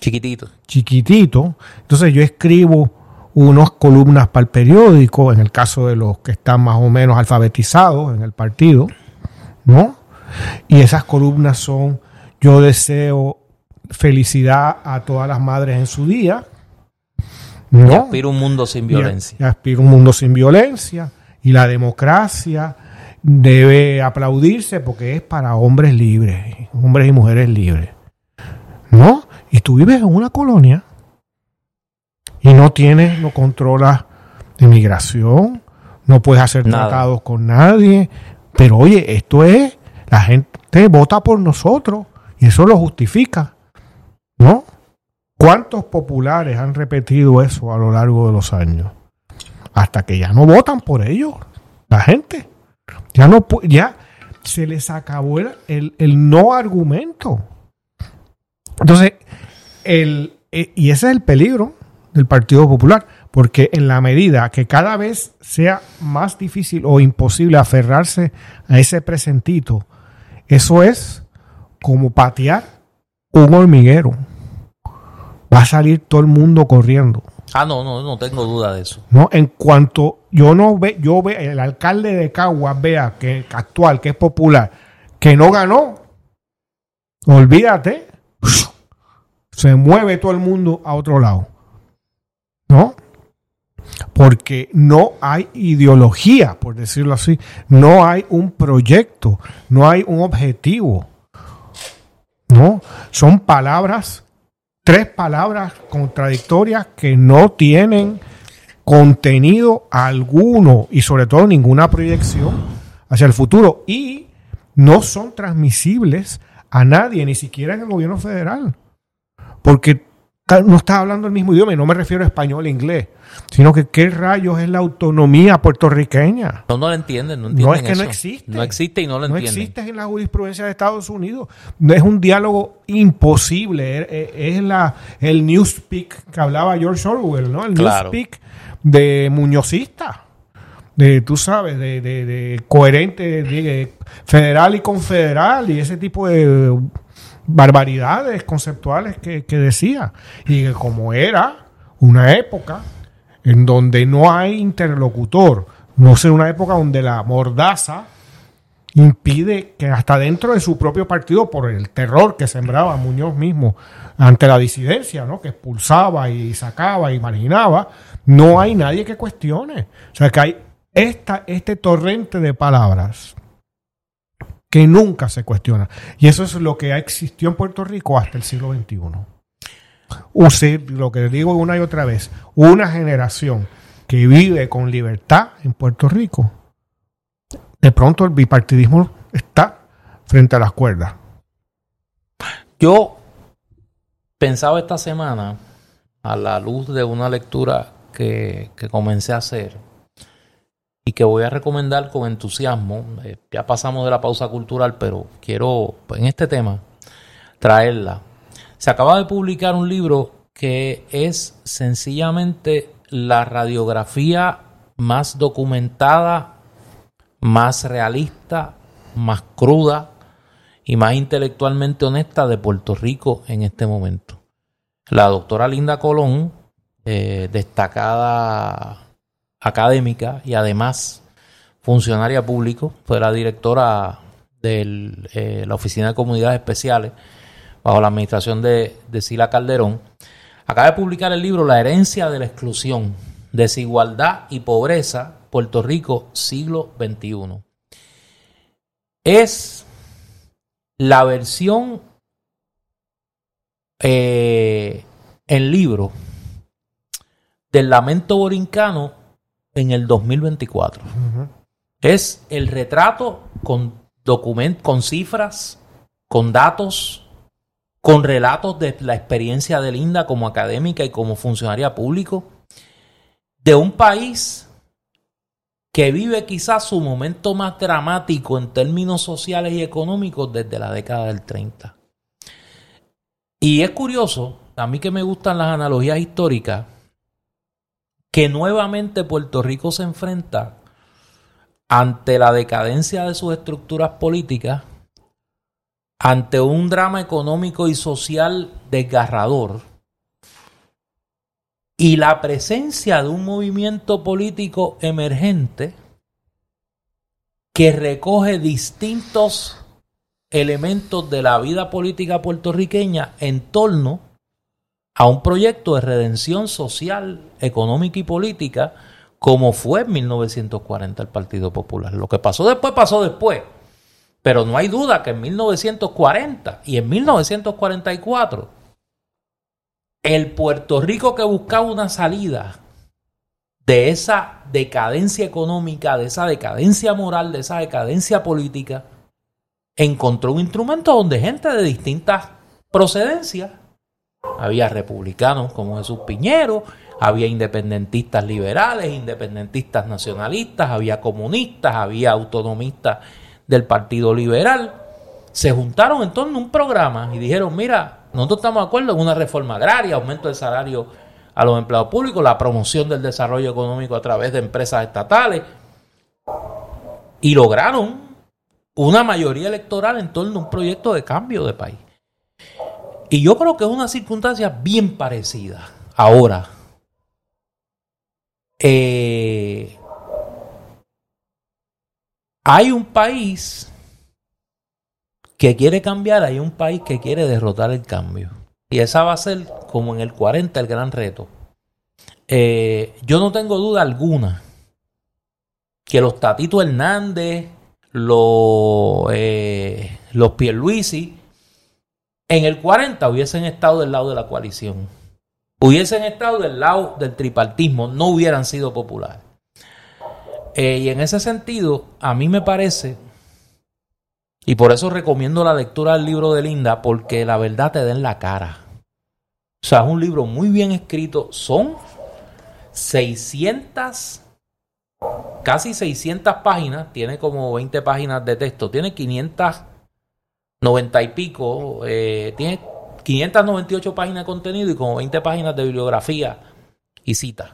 Chiquitito. 0.00 0.48
Chiquitito. 0.66 1.54
Entonces 1.82 2.12
yo 2.12 2.20
escribo 2.20 2.90
unas 3.34 3.72
columnas 3.72 4.28
para 4.28 4.42
el 4.42 4.48
periódico, 4.48 5.32
en 5.32 5.40
el 5.40 5.50
caso 5.50 5.88
de 5.88 5.96
los 5.96 6.18
que 6.18 6.32
están 6.32 6.60
más 6.60 6.76
o 6.76 6.88
menos 6.88 7.18
alfabetizados 7.18 8.14
en 8.14 8.22
el 8.22 8.32
partido, 8.32 8.86
¿no? 9.64 9.96
Y 10.68 10.80
esas 10.80 11.04
columnas 11.04 11.58
son, 11.58 12.00
yo 12.40 12.60
deseo 12.60 13.38
felicidad 13.90 14.78
a 14.84 15.00
todas 15.00 15.28
las 15.28 15.40
madres 15.40 15.78
en 15.78 15.86
su 15.86 16.06
día. 16.06 16.44
¿no? 17.70 17.90
Y 17.90 17.94
aspiro 17.94 18.30
un 18.30 18.38
mundo 18.38 18.66
sin 18.66 18.86
violencia. 18.86 19.36
Y 19.40 19.44
aspiro 19.44 19.80
un 19.80 19.88
mundo 19.88 20.12
sin 20.12 20.32
violencia. 20.32 21.12
Y 21.42 21.52
la 21.52 21.66
democracia 21.66 22.76
debe 23.22 24.02
aplaudirse 24.02 24.80
porque 24.80 25.16
es 25.16 25.22
para 25.22 25.56
hombres 25.56 25.94
libres, 25.94 26.68
hombres 26.72 27.08
y 27.08 27.12
mujeres 27.12 27.48
libres. 27.48 27.90
¿No? 28.90 29.24
Y 29.50 29.60
tú 29.60 29.76
vives 29.76 29.98
en 29.98 30.04
una 30.04 30.30
colonia 30.30 30.84
y 32.44 32.52
no 32.52 32.72
tienes, 32.72 33.18
no 33.20 33.30
controlas 33.30 34.04
inmigración, 34.58 35.62
no 36.04 36.20
puedes 36.20 36.44
hacer 36.44 36.64
tratados 36.64 37.22
con 37.22 37.46
nadie. 37.46 38.10
Pero 38.52 38.76
oye, 38.76 39.16
esto 39.16 39.44
es, 39.44 39.78
la 40.08 40.20
gente 40.20 40.86
vota 40.88 41.20
por 41.22 41.40
nosotros 41.40 42.06
y 42.38 42.46
eso 42.46 42.66
lo 42.66 42.76
justifica. 42.76 43.54
¿No? 44.36 44.64
¿Cuántos 45.38 45.84
populares 45.84 46.58
han 46.58 46.74
repetido 46.74 47.40
eso 47.40 47.72
a 47.72 47.78
lo 47.78 47.90
largo 47.90 48.26
de 48.26 48.34
los 48.34 48.52
años? 48.52 48.88
Hasta 49.72 50.04
que 50.04 50.18
ya 50.18 50.32
no 50.34 50.44
votan 50.44 50.80
por 50.82 51.02
ellos, 51.02 51.34
la 51.88 52.00
gente. 52.00 52.46
Ya 53.14 53.26
no 53.26 53.46
ya 53.62 53.96
se 54.42 54.66
les 54.66 54.90
acabó 54.90 55.38
el, 55.38 55.94
no 56.28 56.52
argumento. 56.52 57.40
Entonces, 58.78 59.14
el, 59.84 60.34
e, 60.52 60.72
y 60.74 60.90
ese 60.90 61.06
es 61.06 61.12
el 61.12 61.22
peligro 61.22 61.72
del 62.14 62.26
Partido 62.26 62.68
Popular, 62.68 63.06
porque 63.30 63.68
en 63.72 63.88
la 63.88 64.00
medida 64.00 64.48
que 64.50 64.66
cada 64.66 64.96
vez 64.96 65.34
sea 65.40 65.82
más 66.00 66.38
difícil 66.38 66.84
o 66.86 67.00
imposible 67.00 67.58
aferrarse 67.58 68.32
a 68.68 68.78
ese 68.78 69.02
presentito, 69.02 69.84
eso 70.46 70.82
es 70.82 71.24
como 71.82 72.10
patear 72.10 72.64
un 73.32 73.52
hormiguero. 73.52 74.12
Va 75.52 75.58
a 75.58 75.66
salir 75.66 75.98
todo 75.98 76.20
el 76.20 76.28
mundo 76.28 76.66
corriendo. 76.66 77.22
Ah, 77.52 77.66
no, 77.66 77.84
no, 77.84 78.02
no 78.02 78.16
tengo 78.16 78.44
duda 78.44 78.72
de 78.72 78.82
eso. 78.82 79.04
No, 79.10 79.28
en 79.30 79.46
cuanto 79.46 80.20
yo 80.30 80.54
no 80.54 80.78
ve, 80.78 80.96
yo 81.00 81.22
ve, 81.22 81.50
el 81.50 81.60
alcalde 81.60 82.14
de 82.14 82.32
Caguas 82.32 82.80
vea 82.80 83.14
que 83.18 83.44
actual, 83.52 84.00
que 84.00 84.10
es 84.10 84.16
popular, 84.16 84.70
que 85.18 85.36
no 85.36 85.50
ganó, 85.50 85.94
olvídate, 87.26 88.08
se 89.52 89.74
mueve 89.74 90.16
todo 90.18 90.32
el 90.32 90.38
mundo 90.38 90.80
a 90.84 90.94
otro 90.94 91.18
lado. 91.18 91.53
Porque 94.14 94.70
no 94.72 95.12
hay 95.20 95.48
ideología, 95.52 96.58
por 96.58 96.74
decirlo 96.74 97.14
así, 97.14 97.38
no 97.68 98.06
hay 98.06 98.24
un 98.30 98.52
proyecto, 98.52 99.40
no 99.68 99.88
hay 99.88 100.04
un 100.06 100.22
objetivo. 100.22 101.08
No, 102.48 102.80
son 103.10 103.40
palabras, 103.40 104.24
tres 104.84 105.06
palabras 105.06 105.72
contradictorias 105.90 106.86
que 106.96 107.16
no 107.16 107.50
tienen 107.50 108.20
contenido 108.84 109.88
alguno 109.90 110.88
y 110.90 111.02
sobre 111.02 111.26
todo 111.26 111.46
ninguna 111.46 111.90
proyección 111.90 112.54
hacia 113.08 113.26
el 113.26 113.32
futuro 113.32 113.82
y 113.86 114.28
no 114.74 115.02
son 115.02 115.34
transmisibles 115.34 116.40
a 116.70 116.84
nadie, 116.84 117.24
ni 117.24 117.34
siquiera 117.34 117.74
en 117.74 117.80
el 117.80 117.88
gobierno 117.88 118.18
federal. 118.18 118.76
Porque 119.62 120.04
no 120.46 120.76
está 120.76 121.00
hablando 121.00 121.26
el 121.26 121.32
mismo 121.32 121.54
idioma 121.54 121.72
y 121.72 121.76
no 121.76 121.86
me 121.86 121.94
refiero 121.94 122.22
a 122.22 122.26
español 122.26 122.66
e 122.66 122.70
inglés, 122.70 123.08
sino 123.50 123.72
que 123.72 123.88
qué 123.88 124.10
rayos 124.10 124.58
es 124.60 124.68
la 124.68 124.78
autonomía 124.78 125.62
puertorriqueña. 125.62 126.66
No, 126.68 126.76
no 126.76 126.88
lo 126.88 126.94
entienden, 126.94 127.40
no 127.40 127.48
entienden. 127.48 127.66
No 127.66 127.74
es 127.74 127.82
que 127.82 127.94
no 127.94 128.02
existe. 128.02 128.52
No 128.52 128.62
existe 128.62 129.00
y 129.00 129.06
no 129.06 129.18
lo 129.18 129.24
entienden. 129.24 129.54
No 129.54 129.60
existe 129.60 129.80
en 129.80 129.96
la 129.96 130.04
jurisprudencia 130.04 130.66
de 130.66 130.70
Estados 130.70 131.08
Unidos. 131.08 131.48
No 131.78 131.94
es 131.94 132.02
un 132.02 132.20
diálogo 132.20 132.82
imposible. 132.86 134.06
Es, 134.34 134.62
la, 134.62 134.94
el 135.20 135.46
newspeak 135.46 136.30
que 136.30 136.40
hablaba 136.40 136.76
George 136.76 137.08
Orwell, 137.08 137.50
¿no? 137.50 137.64
El 137.64 137.72
newspeak 137.72 138.38
de 138.82 139.30
muñozista. 139.32 140.24
De, 140.94 141.22
tú 141.22 141.36
sabes, 141.36 141.78
de, 141.78 142.00
de, 142.00 142.24
de 142.24 142.62
coherente, 142.68 143.42
de, 143.42 143.94
federal 144.26 144.76
y 144.76 144.80
confederal 144.80 145.68
y 145.70 145.80
ese 145.80 145.96
tipo 145.96 146.28
de 146.28 146.78
barbaridades 147.46 148.44
conceptuales 148.44 149.18
que, 149.18 149.44
decía. 149.48 150.12
Y 150.46 150.68
como 150.72 151.12
era 151.12 151.66
una 152.00 152.32
época 152.32 152.80
en 153.42 153.66
donde 153.66 154.06
no 154.06 154.32
hay 154.32 154.54
interlocutor, 154.54 155.66
no 155.96 156.16
sé, 156.16 156.30
una 156.30 156.48
época 156.48 156.74
donde 156.74 157.02
la 157.02 157.22
mordaza 157.22 158.04
impide 158.94 159.74
que 159.76 159.88
hasta 159.88 160.18
dentro 160.18 160.54
de 160.54 160.60
su 160.60 160.78
propio 160.78 161.06
partido, 161.08 161.50
por 161.50 161.70
el 161.70 161.90
terror 161.90 162.36
que 162.36 162.46
sembraba 162.46 162.96
Muñoz 162.96 163.34
mismo 163.34 163.76
ante 164.16 164.46
la 164.46 164.58
disidencia, 164.58 165.24
¿no? 165.24 165.40
que 165.40 165.48
expulsaba 165.48 166.30
y 166.30 166.54
sacaba 166.54 167.12
y 167.12 167.18
marginaba, 167.18 167.88
no 168.26 168.60
hay 168.60 168.74
nadie 168.74 169.04
que 169.04 169.16
cuestione. 169.16 169.88
O 170.12 170.14
sea 170.14 170.30
que 170.30 170.40
hay 170.40 170.58
esta, 170.92 171.42
este 171.48 171.74
torrente 171.74 172.38
de 172.38 172.54
palabras 172.54 173.34
que 174.74 174.88
nunca 174.88 175.28
se 175.28 175.44
cuestiona. 175.44 175.88
Y 176.18 176.26
eso 176.26 176.42
es 176.42 176.52
lo 176.54 176.76
que 176.76 176.96
existió 176.96 177.48
en 177.48 177.54
Puerto 177.54 177.84
Rico 177.84 178.18
hasta 178.18 178.36
el 178.36 178.42
siglo 178.42 178.74
XXI. 178.74 178.98
Usted, 180.32 180.90
lo 180.90 181.12
que 181.12 181.28
digo 181.28 181.54
una 181.54 181.76
y 181.76 181.78
otra 181.78 182.04
vez, 182.04 182.32
una 182.56 182.88
generación 182.88 183.68
que 184.08 184.26
vive 184.26 184.68
con 184.68 184.90
libertad 184.90 185.50
en 185.62 185.74
Puerto 185.74 186.08
Rico, 186.08 186.50
de 187.80 187.92
pronto 187.92 188.24
el 188.24 188.30
bipartidismo 188.30 189.12
está 189.32 189.78
frente 190.26 190.56
a 190.56 190.58
las 190.58 190.72
cuerdas. 190.72 191.14
Yo 192.80 193.18
pensaba 194.38 194.80
esta 194.80 194.98
semana, 194.98 195.56
a 196.20 196.34
la 196.34 196.58
luz 196.58 196.88
de 196.88 197.04
una 197.04 197.28
lectura 197.28 197.92
que, 198.12 198.72
que 198.74 198.88
comencé 198.88 199.34
a 199.34 199.36
hacer, 199.36 199.76
y 201.04 201.12
que 201.12 201.24
voy 201.24 201.42
a 201.42 201.50
recomendar 201.50 202.10
con 202.10 202.30
entusiasmo. 202.30 203.04
Eh, 203.24 203.36
ya 203.50 203.66
pasamos 203.66 204.04
de 204.04 204.10
la 204.10 204.20
pausa 204.20 204.48
cultural, 204.48 204.96
pero 204.96 205.26
quiero 205.40 205.94
pues, 206.06 206.20
en 206.20 206.26
este 206.26 206.46
tema 206.46 206.80
traerla. 207.58 208.20
Se 208.78 208.90
acaba 208.90 209.18
de 209.18 209.26
publicar 209.26 209.74
un 209.74 209.88
libro 209.88 210.32
que 210.52 211.06
es 211.10 211.60
sencillamente 211.64 212.94
la 213.08 213.44
radiografía 213.44 214.60
más 214.96 215.38
documentada, 215.38 216.54
más 217.40 217.84
realista, 217.84 218.74
más 219.14 219.42
cruda 219.54 220.10
y 220.84 220.96
más 220.96 221.14
intelectualmente 221.14 222.04
honesta 222.04 222.46
de 222.46 222.58
Puerto 222.58 222.94
Rico 222.94 223.42
en 223.46 223.62
este 223.62 223.86
momento. 223.86 224.42
La 225.10 225.26
doctora 225.26 225.68
Linda 225.68 225.98
Colón, 225.98 226.52
eh, 227.04 227.48
destacada 227.52 229.03
académica 229.64 230.42
y 230.44 230.54
además 230.54 231.22
funcionaria 231.80 232.44
público, 232.44 232.92
fue 233.06 233.18
la 233.18 233.32
directora 233.32 234.20
de 234.62 235.12
eh, 235.32 235.64
la 235.66 235.74
Oficina 235.74 236.08
de 236.08 236.14
Comunidades 236.14 236.60
Especiales 236.60 237.12
bajo 237.82 238.00
la 238.00 238.08
administración 238.08 238.62
de, 238.62 238.96
de 239.10 239.20
Sila 239.20 239.50
Calderón. 239.50 240.00
Acaba 240.66 240.88
de 240.88 240.96
publicar 240.96 241.32
el 241.32 241.42
libro 241.42 241.64
La 241.64 241.80
herencia 241.80 242.30
de 242.30 242.38
la 242.38 242.46
exclusión, 242.46 243.14
desigualdad 243.52 244.44
y 244.50 244.60
pobreza, 244.60 245.34
Puerto 245.50 245.82
Rico, 245.82 246.28
siglo 246.32 246.92
XXI. 246.98 247.62
Es 249.24 249.86
la 250.98 251.24
versión 251.24 252.02
eh, 253.98 255.04
en 255.46 255.70
libro 255.70 256.12
del 257.72 257.90
lamento 257.90 258.36
borincano 258.36 259.23
en 259.74 259.90
el 259.90 260.06
2024. 260.06 261.02
Es 262.00 262.44
el 262.50 262.68
retrato 262.68 263.44
con 263.62 263.94
documentos, 264.24 264.82
con 264.82 265.02
cifras, 265.02 265.78
con 266.28 266.52
datos, 266.52 267.26
con 268.00 268.22
relatos 268.22 268.78
de 268.78 268.96
la 269.00 269.14
experiencia 269.14 269.80
de 269.80 269.92
Linda 269.92 270.26
como 270.26 270.46
académica 270.46 271.04
y 271.04 271.10
como 271.10 271.36
funcionaria 271.36 271.94
público 271.94 272.44
de 273.58 273.74
un 273.74 273.92
país 273.92 274.68
que 275.92 276.12
vive 276.12 276.44
quizás 276.44 276.84
su 276.84 277.00
momento 277.00 277.54
más 277.54 277.78
dramático 277.78 278.58
en 278.58 278.72
términos 278.72 279.22
sociales 279.22 279.72
y 279.72 279.82
económicos 279.82 280.52
desde 280.52 280.78
la 280.78 280.92
década 280.92 281.26
del 281.26 281.42
30. 281.42 281.96
Y 283.60 283.80
es 283.80 283.90
curioso, 283.90 284.58
a 284.76 284.86
mí 284.86 284.98
que 284.98 285.10
me 285.10 285.22
gustan 285.22 285.56
las 285.56 285.68
analogías 285.68 286.18
históricas, 286.18 286.84
que 288.34 288.48
nuevamente 288.48 289.22
Puerto 289.22 289.62
Rico 289.62 289.92
se 289.92 290.02
enfrenta 290.02 290.78
ante 291.88 292.36
la 292.36 292.52
decadencia 292.52 293.26
de 293.26 293.34
sus 293.36 293.52
estructuras 293.52 294.14
políticas, 294.18 294.82
ante 296.18 296.60
un 296.60 296.90
drama 296.90 297.20
económico 297.20 297.86
y 297.86 297.94
social 297.94 298.72
desgarrador, 298.90 299.82
y 301.96 302.16
la 302.16 302.40
presencia 302.40 303.22
de 303.22 303.28
un 303.28 303.44
movimiento 303.44 304.24
político 304.24 304.98
emergente 305.00 305.94
que 307.72 307.92
recoge 307.92 308.58
distintos 308.58 309.76
elementos 310.50 311.30
de 311.30 311.40
la 311.40 311.60
vida 311.60 311.88
política 311.88 312.42
puertorriqueña 312.42 313.34
en 313.38 313.60
torno 313.60 314.18
a 315.14 315.26
un 315.26 315.42
proyecto 315.42 315.94
de 315.94 316.00
redención 316.00 316.68
social, 316.68 317.40
económica 317.60 318.18
y 318.18 318.24
política 318.24 318.94
como 319.38 319.72
fue 319.72 320.00
en 320.00 320.12
1940 320.12 321.22
el 321.22 321.28
Partido 321.28 321.70
Popular. 321.70 322.14
Lo 322.14 322.28
que 322.28 322.38
pasó 322.38 322.66
después 322.66 322.94
pasó 322.94 323.22
después. 323.22 323.62
Pero 324.40 324.64
no 324.64 324.76
hay 324.76 324.88
duda 324.88 325.22
que 325.22 325.30
en 325.30 325.40
1940 325.42 326.80
y 326.84 326.96
en 326.96 327.08
1944 327.08 328.68
el 330.22 330.52
Puerto 330.52 331.00
Rico 331.02 331.34
que 331.34 331.42
buscaba 331.42 331.90
una 331.90 332.08
salida 332.08 332.80
de 333.84 334.08
esa 334.08 334.62
decadencia 334.72 335.44
económica, 335.44 336.16
de 336.16 336.24
esa 336.24 336.46
decadencia 336.46 337.12
moral, 337.12 337.52
de 337.52 337.60
esa 337.60 337.78
decadencia 337.78 338.42
política, 338.42 339.04
encontró 339.94 340.52
un 340.52 340.60
instrumento 340.60 341.12
donde 341.12 341.38
gente 341.38 341.68
de 341.68 341.82
distintas 341.82 342.48
procedencias, 342.90 343.70
había 344.58 344.88
republicanos 344.88 345.72
como 345.72 345.98
Jesús 345.98 346.20
Piñero, 346.26 346.84
había 347.20 347.46
independentistas 347.46 348.44
liberales, 348.44 349.12
independentistas 349.12 350.06
nacionalistas, 350.06 350.90
había 350.90 351.20
comunistas, 351.20 351.94
había 351.94 352.32
autonomistas 352.32 353.18
del 353.66 353.84
Partido 353.84 354.34
Liberal, 354.34 354.94
se 355.52 355.70
juntaron 355.70 356.22
en 356.22 356.32
torno 356.32 356.58
a 356.58 356.62
un 356.62 356.70
programa 356.70 357.30
y 357.32 357.38
dijeron, 357.38 357.74
mira, 357.76 358.24
nosotros 358.32 358.58
estamos 358.58 358.82
de 358.82 358.86
acuerdo 358.88 359.12
en 359.12 359.20
una 359.20 359.34
reforma 359.34 359.76
agraria, 359.76 360.16
aumento 360.16 360.48
del 360.48 360.56
salario 360.56 361.06
a 361.54 361.64
los 361.64 361.78
empleados 361.78 362.08
públicos, 362.08 362.42
la 362.42 362.58
promoción 362.58 363.08
del 363.08 363.22
desarrollo 363.22 363.70
económico 363.70 364.16
a 364.16 364.20
través 364.20 364.52
de 364.52 364.58
empresas 364.58 365.06
estatales. 365.06 365.62
Y 367.40 367.54
lograron 367.54 368.24
una 368.96 369.22
mayoría 369.22 369.68
electoral 369.68 370.18
en 370.18 370.32
torno 370.32 370.58
a 370.58 370.62
un 370.64 370.70
proyecto 370.70 371.14
de 371.14 371.22
cambio 371.22 371.64
de 371.64 371.74
país. 371.74 371.96
Y 373.34 373.42
yo 373.42 373.58
creo 373.58 373.76
que 373.76 373.82
es 373.82 373.90
una 373.90 374.06
circunstancia 374.06 374.68
bien 374.68 375.16
parecida. 375.16 375.90
Ahora, 376.14 376.70
eh, 378.78 379.98
hay 382.62 382.92
un 382.92 383.04
país 383.06 383.90
que 385.58 385.74
quiere 385.74 386.00
cambiar, 386.00 386.44
hay 386.44 386.60
un 386.60 386.70
país 386.70 387.02
que 387.04 387.18
quiere 387.18 387.48
derrotar 387.48 387.90
el 387.90 388.02
cambio. 388.02 388.50
Y 388.88 389.00
esa 389.00 389.24
va 389.24 389.32
a 389.32 389.36
ser, 389.36 389.66
como 389.90 390.14
en 390.14 390.20
el 390.20 390.32
40, 390.32 390.78
el 390.78 390.86
gran 390.86 391.10
reto. 391.10 391.48
Eh, 392.46 393.16
yo 393.26 393.40
no 393.40 393.50
tengo 393.50 393.78
duda 393.78 394.02
alguna 394.02 394.62
que 396.04 396.20
los 396.20 396.38
Tatito 396.38 396.80
Hernández, 396.80 397.66
los, 398.12 399.26
eh, 399.32 400.20
los 400.34 400.52
Pierluisi, 400.52 401.40
en 402.48 402.64
el 402.64 402.80
40 402.80 403.28
hubiesen 403.28 403.64
estado 403.64 404.00
del 404.00 404.12
lado 404.12 404.30
de 404.30 404.36
la 404.36 404.46
coalición. 404.46 405.08
Hubiesen 405.80 406.24
estado 406.24 406.58
del 406.58 406.80
lado 406.80 407.16
del 407.18 407.34
tripartismo, 407.34 408.08
no 408.08 408.28
hubieran 408.28 408.64
sido 408.64 408.92
populares. 408.92 409.42
Eh, 410.74 410.98
y 410.98 411.08
en 411.08 411.20
ese 411.20 411.40
sentido, 411.40 412.06
a 412.20 412.34
mí 412.34 412.48
me 412.48 412.62
parece 412.62 413.16
y 414.66 414.76
por 414.76 414.92
eso 414.92 415.10
recomiendo 415.10 415.62
la 415.62 415.74
lectura 415.74 416.14
del 416.14 416.24
libro 416.24 416.54
de 416.54 416.62
Linda, 416.62 417.02
porque 417.02 417.44
la 417.44 417.58
verdad 417.58 417.92
te 417.92 418.04
da 418.04 418.12
en 418.12 418.22
la 418.22 418.38
cara. 418.38 418.78
O 418.92 419.86
sea, 419.86 420.00
es 420.00 420.10
un 420.10 420.20
libro 420.20 420.46
muy 420.46 420.70
bien 420.70 420.92
escrito. 420.92 421.48
Son 421.50 421.96
600, 422.92 424.40
casi 425.62 425.92
600 425.92 426.54
páginas. 426.64 427.12
Tiene 427.12 427.38
como 427.38 427.74
20 427.74 428.00
páginas 428.00 428.42
de 428.44 428.56
texto. 428.56 428.90
Tiene 428.90 429.12
590 430.84 431.22
y 431.22 431.28
pico. 431.28 432.00
Eh, 432.06 432.54
tiene 432.56 432.78
598 433.22 434.14
páginas 434.14 434.42
de 434.42 434.46
contenido 434.46 434.90
y 434.90 434.94
como 434.94 435.16
20 435.16 435.40
páginas 435.40 435.74
de 435.74 435.84
bibliografía 435.84 436.58
y 437.24 437.34
citas. 437.34 437.70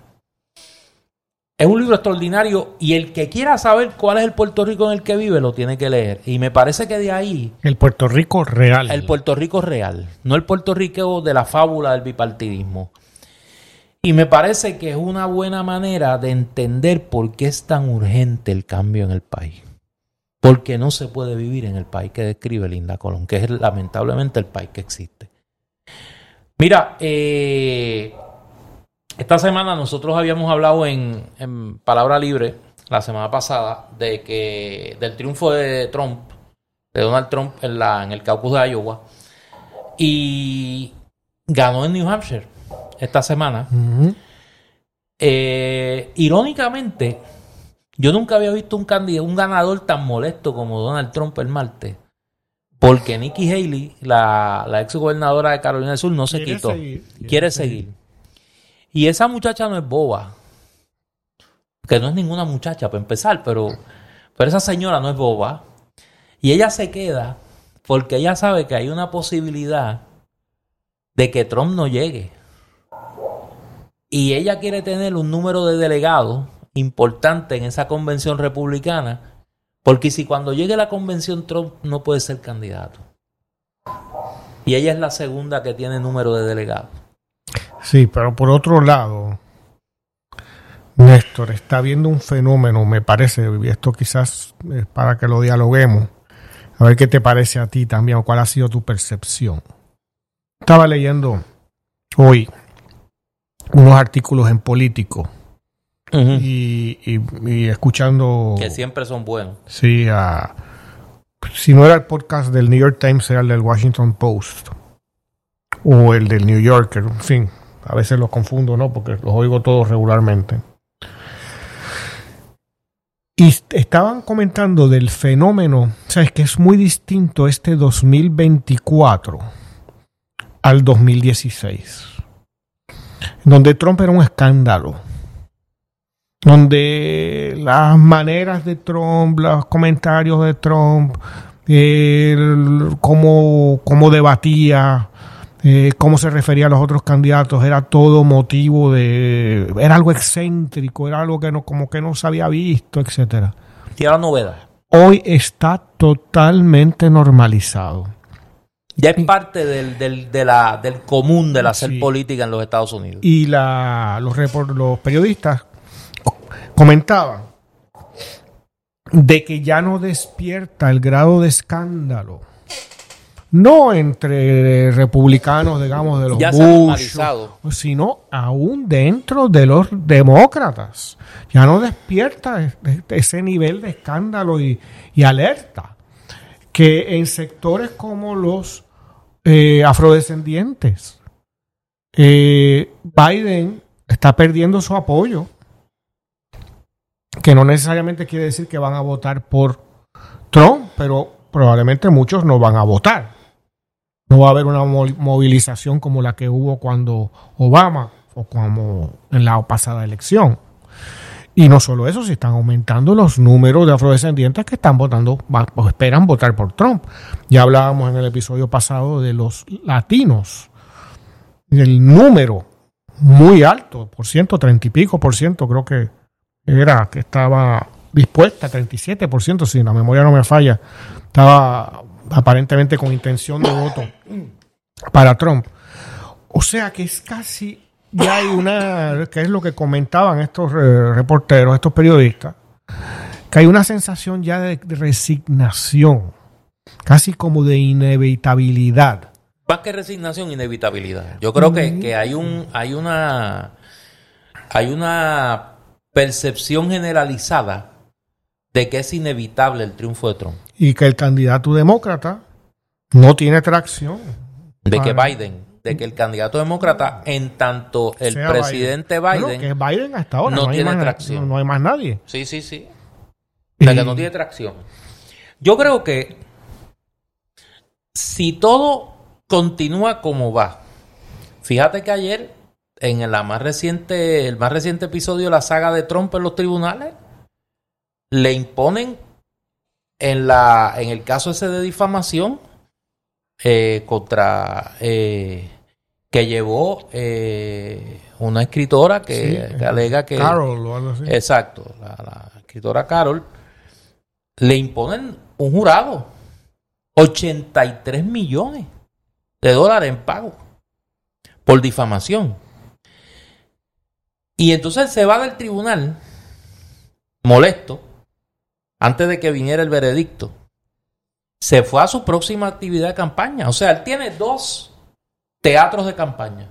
Es 1.58 1.66
un 1.66 1.78
libro 1.78 1.94
extraordinario 1.94 2.76
y 2.78 2.94
el 2.94 3.12
que 3.12 3.28
quiera 3.28 3.58
saber 3.58 3.90
cuál 3.98 4.16
es 4.16 4.24
el 4.24 4.32
Puerto 4.32 4.64
Rico 4.64 4.86
en 4.86 4.98
el 4.98 5.02
que 5.02 5.16
vive 5.16 5.42
lo 5.42 5.52
tiene 5.52 5.76
que 5.76 5.90
leer. 5.90 6.22
Y 6.24 6.38
me 6.38 6.50
parece 6.50 6.88
que 6.88 6.98
de 6.98 7.12
ahí... 7.12 7.52
El 7.62 7.76
Puerto 7.76 8.08
Rico 8.08 8.44
real. 8.44 8.90
El 8.90 9.04
Puerto 9.04 9.34
Rico 9.34 9.60
real, 9.60 10.08
no 10.24 10.36
el 10.36 10.44
Puerto 10.44 10.72
Rico 10.72 11.20
de 11.20 11.34
la 11.34 11.44
fábula 11.44 11.92
del 11.92 12.00
bipartidismo. 12.00 12.92
Y 14.00 14.14
me 14.14 14.24
parece 14.24 14.78
que 14.78 14.90
es 14.90 14.96
una 14.96 15.26
buena 15.26 15.62
manera 15.62 16.16
de 16.16 16.30
entender 16.30 17.10
por 17.10 17.32
qué 17.32 17.48
es 17.48 17.64
tan 17.64 17.90
urgente 17.90 18.52
el 18.52 18.64
cambio 18.64 19.04
en 19.04 19.10
el 19.10 19.20
país. 19.20 19.62
Porque 20.40 20.78
no 20.78 20.90
se 20.90 21.08
puede 21.08 21.36
vivir 21.36 21.66
en 21.66 21.76
el 21.76 21.84
país 21.84 22.12
que 22.12 22.22
describe 22.22 22.68
Linda 22.68 22.96
Colón, 22.96 23.26
que 23.26 23.36
es 23.36 23.50
lamentablemente 23.50 24.40
el 24.40 24.46
país 24.46 24.70
que 24.72 24.80
existe. 24.80 25.30
Mira, 26.58 26.96
eh, 26.98 28.14
esta 29.16 29.38
semana 29.38 29.76
nosotros 29.76 30.16
habíamos 30.16 30.50
hablado 30.50 30.86
en, 30.86 31.78
Palabra 31.84 32.18
Libre, 32.18 32.54
la 32.88 33.02
semana 33.02 33.30
pasada, 33.30 33.88
de 33.98 34.22
que 34.22 34.96
del 34.98 35.16
triunfo 35.16 35.50
de 35.50 35.88
Trump, 35.88 36.20
de 36.92 37.02
Donald 37.02 37.28
Trump 37.28 37.54
en, 37.62 37.78
la, 37.78 38.02
en 38.02 38.12
el 38.12 38.22
caucus 38.22 38.52
de 38.52 38.70
Iowa, 38.70 39.02
y 39.98 40.92
ganó 41.46 41.84
en 41.84 41.92
New 41.92 42.08
Hampshire 42.08 42.46
esta 42.98 43.22
semana. 43.22 43.68
Eh, 45.18 46.12
irónicamente, 46.16 47.18
yo 48.00 48.14
nunca 48.14 48.36
había 48.36 48.50
visto 48.50 48.78
un, 48.78 48.86
candidato, 48.86 49.24
un 49.24 49.36
ganador 49.36 49.80
tan 49.80 50.06
molesto 50.06 50.54
como 50.54 50.80
Donald 50.80 51.12
Trump 51.12 51.38
el 51.38 51.48
martes. 51.48 51.96
Porque 52.78 53.18
Nikki 53.18 53.52
Haley, 53.52 53.96
la, 54.00 54.64
la 54.66 54.80
ex 54.80 54.96
gobernadora 54.96 55.50
de 55.50 55.60
Carolina 55.60 55.90
del 55.90 55.98
Sur, 55.98 56.10
no 56.10 56.26
se 56.26 56.42
quitó. 56.42 56.74
quiere, 57.28 57.50
seguir. 57.50 57.88
Y 58.90 59.08
esa 59.08 59.28
muchacha 59.28 59.68
no 59.68 59.76
es 59.76 59.86
boba. 59.86 60.34
que 61.86 62.00
no 62.00 62.08
es 62.08 62.14
ninguna 62.14 62.46
muchacha 62.46 62.90
para 62.90 63.02
empezar, 63.02 63.42
pero, 63.42 63.68
pero 64.34 64.48
esa 64.48 64.60
señora 64.60 64.98
no 65.00 65.10
es 65.10 65.16
boba. 65.16 65.64
Y 66.40 66.52
ella 66.52 66.70
se 66.70 66.90
queda 66.90 67.36
porque 67.86 68.16
ella 68.16 68.34
sabe 68.34 68.66
que 68.66 68.76
hay 68.76 68.88
una 68.88 69.10
posibilidad 69.10 70.00
de 71.16 71.30
que 71.30 71.44
Trump 71.44 71.74
no 71.74 71.86
llegue. 71.86 72.30
Y 74.08 74.32
ella 74.32 74.58
quiere 74.58 74.80
tener 74.80 75.16
un 75.16 75.30
número 75.30 75.66
de 75.66 75.76
delegados 75.76 76.46
importante 76.74 77.56
en 77.56 77.64
esa 77.64 77.88
convención 77.88 78.38
republicana, 78.38 79.44
porque 79.82 80.10
si 80.10 80.24
cuando 80.24 80.52
llegue 80.52 80.76
la 80.76 80.88
convención 80.88 81.46
Trump 81.46 81.74
no 81.82 82.02
puede 82.02 82.20
ser 82.20 82.40
candidato. 82.40 83.00
Y 84.64 84.74
ella 84.74 84.92
es 84.92 84.98
la 84.98 85.10
segunda 85.10 85.62
que 85.62 85.74
tiene 85.74 86.00
número 86.00 86.34
de 86.34 86.46
delegados. 86.46 86.90
Sí, 87.82 88.06
pero 88.06 88.36
por 88.36 88.50
otro 88.50 88.80
lado, 88.80 89.38
Néstor, 90.96 91.50
está 91.50 91.80
viendo 91.80 92.08
un 92.08 92.20
fenómeno, 92.20 92.84
me 92.84 93.00
parece, 93.00 93.48
y 93.62 93.68
esto 93.68 93.92
quizás 93.92 94.54
es 94.72 94.86
para 94.86 95.16
que 95.16 95.26
lo 95.26 95.40
dialoguemos, 95.40 96.08
a 96.78 96.84
ver 96.84 96.96
qué 96.96 97.06
te 97.06 97.20
parece 97.20 97.58
a 97.58 97.66
ti 97.66 97.86
también, 97.86 98.18
o 98.18 98.22
cuál 98.22 98.38
ha 98.38 98.46
sido 98.46 98.68
tu 98.68 98.82
percepción. 98.82 99.62
Estaba 100.60 100.86
leyendo 100.86 101.42
hoy 102.16 102.48
unos 103.72 103.94
artículos 103.94 104.50
en 104.50 104.58
Político 104.58 105.28
y, 106.12 106.98
y, 107.04 107.68
escuchando... 107.68 108.56
Que 108.58 108.70
siempre 108.70 109.04
son 109.04 109.24
buenos. 109.24 109.56
Sí, 109.66 110.06
si 111.54 111.74
no 111.74 111.84
era 111.84 111.94
el 111.94 112.04
podcast 112.04 112.52
del 112.52 112.70
New 112.70 112.78
York 112.78 112.98
Times, 112.98 113.30
era 113.30 113.40
el 113.40 113.48
del 113.48 113.60
Washington 113.60 114.14
Post 114.14 114.68
o 115.84 116.14
el 116.14 116.28
del 116.28 116.46
New 116.46 116.60
Yorker, 116.60 117.04
en 117.04 117.20
fin, 117.20 117.50
a 117.84 117.94
veces 117.94 118.18
los 118.18 118.30
confundo, 118.30 118.76
¿no? 118.76 118.92
Porque 118.92 119.12
los 119.12 119.34
oigo 119.34 119.62
todos 119.62 119.88
regularmente. 119.88 120.60
Y 123.36 123.54
estaban 123.70 124.20
comentando 124.20 124.88
del 124.88 125.08
fenómeno, 125.08 125.92
sabes 126.08 126.30
que 126.30 126.42
es 126.42 126.58
muy 126.58 126.76
distinto 126.76 127.48
este 127.48 127.74
2024 127.76 129.38
al 130.62 130.84
2016, 130.84 132.04
donde 133.44 133.74
Trump 133.74 133.98
era 134.02 134.12
un 134.12 134.22
escándalo, 134.22 135.00
donde 136.42 137.54
las 137.58 137.98
maneras 137.98 138.64
de 138.64 138.76
Trump, 138.76 139.38
los 139.38 139.66
comentarios 139.66 140.44
de 140.44 140.54
Trump, 140.54 141.16
cómo, 143.00 143.80
cómo 143.84 144.10
debatía, 144.10 145.08
eh, 145.62 145.92
cómo 145.98 146.16
se 146.16 146.30
refería 146.30 146.66
a 146.66 146.68
los 146.70 146.80
otros 146.80 147.02
candidatos, 147.02 147.62
era 147.62 147.82
todo 147.82 148.24
motivo 148.24 148.92
de, 148.92 149.72
era 149.78 149.94
algo 149.94 150.12
excéntrico, 150.12 151.08
era 151.08 151.20
algo 151.20 151.38
que 151.38 151.52
no, 151.52 151.62
como 151.62 151.90
que 151.90 152.00
no 152.00 152.14
se 152.14 152.26
había 152.26 152.48
visto, 152.48 153.00
etcétera. 153.00 153.54
Tiene 153.94 154.18
novedad. 154.18 154.56
Hoy 154.88 155.22
está 155.24 155.78
totalmente 155.96 157.10
normalizado. 157.10 158.08
Ya 158.96 159.10
es 159.10 159.24
parte 159.24 159.64
del, 159.64 159.98
del, 159.98 160.30
de 160.32 160.44
la, 160.44 160.78
del 160.82 161.00
común 161.02 161.52
de 161.52 161.62
la 161.62 161.70
hacer 161.70 161.98
política 161.98 162.44
en 162.44 162.50
los 162.50 162.62
Estados 162.62 162.92
Unidos. 162.92 163.20
Y 163.22 163.46
la, 163.46 164.18
los, 164.20 164.36
los 164.74 164.98
periodistas 164.98 165.64
comentaban 166.80 167.42
de 169.12 169.44
que 169.44 169.60
ya 169.60 169.82
no 169.82 169.98
despierta 169.98 170.90
el 170.90 171.00
grado 171.00 171.42
de 171.42 171.48
escándalo 171.48 172.40
no 173.50 173.92
entre 173.92 174.90
republicanos, 174.90 175.82
digamos, 175.82 176.22
de 176.22 176.28
los 176.30 176.38
Bush, 176.56 177.18
sino 177.70 178.20
aún 178.30 178.88
dentro 178.88 179.48
de 179.50 179.66
los 179.66 179.88
demócratas. 179.90 181.18
Ya 181.52 181.66
no 181.66 181.80
despierta 181.80 182.72
ese 183.10 183.42
nivel 183.42 183.82
de 183.82 183.90
escándalo 183.90 184.58
y, 184.58 184.80
alerta 185.22 185.96
que 186.72 187.18
en 187.18 187.26
sectores 187.26 187.90
como 187.90 188.34
los 188.34 188.84
eh, 189.44 189.84
afrodescendientes, 189.84 191.20
eh, 192.16 192.90
Biden 193.02 193.82
está 194.08 194.34
perdiendo 194.34 194.80
su 194.80 194.96
apoyo, 194.96 195.46
que 197.42 197.54
no 197.54 197.64
necesariamente 197.64 198.26
quiere 198.26 198.46
decir 198.46 198.66
que 198.66 198.78
van 198.78 198.94
a 198.94 199.00
votar 199.00 199.48
por 199.48 199.80
Trump, 200.50 200.90
pero 200.96 201.32
probablemente 201.50 202.10
muchos 202.10 202.44
no 202.44 202.58
van 202.58 202.76
a 202.76 202.82
votar. 202.82 203.34
No 204.28 204.40
va 204.40 204.48
a 204.48 204.50
haber 204.50 204.66
una 204.66 204.84
movilización 204.84 206.00
como 206.00 206.22
la 206.22 206.34
que 206.34 206.48
hubo 206.48 206.78
cuando 206.78 207.32
Obama 207.56 208.12
o 208.34 208.44
como 208.44 209.14
en 209.30 209.44
la 209.44 209.60
pasada 209.66 210.04
elección. 210.04 210.58
Y 211.54 211.68
no 211.68 211.80
solo 211.80 212.06
eso, 212.06 212.22
se 212.22 212.34
están 212.34 212.52
aumentando 212.52 213.14
los 213.14 213.38
números 213.38 213.86
de 213.86 213.92
afrodescendientes 213.92 214.64
que 214.64 214.76
están 214.76 214.96
votando 214.96 215.38
o 215.74 215.88
esperan 215.88 216.26
votar 216.26 216.54
por 216.54 216.72
Trump. 216.72 217.04
Ya 217.48 217.62
hablábamos 217.62 218.10
en 218.10 218.16
el 218.16 218.26
episodio 218.26 218.68
pasado 218.68 219.20
de 219.20 219.32
los 219.32 219.66
latinos. 219.84 220.70
El 221.70 222.04
número 222.04 222.66
muy 223.18 223.64
alto, 223.64 224.08
por 224.08 224.26
ciento, 224.26 224.58
treinta 224.58 224.86
y 224.86 224.90
pico 224.90 225.18
por 225.18 225.34
ciento, 225.34 225.68
creo 225.68 225.84
que 225.84 226.19
era 226.78 227.08
que 227.10 227.20
estaba 227.20 227.86
dispuesta, 228.12 228.68
37 228.68 229.28
por 229.28 229.42
ciento, 229.42 229.66
si 229.66 229.82
la 229.82 229.92
memoria 229.92 230.22
no 230.22 230.32
me 230.32 230.44
falla, 230.44 230.80
estaba 231.26 232.02
aparentemente 232.30 232.96
con 232.98 233.12
intención 233.12 233.62
de 233.62 233.70
voto 233.70 234.02
para 235.12 235.36
Trump. 235.36 235.66
O 236.48 236.62
sea 236.62 236.92
que 236.92 237.04
es 237.04 237.20
casi, 237.20 237.82
ya 238.10 238.36
hay 238.36 238.46
una, 238.46 239.26
que 239.30 239.42
es 239.42 239.48
lo 239.48 239.60
que 239.60 239.72
comentaban 239.72 240.40
estos 240.40 240.72
eh, 240.72 241.12
reporteros, 241.14 241.74
estos 241.74 241.92
periodistas, 241.92 242.54
que 243.50 243.58
hay 243.60 243.66
una 243.66 243.84
sensación 243.84 244.42
ya 244.42 244.60
de 244.60 244.80
resignación, 244.84 246.32
casi 247.04 247.34
como 247.34 247.64
de 247.64 247.78
inevitabilidad. 247.78 249.30
Más 249.68 249.78
que 249.78 249.92
resignación, 249.92 250.50
inevitabilidad. 250.50 251.38
Yo 251.40 251.52
creo 251.52 251.72
que, 251.72 252.00
que 252.00 252.16
hay 252.16 252.34
un, 252.34 252.66
hay 252.72 252.92
una, 252.94 253.72
hay 254.68 254.92
una 254.92 255.69
percepción 256.12 256.90
generalizada 256.90 257.92
de 258.72 258.88
que 258.88 258.98
es 258.98 259.12
inevitable 259.12 259.84
el 259.84 259.92
triunfo 259.92 260.28
de 260.28 260.34
Trump. 260.34 260.56
Y 260.78 260.94
que 260.94 261.06
el 261.06 261.16
candidato 261.16 261.74
demócrata 261.74 262.42
no 263.12 263.36
tiene 263.36 263.60
tracción. 263.62 264.20
De 264.82 265.00
que 265.00 265.12
Biden, 265.12 265.64
de 265.82 265.96
que 265.96 266.04
el 266.04 266.14
candidato 266.14 266.58
demócrata, 266.58 267.22
en 267.26 267.50
tanto 267.50 268.14
el 268.18 268.34
presidente 268.34 269.20
Biden, 269.20 269.60
que 269.60 269.74
Biden 269.74 270.14
hasta 270.14 270.38
ahora 270.38 270.56
no, 270.56 270.70
tiene 270.70 270.94
tracción. 270.96 271.48
No, 271.48 271.58
hay 271.58 271.64
más 271.64 271.80
nadie. 271.80 272.18
Sí, 272.26 272.46
sí, 272.46 272.62
sí. 272.62 272.88
O 273.78 273.84
sea, 273.84 273.94
que 273.94 274.04
no 274.04 274.14
tiene 274.14 274.30
tracción. 274.30 274.74
Yo 275.58 275.76
creo 275.76 276.02
que 276.04 276.36
si 278.14 278.54
todo 278.54 279.14
continúa 279.46 280.20
como 280.20 280.52
va, 280.52 280.80
fíjate 281.62 282.02
que 282.02 282.10
ayer 282.10 282.59
en 283.00 283.30
la 283.30 283.42
más 283.42 283.62
reciente, 283.62 284.46
el 284.46 284.58
más 284.58 284.70
reciente 284.70 285.06
episodio 285.06 285.46
de 285.46 285.50
la 285.50 285.62
saga 285.62 285.90
de 285.92 286.02
Trump 286.02 286.34
en 286.34 286.42
los 286.42 286.54
tribunales, 286.54 287.14
le 288.30 288.52
imponen 288.52 289.18
en 290.18 290.46
la 290.46 290.94
en 290.98 291.08
el 291.08 291.24
caso 291.24 291.50
ese 291.50 291.68
de 291.68 291.80
difamación 291.80 292.60
eh, 293.64 294.04
contra 294.06 294.96
eh, 295.00 295.68
que 296.30 296.46
llevó 296.46 297.08
eh, 297.12 298.20
una 298.38 298.62
escritora 298.62 299.22
que, 299.22 299.76
alega 299.84 300.26
que 300.26 300.36
Carol 300.36 300.86
o 300.86 300.96
algo 300.96 301.10
así. 301.10 301.24
exacto 301.26 301.94
la, 302.00 302.08
la, 302.22 302.52
escritora 302.58 303.06
Carol 303.06 303.42
le 304.58 304.76
imponen 304.76 305.36
un 305.56 305.72
jurado 305.72 306.26
83 307.14 308.24
millones 308.24 308.84
de 309.60 309.72
dólares 309.72 310.10
en 310.10 310.18
pago 310.18 310.54
por 311.64 311.80
difamación 311.80 312.54
y 314.60 314.72
entonces 314.72 315.10
se 315.10 315.24
va 315.24 315.38
del 315.38 315.56
tribunal 315.56 316.18
molesto 317.42 317.98
antes 318.98 319.26
de 319.26 319.40
que 319.40 319.52
viniera 319.52 319.82
el 319.82 319.88
veredicto, 319.88 320.52
se 321.58 321.82
fue 321.82 322.02
a 322.02 322.06
su 322.06 322.26
próxima 322.26 322.66
actividad 322.66 323.08
de 323.08 323.14
campaña. 323.14 323.70
O 323.70 323.72
sea, 323.72 323.90
él 323.90 324.04
tiene 324.04 324.28
dos 324.28 324.94
teatros 325.62 326.04
de 326.04 326.14
campaña. 326.14 326.68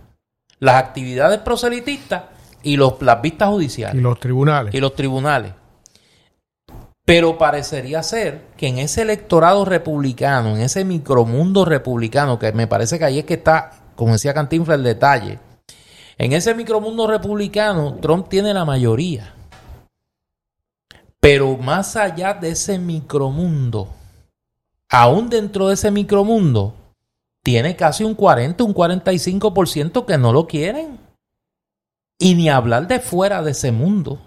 Las 0.60 0.76
actividades 0.76 1.40
proselitistas 1.40 2.26
y 2.61 2.78
los, 2.78 3.02
las 3.02 3.24
vistas 3.24 3.49
judiciales. 3.49 3.95
Y 3.95 4.03
los 4.03 4.20
tribunales. 4.20 4.76
Y 4.76 4.80
los 4.80 4.94
tribunales. 4.94 5.53
Pero 7.06 7.40
parecería 7.40 8.03
ser 8.03 8.49
que 8.56 8.68
en 8.68 8.78
ese 8.78 9.02
electorado 9.02 9.66
republicano, 9.66 10.49
en 10.49 10.61
ese 10.61 10.86
micromundo 10.86 11.66
republicano, 11.66 12.38
que 12.38 12.52
me 12.52 12.68
parece 12.68 12.99
que 12.99 13.06
ahí 13.06 13.18
es 13.18 13.26
que 13.26 13.34
está, 13.34 13.72
como 13.95 14.14
decía 14.14 14.36
Cantinflas, 14.36 14.78
el 14.78 14.84
detalle. 14.84 15.40
En 16.20 16.34
ese 16.34 16.54
micromundo 16.54 17.08
republicano, 17.08 17.96
Trump 18.02 18.28
tiene 18.28 18.54
la 18.54 18.66
mayoría. 18.66 19.34
Pero 21.22 21.58
más 21.58 21.96
allá 21.96 22.34
de 22.34 22.50
ese 22.50 22.78
micromundo, 22.78 23.88
aún 24.90 25.30
dentro 25.30 25.70
de 25.70 25.76
ese 25.76 25.91
micromundo, 25.91 26.74
tiene 27.41 27.78
casi 27.78 28.04
un 28.04 28.16
40, 28.16 28.64
un 28.66 28.74
45% 28.74 30.06
que 30.06 30.18
no 30.18 30.34
lo 30.34 30.46
quieren. 30.46 31.00
Y 32.20 32.36
ni 32.36 32.50
hablar 32.50 32.86
de 32.86 33.00
fuera 33.00 33.41
de 33.41 33.52
ese 33.52 33.72
mundo. 33.72 34.20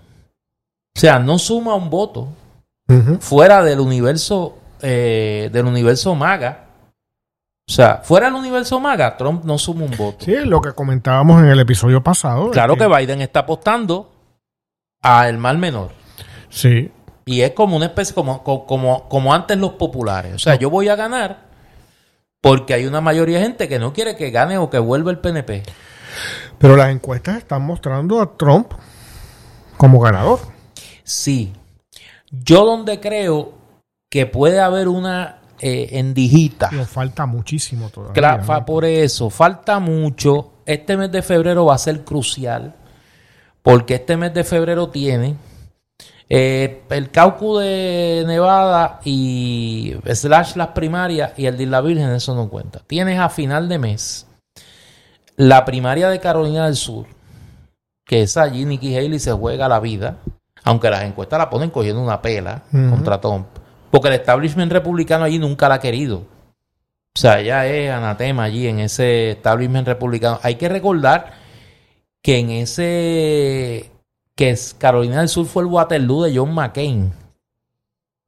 O 0.97 0.99
sea, 0.99 1.19
no 1.19 1.39
suma 1.39 1.75
un 1.75 1.91
voto 1.91 2.29
fuera 3.21 3.63
del 3.63 3.81
universo 3.81 4.57
eh, 4.81 5.51
del 5.53 5.67
universo 5.67 6.15
maga. 6.15 6.69
O 7.73 7.75
sea, 7.75 8.03
fuera 8.05 8.27
del 8.27 8.35
universo 8.35 8.79
maga, 8.81 9.17
Trump 9.17 9.45
no 9.45 9.57
suma 9.57 9.87
un 9.87 9.97
voto. 9.97 10.27
Sí, 10.27 10.35
lo 10.45 10.61
que 10.61 10.73
comentábamos 10.73 11.41
en 11.41 11.49
el 11.49 11.59
episodio 11.59 12.03
pasado. 12.03 12.51
Claro 12.51 12.75
es 12.75 12.79
que 12.79 12.87
Biden 12.87 13.23
está 13.23 13.41
apostando 13.41 14.13
a 15.01 15.27
el 15.29 15.39
mal 15.39 15.57
menor. 15.57 15.91
Sí, 16.51 16.93
Y 17.25 17.41
es 17.41 17.53
como 17.53 17.77
una 17.77 17.87
especie, 17.87 18.15
como, 18.15 18.43
co- 18.45 18.67
como, 18.67 19.09
como 19.09 19.33
antes 19.33 19.57
los 19.57 19.73
populares. 19.73 20.35
O 20.35 20.39
sea, 20.39 20.57
yo 20.57 20.69
voy 20.69 20.89
a 20.91 20.97
ganar 20.97 21.47
porque 22.43 22.75
hay 22.75 22.85
una 22.85 23.01
mayoría 23.01 23.39
de 23.39 23.45
gente 23.45 23.69
que 23.69 23.79
no 23.79 23.95
quiere 23.95 24.17
que 24.17 24.31
gane 24.31 24.59
o 24.59 24.69
que 24.69 24.79
vuelva 24.79 25.11
el 25.11 25.21
PNP. 25.21 25.63
pero 26.59 26.77
las 26.77 26.91
encuestas 26.91 27.39
están 27.39 27.63
mostrando 27.63 28.21
a 28.21 28.37
Trump 28.37 28.73
como 29.79 29.99
ganador. 29.99 30.41
Sí. 31.05 31.55
Yo 32.31 32.67
donde 32.67 33.01
creo 33.01 33.55
que 34.11 34.27
puede 34.27 34.61
haber 34.61 34.89
una 34.89 35.39
eh, 35.63 35.89
endijita. 35.99 36.71
Nos 36.73 36.89
falta 36.89 37.25
muchísimo 37.25 37.89
todavía. 37.89 38.13
Claro, 38.15 38.39
¿no? 38.39 38.45
fa- 38.45 38.65
por 38.67 38.85
eso, 38.85 39.31
falta 39.31 39.79
mucho. 39.79 40.51
Este 40.67 40.97
mes 40.97 41.11
de 41.11 41.23
febrero 41.23 41.65
va 41.67 41.75
a 41.77 41.79
ser 41.79 42.05
crucial 42.05 42.75
porque 43.63 43.95
este 43.95 44.17
mes 44.17 44.35
de 44.35 44.45
febrero 44.45 44.89
tiene 44.91 45.37
eh, 46.29 46.83
el 46.91 47.11
caucus 47.11 47.61
de 47.61 48.25
Nevada 48.27 49.01
y 49.05 49.95
slash 50.13 50.57
las 50.57 50.69
primarias 50.69 51.33
y 51.37 51.47
el 51.47 51.57
de 51.57 51.67
la 51.67 51.81
Virgen, 51.81 52.11
eso 52.11 52.35
no 52.35 52.49
cuenta. 52.49 52.81
Tienes 52.87 53.19
a 53.19 53.29
final 53.29 53.69
de 53.69 53.79
mes 53.79 54.27
la 55.37 55.65
primaria 55.65 56.09
de 56.11 56.21
Carolina 56.21 56.67
del 56.67 56.77
Sur, 56.77 57.07
que 58.07 58.23
es 58.23 58.37
allí 58.37 58.65
Nikki 58.65 58.97
Haley 58.97 59.19
se 59.19 59.33
juega 59.33 59.69
la 59.69 59.81
vida, 59.81 60.17
aunque 60.65 60.91
las 60.91 61.03
encuestas 61.05 61.39
la 61.39 61.51
ponen 61.51 61.71
cogiendo 61.71 62.03
una 62.03 62.21
pela 62.23 62.63
contra 62.71 63.21
Trump, 63.21 63.47
porque 63.93 64.09
el 64.09 64.15
establishment 64.15 64.73
republicano 64.73 65.25
allí 65.25 65.39
nunca 65.39 65.69
la 65.69 65.75
ha 65.75 65.81
querido. 65.81 66.25
O 67.15 67.19
sea, 67.19 67.41
ella 67.41 67.67
es 67.67 67.91
anatema 67.91 68.45
allí 68.45 68.67
en 68.67 68.79
ese 68.79 69.33
establishment 69.33 69.87
republicano. 69.87 70.41
Hay 70.43 70.55
que 70.55 70.71
recordar 70.71 71.35
que 72.23 72.39
en 72.39 72.51
ese 72.51 73.91
que 74.35 74.57
Carolina 74.79 75.19
del 75.19 75.29
Sur 75.29 75.45
fue 75.45 75.65
el 75.65 75.69
Waterloo 75.69 76.23
de 76.23 76.35
John 76.35 76.55
McCain. 76.55 77.13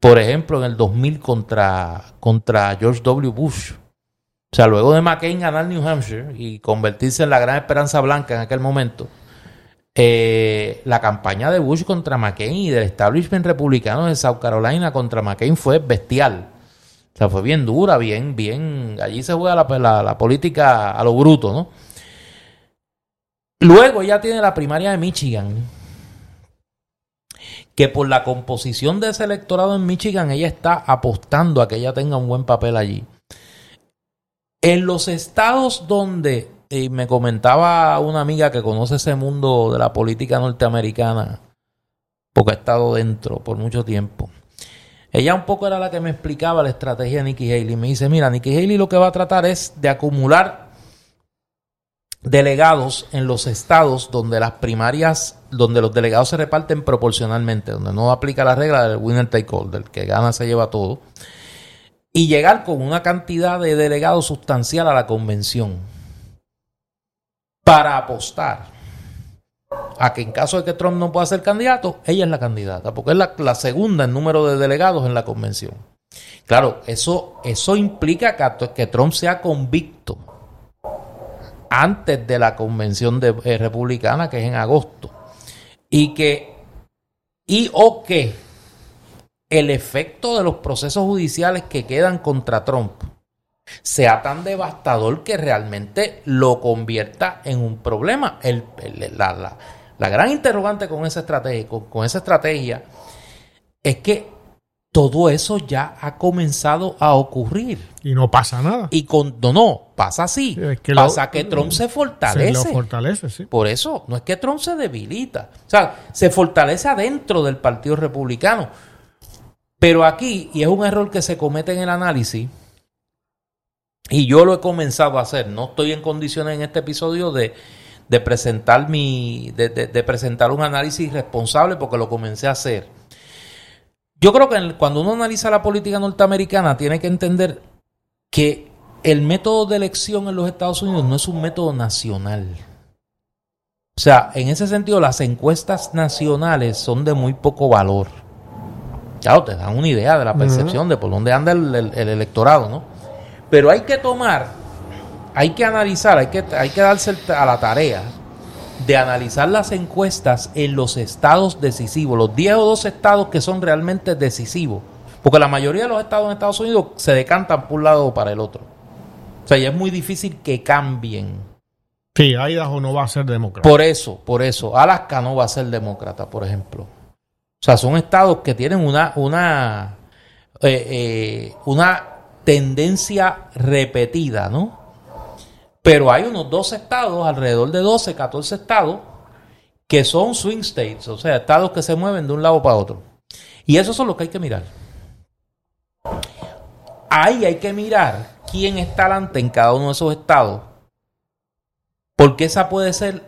Por 0.00 0.18
ejemplo, 0.18 0.58
en 0.58 0.70
el 0.70 0.76
2000 0.76 1.18
contra, 1.18 2.12
contra 2.20 2.76
George 2.76 3.00
W. 3.02 3.32
Bush. 3.32 3.72
O 3.72 4.56
sea, 4.56 4.66
luego 4.66 4.92
de 4.92 5.00
McCain 5.00 5.40
ganar 5.40 5.64
New 5.64 5.88
Hampshire 5.88 6.34
y 6.36 6.58
convertirse 6.58 7.22
en 7.22 7.30
la 7.30 7.38
gran 7.38 7.56
esperanza 7.56 8.02
blanca 8.02 8.34
en 8.34 8.42
aquel 8.42 8.60
momento, 8.60 9.08
eh, 9.96 10.82
la 10.84 11.00
campaña 11.00 11.50
de 11.50 11.58
Bush 11.60 11.84
contra 11.84 12.18
McCain 12.18 12.52
y 12.54 12.70
del 12.70 12.82
establishment 12.82 13.46
republicano 13.46 14.06
de 14.06 14.16
South 14.16 14.38
Carolina 14.40 14.92
contra 14.92 15.22
McCain 15.22 15.56
fue 15.56 15.78
bestial. 15.78 16.48
O 17.14 17.16
sea, 17.18 17.28
fue 17.28 17.42
bien 17.42 17.64
dura, 17.64 17.96
bien, 17.96 18.34
bien. 18.34 18.98
Allí 19.00 19.22
se 19.22 19.32
juega 19.34 19.54
la, 19.54 20.02
la- 20.02 20.18
política 20.18 20.90
a 20.90 21.04
lo 21.04 21.14
bruto, 21.14 21.52
¿no? 21.52 21.68
Luego 23.60 24.02
ya 24.02 24.20
tiene 24.20 24.40
la 24.40 24.52
primaria 24.52 24.90
de 24.90 24.98
Michigan. 24.98 25.54
Que 27.76 27.88
por 27.88 28.08
la 28.08 28.24
composición 28.24 28.98
de 29.00 29.10
ese 29.10 29.24
electorado 29.24 29.76
en 29.76 29.86
Michigan, 29.86 30.30
ella 30.32 30.48
está 30.48 30.74
apostando 30.74 31.62
a 31.62 31.68
que 31.68 31.76
ella 31.76 31.92
tenga 31.92 32.16
un 32.16 32.26
buen 32.28 32.44
papel 32.44 32.76
allí. 32.76 33.04
En 34.60 34.86
los 34.86 35.08
estados 35.08 35.86
donde, 35.86 36.50
y 36.68 36.88
me 36.88 37.06
comentaba 37.06 37.98
una 37.98 38.20
amiga 38.20 38.50
que 38.50 38.62
conoce 38.62 38.96
ese 38.96 39.14
mundo 39.14 39.70
de 39.72 39.78
la 39.78 39.92
política 39.92 40.38
norteamericana, 40.38 41.40
porque 42.32 42.52
ha 42.52 42.54
estado 42.54 42.94
dentro 42.94 43.38
por 43.38 43.56
mucho 43.56 43.84
tiempo. 43.84 44.30
Ella 45.12 45.34
un 45.34 45.44
poco 45.44 45.66
era 45.66 45.78
la 45.78 45.90
que 45.90 46.00
me 46.00 46.10
explicaba 46.10 46.62
la 46.62 46.70
estrategia 46.70 47.18
de 47.18 47.24
Nikki 47.24 47.52
Haley. 47.52 47.76
Me 47.76 47.86
dice, 47.86 48.08
mira, 48.08 48.28
Nikki 48.30 48.56
Haley 48.56 48.76
lo 48.76 48.88
que 48.88 48.96
va 48.96 49.06
a 49.06 49.12
tratar 49.12 49.46
es 49.46 49.74
de 49.80 49.88
acumular 49.88 50.70
delegados 52.20 53.06
en 53.12 53.26
los 53.26 53.46
estados 53.46 54.10
donde 54.10 54.40
las 54.40 54.52
primarias, 54.52 55.38
donde 55.52 55.80
los 55.80 55.92
delegados 55.92 56.30
se 56.30 56.36
reparten 56.36 56.82
proporcionalmente, 56.82 57.70
donde 57.70 57.92
no 57.92 58.10
aplica 58.10 58.44
la 58.44 58.56
regla 58.56 58.88
del 58.88 58.96
winner 58.96 59.28
take 59.28 59.46
all, 59.50 59.70
del 59.70 59.84
que 59.84 60.06
gana 60.06 60.32
se 60.32 60.46
lleva 60.46 60.70
todo, 60.70 60.98
y 62.12 62.26
llegar 62.26 62.64
con 62.64 62.82
una 62.82 63.02
cantidad 63.02 63.60
de 63.60 63.76
delegados 63.76 64.26
sustancial 64.26 64.88
a 64.88 64.94
la 64.94 65.06
convención 65.06 65.93
para 67.64 67.96
apostar 67.96 68.74
a 69.98 70.12
que 70.12 70.22
en 70.22 70.32
caso 70.32 70.58
de 70.58 70.64
que 70.64 70.72
Trump 70.74 70.98
no 70.98 71.10
pueda 71.10 71.26
ser 71.26 71.42
candidato, 71.42 72.00
ella 72.04 72.24
es 72.24 72.30
la 72.30 72.38
candidata, 72.38 72.94
porque 72.94 73.12
es 73.12 73.18
la, 73.38 73.54
segunda 73.54 74.04
en 74.04 74.12
número 74.12 74.46
de 74.46 74.56
delegados 74.56 75.06
en 75.06 75.14
la 75.14 75.24
convención. 75.24 75.74
Claro, 76.46 76.80
eso, 76.86 77.40
eso 77.44 77.74
implica 77.74 78.36
que, 78.36 78.70
que 78.70 78.86
Trump 78.86 79.12
sea 79.12 79.40
convicto 79.40 80.18
antes 81.70 82.24
de 82.26 82.38
la 82.38 82.54
convención 82.54 83.18
de, 83.18 83.34
eh, 83.44 83.58
republicana, 83.58 84.30
que 84.30 84.38
es 84.38 84.44
en 84.44 84.54
agosto, 84.54 85.10
y 85.90 86.14
que, 86.14 86.54
y 87.46 87.70
o 87.72 88.04
que 88.04 88.34
el 89.48 89.70
efecto 89.70 90.36
de 90.36 90.44
los 90.44 90.56
procesos 90.56 91.04
judiciales 91.04 91.64
que 91.64 91.86
quedan 91.86 92.18
contra 92.18 92.64
Trump 92.64 92.92
sea 93.82 94.22
tan 94.22 94.44
devastador 94.44 95.22
que 95.24 95.36
realmente 95.36 96.22
lo 96.26 96.60
convierta 96.60 97.40
en 97.44 97.58
un 97.60 97.78
problema. 97.78 98.38
El, 98.42 98.64
el- 98.82 99.16
la, 99.16 99.32
la- 99.32 99.58
la 99.98 100.08
gran 100.08 100.30
interrogante 100.30 100.88
con 100.88 101.06
esa 101.06 101.20
estrategia, 101.20 101.68
con, 101.68 101.84
con 101.84 102.04
esa 102.04 102.18
estrategia 102.18 102.82
es 103.82 103.96
que 103.98 104.28
todo 104.92 105.28
eso 105.30 105.58
ya 105.58 105.96
ha 106.00 106.16
comenzado 106.18 106.96
a 107.00 107.14
ocurrir. 107.14 107.78
Y 108.02 108.14
no 108.14 108.30
pasa 108.30 108.60
nada. 108.62 108.88
Y 108.90 109.04
con 109.04 109.36
no, 109.40 109.52
no, 109.52 109.82
pasa 109.94 110.24
así. 110.24 110.54
Sí, 110.54 110.62
es 110.62 110.80
que 110.80 110.94
lo- 110.94 111.02
pasa 111.02 111.30
que 111.30 111.44
Trump 111.44 111.70
se 111.72 111.84
Se 111.84 111.88
fortalece. 111.88 112.52
lo 112.52 112.72
fortalece, 112.72 113.28
sí. 113.30 113.46
Por 113.46 113.66
eso, 113.66 114.04
no 114.08 114.16
es 114.16 114.22
que 114.22 114.36
Trump 114.36 114.58
se 114.60 114.74
debilita. 114.76 115.50
O 115.66 115.70
sea, 115.70 116.06
se 116.12 116.28
fortalece 116.30 116.88
adentro 116.88 117.42
del 117.42 117.56
Partido 117.56 117.96
Republicano. 117.96 118.68
Pero 119.78 120.04
aquí, 120.04 120.50
y 120.54 120.62
es 120.62 120.68
un 120.68 120.84
error 120.84 121.10
que 121.10 121.22
se 121.22 121.36
comete 121.36 121.72
en 121.72 121.80
el 121.80 121.88
análisis, 121.88 122.48
y 124.10 124.26
yo 124.26 124.44
lo 124.44 124.54
he 124.54 124.60
comenzado 124.60 125.18
a 125.18 125.22
hacer, 125.22 125.48
no 125.48 125.64
estoy 125.66 125.92
en 125.92 126.02
condiciones 126.02 126.56
en 126.56 126.62
este 126.62 126.80
episodio 126.80 127.32
de, 127.32 127.54
de 128.08 128.20
presentar 128.20 128.88
mi, 128.88 129.50
de, 129.56 129.68
de- 129.70 129.86
de 129.86 130.02
presentar 130.02 130.50
un 130.50 130.62
análisis 130.62 131.12
responsable 131.12 131.76
porque 131.76 131.96
lo 131.96 132.08
comencé 132.08 132.46
a 132.46 132.50
hacer. 132.52 132.88
Yo 134.20 134.32
creo 134.32 134.48
que 134.48 134.74
cuando 134.78 135.00
uno 135.00 135.12
analiza 135.14 135.50
la 135.50 135.62
política 135.62 135.98
norteamericana 135.98 136.76
tiene 136.76 136.98
que 137.00 137.06
entender 137.06 137.62
que 138.30 138.70
el 139.02 139.20
método 139.22 139.66
de 139.66 139.76
elección 139.76 140.28
en 140.28 140.36
los 140.36 140.48
Estados 140.48 140.82
Unidos 140.82 141.04
no 141.04 141.16
es 141.16 141.28
un 141.28 141.40
método 141.42 141.72
nacional. 141.72 142.48
O 143.96 144.00
sea, 144.00 144.30
en 144.34 144.48
ese 144.48 144.66
sentido, 144.66 144.98
las 144.98 145.20
encuestas 145.20 145.94
nacionales 145.94 146.78
son 146.78 147.04
de 147.04 147.14
muy 147.14 147.34
poco 147.34 147.68
valor. 147.68 148.08
Claro, 149.20 149.44
te 149.44 149.54
dan 149.56 149.76
una 149.78 149.88
idea 149.88 150.18
de 150.18 150.24
la 150.24 150.32
percepción 150.38 150.88
de 150.88 150.96
por 150.96 151.10
dónde 151.10 151.32
anda 151.32 151.52
el, 151.52 151.74
el- 151.74 151.92
el 151.94 152.08
electorado, 152.08 152.68
¿no? 152.68 152.82
Pero 153.50 153.70
hay 153.70 153.80
que 153.82 153.98
tomar, 153.98 154.48
hay 155.34 155.50
que 155.50 155.64
analizar, 155.64 156.18
hay 156.18 156.28
que, 156.28 156.44
hay 156.56 156.70
que 156.70 156.80
darse 156.80 157.16
a 157.32 157.44
la 157.44 157.58
tarea 157.58 158.02
de 158.86 158.96
analizar 158.96 159.48
las 159.48 159.72
encuestas 159.72 160.50
en 160.54 160.74
los 160.76 160.96
estados 160.96 161.60
decisivos, 161.60 162.18
los 162.18 162.34
10 162.34 162.54
o 162.54 162.64
12 162.66 162.88
estados 162.88 163.28
que 163.28 163.40
son 163.40 163.62
realmente 163.62 164.14
decisivos. 164.14 164.82
Porque 165.22 165.38
la 165.38 165.48
mayoría 165.48 165.84
de 165.84 165.88
los 165.88 166.02
estados 166.02 166.26
en 166.26 166.32
Estados 166.32 166.60
Unidos 166.60 166.86
se 166.96 167.12
decantan 167.12 167.66
por 167.66 167.78
un 167.78 167.84
lado 167.84 168.06
o 168.06 168.14
para 168.14 168.32
el 168.32 168.40
otro. 168.40 168.60
O 169.44 169.48
sea, 169.48 169.56
ya 169.56 169.70
es 169.70 169.74
muy 169.74 169.90
difícil 169.90 170.40
que 170.42 170.62
cambien. 170.62 171.38
Sí, 172.14 172.34
Idaho 172.34 172.80
no 172.80 172.92
va 172.92 173.04
a 173.04 173.08
ser 173.08 173.24
demócrata. 173.24 173.68
Por 173.68 173.80
eso, 173.80 174.20
por 174.24 174.42
eso, 174.42 174.76
Alaska 174.76 175.20
no 175.20 175.34
va 175.34 175.44
a 175.44 175.48
ser 175.48 175.66
demócrata, 175.66 176.28
por 176.28 176.44
ejemplo. 176.44 176.82
O 176.82 177.64
sea, 177.64 177.76
son 177.76 177.96
estados 177.96 178.38
que 178.38 178.54
tienen 178.54 178.86
una, 178.86 179.12
una, 179.16 179.96
eh, 180.60 180.86
eh, 180.90 181.54
una 181.64 182.13
tendencia 182.44 183.48
repetida, 183.54 184.48
¿no? 184.48 184.78
Pero 185.82 186.10
hay 186.10 186.24
unos 186.24 186.48
12 186.50 186.76
estados, 186.76 187.26
alrededor 187.26 187.70
de 187.70 187.80
12, 187.80 188.14
14 188.14 188.54
estados, 188.54 189.00
que 189.86 190.04
son 190.04 190.34
swing 190.34 190.60
states, 190.60 191.08
o 191.08 191.18
sea, 191.18 191.36
estados 191.36 191.72
que 191.72 191.82
se 191.82 191.94
mueven 191.94 192.26
de 192.26 192.32
un 192.32 192.42
lado 192.42 192.62
para 192.62 192.76
otro. 192.76 193.02
Y 193.66 193.76
esos 193.76 193.94
son 193.94 194.06
los 194.06 194.16
que 194.16 194.24
hay 194.24 194.28
que 194.28 194.38
mirar. 194.38 194.62
Ahí 197.10 197.44
hay 197.44 197.56
que 197.56 197.72
mirar 197.72 198.40
quién 198.50 198.78
está 198.78 199.06
adelante 199.06 199.40
en 199.40 199.50
cada 199.50 199.74
uno 199.74 199.86
de 199.86 199.92
esos 199.92 200.12
estados 200.12 200.60
porque 202.16 202.44
esa 202.44 202.68
puede 202.68 202.92
ser 202.92 203.22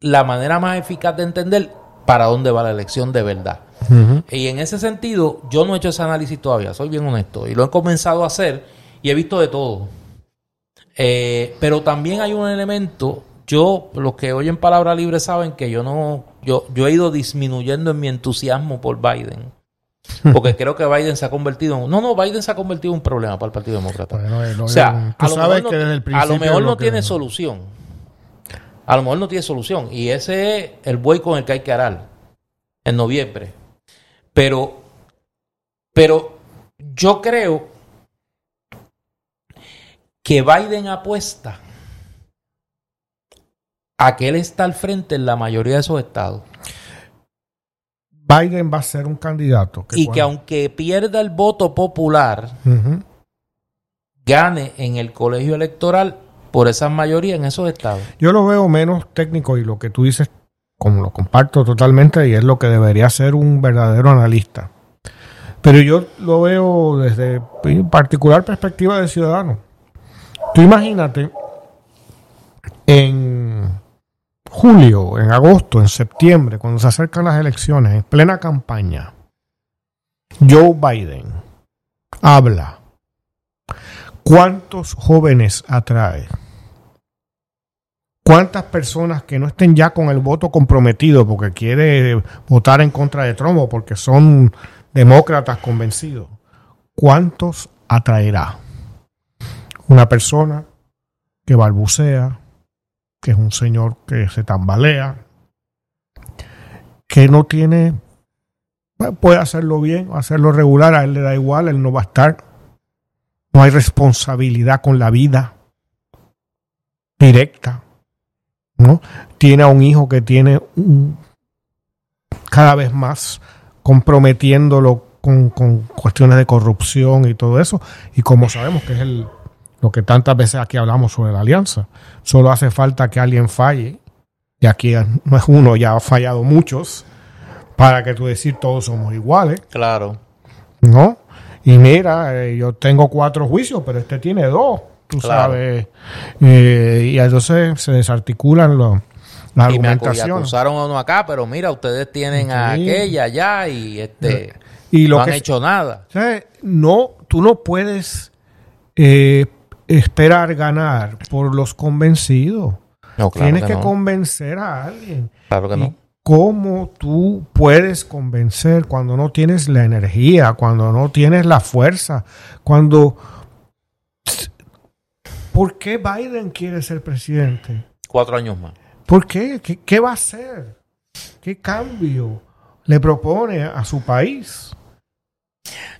la 0.00 0.24
manera 0.24 0.58
más 0.60 0.78
eficaz 0.78 1.16
de 1.16 1.22
entender 1.22 1.70
para 2.06 2.26
dónde 2.26 2.50
va 2.50 2.62
la 2.62 2.70
elección 2.70 3.12
de 3.12 3.22
verdad. 3.22 3.60
Y 4.30 4.46
en 4.48 4.58
ese 4.58 4.78
sentido, 4.78 5.42
yo 5.50 5.64
no 5.64 5.74
he 5.74 5.78
hecho 5.78 5.88
ese 5.88 6.02
análisis 6.02 6.40
todavía, 6.40 6.74
soy 6.74 6.88
bien 6.88 7.06
honesto, 7.06 7.46
y 7.48 7.54
lo 7.54 7.64
he 7.64 7.70
comenzado 7.70 8.24
a 8.24 8.26
hacer 8.26 8.64
y 9.02 9.10
he 9.10 9.14
visto 9.14 9.40
de 9.40 9.48
todo. 9.48 9.88
Eh, 10.96 11.56
pero 11.60 11.82
también 11.82 12.20
hay 12.20 12.32
un 12.32 12.48
elemento, 12.48 13.22
yo, 13.46 13.90
los 13.94 14.14
que 14.14 14.32
oyen 14.32 14.56
palabra 14.56 14.94
libre 14.94 15.18
saben 15.20 15.52
que 15.52 15.70
yo 15.70 15.82
no 15.82 16.24
yo, 16.42 16.66
yo 16.74 16.86
he 16.86 16.92
ido 16.92 17.10
disminuyendo 17.10 17.90
en 17.90 18.00
mi 18.00 18.08
entusiasmo 18.08 18.80
por 18.80 19.00
Biden. 19.00 19.52
Porque 20.32 20.56
creo 20.56 20.74
que 20.76 20.86
Biden 20.86 21.16
se 21.16 21.24
ha 21.26 21.30
convertido 21.30 21.76
en... 21.84 21.90
No, 21.90 22.00
no, 22.00 22.16
Biden 22.16 22.42
se 22.42 22.50
ha 22.50 22.54
convertido 22.54 22.92
en 22.94 22.98
un 22.98 23.02
problema 23.02 23.38
para 23.38 23.48
el 23.48 23.52
Partido 23.52 23.76
Demócrata. 23.78 24.16
Bueno, 24.16 24.44
eh, 24.44 24.54
no, 24.56 24.64
o 24.64 24.68
sea, 24.68 25.14
tú 25.18 25.26
a 25.26 25.28
lo 25.28 25.34
sabes 25.34 25.56
mejor 25.56 25.70
que 25.70 25.76
no, 25.76 25.82
desde 25.84 25.94
el 25.94 25.98
a 25.98 25.98
lo 25.98 26.04
principio 26.04 26.38
mejor 26.40 26.62
lo 26.62 26.70
no 26.70 26.76
que- 26.76 26.84
tiene 26.84 27.02
solución. 27.02 27.58
A 28.86 28.96
lo 28.96 29.02
mejor 29.02 29.18
no 29.18 29.28
tiene 29.28 29.42
solución. 29.42 29.88
Y 29.92 30.08
ese 30.08 30.58
es 30.58 30.70
el 30.84 30.96
buey 30.96 31.20
con 31.20 31.38
el 31.38 31.44
que 31.44 31.52
hay 31.52 31.60
que 31.60 31.72
arar 31.72 32.06
en 32.84 32.96
noviembre. 32.96 33.52
Pero, 34.32 34.82
pero 35.92 36.38
yo 36.78 37.20
creo 37.20 37.68
que 40.22 40.42
Biden 40.42 40.88
apuesta 40.88 41.60
a 43.98 44.16
que 44.16 44.28
él 44.28 44.36
está 44.36 44.64
al 44.64 44.74
frente 44.74 45.14
en 45.14 45.26
la 45.26 45.36
mayoría 45.36 45.74
de 45.74 45.80
esos 45.80 46.00
estados. 46.00 46.42
Biden 48.10 48.70
va 48.72 48.78
a 48.78 48.82
ser 48.82 49.06
un 49.06 49.16
candidato. 49.16 49.86
y 49.92 50.08
que 50.08 50.20
aunque 50.20 50.70
pierda 50.70 51.20
el 51.20 51.30
voto 51.30 51.74
popular, 51.74 52.50
gane 54.24 54.72
en 54.76 54.96
el 54.96 55.12
colegio 55.12 55.56
electoral 55.56 56.16
por 56.50 56.68
esa 56.68 56.88
mayoría 56.88 57.34
en 57.34 57.44
esos 57.44 57.68
estados. 57.68 58.02
Yo 58.18 58.32
lo 58.32 58.46
veo 58.46 58.68
menos 58.68 59.12
técnico 59.12 59.58
y 59.58 59.64
lo 59.64 59.78
que 59.78 59.90
tú 59.90 60.04
dices, 60.04 60.30
como 60.80 61.02
lo 61.02 61.10
comparto 61.10 61.62
totalmente, 61.62 62.26
y 62.26 62.32
es 62.32 62.42
lo 62.42 62.58
que 62.58 62.68
debería 62.68 63.10
ser 63.10 63.34
un 63.34 63.60
verdadero 63.60 64.08
analista. 64.08 64.70
Pero 65.60 65.78
yo 65.80 66.06
lo 66.20 66.40
veo 66.40 66.96
desde 66.96 67.42
particular 67.90 68.44
perspectiva 68.44 68.98
de 68.98 69.06
ciudadano. 69.06 69.58
Tú 70.54 70.62
imagínate 70.62 71.30
en 72.86 73.78
julio, 74.50 75.18
en 75.18 75.30
agosto, 75.30 75.80
en 75.80 75.88
septiembre, 75.88 76.56
cuando 76.56 76.78
se 76.78 76.88
acercan 76.88 77.26
las 77.26 77.38
elecciones, 77.38 77.92
en 77.94 78.02
plena 78.02 78.38
campaña, 78.38 79.12
Joe 80.40 80.72
Biden 80.74 81.26
habla. 82.22 82.78
¿Cuántos 84.24 84.94
jóvenes 84.94 85.62
atrae? 85.68 86.26
¿Cuántas 88.30 88.62
personas 88.62 89.24
que 89.24 89.40
no 89.40 89.48
estén 89.48 89.74
ya 89.74 89.90
con 89.90 90.08
el 90.08 90.20
voto 90.20 90.52
comprometido 90.52 91.26
porque 91.26 91.50
quiere 91.50 92.22
votar 92.46 92.80
en 92.80 92.92
contra 92.92 93.24
de 93.24 93.34
Trump 93.34 93.58
o 93.58 93.68
porque 93.68 93.96
son 93.96 94.54
demócratas 94.94 95.58
convencidos? 95.58 96.28
¿Cuántos 96.94 97.68
atraerá? 97.88 98.56
Una 99.88 100.08
persona 100.08 100.64
que 101.44 101.56
balbucea, 101.56 102.38
que 103.20 103.32
es 103.32 103.36
un 103.36 103.50
señor 103.50 103.96
que 104.06 104.28
se 104.28 104.44
tambalea, 104.44 105.26
que 107.08 107.26
no 107.26 107.42
tiene, 107.46 107.94
puede 109.18 109.38
hacerlo 109.38 109.80
bien 109.80 110.08
hacerlo 110.12 110.52
regular, 110.52 110.94
a 110.94 111.02
él 111.02 111.14
le 111.14 111.20
da 111.20 111.34
igual, 111.34 111.66
él 111.66 111.82
no 111.82 111.90
va 111.90 112.02
a 112.02 112.04
estar. 112.04 112.44
No 113.52 113.64
hay 113.64 113.70
responsabilidad 113.70 114.82
con 114.82 115.00
la 115.00 115.10
vida 115.10 115.54
directa. 117.18 117.82
¿No? 118.80 119.00
Tiene 119.38 119.62
a 119.62 119.66
un 119.68 119.82
hijo 119.82 120.08
que 120.08 120.20
tiene 120.22 120.60
un- 120.76 121.16
cada 122.50 122.74
vez 122.74 122.92
más 122.92 123.40
comprometiéndolo 123.82 125.04
con, 125.20 125.50
con 125.50 125.80
cuestiones 125.94 126.36
de 126.38 126.46
corrupción 126.46 127.28
y 127.28 127.34
todo 127.34 127.60
eso. 127.60 127.80
Y 128.14 128.22
como 128.22 128.48
sabemos 128.48 128.82
que 128.82 128.94
es 128.94 129.00
el, 129.00 129.26
lo 129.80 129.90
que 129.92 130.02
tantas 130.02 130.36
veces 130.36 130.56
aquí 130.60 130.76
hablamos 130.76 131.12
sobre 131.12 131.32
la 131.32 131.40
alianza, 131.40 131.88
solo 132.22 132.50
hace 132.50 132.70
falta 132.70 133.08
que 133.10 133.20
alguien 133.20 133.48
falle, 133.48 133.98
y 134.58 134.66
aquí 134.66 134.94
no 135.24 135.36
es 135.36 135.44
uno, 135.48 135.76
ya 135.76 135.94
ha 135.96 136.00
fallado 136.00 136.42
muchos, 136.42 137.04
para 137.76 138.02
que 138.02 138.14
tú 138.14 138.26
decir 138.26 138.56
todos 138.60 138.86
somos 138.86 139.14
iguales, 139.14 139.60
Claro. 139.70 140.18
¿no? 140.80 141.16
Y 141.64 141.76
mira, 141.78 142.44
eh, 142.44 142.56
yo 142.56 142.72
tengo 142.74 143.08
cuatro 143.08 143.46
juicios, 143.46 143.82
pero 143.84 143.98
este 143.98 144.18
tiene 144.18 144.44
dos, 144.46 144.80
tú 145.10 145.18
Claro. 145.18 145.52
sabes. 145.52 145.86
Eh, 146.40 147.10
y 147.12 147.18
entonces 147.18 147.80
se 147.80 147.92
desarticulan 147.92 148.76
los, 148.78 149.00
las 149.54 149.74
Y 149.74 149.78
me 149.78 149.88
acusaron 149.88 150.76
a 150.76 150.84
uno 150.86 150.98
acá, 150.98 151.24
pero 151.26 151.46
mira, 151.46 151.70
ustedes 151.70 152.10
tienen 152.12 152.50
a 152.50 152.72
aquella 152.72 153.24
allá 153.24 153.68
y 153.68 154.00
este 154.00 154.54
Y 154.90 155.06
lo 155.08 155.18
no 155.18 155.24
que 155.24 155.30
han 155.32 155.36
hecho 155.36 155.60
nada. 155.60 156.06
¿sabes? 156.12 156.44
no, 156.62 157.10
tú 157.28 157.42
no 157.42 157.56
puedes 157.62 158.32
eh, 158.96 159.46
esperar 159.88 160.54
ganar 160.54 161.18
por 161.30 161.54
los 161.54 161.74
convencidos. 161.74 162.74
No, 163.16 163.30
claro 163.30 163.46
Tienes 163.46 163.62
que 163.62 163.68
que, 163.68 163.74
no. 163.74 163.80
convencer 163.80 164.58
a 164.58 164.84
alguien. 164.84 165.30
Claro 165.48 165.68
que 165.68 165.74
¿Y 165.74 165.78
no. 165.78 165.94
¿Cómo 166.22 166.90
tú 166.98 167.46
puedes 167.52 168.04
convencer 168.04 168.86
cuando 168.86 169.16
no 169.16 169.32
tienes 169.32 169.68
la 169.68 169.84
energía, 169.84 170.52
cuando 170.52 170.92
no 170.92 171.10
tienes 171.10 171.44
la 171.46 171.60
fuerza, 171.60 172.24
cuando... 172.62 173.16
¿Por 175.52 175.78
qué 175.78 175.98
Biden 175.98 176.50
quiere 176.50 176.80
ser 176.82 177.02
presidente? 177.02 177.84
Cuatro 178.08 178.36
años 178.36 178.58
más. 178.58 178.72
¿Por 179.06 179.26
qué? 179.26 179.60
¿Qué, 179.60 179.80
qué 179.80 180.00
va 180.00 180.10
a 180.10 180.14
hacer? 180.14 180.76
¿Qué 181.40 181.60
cambio 181.60 182.40
le 182.84 183.00
propone 183.00 183.62
a 183.62 183.84
su 183.84 184.02
país? 184.02 184.70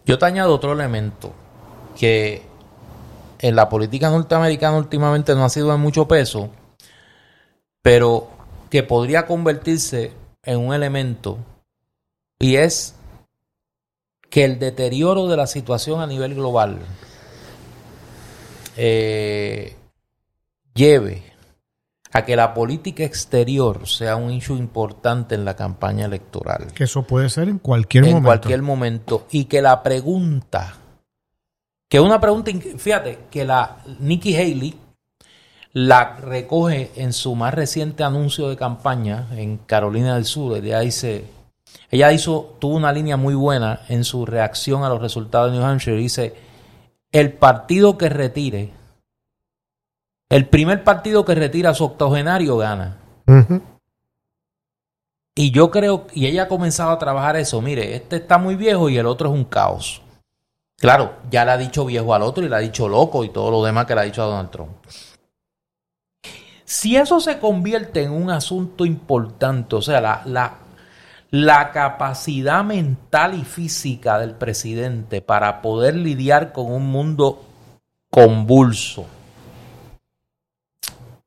Yo 0.05 0.19
te 0.19 0.27
añado 0.27 0.55
otro 0.55 0.73
elemento 0.73 1.33
que 1.99 2.43
en 3.41 3.57
la 3.57 3.69
política 3.69 4.11
norteamericana 4.11 4.77
últimamente 4.77 5.35
no 5.35 5.45
ha 5.45 5.49
sido 5.49 5.71
de 5.71 5.79
mucho 5.79 6.07
peso, 6.07 6.51
pero 7.83 8.29
que 8.71 8.83
podría 8.83 9.27
convertirse 9.27 10.13
en 10.43 10.59
un 10.59 10.75
elemento 10.75 11.39
y 12.39 12.57
es 12.57 12.95
que 14.31 14.45
el 14.45 14.59
deterioro 14.59 15.27
de 15.27 15.37
la 15.37 15.47
situación 15.47 16.01
a 16.01 16.07
nivel 16.07 16.35
global 16.35 16.79
eh, 18.77 19.77
lleve 20.75 21.23
a 22.13 22.25
que 22.25 22.35
la 22.35 22.53
política 22.55 23.05
exterior 23.05 23.87
sea 23.87 24.17
un 24.17 24.31
issue 24.33 24.57
importante 24.57 25.35
en 25.35 25.45
la 25.45 25.55
campaña 25.55 26.07
electoral. 26.07 26.73
Que 26.75 26.85
eso 26.85 27.03
puede 27.03 27.29
ser 27.29 27.49
en 27.49 27.59
cualquier 27.59 28.05
en 28.05 28.11
momento. 28.11 28.27
cualquier 28.27 28.63
momento. 28.63 29.27
Y 29.31 29.45
que 29.45 29.63
la 29.63 29.83
pregunta 29.83 30.77
que 31.91 31.99
una 31.99 32.21
pregunta 32.21 32.53
fíjate 32.79 33.19
que 33.33 33.45
la 33.45 33.79
Nikki 33.99 34.37
Haley 34.37 34.79
la 35.73 36.17
recoge 36.17 36.93
en 36.95 37.13
su 37.13 37.35
más 37.35 37.53
reciente 37.53 38.05
anuncio 38.05 38.49
de 38.49 38.57
campaña 38.57 39.27
en 39.33 39.59
Carolina 39.59 40.15
del 40.15 40.25
Sur. 40.25 40.57
Ella 40.57 40.81
dice 40.81 41.25
ella 41.91 42.13
hizo 42.13 42.57
tuvo 42.61 42.77
una 42.77 42.93
línea 42.93 43.17
muy 43.17 43.35
buena 43.35 43.81
en 43.89 44.05
su 44.05 44.25
reacción 44.25 44.85
a 44.85 44.89
los 44.89 45.01
resultados 45.01 45.51
de 45.51 45.59
New 45.59 45.67
Hampshire. 45.67 45.97
Dice 45.97 46.33
el 47.13 47.33
partido 47.33 47.99
que 47.99 48.09
retire 48.09 48.73
el 50.29 50.47
primer 50.49 50.85
partido 50.85 51.25
que 51.25 51.35
retira 51.35 51.71
a 51.71 51.75
su 51.75 51.85
octogenario 51.85 52.57
gana 52.57 52.99
y 55.35 55.53
yo 55.53 55.71
creo, 55.71 56.07
y 56.13 56.27
ella 56.27 56.45
ha 56.45 56.49
comenzado 56.49 56.91
a 56.91 56.99
trabajar 56.99 57.37
eso, 57.37 57.63
mire, 57.63 57.95
este 57.95 58.17
está 58.17 58.37
muy 58.37 58.57
viejo 58.57 58.89
y 58.89 58.99
el 58.99 59.07
otro 59.07 59.29
es 59.29 59.35
un 59.35 59.45
caos. 59.45 60.03
Claro, 60.77 61.15
ya 61.31 61.45
le 61.45 61.53
ha 61.53 61.57
dicho 61.57 61.85
viejo 61.85 62.15
al 62.15 62.23
otro 62.23 62.45
y 62.45 62.49
le 62.49 62.57
ha 62.57 62.61
dicho 62.61 62.89
loco 62.89 63.23
y 63.25 63.29
todo 63.29 63.51
lo 63.51 63.65
demás 63.65 63.87
que 63.87 63.95
le 63.95 64.01
ha 64.01 64.05
dicho 64.05 64.23
a 64.23 64.27
Donald 64.27 64.51
Trump. 64.51 64.73
Si 66.65 66.97
eso 66.97 67.21
se 67.21 67.39
convierte 67.39 68.03
en 68.03 68.13
un 68.13 68.31
asunto 68.31 68.85
importante, 68.85 69.77
o 69.77 69.83
sea, 69.83 70.01
la, 70.01 70.23
la, 70.27 70.59
la 71.31 71.71
capacidad 71.71 72.65
mental 72.65 73.35
y 73.35 73.45
física 73.45 74.19
del 74.19 74.35
presidente 74.35 75.23
para 75.23 75.63
poder 75.63 75.95
lidiar 75.95 76.53
con 76.53 76.73
un 76.73 76.91
mundo 76.91 77.45
convulso, 78.11 79.07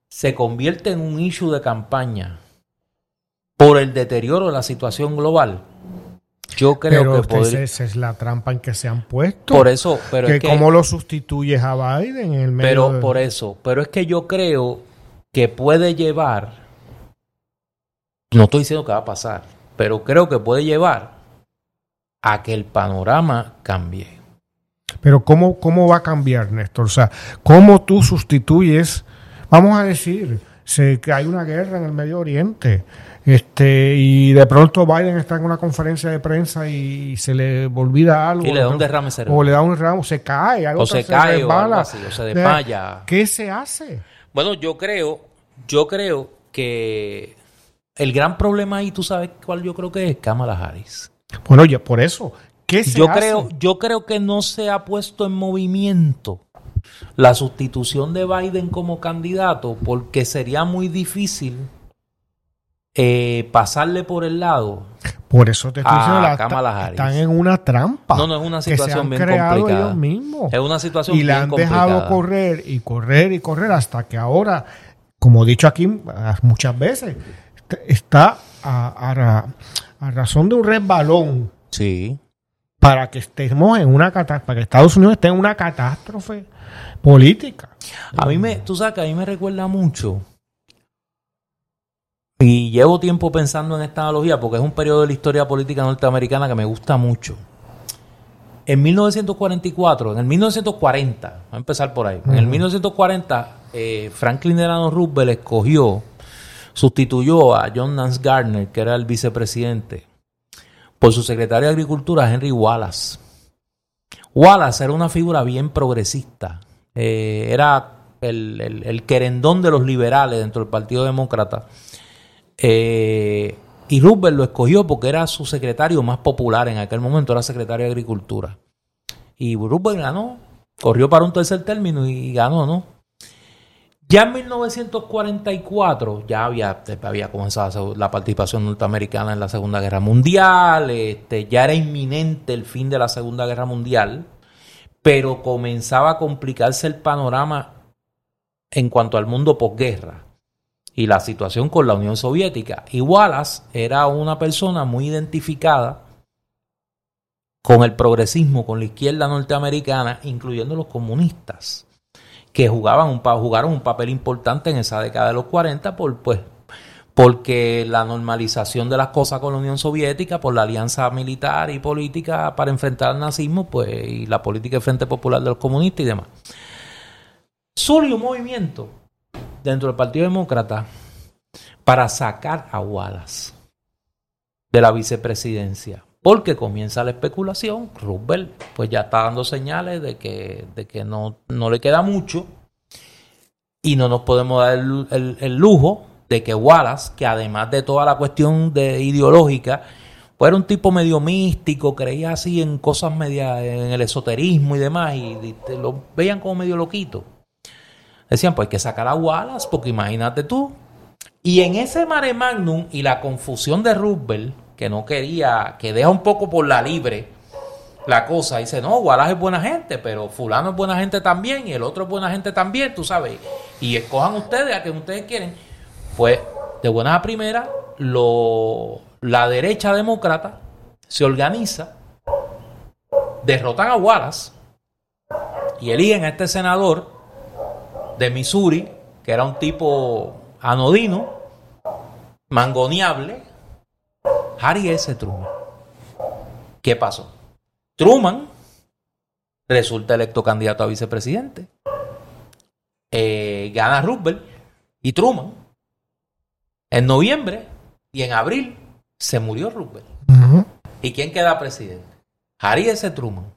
se 0.09 0.35
convierte 0.35 0.91
en 0.91 0.99
un 1.01 1.19
issue 1.19 1.51
de 1.51 1.61
campaña 1.61 2.39
por 3.57 3.77
el 3.77 3.93
deterioro 3.93 4.47
de 4.47 4.51
la 4.53 4.63
situación 4.63 5.15
global, 5.15 5.63
yo 6.57 6.79
creo 6.79 7.21
Pero 7.21 7.21
que 7.23 7.63
esa 7.63 7.83
es 7.83 7.95
la 7.95 8.13
trampa 8.13 8.51
en 8.51 8.59
que 8.59 8.73
se 8.73 8.87
han 8.87 9.07
puesto. 9.07 9.55
Por 9.55 9.67
eso, 9.67 9.99
pero 10.11 10.27
que 10.27 10.35
es 10.35 10.39
que... 10.39 10.47
¿Cómo 10.47 10.69
lo 10.69 10.83
sustituyes 10.83 11.63
a 11.63 11.75
Biden 11.97 12.33
en 12.33 12.41
el 12.41 12.51
medio 12.51 12.69
Pero 12.69 12.93
de- 12.93 12.99
por 12.99 13.17
eso, 13.17 13.57
pero 13.63 13.81
es 13.81 13.87
que 13.87 14.05
yo 14.05 14.27
creo 14.27 14.81
que 15.31 15.47
puede 15.47 15.95
llevar, 15.95 16.53
no 18.31 18.43
estoy 18.43 18.59
diciendo 18.59 18.85
que 18.85 18.91
va 18.91 18.99
a 18.99 19.05
pasar, 19.05 19.43
pero 19.75 20.03
creo 20.03 20.29
que 20.29 20.39
puede 20.39 20.63
llevar 20.63 21.13
a 22.21 22.41
que 22.41 22.53
el 22.53 22.65
panorama 22.65 23.55
cambie. 23.63 24.19
Pero 25.01 25.23
¿cómo, 25.23 25.59
¿cómo 25.59 25.87
va 25.87 25.97
a 25.97 26.03
cambiar, 26.03 26.51
Néstor? 26.51 26.85
O 26.85 26.89
sea, 26.89 27.11
¿cómo 27.43 27.81
tú 27.81 28.01
sustituyes, 28.01 29.03
vamos 29.49 29.77
a 29.77 29.83
decir, 29.83 30.39
se, 30.63 30.99
que 31.01 31.11
hay 31.11 31.25
una 31.25 31.43
guerra 31.43 31.77
en 31.77 31.85
el 31.85 31.91
Medio 31.91 32.19
Oriente, 32.19 32.85
este, 33.25 33.95
y 33.95 34.33
de 34.33 34.45
pronto 34.45 34.85
Biden 34.85 35.17
está 35.17 35.35
en 35.35 35.45
una 35.45 35.57
conferencia 35.57 36.09
de 36.09 36.19
prensa 36.19 36.67
y 36.67 37.15
se 37.17 37.33
le 37.33 37.67
olvida 37.67 38.29
algo. 38.29 38.45
Y 38.45 38.51
le 38.51 38.59
da 38.59 38.69
un 38.69 38.77
derrame 38.77 39.07
o 39.07 39.11
cerebral. 39.11 39.45
le 39.45 39.51
da 39.51 39.61
un 39.61 39.77
ramo, 39.77 40.03
se 40.03 40.21
cae, 40.21 40.67
algo 40.67 40.83
O 40.83 40.85
se 40.85 41.03
se 41.03 41.11
cae 41.11 41.43
o 41.43 41.51
algo 41.51 41.75
así, 41.75 41.97
o 42.05 42.11
se 42.11 42.23
desmaya. 42.23 43.01
¿Qué 43.05 43.25
se 43.25 43.49
hace? 43.49 44.01
Bueno, 44.33 44.53
yo 44.55 44.77
creo, 44.77 45.21
yo 45.67 45.87
creo 45.87 46.29
que 46.51 47.35
el 47.95 48.11
gran 48.13 48.37
problema 48.37 48.77
ahí, 48.77 48.91
tú 48.91 49.03
sabes 49.03 49.29
cuál 49.45 49.61
yo 49.63 49.73
creo 49.73 49.91
que 49.91 50.09
es 50.09 50.17
Kamala 50.17 50.53
Harris. 50.57 51.11
Bueno, 51.47 51.65
ya 51.65 51.79
por 51.83 51.99
eso. 51.99 52.31
¿Qué 52.65 52.83
se 52.83 52.97
Yo 52.97 53.09
hace? 53.09 53.19
creo, 53.19 53.49
yo 53.59 53.77
creo 53.77 54.05
que 54.05 54.19
no 54.19 54.41
se 54.41 54.69
ha 54.69 54.85
puesto 54.85 55.25
en 55.25 55.31
movimiento 55.33 56.39
la 57.15 57.33
sustitución 57.33 58.13
de 58.13 58.25
Biden 58.25 58.69
como 58.69 58.99
candidato 58.99 59.77
porque 59.83 60.25
sería 60.25 60.63
muy 60.63 60.87
difícil 60.87 61.57
eh, 62.95 63.49
pasarle 63.51 64.03
por 64.03 64.23
el 64.23 64.39
lado. 64.39 64.83
Por 65.27 65.49
eso 65.49 65.73
te 65.73 65.79
estoy 65.81 65.95
diciendo, 65.97 66.21
la- 66.21 66.33
Harris. 66.33 66.91
están 66.91 67.13
en 67.15 67.29
una 67.29 67.57
trampa. 67.57 68.15
No, 68.15 68.27
no, 68.27 68.35
es 68.39 68.47
una 68.47 68.57
que 68.57 68.63
se 68.63 68.71
situación 68.71 68.99
han 68.99 69.09
bien 69.09 69.21
creado 69.23 69.55
complicada. 69.55 69.85
ellos 69.85 69.97
mismos. 69.97 70.53
Es 70.53 70.59
una 70.59 70.79
situación 70.79 71.17
y 71.17 71.23
la 71.23 71.33
bien 71.33 71.43
han 71.43 71.49
complicada. 71.49 71.85
dejado 71.85 72.07
correr 72.09 72.63
y 72.65 72.79
correr 72.81 73.31
y 73.33 73.39
correr 73.39 73.71
hasta 73.71 74.03
que 74.07 74.17
ahora, 74.17 74.65
como 75.19 75.43
he 75.43 75.47
dicho 75.47 75.67
aquí 75.67 75.87
muchas 76.43 76.77
veces, 76.77 77.15
está 77.87 78.37
a, 78.63 79.09
a 79.09 79.13
ra- 79.13 79.47
a 79.99 80.11
razón 80.11 80.49
de 80.49 80.55
un 80.55 80.63
resbalón 80.63 81.51
Sí. 81.69 82.17
para 82.79 83.09
que 83.09 83.19
estemos 83.19 83.79
en 83.79 83.93
una 83.93 84.11
catástrofe, 84.11 84.45
para 84.45 84.55
que 84.57 84.63
Estados 84.63 84.95
Unidos 84.97 85.13
esté 85.13 85.27
en 85.29 85.39
una 85.39 85.55
catástrofe 85.55 86.45
política. 87.01 87.69
A 88.17 88.25
mí 88.25 88.37
me, 88.37 88.57
tú 88.57 88.75
sabes 88.75 88.93
que 88.93 89.01
a 89.01 89.05
mí 89.05 89.13
me 89.15 89.25
recuerda 89.25 89.67
mucho. 89.67 90.21
Y 92.39 92.71
llevo 92.71 92.99
tiempo 92.99 93.31
pensando 93.31 93.75
en 93.77 93.83
esta 93.83 94.01
analogía 94.03 94.39
porque 94.39 94.57
es 94.57 94.63
un 94.63 94.71
periodo 94.71 95.01
de 95.01 95.07
la 95.07 95.13
historia 95.13 95.47
política 95.47 95.83
norteamericana 95.83 96.47
que 96.47 96.55
me 96.55 96.65
gusta 96.65 96.97
mucho. 96.97 97.37
En 98.65 98.81
1944, 98.81 100.13
en 100.13 100.17
el 100.19 100.25
1940, 100.25 101.29
voy 101.29 101.37
a 101.51 101.57
empezar 101.57 101.93
por 101.93 102.07
ahí. 102.07 102.21
En 102.25 102.35
el 102.35 102.47
1940, 102.47 103.47
eh, 103.73 104.09
Franklin 104.13 104.55
Delano 104.57 104.89
Roosevelt 104.89 105.31
escogió, 105.39 106.01
sustituyó 106.73 107.55
a 107.55 107.71
John 107.73 107.95
Nance 107.95 108.19
Garner, 108.21 108.67
que 108.67 108.81
era 108.81 108.95
el 108.95 109.05
vicepresidente, 109.05 110.07
por 110.99 111.13
su 111.13 111.23
secretario 111.23 111.67
de 111.67 111.73
Agricultura, 111.73 112.31
Henry 112.31 112.51
Wallace. 112.51 113.19
Wallace 114.33 114.83
era 114.83 114.93
una 114.93 115.09
figura 115.09 115.43
bien 115.43 115.69
progresista. 115.69 116.61
Eh, 116.95 117.47
era 117.49 117.91
el 118.21 119.03
querendón 119.05 119.61
de 119.61 119.71
los 119.71 119.83
liberales 119.83 120.39
dentro 120.39 120.61
del 120.61 120.69
Partido 120.69 121.03
Demócrata. 121.03 121.67
Eh, 122.57 123.57
y 123.89 123.99
Roosevelt 123.99 124.37
lo 124.37 124.43
escogió 124.43 124.87
porque 124.87 125.09
era 125.09 125.27
su 125.27 125.45
secretario 125.45 126.01
más 126.01 126.19
popular 126.19 126.67
en 126.67 126.77
aquel 126.77 127.01
momento, 127.01 127.33
era 127.33 127.43
secretario 127.43 127.85
de 127.85 127.91
Agricultura. 127.91 128.57
Y 129.37 129.55
Roosevelt 129.55 129.99
ganó, 129.99 130.37
corrió 130.81 131.09
para 131.09 131.25
un 131.25 131.33
tercer 131.33 131.63
término 131.63 132.05
y 132.07 132.33
ganó, 132.33 132.65
¿no? 132.65 132.85
Ya 134.13 134.21
en 134.21 134.33
1944 134.33 136.27
ya 136.27 136.45
había, 136.45 136.83
había 137.01 137.31
comenzado 137.31 137.95
la 137.95 138.11
participación 138.11 138.63
norteamericana 138.63 139.33
en 139.33 139.39
la 139.39 139.49
Segunda 139.49 139.81
Guerra 139.81 139.99
Mundial, 139.99 140.91
este, 140.91 141.47
ya 141.47 141.63
era 141.63 141.73
inminente 141.73 142.53
el 142.53 142.63
fin 142.63 142.91
de 142.91 142.99
la 142.99 143.07
Segunda 143.07 143.47
Guerra 143.47 143.65
Mundial, 143.65 144.27
pero 145.01 145.41
comenzaba 145.41 146.11
a 146.11 146.17
complicarse 146.19 146.85
el 146.85 146.97
panorama 146.97 147.73
en 148.69 148.91
cuanto 148.91 149.17
al 149.17 149.25
mundo 149.25 149.57
posguerra 149.57 150.25
y 150.93 151.07
la 151.07 151.19
situación 151.19 151.69
con 151.69 151.87
la 151.87 151.95
Unión 151.95 152.15
Soviética. 152.15 152.85
Y 152.91 153.01
Wallace 153.01 153.63
era 153.73 154.05
una 154.05 154.37
persona 154.37 154.85
muy 154.85 155.07
identificada 155.07 156.03
con 157.63 157.83
el 157.83 157.95
progresismo, 157.95 158.63
con 158.63 158.77
la 158.77 158.85
izquierda 158.85 159.27
norteamericana, 159.27 160.19
incluyendo 160.21 160.75
los 160.75 160.85
comunistas, 160.85 161.87
que 162.53 162.69
jugaban 162.69 163.09
un, 163.09 163.19
jugaron 163.19 163.73
un 163.73 163.81
papel 163.81 164.09
importante 164.09 164.69
en 164.69 164.77
esa 164.77 165.01
década 165.01 165.27
de 165.27 165.33
los 165.33 165.45
40 165.45 165.95
por, 165.95 166.17
pues, 166.17 166.39
porque 167.15 167.85
la 167.87 168.05
normalización 168.05 168.89
de 168.89 168.97
las 168.97 169.07
cosas 169.09 169.39
con 169.39 169.53
la 169.53 169.59
Unión 169.59 169.77
Soviética, 169.77 170.39
por 170.39 170.53
la 170.53 170.61
alianza 170.61 171.09
militar 171.09 171.71
y 171.71 171.79
política 171.79 172.55
para 172.55 172.71
enfrentar 172.71 173.11
al 173.11 173.19
nazismo, 173.19 173.69
pues, 173.69 173.89
y 174.07 174.27
la 174.27 174.41
política 174.41 174.75
del 174.75 174.83
Frente 174.83 175.07
Popular 175.07 175.41
de 175.41 175.49
los 175.49 175.57
comunistas 175.57 176.01
y 176.01 176.05
demás. 176.05 176.27
Surge 177.75 178.13
un 178.13 178.21
movimiento 178.21 178.87
dentro 179.63 179.87
del 179.87 179.95
Partido 179.95 180.25
Demócrata 180.25 180.85
para 181.83 182.07
sacar 182.07 182.69
a 182.71 182.79
Wallace 182.79 183.51
de 184.71 184.81
la 184.81 184.91
vicepresidencia. 184.91 186.03
Porque 186.23 186.55
comienza 186.55 187.03
la 187.03 187.11
especulación, 187.11 187.89
Roosevelt 188.01 188.51
pues 188.75 188.89
ya 188.89 189.01
está 189.01 189.23
dando 189.23 189.43
señales 189.43 190.01
de 190.01 190.15
que, 190.17 190.65
de 190.73 190.87
que 190.87 191.03
no, 191.03 191.35
no 191.49 191.69
le 191.69 191.81
queda 191.81 192.01
mucho 192.01 192.45
y 193.83 193.97
no 193.97 194.07
nos 194.07 194.21
podemos 194.21 194.63
dar 194.63 194.77
el, 194.79 195.37
el- 195.41 195.55
lujo 195.57 196.05
de 196.29 196.41
que 196.41 196.55
Wallace, 196.55 197.11
que 197.17 197.25
además 197.25 197.69
de 197.69 197.83
toda 197.83 198.05
la 198.05 198.15
cuestión 198.17 198.73
de 198.73 199.01
ideológica, 199.03 199.83
pues 200.37 200.47
era 200.47 200.55
un 200.55 200.63
tipo 200.63 200.91
medio 200.91 201.19
místico, 201.19 201.93
creía 201.93 202.31
así 202.31 202.61
en 202.61 202.77
cosas 202.77 203.13
media, 203.13 203.61
en 203.63 203.91
el 203.91 204.01
esoterismo 204.01 204.77
y 204.77 204.79
demás, 204.79 205.15
y, 205.15 205.55
lo 205.77 206.05
veían 206.15 206.39
como 206.39 206.55
medio 206.55 206.77
loquito. 206.77 207.25
Decían, 208.29 208.55
pues 208.55 208.67
hay 208.67 208.71
que 208.71 208.79
sacar 208.79 209.09
a 209.09 209.15
Wallace, 209.15 209.67
porque 209.69 209.89
imagínate 209.89 210.43
tú. 210.43 210.71
Y 211.43 211.59
en 211.61 211.75
ese 211.75 212.05
mare 212.05 212.33
magnum 212.33 212.87
y 212.91 213.01
la 213.01 213.19
confusión 213.19 213.83
de 213.83 213.93
Roosevelt, 213.93 214.55
que 214.83 214.89
no 214.89 215.05
quería, 215.05 215.75
que 215.79 215.93
deja 215.93 216.09
un 216.09 216.21
poco 216.21 216.49
por 216.49 216.67
la 216.67 216.81
libre 216.81 217.29
la 218.05 218.25
cosa, 218.25 218.57
dice, 218.57 218.81
no, 218.81 218.97
Wallace 218.97 219.31
es 219.31 219.39
buena 219.39 219.61
gente, 219.61 219.97
pero 219.97 220.27
fulano 220.27 220.71
es 220.71 220.75
buena 220.75 220.97
gente 220.97 221.21
también, 221.21 221.65
y 221.69 221.71
el 221.71 221.83
otro 221.83 222.03
es 222.03 222.09
buena 222.09 222.29
gente 222.29 222.51
también, 222.51 222.93
tú 222.93 223.05
sabes. 223.05 223.39
Y 223.79 223.95
escojan 223.95 224.35
ustedes 224.35 224.75
a 224.75 224.83
quien 224.83 224.97
ustedes 224.97 225.23
quieren. 225.23 225.55
Pues, 226.17 226.37
de 226.81 226.89
buena 226.89 227.15
a 227.15 227.21
primera, 227.21 227.69
lo, 227.97 228.99
la 229.21 229.47
derecha 229.47 229.93
demócrata 229.93 230.59
se 231.07 231.23
organiza, 231.23 231.93
derrotan 233.43 233.87
a 233.87 233.95
Wallace 233.95 234.51
y 235.79 235.91
eligen 235.91 236.25
a 236.25 236.27
este 236.27 236.49
senador 236.49 237.09
de 238.17 238.29
Missouri, 238.29 238.89
que 239.23 239.31
era 239.31 239.45
un 239.45 239.55
tipo 239.59 240.33
anodino, 240.59 241.29
mangoneable, 242.49 243.52
Harry 244.59 244.89
S. 244.89 245.13
Truman. 245.15 245.47
¿Qué 246.81 246.95
pasó? 246.95 247.31
Truman 247.95 248.47
resulta 249.67 250.15
electo 250.15 250.43
candidato 250.43 250.83
a 250.83 250.87
vicepresidente. 250.87 251.67
Eh, 253.11 253.71
gana 253.73 254.01
Roosevelt 254.01 254.41
y 255.01 255.13
Truman. 255.13 255.53
En 256.89 257.05
noviembre 257.05 257.67
y 258.11 258.23
en 258.23 258.33
abril 258.33 258.77
se 259.17 259.39
murió 259.39 259.69
Roosevelt. 259.69 260.05
¿Y 261.01 261.11
quién 261.13 261.31
queda 261.31 261.59
presidente? 261.59 262.05
Harry 262.59 262.89
S. 262.89 263.09
Truman. 263.11 263.53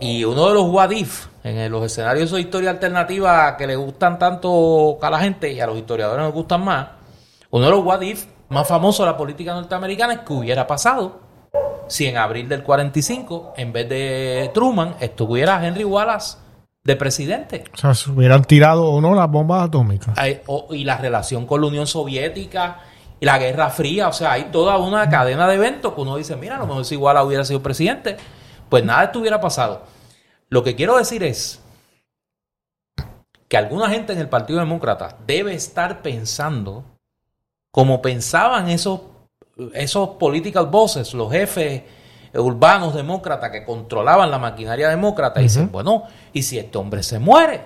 Y 0.00 0.24
uno 0.24 0.48
de 0.48 0.54
los 0.54 0.68
what 0.68 0.90
if, 0.90 1.26
en 1.42 1.70
los 1.72 1.84
escenarios 1.84 2.30
de 2.30 2.40
historia 2.40 2.70
alternativa 2.70 3.56
que 3.56 3.66
le 3.66 3.74
gustan 3.74 4.18
tanto 4.18 4.98
a 5.02 5.10
la 5.10 5.18
gente 5.18 5.52
y 5.52 5.58
a 5.58 5.66
los 5.66 5.76
historiadores 5.76 6.24
nos 6.24 6.32
gustan 6.32 6.64
más, 6.64 6.88
uno 7.50 7.64
de 7.64 7.70
los 7.70 7.84
what 7.84 8.00
if 8.02 8.26
más 8.48 8.66
famosos 8.66 9.04
de 9.06 9.12
la 9.12 9.16
política 9.16 9.54
norteamericana 9.54 10.12
es 10.14 10.18
que 10.20 10.32
hubiera 10.32 10.66
pasado 10.66 11.20
si 11.88 12.06
en 12.06 12.16
abril 12.18 12.48
del 12.48 12.62
45, 12.62 13.54
en 13.56 13.72
vez 13.72 13.88
de 13.88 14.50
Truman, 14.52 14.96
estuviera 15.00 15.64
Henry 15.66 15.84
Wallace 15.84 16.36
de 16.84 16.96
presidente. 16.96 17.64
O 17.72 17.76
sea, 17.76 17.94
si 17.94 18.10
hubieran 18.10 18.44
tirado 18.44 18.84
o 18.86 19.00
no 19.00 19.14
las 19.14 19.30
bombas 19.30 19.64
atómicas. 19.68 20.16
Hay- 20.18 20.42
o- 20.46 20.68
y 20.74 20.84
la 20.84 20.98
relación 20.98 21.46
con 21.46 21.60
la 21.62 21.66
Unión 21.68 21.86
Soviética 21.86 22.80
y 23.20 23.24
la 23.26 23.38
Guerra 23.38 23.70
Fría, 23.70 24.08
o 24.08 24.12
sea, 24.12 24.32
hay 24.32 24.44
toda 24.52 24.76
una 24.78 25.08
cadena 25.08 25.48
de 25.48 25.54
eventos 25.54 25.94
que 25.94 26.00
uno 26.02 26.16
dice, 26.16 26.36
mira, 26.36 26.56
a 26.56 26.58
lo 26.58 26.66
mejor 26.66 26.84
si 26.84 26.94
igual 26.94 27.16
hubiera 27.24 27.44
sido 27.44 27.62
presidente, 27.62 28.16
pues 28.68 28.84
nada 28.84 29.04
estuviera 29.04 29.40
pasado. 29.40 29.82
Lo 30.50 30.62
que 30.62 30.74
quiero 30.76 30.96
decir 30.98 31.22
es 31.22 31.62
que 33.48 33.56
alguna 33.56 33.88
gente 33.88 34.12
en 34.12 34.18
el 34.18 34.28
Partido 34.28 34.58
Demócrata 34.60 35.16
debe 35.26 35.54
estar 35.54 36.02
pensando 36.02 36.84
como 37.70 38.00
pensaban 38.02 38.68
esos, 38.68 39.00
esos 39.74 40.10
political 40.10 40.66
bosses, 40.66 41.14
los 41.14 41.30
jefes 41.30 41.82
urbanos 42.34 42.94
demócratas 42.94 43.50
que 43.50 43.64
controlaban 43.64 44.30
la 44.30 44.38
maquinaria 44.38 44.88
demócrata, 44.88 45.40
y 45.40 45.44
dicen, 45.44 45.70
bueno, 45.72 46.04
¿y 46.32 46.42
si 46.42 46.58
este 46.58 46.76
hombre 46.78 47.02
se 47.02 47.18
muere? 47.18 47.64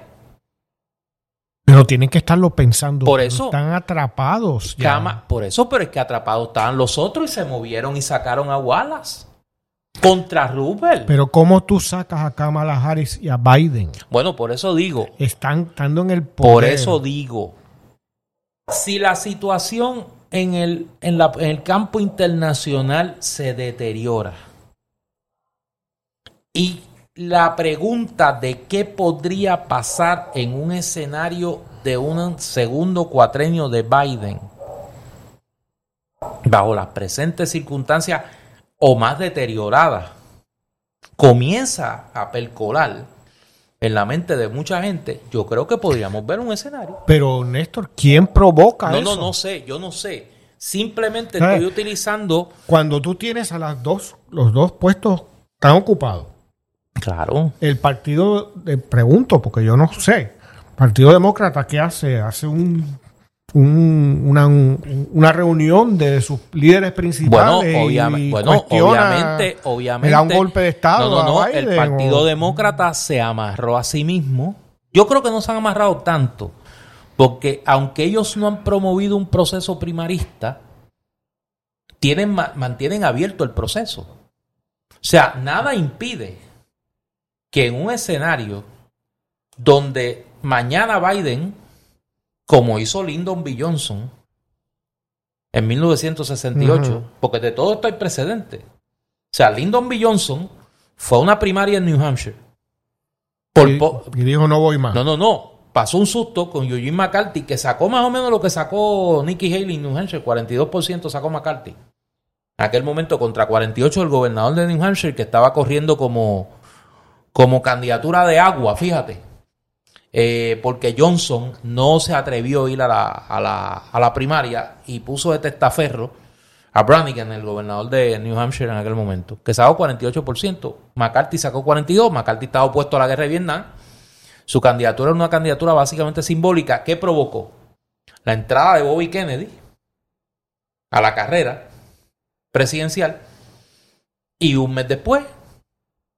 Pero 1.64 1.84
tienen 1.84 2.08
que 2.08 2.18
estarlo 2.18 2.50
pensando. 2.50 3.06
Por 3.06 3.20
eso- 3.20 3.46
Están 3.46 3.72
atrapados. 3.72 4.76
ya. 4.76 4.94
Cama, 4.94 5.24
por 5.28 5.44
eso, 5.44 5.68
pero 5.68 5.84
es 5.84 5.90
que 5.90 6.00
atrapados 6.00 6.48
estaban 6.48 6.76
los 6.76 6.98
otros 6.98 7.30
y 7.30 7.32
se 7.34 7.44
movieron 7.44 7.96
y 7.96 8.02
sacaron 8.02 8.50
a 8.50 8.58
Wallace 8.58 9.26
contra 10.00 10.48
Roosevelt. 10.48 11.04
Pero 11.06 11.28
¿cómo 11.28 11.62
tú 11.62 11.78
sacas 11.78 12.20
a 12.24 12.32
Kamala 12.32 12.82
Harris 12.82 13.18
y 13.22 13.28
a 13.28 13.36
Biden? 13.36 13.90
bueno, 14.10 14.34
por 14.34 14.50
eso 14.50 14.74
digo, 14.74 15.06
Están 15.18 15.66
estando 15.68 16.02
en 16.02 16.10
el 16.10 16.22
poder. 16.24 16.52
por 16.52 16.64
eso 16.64 16.98
digo, 16.98 17.54
si 18.68 18.98
la 18.98 19.14
situación 19.16 20.06
en 20.30 20.54
el, 20.54 20.88
en, 21.00 21.18
la- 21.18 21.32
en 21.36 21.50
el 21.50 21.62
campo 21.62 22.00
internacional 22.00 23.16
se 23.20 23.54
deteriora 23.54 24.34
y 26.52 26.82
la 27.14 27.54
pregunta 27.56 28.32
de 28.32 28.62
qué 28.62 28.84
podría 28.84 29.64
pasar 29.68 30.30
en 30.34 30.54
un 30.54 30.72
escenario 30.72 31.60
de 31.84 31.98
un 31.98 32.38
segundo 32.38 33.08
cuatrenio 33.08 33.68
de 33.68 33.82
Biden 33.82 34.40
bajo 36.44 36.74
las 36.74 36.88
presentes 36.88 37.50
circunstancias 37.50 38.22
o 38.78 38.96
más 38.96 39.18
deterioradas, 39.18 40.10
comienza 41.16 42.06
a 42.14 42.30
percolar 42.30 43.04
en 43.82 43.94
la 43.94 44.04
mente 44.06 44.36
de 44.36 44.48
mucha 44.48 44.80
gente, 44.80 45.20
yo 45.32 45.44
creo 45.44 45.66
que 45.66 45.76
podríamos 45.76 46.24
ver 46.24 46.38
un 46.38 46.52
escenario. 46.52 46.98
Pero, 47.04 47.44
Néstor, 47.44 47.90
¿quién 47.96 48.28
provoca 48.28 48.88
No, 48.90 48.98
eso? 48.98 49.16
no, 49.16 49.20
no 49.20 49.32
sé, 49.32 49.64
yo 49.66 49.80
no 49.80 49.90
sé. 49.90 50.28
Simplemente 50.56 51.38
¿Sabes? 51.40 51.56
estoy 51.56 51.66
utilizando. 51.68 52.50
Cuando 52.66 53.02
tú 53.02 53.16
tienes 53.16 53.50
a 53.50 53.58
las 53.58 53.82
dos, 53.82 54.14
los 54.30 54.52
dos 54.52 54.70
puestos 54.72 55.24
tan 55.58 55.72
ocupados, 55.72 56.26
Claro. 56.94 57.52
el 57.60 57.76
partido, 57.76 58.52
de, 58.54 58.78
pregunto, 58.78 59.42
porque 59.42 59.64
yo 59.64 59.76
no 59.76 59.92
sé, 59.92 60.30
Partido 60.76 61.12
Demócrata, 61.12 61.66
¿qué 61.66 61.80
hace? 61.80 62.20
Hace 62.20 62.46
un, 62.46 62.98
un- 63.54 64.22
una, 64.26 64.46
un- 64.46 65.08
una 65.12 65.32
reunión 65.32 65.98
de 65.98 66.20
sus 66.20 66.40
líderes 66.52 66.90
Bueno, 66.90 66.96
principales 66.96 67.76
obviamente, 67.84 68.26
y 68.26 68.30
bueno 68.30 68.52
obviamente, 68.70 69.58
obviamente. 69.64 70.06
le 70.08 70.12
da 70.12 70.22
un 70.22 70.28
golpe 70.28 70.60
de 70.60 70.68
Estado 70.68 71.10
No, 71.10 71.22
no, 71.22 71.28
no. 71.40 71.46
El 71.46 71.76
Partido 71.76 72.20
o- 72.20 72.24
Demócrata 72.24 72.92
se 72.94 73.20
amarró 73.20 73.76
a 73.76 73.84
sí 73.84 74.04
mismo. 74.04 74.56
Yo 74.92 75.06
creo 75.06 75.22
que 75.22 75.30
no 75.30 75.40
se 75.40 75.50
han 75.50 75.58
amarrado 75.58 75.98
tanto. 75.98 76.52
Porque 77.16 77.62
aunque 77.66 78.04
ellos 78.04 78.36
no 78.38 78.48
han 78.48 78.64
promovido 78.64 79.16
un 79.16 79.26
proceso 79.26 79.78
primarista, 79.78 80.60
tienen, 82.00 82.30
ma- 82.34 82.52
mantienen 82.56 83.04
abierto 83.04 83.44
el 83.44 83.50
proceso. 83.50 84.00
O 84.02 84.96
sea, 85.04 85.34
nada 85.42 85.74
impide 85.74 86.38
que 87.50 87.66
en 87.66 87.74
un 87.74 87.90
escenario 87.92 88.64
donde 89.56 90.26
mañana 90.42 90.98
Biden, 90.98 91.54
como 92.52 92.78
hizo 92.78 93.02
Lyndon 93.02 93.42
B. 93.42 93.56
Johnson 93.58 94.10
en 95.54 95.66
1968, 95.66 96.90
Ujú. 96.98 97.02
porque 97.18 97.40
de 97.40 97.50
todo 97.52 97.72
esto 97.72 97.86
hay 97.86 97.94
precedente. 97.94 98.58
O 98.58 99.32
sea, 99.34 99.50
Lyndon 99.50 99.88
B. 99.88 99.98
Johnson 100.02 100.50
fue 100.94 101.16
a 101.16 101.22
una 101.22 101.38
primaria 101.38 101.78
en 101.78 101.86
New 101.86 101.98
Hampshire. 102.04 102.36
Por 103.54 103.70
y, 103.70 103.78
po- 103.78 104.04
y 104.14 104.20
dijo, 104.22 104.46
no 104.46 104.60
voy 104.60 104.76
más. 104.76 104.94
no, 104.94 105.02
no, 105.02 105.16
no. 105.16 105.50
Pasó 105.72 105.96
un 105.96 106.06
susto 106.06 106.50
con 106.50 106.66
Eugene 106.66 106.92
McCarthy, 106.92 107.44
que 107.44 107.56
sacó 107.56 107.88
más 107.88 108.04
o 108.04 108.10
menos 108.10 108.30
lo 108.30 108.38
que 108.38 108.50
sacó 108.50 109.22
Nikki 109.24 109.50
Haley 109.54 109.76
en 109.76 109.82
New 109.84 109.96
Hampshire. 109.96 110.22
42% 110.22 111.08
sacó 111.08 111.30
McCarthy. 111.30 111.70
En 111.70 112.66
aquel 112.66 112.82
momento 112.82 113.18
contra 113.18 113.46
48 113.46 114.02
el 114.02 114.08
gobernador 114.10 114.54
de 114.56 114.66
New 114.66 114.84
Hampshire, 114.84 115.14
que 115.14 115.22
estaba 115.22 115.54
corriendo 115.54 115.96
como, 115.96 116.50
como 117.32 117.62
candidatura 117.62 118.26
de 118.26 118.38
agua, 118.38 118.76
fíjate. 118.76 119.31
Eh, 120.14 120.60
porque 120.62 120.94
Johnson 120.96 121.52
no 121.62 121.98
se 121.98 122.14
atrevió 122.14 122.66
a 122.66 122.70
ir 122.70 122.82
a 122.82 122.88
la, 122.88 123.06
a 123.06 124.00
la, 124.00 124.12
primaria 124.12 124.76
y 124.86 125.00
puso 125.00 125.32
de 125.32 125.38
testaferro 125.38 126.12
a 126.74 126.82
Brannigan, 126.82 127.32
el 127.32 127.42
gobernador 127.42 127.88
de 127.88 128.18
New 128.18 128.38
Hampshire 128.38 128.70
en 128.70 128.76
aquel 128.76 128.94
momento, 128.94 129.38
que 129.42 129.54
sacó 129.54 129.76
48%. 129.78 130.76
McCarthy 130.94 131.38
sacó 131.38 131.64
42%. 131.64 132.10
McCarthy 132.10 132.46
estaba 132.46 132.66
opuesto 132.66 132.96
a 132.96 133.00
la 133.00 133.08
guerra 133.08 133.22
de 133.22 133.28
Vietnam. 133.30 133.64
Su 134.44 134.60
candidatura 134.60 135.10
era 135.10 135.16
una 135.16 135.30
candidatura 135.30 135.72
básicamente 135.72 136.22
simbólica. 136.22 136.84
¿Qué 136.84 136.96
provocó? 136.96 137.52
La 138.24 138.34
entrada 138.34 138.76
de 138.76 138.82
Bobby 138.82 139.08
Kennedy 139.08 139.48
a 140.90 141.00
la 141.00 141.14
carrera 141.14 141.68
presidencial. 142.52 143.20
Y 144.38 144.56
un 144.56 144.74
mes 144.74 144.88
después, 144.88 145.24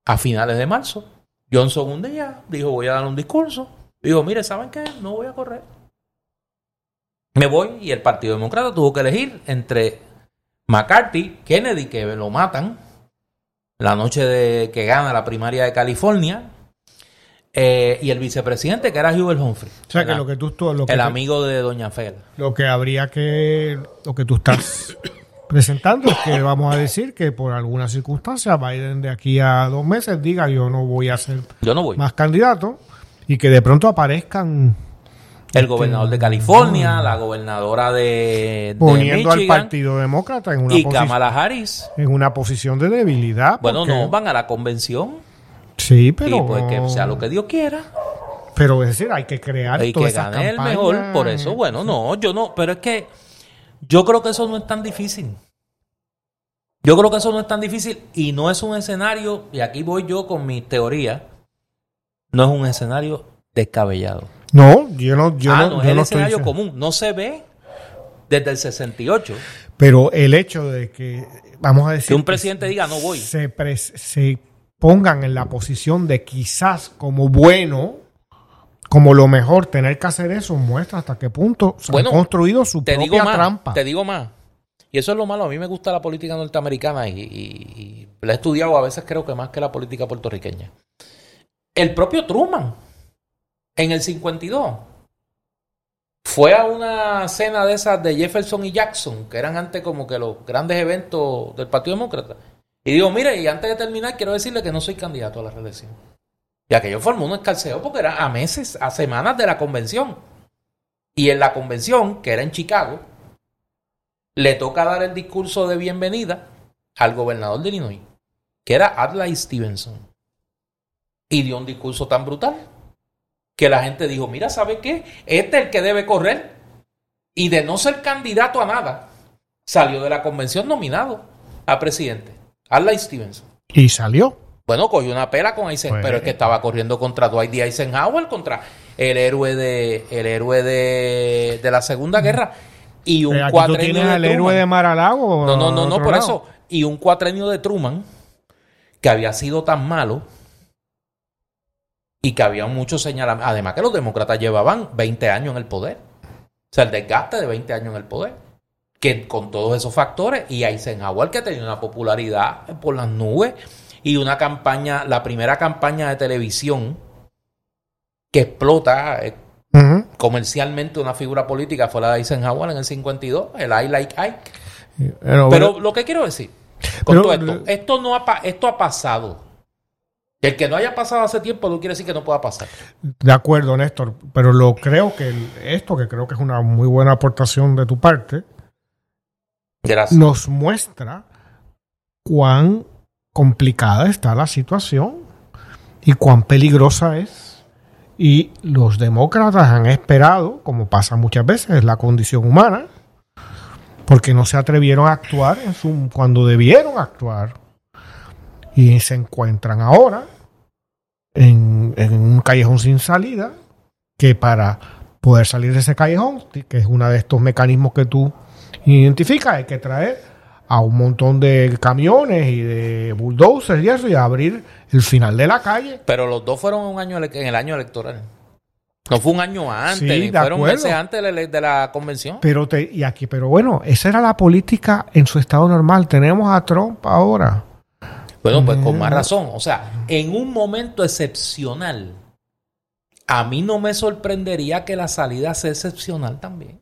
a 0.04 0.18
finales 0.18 0.58
de 0.58 0.66
marzo, 0.66 1.04
Johnson 1.52 1.90
un 1.90 2.02
día 2.02 2.42
dijo 2.48 2.70
voy 2.70 2.88
a 2.88 2.94
dar 2.94 3.06
un 3.06 3.16
discurso. 3.16 3.83
Dijo, 4.04 4.22
mire, 4.22 4.44
¿saben 4.44 4.70
qué? 4.70 4.84
No 5.00 5.12
voy 5.12 5.26
a 5.26 5.32
correr. 5.32 5.62
Me 7.36 7.46
voy 7.46 7.78
y 7.80 7.90
el 7.90 8.00
Partido 8.02 8.34
Demócrata 8.34 8.72
tuvo 8.74 8.92
que 8.92 9.00
elegir 9.00 9.40
entre 9.46 9.98
McCarthy, 10.68 11.38
Kennedy, 11.44 11.86
que 11.86 12.04
lo 12.14 12.30
matan 12.30 12.78
la 13.78 13.96
noche 13.96 14.24
de 14.24 14.70
que 14.70 14.84
gana 14.86 15.12
la 15.12 15.24
primaria 15.24 15.64
de 15.64 15.72
California, 15.72 16.50
eh, 17.52 17.98
y 18.02 18.10
el 18.10 18.18
vicepresidente, 18.20 18.92
que 18.92 18.98
era 18.98 19.12
Hubert 19.12 19.40
Humphrey. 19.40 19.70
o 19.88 19.90
sea, 19.90 20.04
que 20.06 20.14
lo 20.14 20.26
que 20.26 20.36
tú, 20.36 20.52
tú- 20.52 20.72
lo 20.74 20.86
que 20.86 20.92
el 20.92 20.98
tú- 21.00 21.04
amigo 21.04 21.42
de 21.44 21.58
Doña 21.60 21.90
Fela. 21.90 22.18
Lo 22.36 22.54
que 22.54 22.66
habría 22.66 23.08
que, 23.08 23.78
lo 24.04 24.14
que 24.14 24.24
tú 24.24 24.36
estás 24.36 24.96
presentando 25.48 26.08
es 26.10 26.18
que 26.24 26.40
vamos 26.40 26.72
a 26.74 26.78
decir 26.78 27.14
que 27.14 27.32
por 27.32 27.52
alguna 27.52 27.88
circunstancia 27.88 28.56
Biden 28.56 29.02
de 29.02 29.08
aquí 29.10 29.38
a 29.40 29.68
dos 29.68 29.84
meses 29.84 30.20
diga 30.22 30.48
yo 30.48 30.70
no 30.70 30.84
voy 30.86 31.08
a 31.10 31.16
ser 31.16 31.40
Yo 31.60 31.74
no 31.74 31.82
voy. 31.82 31.96
más 31.96 32.12
candidato 32.12 32.78
y 33.26 33.38
que 33.38 33.50
de 33.50 33.62
pronto 33.62 33.88
aparezcan 33.88 34.76
El 35.54 35.66
gobernador 35.66 36.08
de 36.10 36.18
California, 36.18 37.00
la 37.02 37.16
gobernadora 37.16 37.92
de, 37.92 38.74
de 38.74 38.76
poniendo 38.78 39.30
al 39.30 39.46
Partido 39.46 39.98
Demócrata 39.98 40.52
en 40.52 40.64
una, 40.64 40.74
y 40.74 40.84
Kamala 40.84 41.28
Harris. 41.28 41.88
en 41.96 42.08
una 42.12 42.34
posición 42.34 42.78
de 42.78 42.88
debilidad. 42.88 43.60
Bueno, 43.60 43.80
porque- 43.80 43.92
no, 43.94 44.08
van 44.08 44.28
a 44.28 44.32
la 44.32 44.46
convención 44.46 45.16
Sí, 45.76 46.12
pero, 46.12 46.36
y 46.36 46.42
pues 46.42 46.64
que 46.64 46.88
sea 46.88 47.06
lo 47.06 47.18
que 47.18 47.28
Dios 47.28 47.46
quiera. 47.48 47.82
pero 48.54 48.82
es 48.82 48.90
decir, 48.90 49.10
hay 49.12 49.24
que 49.24 49.40
crear 49.40 49.84
Y 49.84 49.92
todas 49.92 50.06
que 50.12 50.18
esas 50.18 50.32
gane 50.32 50.50
el 50.50 50.60
mejor. 50.60 50.96
Por 51.12 51.28
eso, 51.28 51.54
bueno, 51.54 51.82
no, 51.84 52.14
yo 52.16 52.32
no, 52.32 52.54
pero 52.54 52.72
es 52.72 52.78
que 52.78 53.06
yo 53.88 54.04
creo 54.04 54.22
que 54.22 54.30
eso 54.30 54.46
no 54.48 54.56
es 54.56 54.66
tan 54.66 54.82
difícil. 54.82 55.34
Yo 56.82 56.96
creo 56.98 57.10
que 57.10 57.16
eso 57.16 57.32
no 57.32 57.40
es 57.40 57.46
tan 57.46 57.60
difícil 57.60 57.98
y 58.12 58.32
no 58.32 58.50
es 58.50 58.62
un 58.62 58.76
escenario, 58.76 59.44
y 59.52 59.60
aquí 59.60 59.82
voy 59.82 60.04
yo 60.06 60.26
con 60.26 60.44
mi 60.46 60.60
teoría, 60.60 61.24
no 62.34 62.44
es 62.44 62.60
un 62.60 62.66
escenario 62.66 63.24
descabellado. 63.54 64.24
No, 64.52 64.88
yo 64.96 65.16
no, 65.16 65.36
yo 65.38 65.52
ah, 65.52 65.62
no, 65.62 65.68
no, 65.70 65.76
yo 65.76 65.82
es 65.82 65.88
el 65.88 65.96
no 65.96 66.02
escenario 66.02 66.42
común, 66.42 66.72
no 66.76 66.92
se 66.92 67.12
ve 67.12 67.42
desde 68.28 68.50
el 68.50 68.56
68 68.56 69.34
Pero 69.76 70.12
el 70.12 70.34
hecho 70.34 70.70
de 70.70 70.90
que, 70.90 71.26
vamos 71.60 71.88
a 71.88 71.92
decir, 71.92 72.08
que 72.08 72.14
un 72.14 72.20
que 72.22 72.26
presidente 72.26 72.66
diga 72.66 72.86
no 72.86 73.00
voy. 73.00 73.18
se, 73.18 73.48
pongan 74.78 75.24
en 75.24 75.34
la 75.34 75.46
posición 75.46 76.06
de 76.06 76.24
quizás 76.24 76.88
como 76.90 77.28
bueno, 77.28 77.96
como 78.88 79.14
lo 79.14 79.26
mejor, 79.28 79.66
tener 79.66 79.98
que 79.98 80.06
hacer 80.06 80.30
eso, 80.30 80.54
muestra 80.56 80.98
hasta 81.00 81.18
qué 81.18 81.30
punto 81.30 81.76
se 81.80 81.90
Bueno, 81.90 82.10
han 82.10 82.14
construido 82.16 82.64
su 82.64 82.82
Te 82.84 82.94
propia 82.94 83.10
digo 83.12 83.24
más, 83.24 83.34
trampa. 83.34 83.72
te 83.74 83.82
digo 83.84 84.04
más. 84.04 84.28
Y 84.92 84.98
eso 84.98 85.10
es 85.10 85.18
lo 85.18 85.26
malo. 85.26 85.44
A 85.44 85.48
mí 85.48 85.58
me 85.58 85.66
gusta 85.66 85.90
la 85.90 86.00
política 86.00 86.36
norteamericana 86.36 87.08
y, 87.08 87.18
y- 87.20 87.24
y 87.24 88.08
la 88.20 88.32
he 88.32 88.36
estudiado 88.36 88.76
a 88.78 88.82
veces 88.82 89.02
creo 89.04 89.24
que 89.24 89.34
más 89.34 89.48
que 89.48 89.60
la 89.60 89.72
política 89.72 90.06
puertorriqueña. 90.06 90.70
El 91.74 91.92
propio 91.92 92.24
Truman, 92.24 92.72
en 93.74 93.90
el 93.90 94.00
52, 94.00 94.76
fue 96.24 96.54
a 96.54 96.66
una 96.66 97.26
cena 97.26 97.66
de 97.66 97.74
esas 97.74 98.00
de 98.00 98.14
Jefferson 98.14 98.64
y 98.64 98.70
Jackson, 98.70 99.28
que 99.28 99.38
eran 99.38 99.56
antes 99.56 99.82
como 99.82 100.06
que 100.06 100.18
los 100.18 100.46
grandes 100.46 100.76
eventos 100.78 101.54
del 101.56 101.66
Partido 101.66 101.96
Demócrata. 101.96 102.36
Y 102.84 102.92
digo, 102.92 103.10
mire, 103.10 103.40
y 103.40 103.48
antes 103.48 103.70
de 103.70 103.76
terminar, 103.76 104.16
quiero 104.16 104.32
decirle 104.32 104.62
que 104.62 104.70
no 104.70 104.80
soy 104.80 104.94
candidato 104.94 105.40
a 105.40 105.42
la 105.42 105.50
reelección. 105.50 105.90
Y 106.68 106.74
aquello 106.74 107.00
formó 107.00 107.26
un 107.26 107.32
escarceo 107.32 107.82
porque 107.82 107.98
era 107.98 108.24
a 108.24 108.28
meses, 108.28 108.78
a 108.80 108.92
semanas 108.92 109.36
de 109.36 109.46
la 109.46 109.58
convención. 109.58 110.16
Y 111.16 111.30
en 111.30 111.40
la 111.40 111.52
convención, 111.52 112.22
que 112.22 112.32
era 112.32 112.42
en 112.42 112.52
Chicago, 112.52 113.00
le 114.36 114.54
toca 114.54 114.84
dar 114.84 115.02
el 115.02 115.14
discurso 115.14 115.66
de 115.66 115.76
bienvenida 115.76 116.46
al 116.96 117.14
gobernador 117.14 117.62
de 117.62 117.68
Illinois, 117.68 118.00
que 118.64 118.74
era 118.74 118.86
Adlai 118.86 119.34
Stevenson. 119.34 120.13
Y 121.28 121.42
dio 121.42 121.56
un 121.58 121.66
discurso 121.66 122.06
tan 122.06 122.24
brutal 122.24 122.54
que 123.56 123.68
la 123.68 123.82
gente 123.82 124.08
dijo, 124.08 124.26
mira, 124.28 124.48
¿sabe 124.48 124.78
qué? 124.78 125.04
Este 125.26 125.58
es 125.58 125.64
el 125.64 125.70
que 125.70 125.82
debe 125.82 126.04
correr. 126.06 126.54
Y 127.34 127.48
de 127.48 127.64
no 127.64 127.78
ser 127.78 128.02
candidato 128.02 128.60
a 128.60 128.66
nada, 128.66 129.08
salió 129.66 130.00
de 130.02 130.10
la 130.10 130.22
convención 130.22 130.68
nominado 130.68 131.22
a 131.66 131.78
presidente. 131.78 132.32
Adlai 132.68 132.98
Stevenson. 132.98 133.46
Y 133.68 133.88
salió. 133.88 134.36
Bueno, 134.66 134.88
cogió 134.88 135.12
una 135.12 135.30
pela 135.30 135.54
con 135.54 135.68
Eisenhower, 135.70 136.00
Pues- 136.00 136.08
pero 136.08 136.16
es 136.18 136.22
que 136.24 136.30
estaba 136.30 136.60
corriendo 136.60 136.98
contra 136.98 137.28
Dwight 137.28 137.50
D. 137.50 137.62
Eisenhower, 137.62 138.28
contra 138.28 138.62
el 138.96 139.16
héroe 139.16 139.54
de 139.54 140.06
el 140.10 140.26
héroe 140.26 140.62
de, 140.62 141.60
de 141.62 141.70
la 141.70 141.82
Segunda 141.82 142.20
Guerra 142.22 142.52
y 143.04 143.24
un 143.26 143.36
Eh, 143.36 143.48
cuatrenio 143.50 144.04
de 144.04 144.10
al 144.12 144.24
héroe 144.24 144.54
de 144.54 144.64
Mar-a-Lago. 144.64 145.44
No, 145.46 145.56
no, 145.56 145.70
no, 145.70 145.86
no, 145.86 145.96
por 145.98 146.12
lado. 146.12 146.22
eso. 146.22 146.46
Y 146.68 146.84
un 146.84 146.96
cuatrenio 146.96 147.48
de 147.48 147.58
Truman 147.58 148.04
que 149.02 149.08
había 149.10 149.32
sido 149.34 149.64
tan 149.64 149.86
malo 149.86 150.22
y 152.24 152.32
que 152.32 152.42
había 152.42 152.66
muchos 152.66 153.02
señalamientos. 153.02 153.50
Además 153.52 153.74
que 153.74 153.82
los 153.82 153.92
demócratas 153.92 154.38
llevaban 154.38 154.88
20 154.94 155.28
años 155.30 155.50
en 155.52 155.58
el 155.58 155.66
poder. 155.66 155.98
O 156.24 156.74
sea, 156.74 156.84
el 156.84 156.90
desgaste 156.90 157.38
de 157.38 157.46
20 157.46 157.72
años 157.74 157.88
en 157.88 157.96
el 157.96 158.04
poder. 158.04 158.32
Que 158.98 159.28
con 159.28 159.50
todos 159.50 159.76
esos 159.76 159.92
factores, 159.94 160.44
y 160.48 160.64
Eisenhower 160.64 161.28
que 161.28 161.42
tenía 161.42 161.62
una 161.62 161.78
popularidad 161.78 162.66
por 162.80 162.96
las 162.96 163.06
nubes 163.08 163.52
y 164.02 164.16
una 164.16 164.38
campaña, 164.38 165.04
la 165.04 165.22
primera 165.22 165.58
campaña 165.58 166.08
de 166.08 166.16
televisión 166.16 166.96
que 168.32 168.40
explota 168.40 169.18
eh, 169.24 169.34
comercialmente 170.16 171.00
una 171.00 171.12
figura 171.12 171.46
política 171.46 171.88
fue 171.88 172.00
la 172.00 172.12
de 172.12 172.18
Eisenhower 172.20 172.70
en 172.70 172.78
el 172.78 172.84
52, 172.86 173.48
el 173.58 173.70
I 173.70 173.88
like 173.88 174.14
Ike. 174.18 174.50
Pero, 175.20 175.50
Pero 175.50 175.78
lo 175.78 175.92
que 175.92 176.04
quiero 176.04 176.24
decir 176.24 176.50
con 177.04 177.16
Pero- 177.16 177.22
todo 177.22 177.32
esto, 177.34 177.62
esto 177.66 178.00
no 178.00 178.14
ha, 178.14 178.24
esto 178.42 178.66
ha 178.66 178.78
pasado. 178.78 179.42
El 180.40 180.56
que 180.56 180.68
no 180.68 180.76
haya 180.76 180.94
pasado 180.94 181.22
hace 181.22 181.40
tiempo 181.40 181.68
no 181.70 181.80
quiere 181.80 181.92
decir 181.92 182.04
que 182.04 182.12
no 182.12 182.22
pueda 182.22 182.40
pasar. 182.40 182.68
De 183.02 183.32
acuerdo, 183.32 183.76
Néstor, 183.76 184.14
pero 184.32 184.52
lo 184.52 184.74
creo 184.74 185.14
que 185.16 185.28
el- 185.28 185.50
esto, 185.64 185.96
que 185.96 186.06
creo 186.06 186.26
que 186.28 186.34
es 186.34 186.40
una 186.40 186.60
muy 186.60 186.86
buena 186.86 187.12
aportación 187.12 187.74
de 187.76 187.86
tu 187.86 187.98
parte, 187.98 188.44
Gracias. 189.82 190.18
nos 190.18 190.48
muestra 190.48 191.24
cuán 192.24 192.84
complicada 193.32 194.08
está 194.08 194.34
la 194.34 194.46
situación 194.46 195.20
y 196.02 196.12
cuán 196.14 196.42
peligrosa 196.42 197.16
es. 197.18 197.64
Y 198.16 198.52
los 198.62 198.98
demócratas 198.98 199.68
han 199.70 199.86
esperado, 199.86 200.62
como 200.62 200.88
pasa 200.88 201.16
muchas 201.16 201.44
veces, 201.46 201.70
es 201.78 201.84
la 201.84 201.96
condición 201.96 202.46
humana, 202.46 202.86
porque 204.04 204.34
no 204.34 204.44
se 204.44 204.56
atrevieron 204.58 205.08
a 205.08 205.12
actuar 205.12 205.58
en 205.64 205.72
su, 205.74 206.10
cuando 206.12 206.46
debieron 206.46 206.98
actuar. 206.98 207.54
Y 208.76 208.98
se 209.00 209.14
encuentran 209.14 209.80
ahora 209.80 210.24
en, 211.34 211.94
en 211.96 212.12
un 212.12 212.40
callejón 212.40 212.78
sin 212.78 212.98
salida, 212.98 213.52
que 214.18 214.34
para 214.34 214.78
poder 215.20 215.46
salir 215.46 215.72
de 215.72 215.78
ese 215.80 215.94
callejón, 215.94 216.44
que 216.68 216.78
es 216.78 216.86
uno 216.86 217.08
de 217.08 217.18
estos 217.18 217.40
mecanismos 217.40 217.92
que 217.92 218.04
tú 218.06 218.32
identificas, 218.84 219.54
hay 219.54 219.64
que 219.64 219.78
traer 219.78 220.20
a 220.66 220.80
un 220.80 220.96
montón 220.96 221.40
de 221.40 221.76
camiones 221.80 222.48
y 222.48 222.60
de 222.60 223.12
bulldozers 223.12 223.82
y 223.82 223.88
eso 223.88 224.08
y 224.08 224.14
abrir 224.14 224.64
el 224.90 225.02
final 225.02 225.36
de 225.36 225.46
la 225.46 225.60
calle. 225.60 226.00
Pero 226.04 226.26
los 226.26 226.44
dos 226.44 226.60
fueron 226.60 226.86
un 226.86 226.98
año 226.98 227.18
en 227.18 227.46
el 227.46 227.54
año 227.54 227.74
electoral. 227.74 228.22
No 229.10 229.20
fue 229.20 229.32
un 229.32 229.40
año 229.40 229.70
antes, 229.70 229.98
Sí, 229.98 230.06
ni 230.06 230.30
de 230.30 230.38
fueron 230.38 230.60
acuerdo. 230.60 230.76
meses 230.76 230.92
antes 230.92 231.22
de 231.22 231.30
la, 231.32 231.46
de 231.46 231.60
la 231.60 231.90
convención. 231.92 232.38
Pero 232.40 232.66
te, 232.66 232.88
y 232.90 233.04
aquí, 233.04 233.26
pero 233.26 233.48
bueno, 233.48 233.82
esa 233.84 234.08
era 234.08 234.20
la 234.22 234.34
política 234.36 235.04
en 235.12 235.26
su 235.26 235.38
estado 235.38 235.68
normal. 235.68 236.08
Tenemos 236.08 236.50
a 236.50 236.64
Trump 236.64 237.04
ahora. 237.06 237.62
Bueno, 238.44 238.62
pues 238.62 238.78
con 238.78 238.98
más 238.98 239.10
razón. 239.10 239.48
O 239.54 239.58
sea, 239.58 240.04
en 240.06 240.36
un 240.36 240.52
momento 240.52 241.02
excepcional, 241.02 242.14
a 243.26 243.44
mí 243.44 243.62
no 243.62 243.80
me 243.80 243.94
sorprendería 243.94 244.84
que 244.84 244.96
la 244.96 245.08
salida 245.08 245.54
sea 245.54 245.70
excepcional 245.70 246.40
también. 246.40 246.78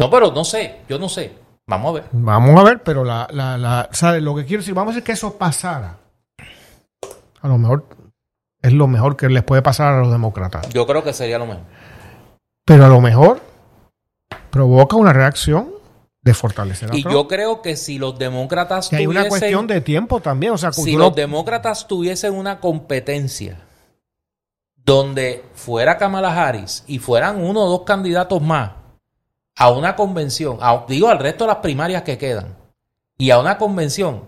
No, 0.00 0.10
pero 0.10 0.32
no 0.32 0.44
sé, 0.44 0.80
yo 0.88 0.98
no 0.98 1.08
sé. 1.08 1.32
Vamos 1.64 1.90
a 1.90 1.94
ver. 2.00 2.04
Vamos 2.10 2.60
a 2.60 2.64
ver, 2.64 2.82
pero 2.82 3.04
la, 3.04 3.28
la, 3.30 3.56
la, 3.56 3.88
¿sabes? 3.92 4.20
Lo 4.20 4.34
que 4.34 4.44
quiero 4.44 4.62
decir, 4.62 4.74
vamos 4.74 4.90
a 4.90 4.94
decir 4.94 5.04
que 5.04 5.12
eso 5.12 5.38
pasara. 5.38 5.96
A 7.40 7.46
lo 7.46 7.56
mejor 7.56 7.86
es 8.62 8.72
lo 8.72 8.88
mejor 8.88 9.16
que 9.16 9.28
les 9.28 9.44
puede 9.44 9.62
pasar 9.62 9.94
a 9.94 10.00
los 10.00 10.10
demócratas. 10.10 10.68
Yo 10.70 10.88
creo 10.88 11.04
que 11.04 11.12
sería 11.12 11.38
lo 11.38 11.46
mejor. 11.46 11.62
Pero 12.64 12.84
a 12.84 12.88
lo 12.88 13.00
mejor 13.00 13.40
provoca 14.50 14.96
una 14.96 15.12
reacción 15.12 15.75
de 16.26 16.34
fortalecer 16.34 16.90
a 16.90 16.96
Y 16.96 17.02
Trump. 17.02 17.14
yo 17.14 17.28
creo 17.28 17.62
que 17.62 17.76
si 17.76 17.98
los 17.98 18.18
demócratas 18.18 18.88
que 18.88 18.96
hay 18.96 19.06
una 19.06 19.20
tuviesen- 19.22 19.28
cuestión 19.28 19.66
de 19.68 19.80
tiempo 19.80 20.20
también. 20.20 20.52
O 20.52 20.58
sea, 20.58 20.72
si 20.72 20.92
los 20.96 21.10
no- 21.10 21.14
demócratas 21.14 21.86
tuviesen 21.86 22.34
una 22.34 22.58
competencia 22.58 23.60
donde 24.74 25.44
fuera 25.54 25.96
Kamala 25.98 26.30
Harris 26.48 26.82
y 26.88 26.98
fueran 26.98 27.40
uno 27.42 27.62
o 27.64 27.68
dos 27.68 27.82
candidatos 27.82 28.42
más 28.42 28.72
a 29.54 29.70
una 29.70 29.94
convención, 29.94 30.58
a- 30.60 30.84
digo 30.88 31.08
al 31.08 31.20
resto 31.20 31.44
de 31.44 31.48
las 31.48 31.58
primarias 31.58 32.02
que 32.02 32.18
quedan, 32.18 32.56
y 33.16 33.30
a 33.30 33.38
una 33.38 33.56
convención, 33.56 34.24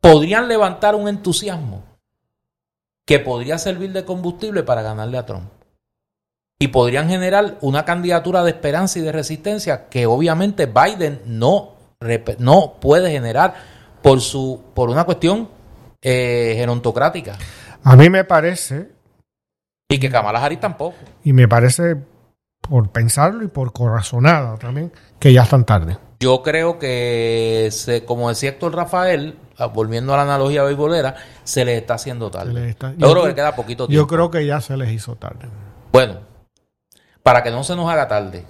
podrían 0.00 0.48
levantar 0.48 0.96
un 0.96 1.06
entusiasmo 1.08 1.84
que 3.04 3.20
podría 3.20 3.56
servir 3.58 3.92
de 3.92 4.04
combustible 4.04 4.64
para 4.64 4.82
ganarle 4.82 5.16
a 5.16 5.26
Trump. 5.26 5.50
Y 6.62 6.68
podrían 6.68 7.08
generar 7.08 7.56
una 7.62 7.86
candidatura 7.86 8.44
de 8.44 8.50
esperanza 8.50 8.98
y 8.98 9.02
de 9.02 9.12
resistencia 9.12 9.88
que 9.88 10.04
obviamente 10.06 10.66
Biden 10.66 11.22
no, 11.24 11.70
no 12.38 12.74
puede 12.80 13.10
generar 13.10 13.54
por, 14.02 14.20
su, 14.20 14.62
por 14.74 14.90
una 14.90 15.04
cuestión 15.04 15.48
eh, 16.02 16.52
gerontocrática. 16.56 17.36
a 17.82 17.96
mí 17.96 18.10
me 18.10 18.24
parece, 18.24 18.90
Y 19.90 19.98
que 19.98 20.10
Kamala 20.10 20.44
Harris 20.44 20.60
tampoco. 20.60 20.96
y 21.24 21.32
me 21.32 21.48
parece 21.48 21.96
por 22.60 22.90
pensarlo 22.90 23.42
y 23.42 23.48
por 23.48 23.72
corazonada 23.72 24.58
también, 24.58 24.92
que 25.18 25.32
ya 25.32 25.44
están 25.44 25.64
tarde. 25.64 25.96
Yo 26.20 26.42
creo 26.42 26.78
que, 26.78 27.68
se, 27.72 28.04
como 28.04 28.28
decía 28.28 28.50
Héctor 28.50 28.74
Rafael, 28.76 29.38
ah, 29.56 29.64
volviendo 29.66 30.12
a 30.12 30.18
la 30.18 30.24
analogía 30.24 30.62
beisbolera, 30.62 31.16
se 31.42 31.64
les 31.64 31.80
está 31.80 31.94
haciendo 31.94 32.30
tarde. 32.30 32.52
Se 32.52 32.60
les 32.60 32.68
está- 32.68 32.92
yo, 32.92 33.06
yo 33.06 33.12
creo 33.12 33.24
que 33.24 33.34
queda 33.34 33.56
poquito 33.56 33.84
Yo 33.84 33.88
tiempo. 33.88 34.06
creo 34.08 34.30
que 34.30 34.44
ya 34.44 34.60
se 34.60 34.76
les 34.76 34.90
hizo 34.90 35.16
tarde. 35.16 35.48
Bueno, 35.90 36.28
para 37.22 37.42
que 37.42 37.50
no 37.50 37.64
se 37.64 37.76
nos 37.76 37.90
haga 37.90 38.08
tarde, 38.08 38.44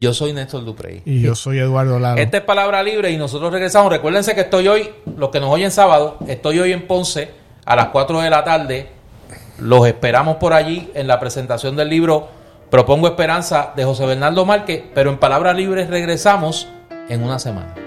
yo 0.00 0.12
soy 0.12 0.32
Néstor 0.32 0.64
Duprey. 0.64 1.02
Y 1.04 1.22
yo 1.22 1.34
soy 1.34 1.58
Eduardo 1.58 1.98
Laro. 1.98 2.20
Esta 2.20 2.38
es 2.38 2.42
Palabra 2.42 2.82
Libre 2.82 3.10
y 3.10 3.16
nosotros 3.16 3.52
regresamos. 3.52 3.90
Recuérdense 3.90 4.34
que 4.34 4.42
estoy 4.42 4.68
hoy, 4.68 4.90
los 5.16 5.30
que 5.30 5.40
nos 5.40 5.50
oyen 5.50 5.70
sábado, 5.70 6.18
estoy 6.26 6.58
hoy 6.58 6.72
en 6.72 6.86
Ponce 6.86 7.30
a 7.64 7.76
las 7.76 7.88
4 7.88 8.20
de 8.20 8.30
la 8.30 8.44
tarde. 8.44 8.88
Los 9.58 9.86
esperamos 9.86 10.36
por 10.36 10.52
allí 10.52 10.90
en 10.94 11.06
la 11.06 11.20
presentación 11.20 11.76
del 11.76 11.88
libro 11.88 12.28
Propongo 12.70 13.06
Esperanza 13.06 13.72
de 13.76 13.84
José 13.84 14.04
Bernardo 14.04 14.44
Márquez, 14.44 14.82
pero 14.94 15.10
en 15.10 15.18
Palabra 15.18 15.52
Libre 15.52 15.86
regresamos 15.86 16.68
en 17.08 17.22
una 17.22 17.38
semana. 17.38 17.83